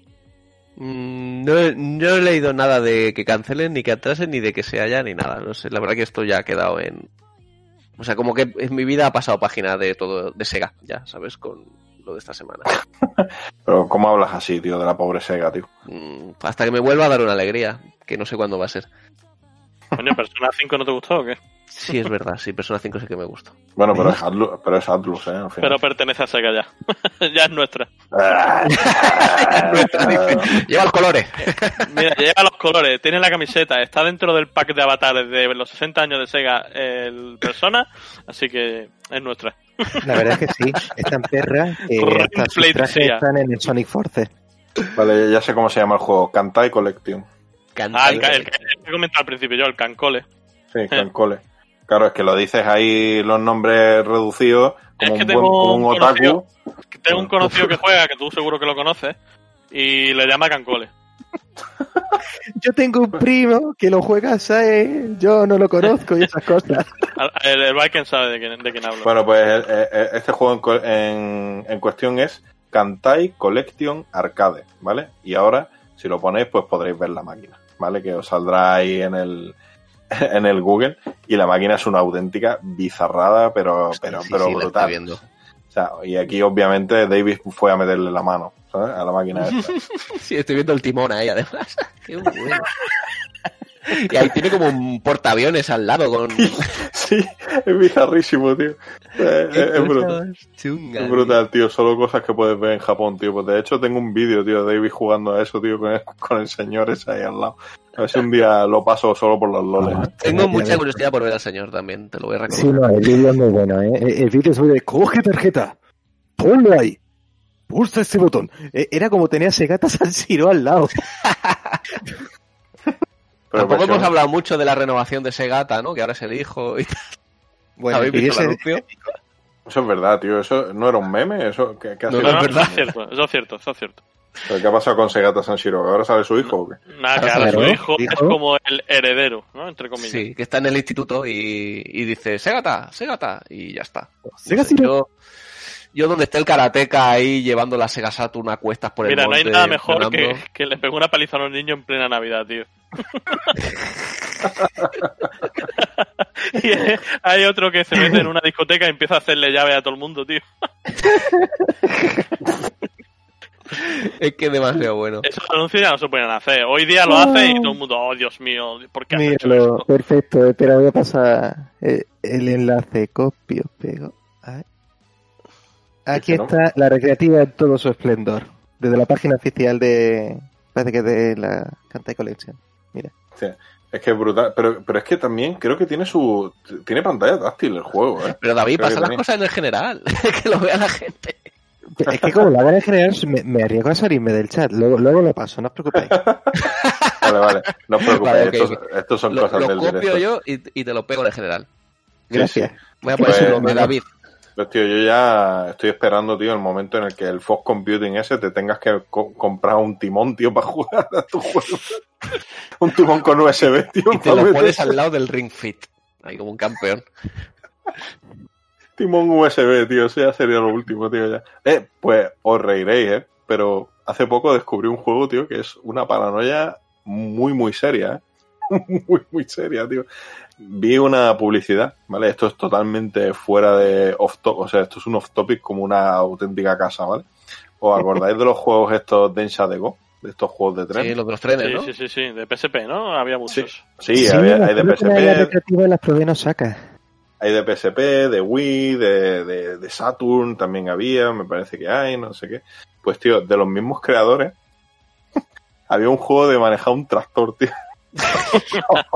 Mm, 0.77 1.43
No, 1.43 1.57
he- 1.57 1.75
no 1.75 2.09
he 2.09 2.21
leído 2.21 2.53
nada 2.53 2.79
de 2.81 3.13
que 3.13 3.25
cancelen, 3.25 3.73
ni 3.73 3.83
que 3.83 3.91
atrasen, 3.91 4.31
ni 4.31 4.39
de 4.39 4.53
que 4.53 4.63
se 4.63 4.79
haya, 4.79 5.03
ni 5.03 5.13
nada. 5.15 5.39
No 5.39 5.53
sé, 5.53 5.69
la 5.69 5.79
verdad 5.79 5.95
que 5.95 6.03
esto 6.03 6.23
ya 6.23 6.39
ha 6.39 6.43
quedado 6.43 6.79
en... 6.79 7.09
O 7.97 8.03
sea, 8.03 8.15
como 8.15 8.33
que 8.35 8.53
en 8.57 8.75
mi 8.75 8.85
vida 8.85 9.07
ha 9.07 9.11
pasado 9.11 9.39
página 9.39 9.75
de 9.77 9.95
todo, 9.95 10.29
de 10.31 10.45
Sega, 10.45 10.73
ya, 10.83 11.03
¿sabes? 11.07 11.35
Con 11.37 11.65
lo 12.05 12.13
de 12.13 12.19
esta 12.19 12.33
semana. 12.33 12.63
Pero 13.65 13.87
¿cómo 13.87 14.07
hablas 14.09 14.33
así, 14.33 14.61
tío, 14.61 14.77
de 14.77 14.85
la 14.85 14.95
pobre 14.95 15.19
Sega, 15.19 15.51
tío? 15.51 15.67
Mm, 15.85 16.29
Hasta 16.43 16.63
que 16.65 16.71
me 16.71 16.79
vuelva 16.79 17.05
a 17.05 17.09
dar 17.09 17.21
una 17.21 17.31
alegría, 17.33 17.79
que 18.05 18.17
no 18.17 18.25
sé 18.25 18.37
cuándo 18.37 18.59
va 18.59 18.65
a 18.65 18.69
ser. 18.69 18.87
Coño, 19.89 20.15
Persona 20.15 20.49
5 20.53 20.77
no 20.77 20.85
te 20.85 20.91
gustó 20.91 21.19
o 21.21 21.25
qué? 21.25 21.37
Sí, 21.77 21.99
es 21.99 22.09
verdad, 22.09 22.37
sí, 22.37 22.53
Persona 22.53 22.79
5 22.79 23.01
sí 23.01 23.05
que 23.05 23.15
me 23.15 23.25
gusta. 23.25 23.51
Bueno, 23.75 23.93
pero 23.93 24.09
es 24.09 24.23
Atlus, 24.23 24.49
pero 24.63 24.77
es 24.77 24.89
Atlus, 24.89 25.27
¿eh? 25.27 25.31
Al 25.31 25.51
final. 25.51 25.69
Pero 25.69 25.77
pertenece 25.77 26.23
a 26.23 26.27
Sega 26.27 26.51
ya. 26.51 26.67
ya 27.35 27.43
es 27.43 27.51
nuestra. 27.51 27.87
Lleva 30.67 30.83
los 30.83 30.91
colores. 30.91 31.27
Mira, 31.95 32.15
lleva 32.15 32.43
los 32.43 32.57
colores, 32.57 32.99
tiene 32.99 33.19
la 33.19 33.29
camiseta, 33.29 33.79
está 33.81 34.03
dentro 34.03 34.33
del 34.33 34.47
pack 34.47 34.73
de 34.73 34.81
avatares 34.81 35.29
de 35.29 35.53
los 35.53 35.69
60 35.69 36.01
años 36.01 36.19
de 36.19 36.25
Sega 36.25 36.61
el 36.73 37.37
Persona, 37.39 37.87
así 38.25 38.49
que 38.49 38.89
es 39.11 39.21
nuestra. 39.21 39.55
La 40.07 40.15
verdad 40.15 40.41
es 40.41 40.47
que 40.47 40.65
sí, 40.65 40.73
es 40.95 41.05
tan 41.05 41.21
perra 41.21 41.77
que 41.87 42.23
hasta 42.23 42.45
sus 42.49 42.73
trajes 42.73 42.97
están 42.97 43.37
en 43.37 43.51
el 43.51 43.61
Sonic 43.61 43.85
Force. 43.85 44.27
Vale, 44.95 45.29
ya 45.31 45.41
sé 45.41 45.53
cómo 45.53 45.69
se 45.69 45.79
llama 45.79 45.93
el 45.95 46.01
juego. 46.01 46.31
Kantai 46.31 46.71
Collection. 46.71 47.23
Ah, 47.93 48.09
el, 48.09 48.19
que 48.19 48.51
he 48.85 48.91
comentado 48.91 49.21
al 49.21 49.25
principio 49.25 49.57
yo, 49.57 49.65
el 49.65 49.75
Cancole. 49.75 50.25
Sí, 50.73 50.87
Cancole. 50.89 51.39
Claro, 51.87 52.07
es 52.07 52.11
que 52.13 52.23
lo 52.23 52.35
dices 52.35 52.65
ahí 52.67 53.23
los 53.23 53.39
nombres 53.39 54.05
reducidos 54.05 54.73
como, 54.99 55.15
Es 55.15 55.17
que 55.17 55.23
un, 55.23 55.27
buen, 55.27 55.27
tengo 55.27 55.41
como 55.41 55.75
un 55.75 55.83
un 55.85 55.95
otaku. 55.95 56.45
Tengo 57.01 57.19
un 57.21 57.27
conocido 57.27 57.67
que 57.67 57.77
juega, 57.77 58.07
que 58.07 58.15
tú 58.17 58.29
seguro 58.29 58.59
que 58.59 58.65
lo 58.65 58.75
conoces, 58.75 59.15
y 59.71 60.13
le 60.13 60.27
llama 60.27 60.49
Cancole. 60.49 60.89
Yo 62.63 62.71
tengo 62.73 63.01
un 63.01 63.11
primo 63.11 63.73
que 63.77 63.89
lo 63.89 64.01
juega 64.01 64.37
SAE, 64.39 65.15
yo 65.19 65.45
no 65.45 65.57
lo 65.57 65.67
conozco 65.67 66.17
y 66.17 66.23
esas 66.23 66.43
cosas. 66.43 66.85
El, 67.43 67.61
el 67.63 67.73
Viking 67.73 68.05
sabe 68.05 68.29
de 68.29 68.39
quién, 68.39 68.59
de 68.63 68.71
quién 68.71 68.85
hablo. 68.85 69.03
Bueno, 69.03 69.25
pues 69.25 69.65
este 70.13 70.31
juego 70.31 70.75
en- 70.83 71.65
en 71.67 71.79
cuestión 71.79 72.19
es 72.19 72.43
Kantai 72.69 73.29
Collection 73.37 74.05
Arcade, 74.11 74.63
¿vale? 74.81 75.07
Y 75.23 75.33
ahora, 75.35 75.67
si 75.95 76.07
lo 76.07 76.19
ponéis, 76.19 76.47
pues 76.47 76.65
podréis 76.69 76.97
ver 76.97 77.09
la 77.09 77.23
máquina, 77.23 77.59
¿vale? 77.79 78.01
Que 78.03 78.13
os 78.13 78.27
saldrá 78.27 78.75
ahí 78.75 79.01
en 79.01 79.15
el, 79.15 79.55
en 80.21 80.45
el 80.45 80.61
Google 80.61 80.97
y 81.27 81.35
la 81.35 81.47
máquina 81.47 81.75
es 81.75 81.85
una 81.87 81.99
auténtica 81.99 82.59
bizarrada, 82.61 83.53
pero, 83.53 83.91
pero, 84.01 84.21
Sí, 84.21 84.29
pero 84.31 84.45
sí, 84.45 84.55
brutal. 84.55 84.89
viendo. 84.89 85.15
O 85.15 85.71
sea, 85.71 85.91
y 86.03 86.15
aquí 86.17 86.41
obviamente 86.41 87.07
David 87.07 87.37
fue 87.51 87.71
a 87.71 87.77
meterle 87.77 88.09
la 88.11 88.23
mano, 88.23 88.53
¿sabes? 88.71 88.95
A 88.95 89.03
la 89.03 89.11
máquina 89.11 89.47
esta. 89.47 89.73
Sí, 90.19 90.35
estoy 90.35 90.55
viendo 90.55 90.73
el 90.73 90.81
timón 90.81 91.11
ahí, 91.11 91.29
además. 91.29 91.75
Qué 92.05 92.15
bueno. 92.17 92.57
Y 94.11 94.15
ahí 94.15 94.29
tiene 94.31 94.49
como 94.49 94.67
un 94.67 95.01
portaaviones 95.01 95.69
al 95.69 95.85
lado 95.87 96.09
con... 96.11 96.29
Sí, 96.93 97.23
es 97.65 97.77
bizarrísimo, 97.79 98.55
tío. 98.57 98.71
Eh, 99.17 99.49
Qué 99.53 99.61
Es, 99.63 99.69
es 99.75 99.87
brutal. 99.87 100.35
Es 100.93 101.09
brutal, 101.09 101.49
tío. 101.49 101.69
Solo 101.69 101.95
cosas 101.95 102.21
que 102.23 102.33
puedes 102.33 102.59
ver 102.59 102.73
en 102.73 102.79
Japón, 102.79 103.17
tío. 103.17 103.31
Pues 103.31 103.45
de 103.45 103.59
hecho 103.59 103.79
tengo 103.79 103.99
un 103.99 104.13
vídeo, 104.13 104.43
tío, 104.43 104.65
de 104.65 104.75
David 104.75 104.89
jugando 104.91 105.33
a 105.33 105.41
eso, 105.41 105.61
tío, 105.61 105.79
con 105.79 105.91
el, 105.93 106.01
con 106.19 106.41
el 106.41 106.47
señor 106.49 106.89
ese 106.89 107.11
ahí 107.11 107.21
al 107.21 107.39
lado. 107.39 107.55
A 107.95 108.01
ver 108.01 108.09
si 108.09 108.19
un 108.19 108.29
día 108.29 108.65
lo 108.67 108.83
paso 108.83 109.15
solo 109.15 109.39
por 109.39 109.49
los 109.49 109.63
loles. 109.63 109.97
¿eh? 110.07 110.11
Tengo 110.21 110.47
mucha 110.49 110.77
curiosidad 110.77 111.09
por 111.11 111.23
ver 111.23 111.33
al 111.33 111.39
señor 111.39 111.71
también, 111.71 112.09
te 112.09 112.19
lo 112.19 112.27
voy 112.27 112.35
a 112.37 112.47
Sí, 112.49 112.63
recomendar. 112.63 112.91
no, 112.91 112.97
el 112.97 113.05
vídeo 113.07 113.29
es 113.29 113.35
muy 113.37 113.49
bueno, 113.49 113.81
¿eh? 113.81 113.91
El 114.21 114.29
vídeo 114.29 114.51
es 114.51 114.59
muy 114.59 114.69
de, 114.69 114.81
coge 114.81 115.21
tarjeta, 115.21 115.77
ponlo 116.35 116.77
ahí, 116.79 116.99
pulsa 117.67 118.01
este 118.01 118.17
botón. 118.17 118.51
Eh, 118.73 118.87
Era 118.91 119.09
como 119.09 119.27
tener 119.29 119.47
a 119.47 119.51
Segata 119.51 119.87
San 119.89 120.11
Siro 120.11 120.49
al 120.49 120.63
lado. 120.63 120.89
Pero 123.51 123.63
Tampoco 123.63 123.79
versión- 123.81 123.95
hemos 123.95 124.03
hablado 124.07 124.27
mucho 124.27 124.57
de 124.57 124.65
la 124.65 124.75
renovación 124.75 125.23
de 125.23 125.31
Segata, 125.31 125.81
¿no? 125.81 125.93
Que 125.93 126.01
ahora 126.01 126.13
es 126.13 126.21
el 126.21 126.33
hijo 126.33 126.77
y 126.79 126.83
tal. 126.85 126.97
Bueno, 127.75 127.97
¿Habéis 127.99 128.11
visto 128.13 128.25
el 128.27 128.31
ese- 128.31 128.43
anuncio? 128.43 128.85
Eso 129.67 129.79
es 129.81 129.87
verdad, 129.87 130.19
tío. 130.19 130.39
Eso 130.39 130.73
no 130.73 130.89
era 130.89 130.97
un 130.97 131.11
meme. 131.11 131.47
Eso, 131.49 131.77
¿qué, 131.77 131.95
qué 131.99 132.05
ha 132.07 132.09
No, 132.09 132.19
sido? 132.19 132.31
No, 132.31 132.39
no, 132.39 132.41
es 132.41 132.47
verdad. 132.47 132.61
eso 132.63 132.69
es 132.69 132.75
cierto, 132.75 133.11
eso 133.11 133.23
es 133.23 133.31
cierto, 133.31 133.55
eso 133.57 133.71
es 133.71 133.77
cierto. 133.77 134.03
¿Pero 134.47 134.61
¿Qué 134.61 134.67
ha 134.67 134.71
pasado 134.71 134.95
con 134.97 135.09
Segata 135.09 135.41
Sanshiro? 135.41 135.83
¿Que 135.83 135.89
ahora 135.89 136.05
sale 136.05 136.23
su 136.23 136.37
hijo 136.39 136.57
o 136.57 136.69
qué? 136.69 136.75
Nada, 137.01 137.19
que 137.21 137.29
Ah, 137.29 137.33
ahora 137.35 137.51
su 137.51 137.63
hijo 137.63 137.95
es 137.99 138.15
como 138.19 138.55
el 138.55 138.83
heredero, 138.87 139.43
¿no? 139.53 139.67
Entre 139.67 139.89
comillas. 139.89 140.11
Sí, 140.11 140.35
que 140.35 140.43
está 140.43 140.59
en 140.59 140.67
el 140.67 140.77
instituto 140.77 141.25
y, 141.25 141.81
y 141.85 142.05
dice, 142.05 142.37
Segata, 142.37 142.91
Segata, 142.91 143.41
y 143.49 143.73
ya 143.73 143.81
está. 143.81 144.09
Sega 144.37 144.61
No 144.61 144.67
sé, 144.67 144.75
Siro. 144.75 144.83
yo, 144.83 145.09
yo 145.93 146.07
donde 146.07 146.25
esté 146.25 146.37
el 146.37 146.45
karateca 146.45 147.09
ahí 147.09 147.41
llevando 147.41 147.77
la 147.77 147.87
Sega 147.87 148.11
Saturn 148.11 148.49
a 148.49 148.57
cuestas 148.57 148.91
por 148.91 149.07
el 149.07 149.13
Mira, 149.13 149.25
no 149.25 149.33
hay 149.33 149.43
nada 149.43 149.65
mejor 149.67 150.09
que, 150.11 150.35
que 150.53 150.65
le 150.67 150.77
pegue 150.77 150.95
una 150.95 151.07
paliza 151.07 151.37
a 151.37 151.39
los 151.39 151.51
niños 151.51 151.79
en 151.79 151.83
plena 151.85 152.07
Navidad, 152.07 152.45
tío. 152.45 152.63
y 156.63 156.71
hay 157.23 157.45
otro 157.45 157.71
que 157.71 157.83
se 157.83 157.95
mete 157.95 158.19
en 158.19 158.27
una 158.27 158.41
discoteca 158.43 158.85
y 158.85 158.89
empieza 158.89 159.15
a 159.15 159.19
hacerle 159.19 159.51
llave 159.51 159.73
a 159.75 159.81
todo 159.81 159.93
el 159.93 159.99
mundo, 159.99 160.25
tío. 160.25 160.39
Es 164.21 164.33
que 164.35 164.45
es 164.45 164.51
demasiado 164.51 164.95
bueno. 164.95 165.19
Esos 165.23 165.43
anuncios 165.49 165.83
ya 165.83 165.91
no 165.91 165.97
se 165.97 166.07
pueden 166.07 166.29
hacer. 166.29 166.63
Hoy 166.63 166.85
día 166.85 167.05
lo 167.05 167.17
hacen 167.17 167.57
y 167.57 167.61
todo 167.61 167.73
el 167.73 167.77
mundo, 167.77 167.99
oh 167.99 168.15
Dios 168.15 168.39
mío, 168.39 168.79
¿por 168.93 169.05
qué 169.05 169.17
has 169.17 169.21
hecho 169.21 169.47
Míralo, 169.47 169.77
esto? 169.79 169.85
perfecto. 169.85 170.45
Espera, 170.47 170.77
voy 170.77 170.87
a 170.87 170.91
pasar 170.93 171.71
eh, 171.81 172.03
el 172.23 172.47
enlace. 172.47 173.09
Copio, 173.09 173.63
pego. 173.77 174.13
Ahí. 174.41 174.61
Aquí 176.05 176.31
Es 176.31 176.35
que 176.37 176.37
no. 176.37 176.43
está 176.45 176.71
la 176.77 176.87
recreativa 176.89 177.41
en 177.41 177.51
todo 177.51 177.77
su 177.77 177.89
esplendor. 177.89 178.43
Desde 178.79 178.95
la 178.95 179.05
página 179.05 179.35
oficial 179.35 179.77
de. 179.79 180.39
Parece 180.71 180.91
que 180.93 181.01
de 181.01 181.35
la 181.35 181.69
Kantai 181.89 182.15
Collection. 182.15 182.55
Es 183.91 184.01
que 184.01 184.11
es 184.11 184.17
brutal. 184.17 184.53
Pero, 184.55 184.83
pero 184.85 184.99
es 184.99 185.05
que 185.05 185.17
también 185.17 185.55
creo 185.55 185.77
que 185.77 185.85
tiene 185.85 186.05
su. 186.05 186.53
Tiene 186.85 187.01
pantalla 187.01 187.39
táctil 187.39 187.77
el 187.77 187.83
juego, 187.83 188.25
¿eh? 188.27 188.35
Pero 188.39 188.53
David, 188.53 188.75
Creo 188.77 188.89
que 188.89 188.93
pasa 188.95 188.99
las 188.99 189.09
tenía. 189.09 189.17
cosas 189.17 189.35
en 189.35 189.41
el 189.43 189.49
general, 189.49 190.01
que 190.43 190.49
lo 190.49 190.59
vea 190.59 190.77
la 190.77 190.89
gente. 190.89 191.37
Es 191.99 192.19
que 192.19 192.31
como 192.33 192.49
lo 192.49 192.59
hagan 192.59 192.75
en 192.75 192.81
general, 192.81 193.15
me, 193.27 193.43
me 193.43 193.63
arriesgo 193.63 193.89
a 193.89 193.95
salirme 193.95 194.33
del 194.33 194.49
chat. 194.49 194.71
Luego, 194.73 194.97
luego 194.97 195.21
lo 195.21 195.33
paso, 195.33 195.61
no 195.61 195.69
os 195.69 195.73
preocupéis. 195.73 196.09
Vale, 197.21 197.39
vale. 197.39 197.61
No 197.89 197.97
os 197.97 198.03
preocupéis. 198.03 198.33
Vale, 198.35 198.43
estos, 198.57 198.71
ok. 198.71 198.83
estos 198.95 199.19
son 199.21 199.35
Lo, 199.35 199.41
cosas 199.41 199.59
lo 199.61 199.67
del 199.67 199.77
copio 199.79 199.99
directo. 199.99 200.17
yo 200.17 200.41
y, 200.45 200.79
y 200.79 200.83
te 200.85 200.93
lo 200.93 201.05
pego 201.05 201.21
en 201.23 201.27
el 201.27 201.33
general. 201.33 201.67
Gracias. 202.29 202.71
Voy 203.01 203.13
a 203.13 203.17
poner 203.17 203.33
Pues, 203.35 203.45
su 203.45 203.51
nombre. 203.51 203.73
David. 203.73 204.03
Pues, 204.57 204.71
tío, 204.71 204.87
yo 204.87 204.97
ya 205.05 205.67
estoy 205.69 205.91
esperando, 205.91 206.35
tío, 206.35 206.51
el 206.51 206.57
momento 206.57 206.97
en 206.97 207.03
el 207.03 207.15
que 207.15 207.25
el 207.25 207.41
Fox 207.41 207.61
Computing 207.63 208.17
ese 208.17 208.39
te 208.39 208.49
tengas 208.49 208.79
que 208.79 209.03
co- 209.07 209.31
comprar 209.35 209.75
un 209.75 209.99
timón, 209.99 210.35
tío, 210.35 210.51
para 210.51 210.65
jugar 210.65 211.07
a 211.15 211.21
tu 211.21 211.39
juego. 211.39 211.77
un 212.79 212.89
timón 212.91 213.19
con 213.19 213.39
USB, 213.39 213.91
tío. 213.91 214.11
Y 214.11 214.17
te 214.17 214.33
lo 214.35 214.51
pones 214.51 214.79
al 214.79 214.95
lado 214.95 215.11
del 215.11 215.27
Ring 215.27 215.51
Fit. 215.51 215.85
Ahí 216.23 216.37
como 216.39 216.49
un 216.49 216.57
campeón. 216.57 217.03
Timón 218.95 219.29
USB, 219.29 219.87
tío, 219.87 220.07
eso 220.07 220.21
ya 220.21 220.33
sería 220.33 220.55
lo 220.57 220.69
último, 220.69 221.07
tío, 221.11 221.29
ya. 221.29 221.43
Eh, 221.63 221.87
pues 221.99 222.27
os 222.41 222.59
reiréis, 222.59 223.11
eh, 223.11 223.27
pero 223.45 223.89
hace 224.07 224.25
poco 224.25 224.55
descubrí 224.55 224.87
un 224.87 224.97
juego, 224.97 225.27
tío, 225.27 225.47
que 225.47 225.59
es 225.59 225.75
una 225.83 226.07
paranoia 226.07 226.77
muy, 227.05 227.53
muy 227.53 227.73
seria, 227.73 228.15
eh. 228.15 228.21
Muy, 229.07 229.21
muy 229.31 229.43
seria, 229.45 229.87
tío. 229.87 230.05
Vi 230.59 230.97
una 230.97 231.37
publicidad, 231.37 231.93
¿vale? 232.07 232.29
Esto 232.29 232.47
es 232.47 232.55
totalmente 232.55 233.33
fuera 233.33 233.77
de 233.77 234.15
off 234.17 234.37
topic, 234.39 234.59
o 234.61 234.67
sea, 234.67 234.81
esto 234.81 234.99
es 234.99 235.05
un 235.07 235.15
off 235.15 235.29
topic 235.31 235.61
como 235.61 235.83
una 235.83 236.09
auténtica 236.15 236.77
casa, 236.77 237.05
¿vale? 237.05 237.23
¿Os 237.79 237.99
acordáis 237.99 238.37
de 238.37 238.43
los 238.45 238.57
juegos 238.57 238.91
estos 238.93 239.33
Densha 239.35 239.67
de 239.67 239.77
Go? 239.77 239.97
De 240.23 240.31
estos 240.31 240.49
juegos 240.49 240.77
de 240.77 240.85
tren. 240.87 241.03
Sí, 241.05 241.13
los 241.15 241.25
de 241.27 241.31
los 241.31 241.39
trenes, 241.39 241.67
Sí, 241.67 241.73
¿no? 241.73 241.81
sí, 241.83 241.93
sí, 241.93 242.07
sí, 242.09 242.21
de 242.31 242.47
PSP, 242.47 242.87
¿no? 242.87 243.13
Había 243.13 243.37
muchos. 243.37 243.83
Sí, 243.99 244.27
había- 244.27 244.55
hay 244.65 244.73
de 244.73 244.81
PSP, 244.83 245.05
en 245.83 245.89
las 245.91 245.99
probé 245.99 246.23
en 246.23 246.29
Osaka. 246.29 246.77
hay 247.39 247.51
de 247.53 247.63
PSP, 247.75 247.99
de 248.29 248.41
Wii, 248.41 248.95
de, 248.95 249.45
de, 249.45 249.77
de 249.77 249.89
Saturn 249.91 250.57
también 250.57 250.89
había, 250.89 251.31
me 251.33 251.45
parece 251.45 251.77
que 251.77 251.87
hay, 251.87 252.17
no 252.17 252.33
sé 252.33 252.47
qué. 252.49 252.61
Pues, 253.03 253.19
tío, 253.19 253.41
de 253.41 253.57
los 253.57 253.67
mismos 253.67 254.01
creadores, 254.01 254.53
había 255.87 256.09
un 256.09 256.17
juego 256.17 256.47
de 256.47 256.57
manejar 256.57 256.93
un 256.95 257.05
tractor, 257.07 257.55
tío. 257.57 257.69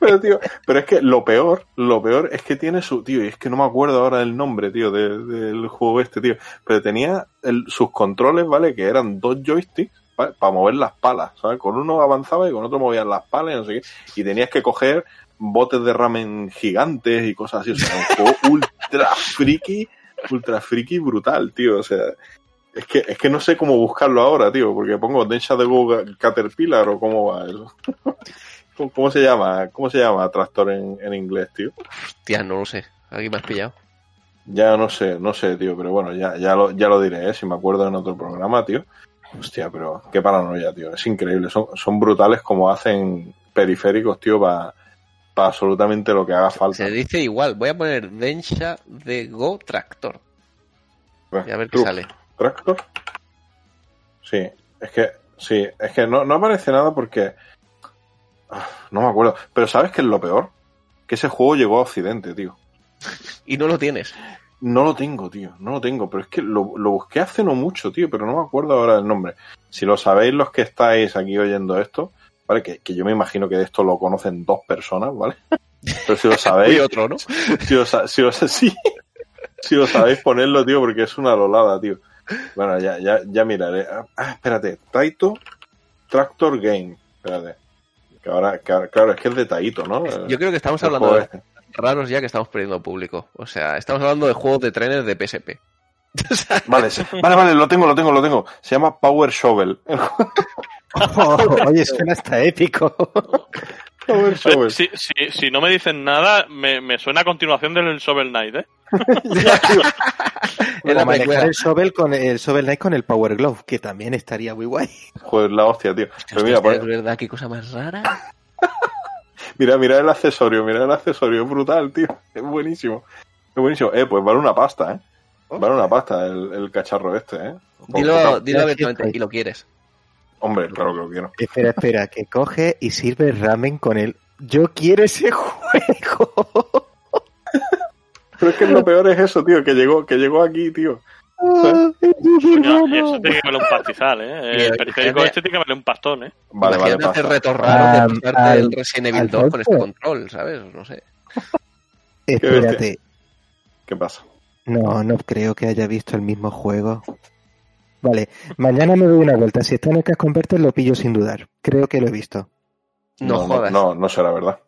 Pero, 0.00 0.20
tío, 0.20 0.40
pero 0.66 0.78
es 0.80 0.84
que 0.84 1.00
lo 1.02 1.24
peor, 1.24 1.64
lo 1.76 2.02
peor 2.02 2.28
es 2.32 2.42
que 2.42 2.56
tiene 2.56 2.82
su, 2.82 3.02
tío, 3.02 3.24
y 3.24 3.28
es 3.28 3.36
que 3.36 3.50
no 3.50 3.56
me 3.56 3.64
acuerdo 3.64 4.00
ahora 4.02 4.18
del 4.18 4.36
nombre, 4.36 4.70
tío, 4.70 4.90
de- 4.90 5.18
del 5.18 5.68
juego 5.68 6.00
este, 6.00 6.20
tío. 6.20 6.36
Pero 6.64 6.82
tenía 6.82 7.26
el- 7.42 7.64
sus 7.68 7.90
controles, 7.90 8.46
¿vale? 8.46 8.74
Que 8.74 8.84
eran 8.84 9.20
dos 9.20 9.38
joysticks, 9.44 9.92
¿vale? 10.16 10.32
Para 10.38 10.52
mover 10.52 10.74
las 10.74 10.92
palas, 10.92 11.32
¿sabes? 11.40 11.58
Con 11.58 11.76
uno 11.76 12.00
avanzaba 12.00 12.48
y 12.48 12.52
con 12.52 12.64
otro 12.64 12.78
movían 12.78 13.08
las 13.08 13.22
palas 13.28 13.66
y. 13.68 13.80
Y 14.20 14.24
tenías 14.24 14.50
que 14.50 14.62
coger 14.62 15.04
botes 15.38 15.82
de 15.84 15.92
ramen 15.92 16.50
gigantes 16.50 17.24
y 17.24 17.34
cosas 17.34 17.62
así. 17.62 17.72
O 17.72 17.76
sea, 17.76 17.94
un 17.96 18.16
juego 18.16 18.36
ultra 18.50 19.08
friki, 19.16 19.88
ultra 20.30 20.60
friki 20.60 20.98
brutal, 20.98 21.52
tío. 21.52 21.78
O 21.78 21.82
sea, 21.82 21.98
es 22.74 22.86
que, 22.86 23.04
es 23.06 23.18
que 23.18 23.30
no 23.30 23.40
sé 23.40 23.56
cómo 23.56 23.76
buscarlo 23.76 24.20
ahora, 24.20 24.50
tío, 24.50 24.74
porque 24.74 24.98
pongo 24.98 25.24
Densha 25.24 25.56
de 25.56 25.64
Go 25.64 26.02
Caterpillar 26.18 26.88
o 26.88 26.98
cómo 26.98 27.26
va 27.26 27.46
eso. 27.46 27.74
¿Cómo, 28.92 29.08
se 29.10 29.20
llama? 29.22 29.68
¿Cómo 29.68 29.88
se 29.88 29.98
llama 29.98 30.28
tractor 30.30 30.72
en, 30.72 30.98
en 31.00 31.14
inglés, 31.14 31.48
tío? 31.54 31.70
Hostia, 32.04 32.42
no 32.42 32.58
lo 32.58 32.64
sé. 32.64 32.84
Aquí 33.08 33.30
me 33.30 33.36
has 33.36 33.44
pillado. 33.44 33.72
Ya 34.46 34.76
no 34.76 34.90
sé, 34.90 35.18
no 35.20 35.32
sé, 35.32 35.56
tío, 35.56 35.76
pero 35.76 35.92
bueno, 35.92 36.12
ya, 36.12 36.36
ya, 36.36 36.56
lo, 36.56 36.72
ya 36.72 36.88
lo 36.88 37.00
diré, 37.00 37.30
¿eh? 37.30 37.34
si 37.34 37.46
me 37.46 37.54
acuerdo 37.54 37.86
en 37.86 37.94
otro 37.94 38.16
programa, 38.16 38.64
tío. 38.64 38.84
Hostia, 39.38 39.70
pero 39.70 40.02
qué 40.12 40.20
paranoia, 40.20 40.72
tío. 40.72 40.92
Es 40.92 41.06
increíble. 41.06 41.48
Son, 41.50 41.66
son 41.74 42.00
brutales 42.00 42.42
como 42.42 42.68
hacen 42.68 43.32
periféricos, 43.52 44.18
tío, 44.18 44.40
para 44.40 44.74
absolutamente 45.36 46.12
lo 46.12 46.26
que 46.26 46.34
haga 46.34 46.50
falta. 46.50 46.76
Se 46.76 46.90
dice 46.90 47.20
igual. 47.20 47.54
Voy 47.54 47.68
a 47.68 47.76
poner 47.76 48.10
Densha 48.10 48.76
de 48.86 49.26
Go 49.28 49.58
Tractor. 49.58 50.20
Y 51.46 51.50
a 51.50 51.56
ver 51.56 51.70
qué 51.70 51.78
sale. 51.78 52.06
¿Tractor? 52.36 52.76
Sí, 54.22 54.48
es 54.80 54.90
que, 54.90 55.10
sí, 55.38 55.66
es 55.78 55.92
que 55.92 56.06
no, 56.06 56.24
no 56.24 56.34
aparece 56.34 56.72
nada 56.72 56.94
porque. 56.94 57.34
ah, 58.50 58.66
No 58.90 59.02
me 59.02 59.08
acuerdo. 59.08 59.34
Pero 59.52 59.66
¿sabes 59.66 59.92
qué 59.92 60.00
es 60.00 60.06
lo 60.06 60.20
peor? 60.20 60.50
Que 61.06 61.14
ese 61.16 61.28
juego 61.28 61.54
llegó 61.56 61.78
a 61.78 61.82
Occidente, 61.82 62.34
tío. 62.34 62.56
Y 63.46 63.58
no 63.58 63.66
lo 63.68 63.78
tienes. 63.78 64.14
No 64.62 64.84
lo 64.84 64.94
tengo, 64.94 65.28
tío, 65.28 65.54
no 65.58 65.72
lo 65.72 65.80
tengo, 65.82 66.08
pero 66.08 66.22
es 66.22 66.28
que 66.28 66.40
lo, 66.40 66.72
lo 66.78 66.92
busqué 66.92 67.20
hace 67.20 67.44
no 67.44 67.54
mucho, 67.54 67.92
tío, 67.92 68.08
pero 68.08 68.24
no 68.24 68.36
me 68.36 68.42
acuerdo 68.46 68.72
ahora 68.72 68.96
del 68.96 69.06
nombre. 69.06 69.34
Si 69.68 69.84
lo 69.84 69.98
sabéis 69.98 70.32
los 70.32 70.50
que 70.50 70.62
estáis 70.62 71.14
aquí 71.16 71.36
oyendo 71.36 71.78
esto, 71.78 72.12
¿vale? 72.46 72.62
Que, 72.62 72.78
que 72.78 72.94
yo 72.94 73.04
me 73.04 73.12
imagino 73.12 73.46
que 73.46 73.56
de 73.56 73.64
esto 73.64 73.84
lo 73.84 73.98
conocen 73.98 74.46
dos 74.46 74.60
personas, 74.66 75.14
¿vale? 75.14 75.36
Pero 76.06 76.16
si 76.16 76.28
lo 76.28 76.34
Y 76.34 76.38
sabéis, 76.38 76.80
otro, 76.80 77.08
¿no? 77.08 77.18
si 77.18 77.74
lo, 77.74 77.84
sa- 77.84 78.08
si 78.08 78.22
sí, 78.48 78.74
si 79.60 79.74
lo 79.74 79.86
sabéis 79.86 80.20
ponerlo, 80.20 80.64
tío, 80.64 80.80
porque 80.80 81.02
es 81.02 81.18
una 81.18 81.36
lolada, 81.36 81.78
tío. 81.78 81.98
Bueno, 82.54 82.78
ya, 82.78 82.98
ya, 82.98 83.20
ya 83.26 83.44
miraré. 83.44 83.86
Ah, 84.16 84.30
espérate, 84.32 84.78
Taito 84.90 85.34
Tractor 86.08 86.60
Game, 86.60 86.96
espérate. 87.16 87.56
Que 88.22 88.30
ahora, 88.30 88.58
que 88.58 88.72
ahora- 88.72 88.88
claro, 88.88 89.12
es 89.12 89.20
que 89.20 89.28
es 89.28 89.34
de 89.34 89.46
Taito, 89.46 89.84
¿no? 89.86 90.26
Yo 90.28 90.38
creo 90.38 90.50
que 90.50 90.56
estamos 90.56 90.82
El 90.82 90.86
hablando 90.86 91.14
de 91.14 91.22
este. 91.22 91.42
raros 91.72 92.08
ya 92.08 92.20
que 92.20 92.26
estamos 92.26 92.48
perdiendo 92.48 92.82
público. 92.82 93.28
O 93.36 93.46
sea, 93.46 93.76
estamos 93.76 94.00
hablando 94.02 94.26
de 94.26 94.32
juegos 94.32 94.60
de 94.60 94.72
trenes 94.72 95.04
de 95.04 95.14
PSP. 95.14 95.58
Vale, 96.68 96.88
vale, 97.22 97.34
vale, 97.34 97.54
lo 97.54 97.66
tengo, 97.66 97.86
lo 97.88 97.94
tengo, 97.96 98.12
lo 98.12 98.22
tengo. 98.22 98.46
Se 98.60 98.76
llama 98.76 98.98
Power 98.98 99.30
Shovel. 99.30 99.80
Oh, 101.16 101.36
oye, 101.66 101.84
suena 101.84 102.12
hasta 102.12 102.40
épico. 102.44 102.94
Shovel. 104.36 104.70
Si, 104.70 104.88
si, 104.94 105.12
si 105.30 105.50
no 105.50 105.60
me 105.60 105.70
dicen 105.70 106.04
nada, 106.04 106.46
me, 106.48 106.80
me 106.80 106.98
suena 106.98 107.22
a 107.22 107.24
continuación 107.24 107.74
del 107.74 107.98
Shovel 107.98 108.30
Knight, 108.30 108.54
¿eh? 108.56 108.66
El 110.84 111.50
Shovel 111.52 111.92
con 111.92 112.12
el 112.12 112.38
Shovel 112.38 112.64
Knight 112.64 112.78
con 112.78 112.92
el 112.92 113.04
Power 113.04 113.36
Glove, 113.36 113.60
que 113.66 113.78
también 113.78 114.14
estaría 114.14 114.54
muy 114.54 114.66
guay. 114.66 114.90
Joder, 115.22 115.50
la 115.50 115.64
hostia, 115.64 115.94
tío. 115.94 116.06
Pero 116.06 116.16
Hostia, 116.18 116.44
mira, 116.44 116.60
pues, 116.60 116.78
es 116.78 116.84
verdad, 116.84 117.16
qué 117.16 117.28
cosa 117.28 117.48
más 117.48 117.72
rara. 117.72 118.02
mira, 119.58 119.78
mira 119.78 119.98
el 119.98 120.08
accesorio, 120.08 120.64
mira 120.64 120.84
el 120.84 120.90
accesorio, 120.90 121.42
es 121.42 121.48
brutal, 121.48 121.92
tío. 121.92 122.08
Es 122.34 122.42
buenísimo. 122.42 123.04
Es 123.48 123.56
buenísimo. 123.56 123.90
Eh, 123.94 124.06
pues 124.06 124.22
vale 124.22 124.38
una 124.38 124.54
pasta, 124.54 124.92
¿eh? 124.92 125.00
Vale 125.48 125.74
una 125.74 125.88
pasta 125.88 126.26
el, 126.26 126.52
el 126.52 126.70
cacharro 126.70 127.16
este, 127.16 127.36
¿eh? 127.36 127.54
Por 127.78 127.96
Dilo, 127.96 128.40
dilo 128.40 128.62
abiertamente 128.62 129.10
y 129.12 129.18
lo 129.18 129.28
quieres. 129.28 129.66
Hombre, 130.40 130.68
claro 130.68 130.92
que 130.92 130.98
lo 130.98 131.08
quiero. 131.08 131.32
Espera, 131.38 131.70
espera, 131.70 132.06
que 132.08 132.26
coge 132.26 132.76
y 132.80 132.90
sirve 132.90 133.32
ramen 133.32 133.78
con 133.78 133.96
él. 133.96 134.16
Yo 134.38 134.68
quiero 134.74 135.04
ese 135.04 135.30
juego. 135.30 136.88
Pero 138.38 138.50
es 138.50 138.56
que 138.58 138.66
lo 138.66 138.84
peor 138.84 139.08
es 139.08 139.18
eso, 139.18 139.44
tío, 139.44 139.62
que 139.64 139.74
llegó, 139.74 140.04
que 140.04 140.16
llegó 140.16 140.42
aquí, 140.42 140.70
tío. 140.72 141.00
Coño, 141.36 141.94
y 142.88 142.98
eso 142.98 143.20
tiene 143.20 143.40
que 143.40 143.48
valer 143.48 143.60
un 143.62 143.68
pastizal, 143.68 144.20
¿eh? 144.20 144.38
El 144.54 144.60
el- 144.60 144.76
periférico 144.76 145.20
el- 145.20 145.26
este 145.26 145.42
tiene 145.42 145.52
que 145.52 145.58
valer 145.64 145.76
un 145.76 145.82
pastón, 145.82 146.24
¿eh? 146.24 146.32
Vale, 146.52 146.76
vale, 146.76 146.94
Imagínate 146.94 147.04
pasta. 147.22 147.28
retos 147.34 147.56
raros 147.56 147.92
de 147.92 147.98
Ah, 147.98 148.06
pasarte 148.08 148.40
al- 148.50 148.58
el 148.58 148.72
Resident 148.72 149.06
Evil 149.08 149.30
2 149.30 149.50
con 149.50 149.60
este 149.60 149.78
control, 149.78 150.30
¿sabes? 150.30 150.74
No 150.74 150.84
sé. 150.84 151.02
Espérate. 152.26 152.98
¿Qué 153.86 153.96
pasa? 153.96 154.22
No, 154.66 155.02
no 155.04 155.18
creo 155.18 155.54
que 155.54 155.66
haya 155.66 155.86
visto 155.86 156.16
el 156.16 156.22
mismo 156.22 156.50
juego. 156.50 157.02
Vale, 158.04 158.28
mañana 158.58 158.94
me 158.96 159.06
doy 159.06 159.16
una 159.18 159.34
vuelta. 159.36 159.62
Si 159.62 159.74
está 159.76 159.88
en 159.90 159.96
el 159.96 160.04
Cash 160.04 160.16
Converter 160.16 160.60
lo 160.60 160.72
pillo 160.72 160.94
sin 160.94 161.12
dudar. 161.14 161.48
Creo 161.62 161.86
que 161.88 162.00
lo 162.00 162.08
he 162.08 162.12
visto. 162.12 162.48
No, 163.20 163.38
jodas. 163.38 163.72
No, 163.72 163.94
no 163.94 164.08
será 164.10 164.30
verdad. 164.30 164.58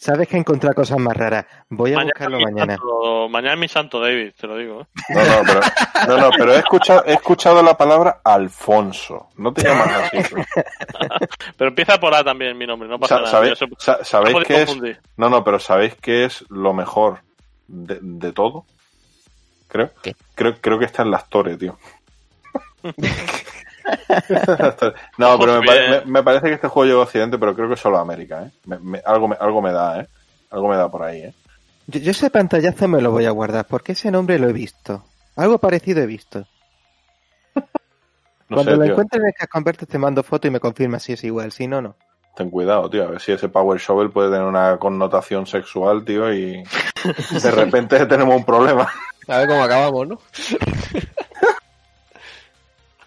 Sabes 0.00 0.28
que 0.28 0.36
he 0.36 0.40
encontrado 0.40 0.74
cosas 0.76 0.96
más 0.98 1.16
raras. 1.16 1.44
Voy 1.68 1.92
a 1.92 1.96
Mañana, 1.96 2.12
buscarlo 2.14 2.38
mañana. 2.40 2.76
santo- 2.76 3.28
mañana 3.28 3.54
es 3.54 3.58
mi 3.60 3.68
santo 3.68 4.00
David, 4.00 4.30
te 4.40 4.46
lo 4.46 4.56
digo. 4.56 4.82
¿eh? 4.82 4.86
No, 5.10 5.24
no, 5.24 5.42
pero, 5.44 5.60
no, 6.06 6.16
no, 6.18 6.30
pero 6.38 6.54
he 6.54 6.58
escuchado, 6.58 7.02
he 7.04 7.14
escuchado 7.14 7.62
la 7.64 7.76
palabra 7.76 8.20
Alfonso. 8.24 9.28
No 9.36 9.52
te 9.52 9.64
llamas 9.64 9.88
así. 10.12 10.18
Pero 11.58 11.68
empieza 11.70 11.98
por 11.98 12.14
A 12.14 12.22
también 12.22 12.56
mi 12.56 12.64
nombre, 12.66 12.88
no 12.88 12.98
pasa 13.00 13.16
Sa- 13.16 13.20
nada. 13.22 13.30
¿Sabéis, 13.32 13.58
sa- 14.04 14.20
no 14.22 14.40
qué 14.42 14.62
es? 14.62 14.76
No, 15.16 15.28
no, 15.28 15.42
pero 15.42 15.58
¿sabéis 15.58 15.96
qué 15.96 16.24
es 16.24 16.44
lo 16.48 16.72
mejor 16.72 17.18
de, 17.66 17.98
de 18.00 18.32
todo? 18.32 18.64
Creo. 19.66 19.90
¿Qué? 20.02 20.14
Creo, 20.36 20.54
creo 20.60 20.78
que 20.78 20.84
está 20.84 21.02
en 21.02 21.10
las 21.10 21.28
Torres, 21.28 21.58
tío. 21.58 21.76
No, 25.18 25.38
pero 25.38 25.60
me, 25.60 25.66
pare- 25.66 25.88
me- 26.00 26.04
me 26.10 26.22
parece 26.22 26.46
que 26.48 26.54
este 26.54 26.68
juego 26.68 26.86
llegó 26.88 27.00
a 27.00 27.04
Occidente, 27.04 27.38
pero 27.38 27.54
creo 27.54 27.68
que 27.68 27.76
solo 27.76 27.98
a 27.98 28.02
América, 28.02 28.44
¿eh? 28.44 28.50
Me- 28.66 28.78
me- 28.78 29.02
algo, 29.04 29.28
me, 29.28 29.36
algo 29.40 29.62
me 29.62 29.72
da, 29.72 30.00
¿eh? 30.00 30.06
Algo 30.50 30.68
me 30.68 30.76
da 30.76 30.90
por 30.90 31.02
ahí, 31.02 31.22
¿eh? 31.22 31.34
Yo, 31.86 32.00
yo 32.00 32.10
ese 32.10 32.30
pantallazo 32.30 32.88
me 32.88 33.00
lo 33.00 33.10
voy 33.10 33.24
a 33.26 33.30
guardar 33.30 33.66
porque 33.66 33.92
ese 33.92 34.10
nombre 34.10 34.38
lo 34.38 34.48
he 34.48 34.52
visto. 34.52 35.04
Algo 35.36 35.58
parecido 35.58 36.02
he 36.02 36.06
visto. 36.06 36.44
No 38.50 38.56
Cuando 38.56 38.72
sé, 38.72 38.76
lo 38.78 38.82
tío. 38.84 38.92
encuentre 38.92 39.20
en 39.20 39.26
el 39.26 39.34
Cash 39.34 39.48
Converter 39.48 39.86
te 39.88 39.98
mando 39.98 40.22
foto 40.22 40.48
y 40.48 40.50
me 40.50 40.60
confirma 40.60 40.98
si 40.98 41.12
es 41.12 41.22
igual. 41.24 41.52
Si 41.52 41.66
no, 41.66 41.82
no. 41.82 41.96
Ten 42.34 42.50
cuidado, 42.50 42.88
tío. 42.88 43.04
A 43.04 43.10
ver 43.10 43.20
si 43.20 43.32
ese 43.32 43.48
Power 43.48 43.78
Shovel 43.78 44.10
puede 44.10 44.30
tener 44.30 44.46
una 44.46 44.78
connotación 44.78 45.46
sexual, 45.46 46.04
tío, 46.04 46.32
y 46.32 46.62
de 47.42 47.50
repente 47.50 48.06
tenemos 48.06 48.34
un 48.36 48.44
problema. 48.44 48.90
A 49.26 49.38
ver 49.38 49.48
cómo 49.48 49.62
acabamos, 49.62 50.08
¿no? 50.08 50.18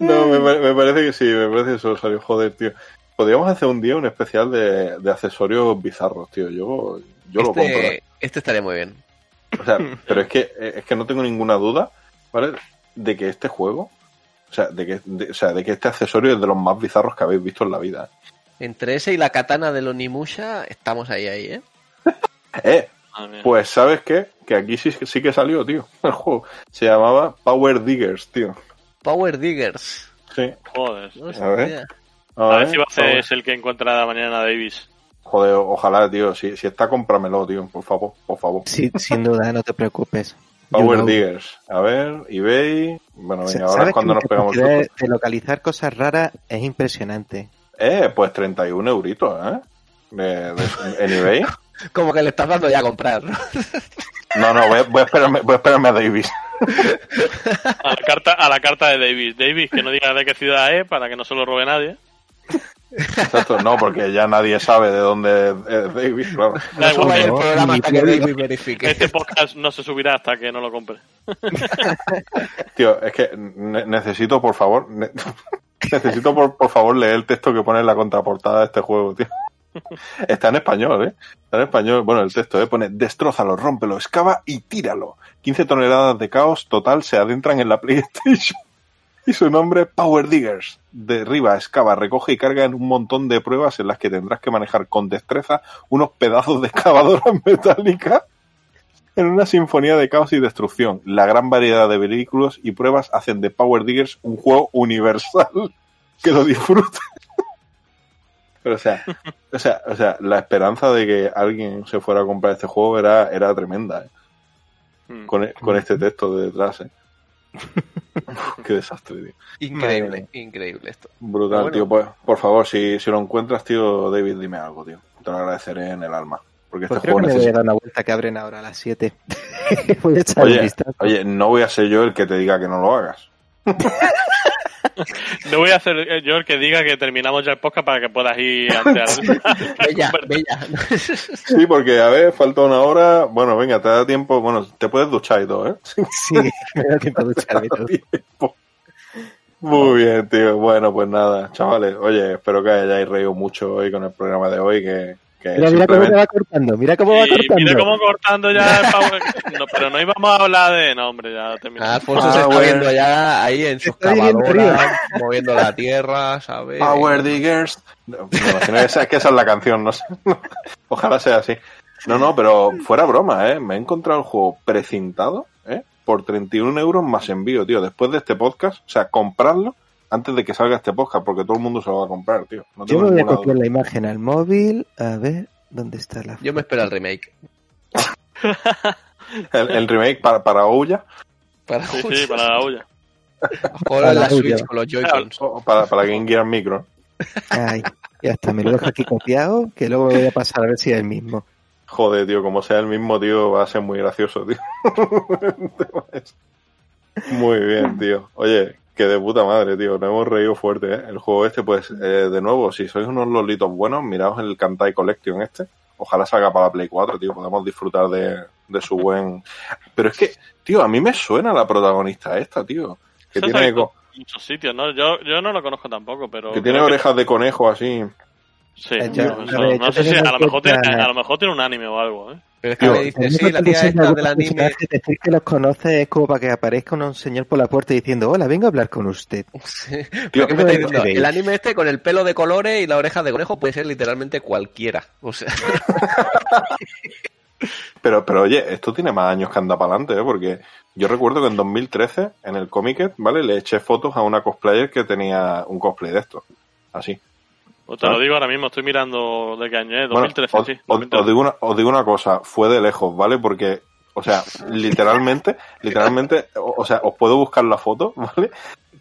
No, 0.01 0.27
me, 0.27 0.39
me 0.59 0.73
parece 0.73 1.05
que 1.05 1.13
sí, 1.13 1.25
me 1.25 1.47
parece 1.47 1.69
que 1.71 1.75
eso 1.75 1.97
salió 1.97 2.19
joder, 2.21 2.51
tío. 2.53 2.71
Podríamos 3.15 3.49
hacer 3.49 3.67
un 3.67 3.81
día 3.81 3.95
un 3.95 4.05
especial 4.05 4.49
de, 4.51 4.97
de 4.99 5.11
accesorios 5.11 5.81
bizarros, 5.81 6.29
tío. 6.31 6.49
Yo, 6.49 6.99
yo 7.31 7.41
lo 7.41 7.45
compro. 7.53 7.63
¿eh? 7.63 7.95
Este, 7.95 8.03
este 8.21 8.39
estaría 8.39 8.61
muy 8.61 8.75
bien. 8.75 8.95
O 9.59 9.63
sea, 9.63 9.77
pero 10.07 10.21
es 10.21 10.27
que, 10.27 10.39
eh, 10.59 10.73
es 10.77 10.85
que 10.85 10.95
no 10.95 11.05
tengo 11.05 11.21
ninguna 11.23 11.55
duda, 11.55 11.91
¿vale? 12.31 12.53
De 12.95 13.15
que 13.17 13.29
este 13.29 13.47
juego, 13.47 13.91
o 14.49 14.53
sea, 14.53 14.67
de 14.69 14.85
que, 14.85 15.01
de- 15.05 15.31
o 15.31 15.33
sea, 15.33 15.53
de 15.53 15.63
que 15.63 15.71
este 15.73 15.87
accesorio 15.89 16.33
es 16.33 16.41
de 16.41 16.47
los 16.47 16.57
más 16.57 16.79
bizarros 16.79 17.15
que 17.15 17.23
habéis 17.23 17.43
visto 17.43 17.63
en 17.63 17.71
la 17.71 17.77
vida. 17.79 18.09
Entre 18.59 18.95
ese 18.95 19.13
y 19.13 19.17
la 19.17 19.29
katana 19.31 19.71
de 19.71 19.87
Onimusha, 19.87 20.63
estamos 20.65 21.09
ahí, 21.09 21.27
ahí, 21.27 21.45
¿eh? 21.45 21.61
Eh, 22.63 22.87
mía. 23.29 23.41
pues 23.43 23.69
¿sabes 23.69 24.01
qué? 24.01 24.27
Que 24.45 24.55
aquí 24.55 24.77
sí, 24.77 24.91
sí 24.91 25.21
que 25.21 25.31
salió, 25.33 25.65
tío. 25.65 25.87
El 26.03 26.11
juego 26.11 26.43
se 26.71 26.85
llamaba 26.85 27.35
Power 27.43 27.83
Diggers, 27.83 28.27
tío. 28.29 28.55
Power 29.03 29.37
Diggers. 29.37 30.09
Sí. 30.35 30.51
Joder. 30.75 31.11
No 31.17 31.27
A 31.29 31.49
ver. 31.55 31.85
A 32.35 32.57
ver 32.57 32.69
si 32.69 32.77
va 32.77 32.85
a 32.87 32.93
ser 32.93 33.17
es 33.17 33.31
el 33.31 33.43
que 33.43 33.53
encuentra 33.53 34.05
mañana 34.05 34.39
Davis. 34.39 34.89
Joder, 35.23 35.53
ojalá, 35.55 36.09
tío. 36.09 36.33
Si, 36.33 36.55
si 36.57 36.67
está, 36.67 36.87
cómpramelo, 36.89 37.45
tío. 37.45 37.67
Por 37.67 37.83
favor, 37.83 38.13
por 38.25 38.37
favor. 38.37 38.63
Sí, 38.65 38.91
sin 38.97 39.23
duda, 39.23 39.51
no 39.53 39.63
te 39.63 39.73
preocupes. 39.73 40.35
Power 40.69 40.87
You 40.87 40.93
know. 40.95 41.05
Diggers. 41.05 41.59
A 41.69 41.81
ver, 41.81 42.21
eBay. 42.29 42.97
Bueno, 43.13 43.45
venga, 43.45 43.65
ahora 43.65 43.71
¿Sabes 43.73 43.87
es 43.89 43.93
cuando 43.93 44.13
nos 44.15 44.23
pegamos 44.23 44.55
de 44.55 44.89
localizar 45.07 45.61
cosas 45.61 45.95
raras 45.97 46.31
es 46.47 46.63
impresionante. 46.63 47.49
Eh, 47.77 48.11
pues 48.15 48.31
31 48.31 48.89
euritos, 48.89 49.37
¿eh? 49.47 49.59
De- 50.11 50.53
de- 50.53 51.05
en 51.05 51.13
eBay. 51.13 51.45
Como 51.93 52.13
que 52.13 52.21
le 52.21 52.29
estás 52.29 52.47
dando 52.47 52.69
ya 52.69 52.79
a 52.79 52.83
comprar, 52.83 53.23
¿no? 53.23 53.37
No, 54.37 54.53
no, 54.53 54.67
voy 54.67 54.79
a, 54.79 54.83
voy 54.83 55.01
a 55.01 55.05
esperarme, 55.05 55.41
voy 55.41 55.53
a 55.53 55.57
esperarme 55.57 55.89
a 55.89 55.91
Davis. 55.91 56.29
A 57.83 57.89
la 57.89 57.95
carta, 58.05 58.33
a 58.33 58.47
la 58.49 58.59
carta 58.59 58.87
de 58.89 58.97
Davis. 58.99 59.35
Davis, 59.37 59.69
que 59.71 59.83
no 59.83 59.89
diga 59.91 60.13
de 60.13 60.23
qué 60.25 60.33
ciudad 60.33 60.73
es 60.73 60.87
para 60.87 61.09
que 61.09 61.15
no 61.15 61.25
se 61.25 61.35
lo 61.35 61.45
robe 61.45 61.65
nadie. 61.65 61.97
Exacto, 62.93 63.57
no, 63.59 63.77
porque 63.77 64.11
ya 64.11 64.27
nadie 64.27 64.59
sabe 64.59 64.91
de 64.91 64.97
dónde 64.97 65.49
es 65.67 65.93
Davis, 65.93 66.27
claro. 66.35 66.53
Da 66.77 66.89
No 66.89 66.93
suba 66.93 67.03
igual, 67.17 67.21
el 67.21 67.27
no, 67.27 67.35
programa 67.39 67.73
ni 67.73 67.79
hasta 67.79 67.91
que 67.91 68.33
verifique. 68.33 68.91
Este 68.91 69.07
podcast 69.09 69.55
no 69.55 69.71
se 69.71 69.81
subirá 69.83 70.15
hasta 70.15 70.37
que 70.37 70.51
no 70.51 70.59
lo 70.59 70.71
compre. 70.71 70.97
Tío, 72.75 73.01
es 73.01 73.13
que 73.13 73.29
ne- 73.35 73.85
necesito, 73.85 74.41
por 74.41 74.55
favor, 74.55 74.89
ne- 74.89 75.11
necesito, 75.91 76.33
por, 76.35 76.57
por 76.57 76.69
favor, 76.69 76.95
leer 76.95 77.15
el 77.15 77.25
texto 77.25 77.53
que 77.53 77.63
pone 77.63 77.79
en 77.79 77.85
la 77.85 77.95
contraportada 77.95 78.59
de 78.59 78.65
este 78.65 78.81
juego, 78.81 79.15
tío. 79.15 79.27
Está 80.27 80.49
en 80.49 80.55
español, 80.55 81.07
¿eh? 81.07 81.13
Está 81.45 81.57
en 81.57 81.63
español. 81.63 82.01
Bueno, 82.03 82.21
el 82.21 82.33
texto, 82.33 82.61
¿eh? 82.61 82.67
Pone, 82.67 82.89
destrózalo, 82.89 83.55
rómpelo, 83.55 83.95
excava 83.95 84.43
y 84.45 84.59
tíralo. 84.61 85.17
15 85.41 85.65
toneladas 85.65 86.17
de 86.19 86.29
caos 86.29 86.67
total 86.67 87.03
se 87.03 87.17
adentran 87.17 87.59
en 87.59 87.69
la 87.69 87.79
PlayStation. 87.79 88.57
Y 89.23 89.33
su 89.33 89.51
nombre, 89.51 89.85
Power 89.85 90.27
Diggers. 90.29 90.79
Derriba, 90.91 91.55
excava, 91.55 91.93
recoge 91.93 92.31
y 92.31 92.37
carga 92.37 92.63
en 92.63 92.73
un 92.73 92.87
montón 92.87 93.27
de 93.27 93.39
pruebas 93.39 93.79
en 93.79 93.85
las 93.85 93.99
que 93.99 94.09
tendrás 94.09 94.39
que 94.39 94.49
manejar 94.49 94.87
con 94.87 95.09
destreza 95.09 95.61
unos 95.89 96.09
pedazos 96.17 96.59
de 96.59 96.69
excavadoras 96.69 97.21
metálicas 97.45 98.23
en 99.15 99.27
una 99.27 99.45
sinfonía 99.45 99.95
de 99.95 100.09
caos 100.09 100.33
y 100.33 100.39
destrucción. 100.39 101.01
La 101.05 101.27
gran 101.27 101.51
variedad 101.51 101.87
de 101.87 101.99
vehículos 101.99 102.59
y 102.63 102.71
pruebas 102.71 103.11
hacen 103.13 103.41
de 103.41 103.51
Power 103.51 103.83
Diggers 103.83 104.17
un 104.23 104.37
juego 104.37 104.69
universal. 104.73 105.71
Que 106.23 106.31
lo 106.31 106.43
disfrutes. 106.43 106.99
Pero, 108.63 108.75
o 108.75 108.77
sea, 108.77 109.03
o 109.51 109.57
sea, 109.59 109.81
o 109.87 109.95
sea, 109.95 110.17
la 110.19 110.39
esperanza 110.39 110.91
de 110.93 111.07
que 111.07 111.31
alguien 111.35 111.85
se 111.87 111.99
fuera 111.99 112.21
a 112.21 112.25
comprar 112.25 112.53
este 112.53 112.67
juego 112.67 112.99
era, 112.99 113.29
era 113.31 113.53
tremenda, 113.55 114.05
¿eh? 114.05 114.09
Mm. 115.13 115.25
con, 115.25 115.47
con 115.59 115.75
este 115.77 115.97
texto 115.97 116.37
de 116.37 116.45
detrás, 116.45 116.81
¿eh? 116.81 116.89
Qué 118.65 118.73
desastre, 118.73 119.15
tío. 119.23 119.33
Increíble, 119.59 120.27
increíble 120.33 120.89
esto. 120.89 121.09
Brutal, 121.19 121.63
Bueno. 121.63 121.73
tío. 121.73 121.87
Pues, 121.87 122.05
por 122.23 122.37
favor, 122.37 122.65
si, 122.67 122.99
si 122.99 123.09
lo 123.11 123.19
encuentras, 123.19 123.63
tío, 123.63 124.09
David, 124.11 124.37
dime 124.37 124.57
algo, 124.57 124.85
tío. 124.85 124.99
Te 125.23 125.31
lo 125.31 125.37
agradeceré 125.37 125.89
en 125.91 126.03
el 126.03 126.13
alma. 126.13 126.39
Porque 126.69 126.85
este 126.85 126.95
Pues 126.95 127.01
creo 127.01 127.13
juego 127.15 127.27
que 127.27 127.33
me 127.33 127.33
voy 127.33 127.41
a 127.41 127.51
necesita... 127.51 127.57
dar 127.57 127.63
una 127.63 127.73
vuelta 127.73 128.03
que 128.03 128.11
abren 128.13 128.37
ahora 128.37 128.59
a 128.59 128.61
las 128.61 128.77
7. 128.77 129.13
voy 130.01 130.17
a 130.17 130.21
echar 130.21 130.45
un 130.45 130.51
Oye, 130.51 130.71
oye, 130.99 131.25
no 131.25 131.47
voy 131.49 131.63
a 131.63 131.67
ser 131.69 131.87
yo 131.87 132.03
el 132.03 132.13
que 132.13 132.25
te 132.25 132.37
diga 132.37 132.59
que 132.59 132.67
no 132.69 132.79
lo 132.79 132.95
hagas. 132.95 133.29
No 135.51 135.59
voy 135.59 135.71
a 135.71 135.77
hacer 135.77 135.97
eh, 135.97 136.21
yo 136.21 136.37
el 136.37 136.45
que 136.45 136.57
diga 136.57 136.83
que 136.83 136.97
terminamos 136.97 137.45
ya 137.45 137.51
el 137.51 137.59
podcast 137.59 137.85
para 137.85 138.01
que 138.01 138.09
puedas 138.09 138.37
ir 138.37 138.71
antes 138.75 139.19
Bella, 139.79 140.11
bella. 140.27 140.59
Sí, 140.97 141.65
porque, 141.67 141.99
a 141.99 142.09
ver, 142.09 142.33
falta 142.33 142.61
una 142.61 142.81
hora. 142.81 143.25
Bueno, 143.25 143.57
venga, 143.57 143.81
te 143.81 143.89
da 143.89 144.05
tiempo. 144.05 144.41
Bueno, 144.41 144.65
te 144.77 144.89
puedes 144.89 145.09
duchar 145.09 145.41
y 145.41 145.47
todo, 145.47 145.67
¿eh? 145.67 145.75
Sí, 145.83 146.35
me 146.75 146.83
da 146.83 146.97
tiempo 146.97 147.23
de 147.23 147.33
ducharme 147.33 147.65
y 147.65 147.69
todo. 147.69 147.85
Tiempo. 147.85 148.55
Muy 149.61 150.03
bien, 150.03 150.27
tío. 150.27 150.57
Bueno, 150.57 150.91
pues 150.91 151.07
nada, 151.07 151.51
chavales. 151.51 151.95
Oye, 151.95 152.33
espero 152.33 152.63
que 152.63 152.71
hayáis 152.71 153.07
reído 153.07 153.33
mucho 153.35 153.75
hoy 153.75 153.91
con 153.91 154.03
el 154.03 154.11
programa 154.11 154.49
de 154.49 154.59
hoy. 154.59 154.81
Que, 154.83 155.17
que 155.41 155.49
Mira, 155.49 155.71
mira 155.71 155.87
cómo 155.87 156.11
va 156.11 156.27
cortando, 156.27 156.77
mira 156.77 156.97
cómo 156.97 157.11
va 157.13 157.27
cortando. 157.27 157.55
mira 157.55 157.75
cómo 157.75 157.97
cortando 157.97 158.51
ya 158.51 158.79
el 158.81 158.91
Power... 158.91 159.21
No, 159.59 159.65
pero 159.71 159.89
no 159.89 160.01
íbamos 160.01 160.29
a 160.29 160.43
hablar 160.43 160.73
de... 160.73 160.95
No, 160.95 161.09
hombre, 161.09 161.33
ya 161.33 161.55
terminamos. 161.57 161.91
Ah, 161.91 161.95
Alfonso 161.95 162.27
Ah, 162.27 162.33
se 162.33 162.39
está 162.41 162.59
viendo 162.59 162.91
ya 162.91 163.43
ahí 163.43 163.65
en 163.65 163.79
sus 163.79 163.95
cavadoras, 163.97 164.99
moviendo 165.19 165.53
la 165.53 165.75
tierra, 165.75 166.39
¿sabes? 166.41 166.79
Power 166.79 167.23
Diggers. 167.23 167.83
No, 168.07 168.29
me 168.31 168.37
imagino 168.37 168.77
que 168.77 168.85
esa, 168.85 169.05
que 169.07 169.15
esa 169.17 169.29
es 169.29 169.35
la 169.35 169.45
canción, 169.45 169.83
no 169.83 169.91
sé. 169.91 170.03
Ojalá 170.89 171.19
sea 171.19 171.37
así. 171.37 171.57
No, 172.07 172.17
no, 172.17 172.35
pero 172.35 172.71
fuera 172.85 173.05
broma, 173.05 173.49
¿eh? 173.49 173.59
Me 173.59 173.75
he 173.75 173.77
encontrado 173.77 174.19
el 174.19 174.25
juego 174.25 174.57
precintado, 174.65 175.45
¿eh? 175.67 175.83
Por 176.05 176.23
31 176.25 176.79
euros 176.79 177.03
más 177.03 177.29
envío, 177.29 177.65
tío. 177.65 177.81
Después 177.81 178.11
de 178.11 178.17
este 178.17 178.35
podcast, 178.35 178.79
o 178.79 178.89
sea, 178.89 179.09
comprarlo 179.09 179.75
antes 180.11 180.35
de 180.35 180.45
que 180.45 180.53
salga 180.53 180.75
este 180.75 180.93
podcast, 180.93 181.25
porque 181.25 181.43
todo 181.43 181.57
el 181.57 181.63
mundo 181.63 181.81
se 181.81 181.89
lo 181.89 181.99
va 181.99 182.05
a 182.05 182.09
comprar, 182.09 182.45
tío. 182.45 182.63
No 182.75 182.85
Yo 182.85 182.99
me 182.99 183.11
voy 183.11 183.21
a 183.21 183.25
copiar 183.25 183.57
la 183.57 183.65
imagen 183.65 184.05
al 184.05 184.19
móvil. 184.19 184.85
A 184.99 185.15
ver, 185.17 185.47
¿dónde 185.69 185.97
está 185.97 186.21
la 186.21 186.37
Yo 186.41 186.53
me 186.53 186.61
espero 186.61 186.83
al 186.83 186.91
remake. 186.91 187.33
El, 189.53 189.69
el 189.71 189.87
remake 189.87 190.19
para, 190.19 190.43
para 190.43 190.65
Ouya 190.65 191.05
Para, 191.65 191.85
Sí, 191.87 192.01
sí, 192.01 192.27
para 192.27 192.49
la 192.49 192.59
olla. 192.59 192.85
jugar 193.87 194.09
en 194.09 194.15
la 194.15 194.21
Para 194.21 194.29
Switch 194.29 194.51
Ouya. 194.53 194.65
con 194.65 194.75
los 194.75 194.87
Joy-Cons. 194.87 195.39
para, 195.63 195.85
para 195.85 196.03
Game 196.05 196.27
Gear 196.27 196.45
Micro. 196.45 196.85
Ay, 197.49 197.81
ya 198.21 198.31
está, 198.31 198.51
me 198.51 198.63
lo 198.63 198.71
dejo 198.71 198.87
aquí 198.87 199.05
copiado, 199.05 199.69
que 199.73 199.87
luego 199.87 200.07
me 200.07 200.15
voy 200.17 200.27
a 200.27 200.31
pasar 200.31 200.65
a 200.65 200.67
ver 200.67 200.77
si 200.77 200.91
es 200.91 200.97
el 200.97 201.05
mismo. 201.05 201.45
Joder, 201.85 202.27
tío, 202.27 202.43
como 202.43 202.61
sea 202.61 202.79
el 202.79 202.87
mismo, 202.87 203.19
tío, 203.21 203.51
va 203.51 203.63
a 203.63 203.67
ser 203.67 203.81
muy 203.81 203.99
gracioso, 203.99 204.45
tío. 204.45 204.57
muy 207.31 207.59
bien, 207.59 207.97
tío. 207.97 208.29
Oye, 208.35 208.75
que 208.95 209.05
de 209.05 209.19
puta 209.19 209.43
madre, 209.43 209.77
tío. 209.77 209.97
Nos 209.97 210.09
hemos 210.09 210.27
reído 210.27 210.55
fuerte, 210.55 210.93
¿eh? 210.93 211.03
El 211.07 211.17
juego 211.17 211.45
este, 211.45 211.63
pues, 211.63 211.91
eh, 211.91 212.29
de 212.29 212.41
nuevo, 212.41 212.71
si 212.71 212.87
sois 212.87 213.07
unos 213.07 213.27
lolitos 213.27 213.69
buenos, 213.69 214.03
miraos 214.03 214.39
el 214.39 214.57
Kantai 214.57 214.93
Collection 214.93 215.41
este. 215.41 215.67
Ojalá 215.97 216.25
salga 216.25 216.51
para 216.51 216.65
la 216.67 216.71
Play 216.71 216.87
4, 216.87 217.19
tío. 217.19 217.33
Podemos 217.33 217.63
disfrutar 217.63 218.07
de, 218.07 218.43
de 218.67 218.81
su 218.81 218.97
buen... 218.97 219.43
Pero 219.93 220.09
es 220.09 220.17
que, 220.17 220.31
tío, 220.63 220.81
a 220.81 220.87
mí 220.87 220.99
me 220.99 221.13
suena 221.13 221.53
la 221.53 221.67
protagonista 221.67 222.39
esta, 222.39 222.65
tío. 222.65 222.97
Que 223.31 223.39
Eso 223.39 223.47
tiene, 223.47 223.73
muchos 224.15 224.43
sitios, 224.43 224.73
¿no? 224.73 224.91
Yo, 224.91 225.19
yo 225.21 225.41
no 225.41 225.53
lo 225.53 225.61
conozco 225.61 225.87
tampoco, 225.89 226.27
pero... 226.29 226.53
que 226.53 226.61
tiene 226.61 226.81
orejas 226.81 227.15
de 227.15 227.25
conejo 227.25 227.69
así. 227.69 228.03
Sí, 228.83 228.95
Eh, 228.95 229.11
yo- 229.13 229.35
no, 229.45 229.79
ver, 229.79 229.93
sé 229.93 230.03
si 230.03 230.15
a 230.15 230.23
lo, 230.23 230.39
mejor 230.39 230.61
tiene, 230.63 230.79
cuenta- 230.81 231.03
a 231.03 231.07
lo 231.07 231.13
mejor 231.13 231.37
tiene 231.37 231.53
un 231.53 231.59
anime 231.61 231.85
o 231.87 231.99
algo, 231.99 232.31
¿eh? 232.31 232.39
Pero 232.61 232.73
es 232.73 232.79
que 232.79 232.89
me 232.89 233.03
dice, 233.03 233.29
sí, 233.29 233.51
la 233.51 233.61
tía 233.61 233.73
esta 233.81 234.11
del 234.13 234.25
anime. 234.25 234.71
Decir 234.89 235.17
que 235.21 235.29
los 235.31 235.41
conoces 235.43 235.91
es 235.93 236.07
como 236.07 236.25
para 236.27 236.39
que 236.39 236.49
aparezca 236.51 236.95
un 236.95 237.13
señor 237.13 237.45
por 237.45 237.59
la 237.59 237.67
puerta 237.67 237.93
diciendo, 237.93 238.31
hola, 238.31 238.47
vengo 238.47 238.65
a 238.65 238.69
hablar 238.69 238.89
con 238.89 239.05
usted. 239.05 239.45
Sí. 239.63 239.97
Tío, 240.31 240.47
Pero 240.47 240.47
¿qué 240.47 240.53
me 240.55 240.61
está 240.63 240.71
diciendo? 240.73 241.03
veis? 241.03 241.17
El 241.17 241.25
anime 241.25 241.53
este 241.55 241.75
con 241.75 241.87
el 241.87 241.99
pelo 242.01 242.23
de 242.23 242.33
colores 242.33 242.81
y 242.81 242.87
la 242.87 242.97
oreja 242.97 243.21
de 243.21 243.31
conejo 243.31 243.59
puede 243.59 243.73
ser 243.73 243.85
literalmente 243.85 244.41
cualquiera. 244.41 245.03
O 245.21 245.31
sea, 245.31 245.47
Pero, 248.01 248.25
pero 248.25 248.41
oye, 248.41 248.73
esto 248.73 248.91
tiene 248.93 249.11
más 249.11 249.31
años 249.31 249.51
que 249.51 249.59
anda 249.59 249.77
para 249.77 249.91
adelante, 249.93 250.13
¿eh? 250.19 250.23
Porque 250.23 250.59
yo 250.95 251.07
recuerdo 251.07 251.41
que 251.41 251.47
en 251.47 251.55
2013, 251.55 252.29
en 252.43 252.55
el 252.55 252.67
Comic, 252.69 253.13
¿vale? 253.17 253.43
Le 253.43 253.57
eché 253.57 253.79
fotos 253.79 254.15
a 254.17 254.23
una 254.23 254.41
cosplayer 254.41 254.89
que 254.89 255.03
tenía 255.03 255.63
un 255.67 255.77
cosplay 255.77 256.11
de 256.11 256.19
esto. 256.19 256.43
Así. 256.93 257.19
Pues 257.91 257.99
te 257.99 258.07
Ah. 258.07 258.11
lo 258.11 258.19
digo 258.19 258.35
ahora 258.35 258.47
mismo, 258.47 258.67
estoy 258.67 258.83
mirando 258.83 259.57
de 259.59 259.69
qué 259.69 259.75
año 259.75 259.97
es, 259.97 260.07
Bueno, 260.07 260.21
2013, 260.21 260.57
os, 260.57 260.65
sí. 260.65 260.71
os- 260.71 260.79
2013. 260.87 261.19
os 261.21 261.27
digo 261.27 261.39
una, 261.41 261.55
os 261.59 261.75
digo 261.75 261.89
una 261.89 262.05
cosa, 262.05 262.39
fue 262.41 262.69
de 262.69 262.79
lejos, 262.79 263.13
¿vale? 263.17 263.37
Porque, 263.37 263.81
o 264.13 264.23
sea, 264.23 264.45
literalmente, 264.69 265.57
literalmente, 265.81 266.47
o, 266.55 266.73
o 266.77 266.85
sea, 266.85 267.01
os 267.03 267.15
puedo 267.15 267.35
buscar 267.35 267.65
la 267.65 267.77
foto, 267.77 268.13
¿vale? 268.15 268.49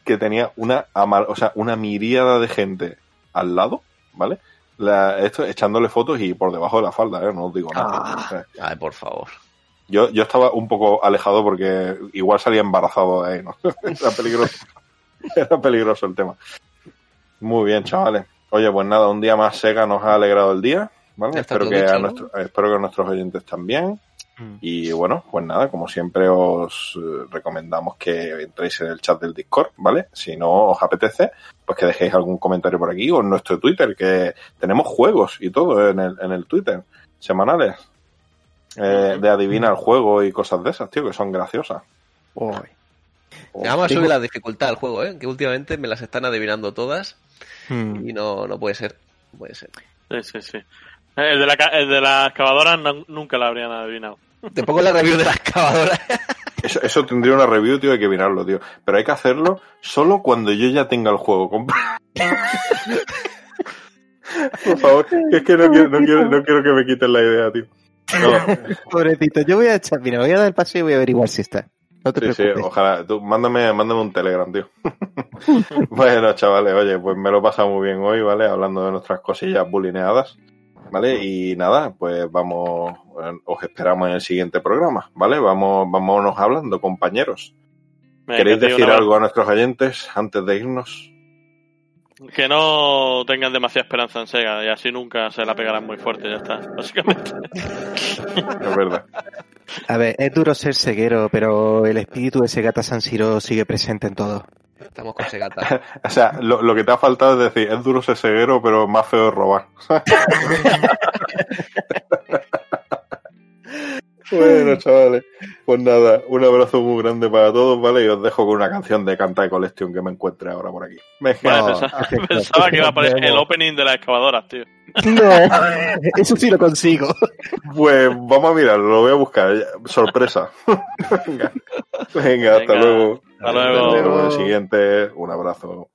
Que 0.05 0.17
tenía 0.17 0.51
una, 0.57 0.87
o 0.93 1.37
sea, 1.37 1.53
una 1.55 1.77
miríada 1.77 2.41
de 2.41 2.49
gente 2.49 2.99
al 3.33 3.55
lado, 3.55 3.83
¿vale? 4.15 4.39
La, 4.79 5.21
esto, 5.21 5.45
echándole 5.45 5.89
fotos 5.89 6.21
y 6.21 6.35
por 6.35 6.51
debajo 6.51 6.79
de 6.79 6.83
la 6.83 6.91
falda, 6.91 7.23
¿eh? 7.23 7.33
No 7.33 7.45
os 7.45 7.55
digo 7.55 7.71
nada. 7.73 7.91
Ah. 7.93 8.45
O 8.59 8.62
ay, 8.65 8.75
por 8.75 8.93
favor. 8.93 9.29
Yo, 9.87 10.11
yo 10.11 10.25
estaba 10.25 10.51
un 10.51 10.67
poco 10.67 11.05
alejado 11.05 11.45
porque 11.45 11.97
igual 12.12 12.41
salía 12.41 12.61
embarazado 12.62 13.23
de 13.23 13.35
ahí, 13.35 13.43
¿no? 13.45 13.55
Era 13.85 14.11
peligroso. 14.17 14.67
Era 15.37 15.61
peligroso 15.61 16.07
el 16.07 16.17
tema. 16.17 16.35
Muy 17.39 17.67
bien, 17.67 17.85
chavales. 17.85 18.27
Oye, 18.51 18.70
pues 18.70 18.86
nada, 18.86 19.09
un 19.09 19.20
día 19.20 19.36
más 19.36 19.56
Sega 19.56 19.86
nos 19.86 20.02
ha 20.02 20.14
alegrado 20.14 20.52
el 20.52 20.60
día, 20.62 20.90
¿vale? 21.16 21.40
Espero 21.40 21.68
que, 21.68 21.82
dicho, 21.82 21.90
a 21.94 21.98
¿no? 21.98 22.01
nuestro- 22.01 22.35
espero 22.36 22.68
que 22.68 22.74
a 22.74 22.78
nuestros 22.78 23.09
oyentes 23.09 23.44
también. 23.44 24.01
Mm. 24.39 24.56
Y 24.60 24.90
bueno, 24.93 25.22
pues 25.31 25.44
nada, 25.44 25.68
como 25.68 25.86
siempre 25.86 26.28
os 26.28 26.97
eh, 26.97 27.27
recomendamos 27.31 27.97
que 27.97 28.43
entréis 28.43 28.81
en 28.81 28.89
el 28.89 29.01
chat 29.01 29.20
del 29.20 29.35
Discord, 29.35 29.68
¿vale? 29.77 30.06
Si 30.12 30.36
no 30.36 30.51
os 30.70 30.82
apetece, 30.82 31.31
pues 31.64 31.78
que 31.78 31.86
dejéis 31.86 32.14
algún 32.14 32.39
comentario 32.39 32.78
por 32.78 32.90
aquí 32.90 33.10
o 33.10 33.20
en 33.20 33.28
nuestro 33.31 33.59
Twitter, 33.59 33.94
que 33.94 34.35
tenemos 34.59 34.86
juegos 34.86 35.36
y 35.40 35.51
todo 35.51 35.89
en 35.90 36.01
el, 36.01 36.16
en 36.20 36.32
el 36.32 36.47
Twitter, 36.47 36.82
semanales. 37.18 37.77
eh, 38.77 39.18
de 39.20 39.28
adivinar 39.28 39.72
el 39.72 39.77
juego 39.77 40.22
y 40.22 40.31
cosas 40.32 40.62
de 40.64 40.70
esas, 40.70 40.89
tío, 40.90 41.05
que 41.05 41.12
son 41.12 41.32
graciosas. 41.32 41.82
Uy. 42.35 42.55
Vamos 43.52 43.86
a 43.86 43.89
subir 43.89 44.09
la 44.09 44.20
dificultad 44.20 44.68
al 44.70 44.77
juego, 44.77 45.02
¿eh? 45.05 45.18
Que 45.18 45.27
últimamente 45.27 45.77
me 45.77 45.89
las 45.89 46.01
están 46.02 46.24
adivinando 46.24 46.72
todas 46.72 47.16
Hmm. 47.71 48.09
y 48.09 48.13
no, 48.13 48.47
no 48.47 48.59
puede 48.59 48.75
ser. 48.75 48.97
No 49.33 49.39
puede 49.39 49.55
ser. 49.55 49.71
Sí, 50.11 50.23
sí, 50.23 50.43
sí. 50.43 50.59
El 51.17 51.39
de 51.39 51.47
la, 51.47 51.55
el 51.55 51.89
de 51.89 52.01
la 52.01 52.27
excavadora 52.27 52.77
no- 52.77 53.05
nunca 53.09 53.39
la 53.39 53.47
habrían 53.49 53.71
adivinado. 53.73 54.19
Te 54.55 54.63
pongo 54.65 54.81
la 54.83 54.93
review 54.93 55.17
de 55.17 55.25
la 55.25 55.33
excavadora. 55.33 55.99
Eso, 56.63 56.79
eso 56.83 57.07
tendría 57.07 57.33
una 57.33 57.47
review, 57.47 57.79
tío, 57.81 57.91
hay 57.93 57.99
que 57.99 58.07
mirarlo, 58.07 58.45
tío. 58.45 58.61
Pero 58.85 58.99
hay 58.99 59.03
que 59.03 59.13
hacerlo 59.13 59.63
solo 59.81 60.21
cuando 60.21 60.53
yo 60.53 60.69
ya 60.69 60.89
tenga 60.89 61.11
el 61.11 61.17
juego 61.17 61.49
comprado. 61.49 61.97
Por 64.65 64.79
favor, 64.79 65.07
que 65.07 65.37
es 65.39 65.43
que 65.43 65.57
no 65.57 65.71
quiero, 65.71 65.89
no 65.89 65.99
quiero, 65.99 66.25
no 66.29 66.43
quiero 66.43 66.63
que 66.63 66.69
me 66.71 66.85
quiten 66.85 67.13
la 67.15 67.21
idea, 67.21 67.51
tío. 67.51 67.65
No, 68.21 68.77
Pobrecito, 68.91 69.41
yo 69.41 69.57
voy 69.57 69.67
a 69.69 69.77
echar, 69.77 70.01
mira, 70.01 70.19
voy 70.19 70.31
a 70.33 70.39
dar 70.39 70.47
el 70.49 70.53
paseo 70.55 70.81
y 70.81 70.83
voy 70.83 70.93
a 70.93 70.97
averiguar 70.97 71.29
si 71.29 71.41
está. 71.41 71.67
No 72.05 72.12
te 72.12 72.32
sí, 72.32 72.43
sí, 72.43 72.48
ojalá. 72.62 73.06
Tú, 73.06 73.20
mándame, 73.20 73.72
mándame 73.72 74.01
un 74.01 74.12
Telegram, 74.12 74.51
tío. 74.51 74.68
bueno, 75.90 76.32
chavales, 76.35 76.72
oye, 76.74 76.98
pues 76.98 77.16
me 77.16 77.31
lo 77.31 77.39
he 77.39 77.43
pasado 77.43 77.68
muy 77.68 77.86
bien 77.89 77.98
hoy, 78.02 78.22
¿vale? 78.22 78.47
Hablando 78.47 78.85
de 78.86 78.93
nuestras 78.93 79.20
cosillas 79.20 79.70
bulineadas, 79.70 80.39
¿vale? 80.90 81.22
Y 81.22 81.56
nada, 81.56 81.93
pues 81.98 82.31
vamos, 82.32 82.94
eh, 83.22 83.32
os 83.44 83.62
esperamos 83.62 84.09
en 84.09 84.14
el 84.14 84.20
siguiente 84.22 84.60
programa, 84.60 85.10
¿vale? 85.14 85.39
Vamos, 85.39 85.86
vámonos 85.90 86.39
hablando, 86.39 86.81
compañeros. 86.81 87.55
¿Queréis 88.27 88.60
decir 88.60 88.85
una- 88.85 88.97
algo 88.97 89.16
a 89.16 89.20
nuestros 89.20 89.47
oyentes 89.48 90.09
antes 90.14 90.44
de 90.47 90.56
irnos? 90.56 91.12
Que 92.35 92.47
no 92.48 93.24
tengan 93.27 93.52
demasiada 93.52 93.85
esperanza 93.85 94.20
en 94.20 94.27
Sega 94.27 94.62
y 94.64 94.68
así 94.68 94.93
nunca 94.93 95.31
se 95.31 95.44
la 95.44 95.55
pegarán 95.55 95.86
muy 95.86 95.97
fuerte, 95.97 96.28
ya 96.28 96.36
está. 96.36 96.60
Básicamente. 96.77 97.32
Es 97.55 98.77
verdad. 98.77 99.05
A 99.89 99.97
ver, 99.97 100.15
es 100.19 100.33
duro 100.33 100.55
ser 100.55 100.75
ceguero, 100.75 101.29
pero 101.31 101.87
el 101.87 101.97
espíritu 101.97 102.41
de 102.41 102.49
Segata 102.49 102.83
San 102.83 103.01
Siro 103.01 103.41
sigue 103.41 103.67
presente 103.67 104.07
en 104.07 104.15
todo. 104.15 104.45
Estamos 104.81 105.15
con 105.15 105.27
Segata. 105.27 105.81
O 106.05 106.11
sea, 106.11 106.33
lo, 106.41 106.63
lo 106.63 106.75
que 106.75 106.85
te 106.85 106.93
ha 106.93 106.99
faltado 106.99 107.45
es 107.45 107.53
decir, 107.53 107.71
es 107.71 107.85
duro 107.85 108.03
ser 108.03 108.17
ceguero, 108.17 108.63
pero 108.63 108.89
más 108.89 109.07
feo 109.07 109.29
es 109.29 109.35
robar. 109.35 109.67
bueno, 114.31 114.77
chavales, 114.78 115.24
pues 115.65 115.81
nada, 115.81 116.23
un 116.28 116.44
abrazo 116.44 116.81
muy 116.81 117.02
grande 117.02 117.28
para 117.28 117.52
todos, 117.52 117.81
¿vale? 117.81 118.05
Y 118.05 118.09
os 118.09 118.23
dejo 118.23 118.47
con 118.47 118.57
una 118.57 118.70
canción 118.70 119.05
de 119.05 119.16
Canta 119.16 119.43
de 119.43 119.51
Collection 119.51 119.93
que 119.93 120.02
me 120.02 120.11
encuentre 120.11 120.51
ahora 120.51 120.70
por 120.70 120.85
aquí. 120.85 120.97
Vale, 121.20 121.39
No, 121.43 121.81
pensaba, 122.28 122.70
que 122.70 122.77
iba 122.77 122.89
a 122.89 122.94
poner 122.94 123.24
el 123.24 123.36
opening 123.36 123.74
de 123.74 123.85
las 123.85 123.94
excavadoras, 123.97 124.48
tío. 124.48 124.65
No, 125.05 125.31
eso 126.16 126.36
sí 126.36 126.51
lo 126.51 126.59
consigo. 126.59 127.15
Pues 127.74 128.09
vamos 128.09 128.51
a 128.51 128.55
mirarlo, 128.55 128.89
lo 128.89 129.01
voy 129.02 129.12
a 129.12 129.15
buscar. 129.15 129.55
Sorpresa. 129.85 130.51
Venga. 131.27 131.52
Venga, 132.15 132.57
hasta 132.57 132.73
Venga, 132.73 132.86
luego. 132.86 133.23
hasta 133.40 133.52
luego. 133.52 133.85
Nos 133.86 133.94
vemos 133.94 134.20
en 134.20 134.27
el 134.27 134.32
siguiente. 134.32 135.11
Un 135.15 135.31
abrazo. 135.31 135.89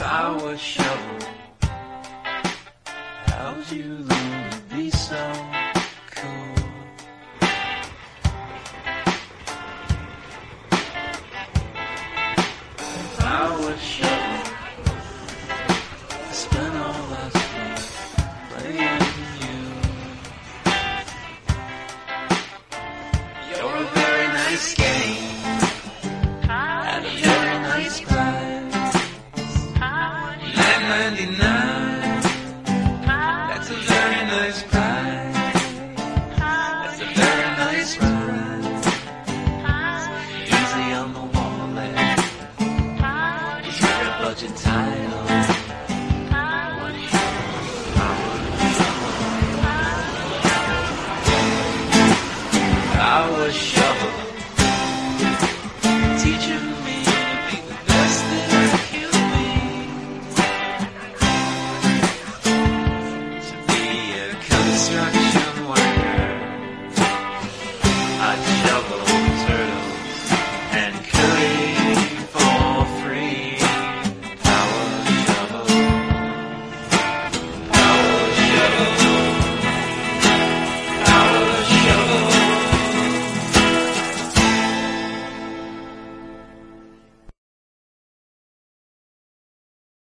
パ 0.00 0.34
How'd 3.60 3.72
you 3.72 3.84
learn 3.84 4.50
to 4.50 4.74
be 4.74 4.88
so 4.88 5.32
cool? 6.12 6.54
Power 13.18 13.76
shovel. 13.76 13.99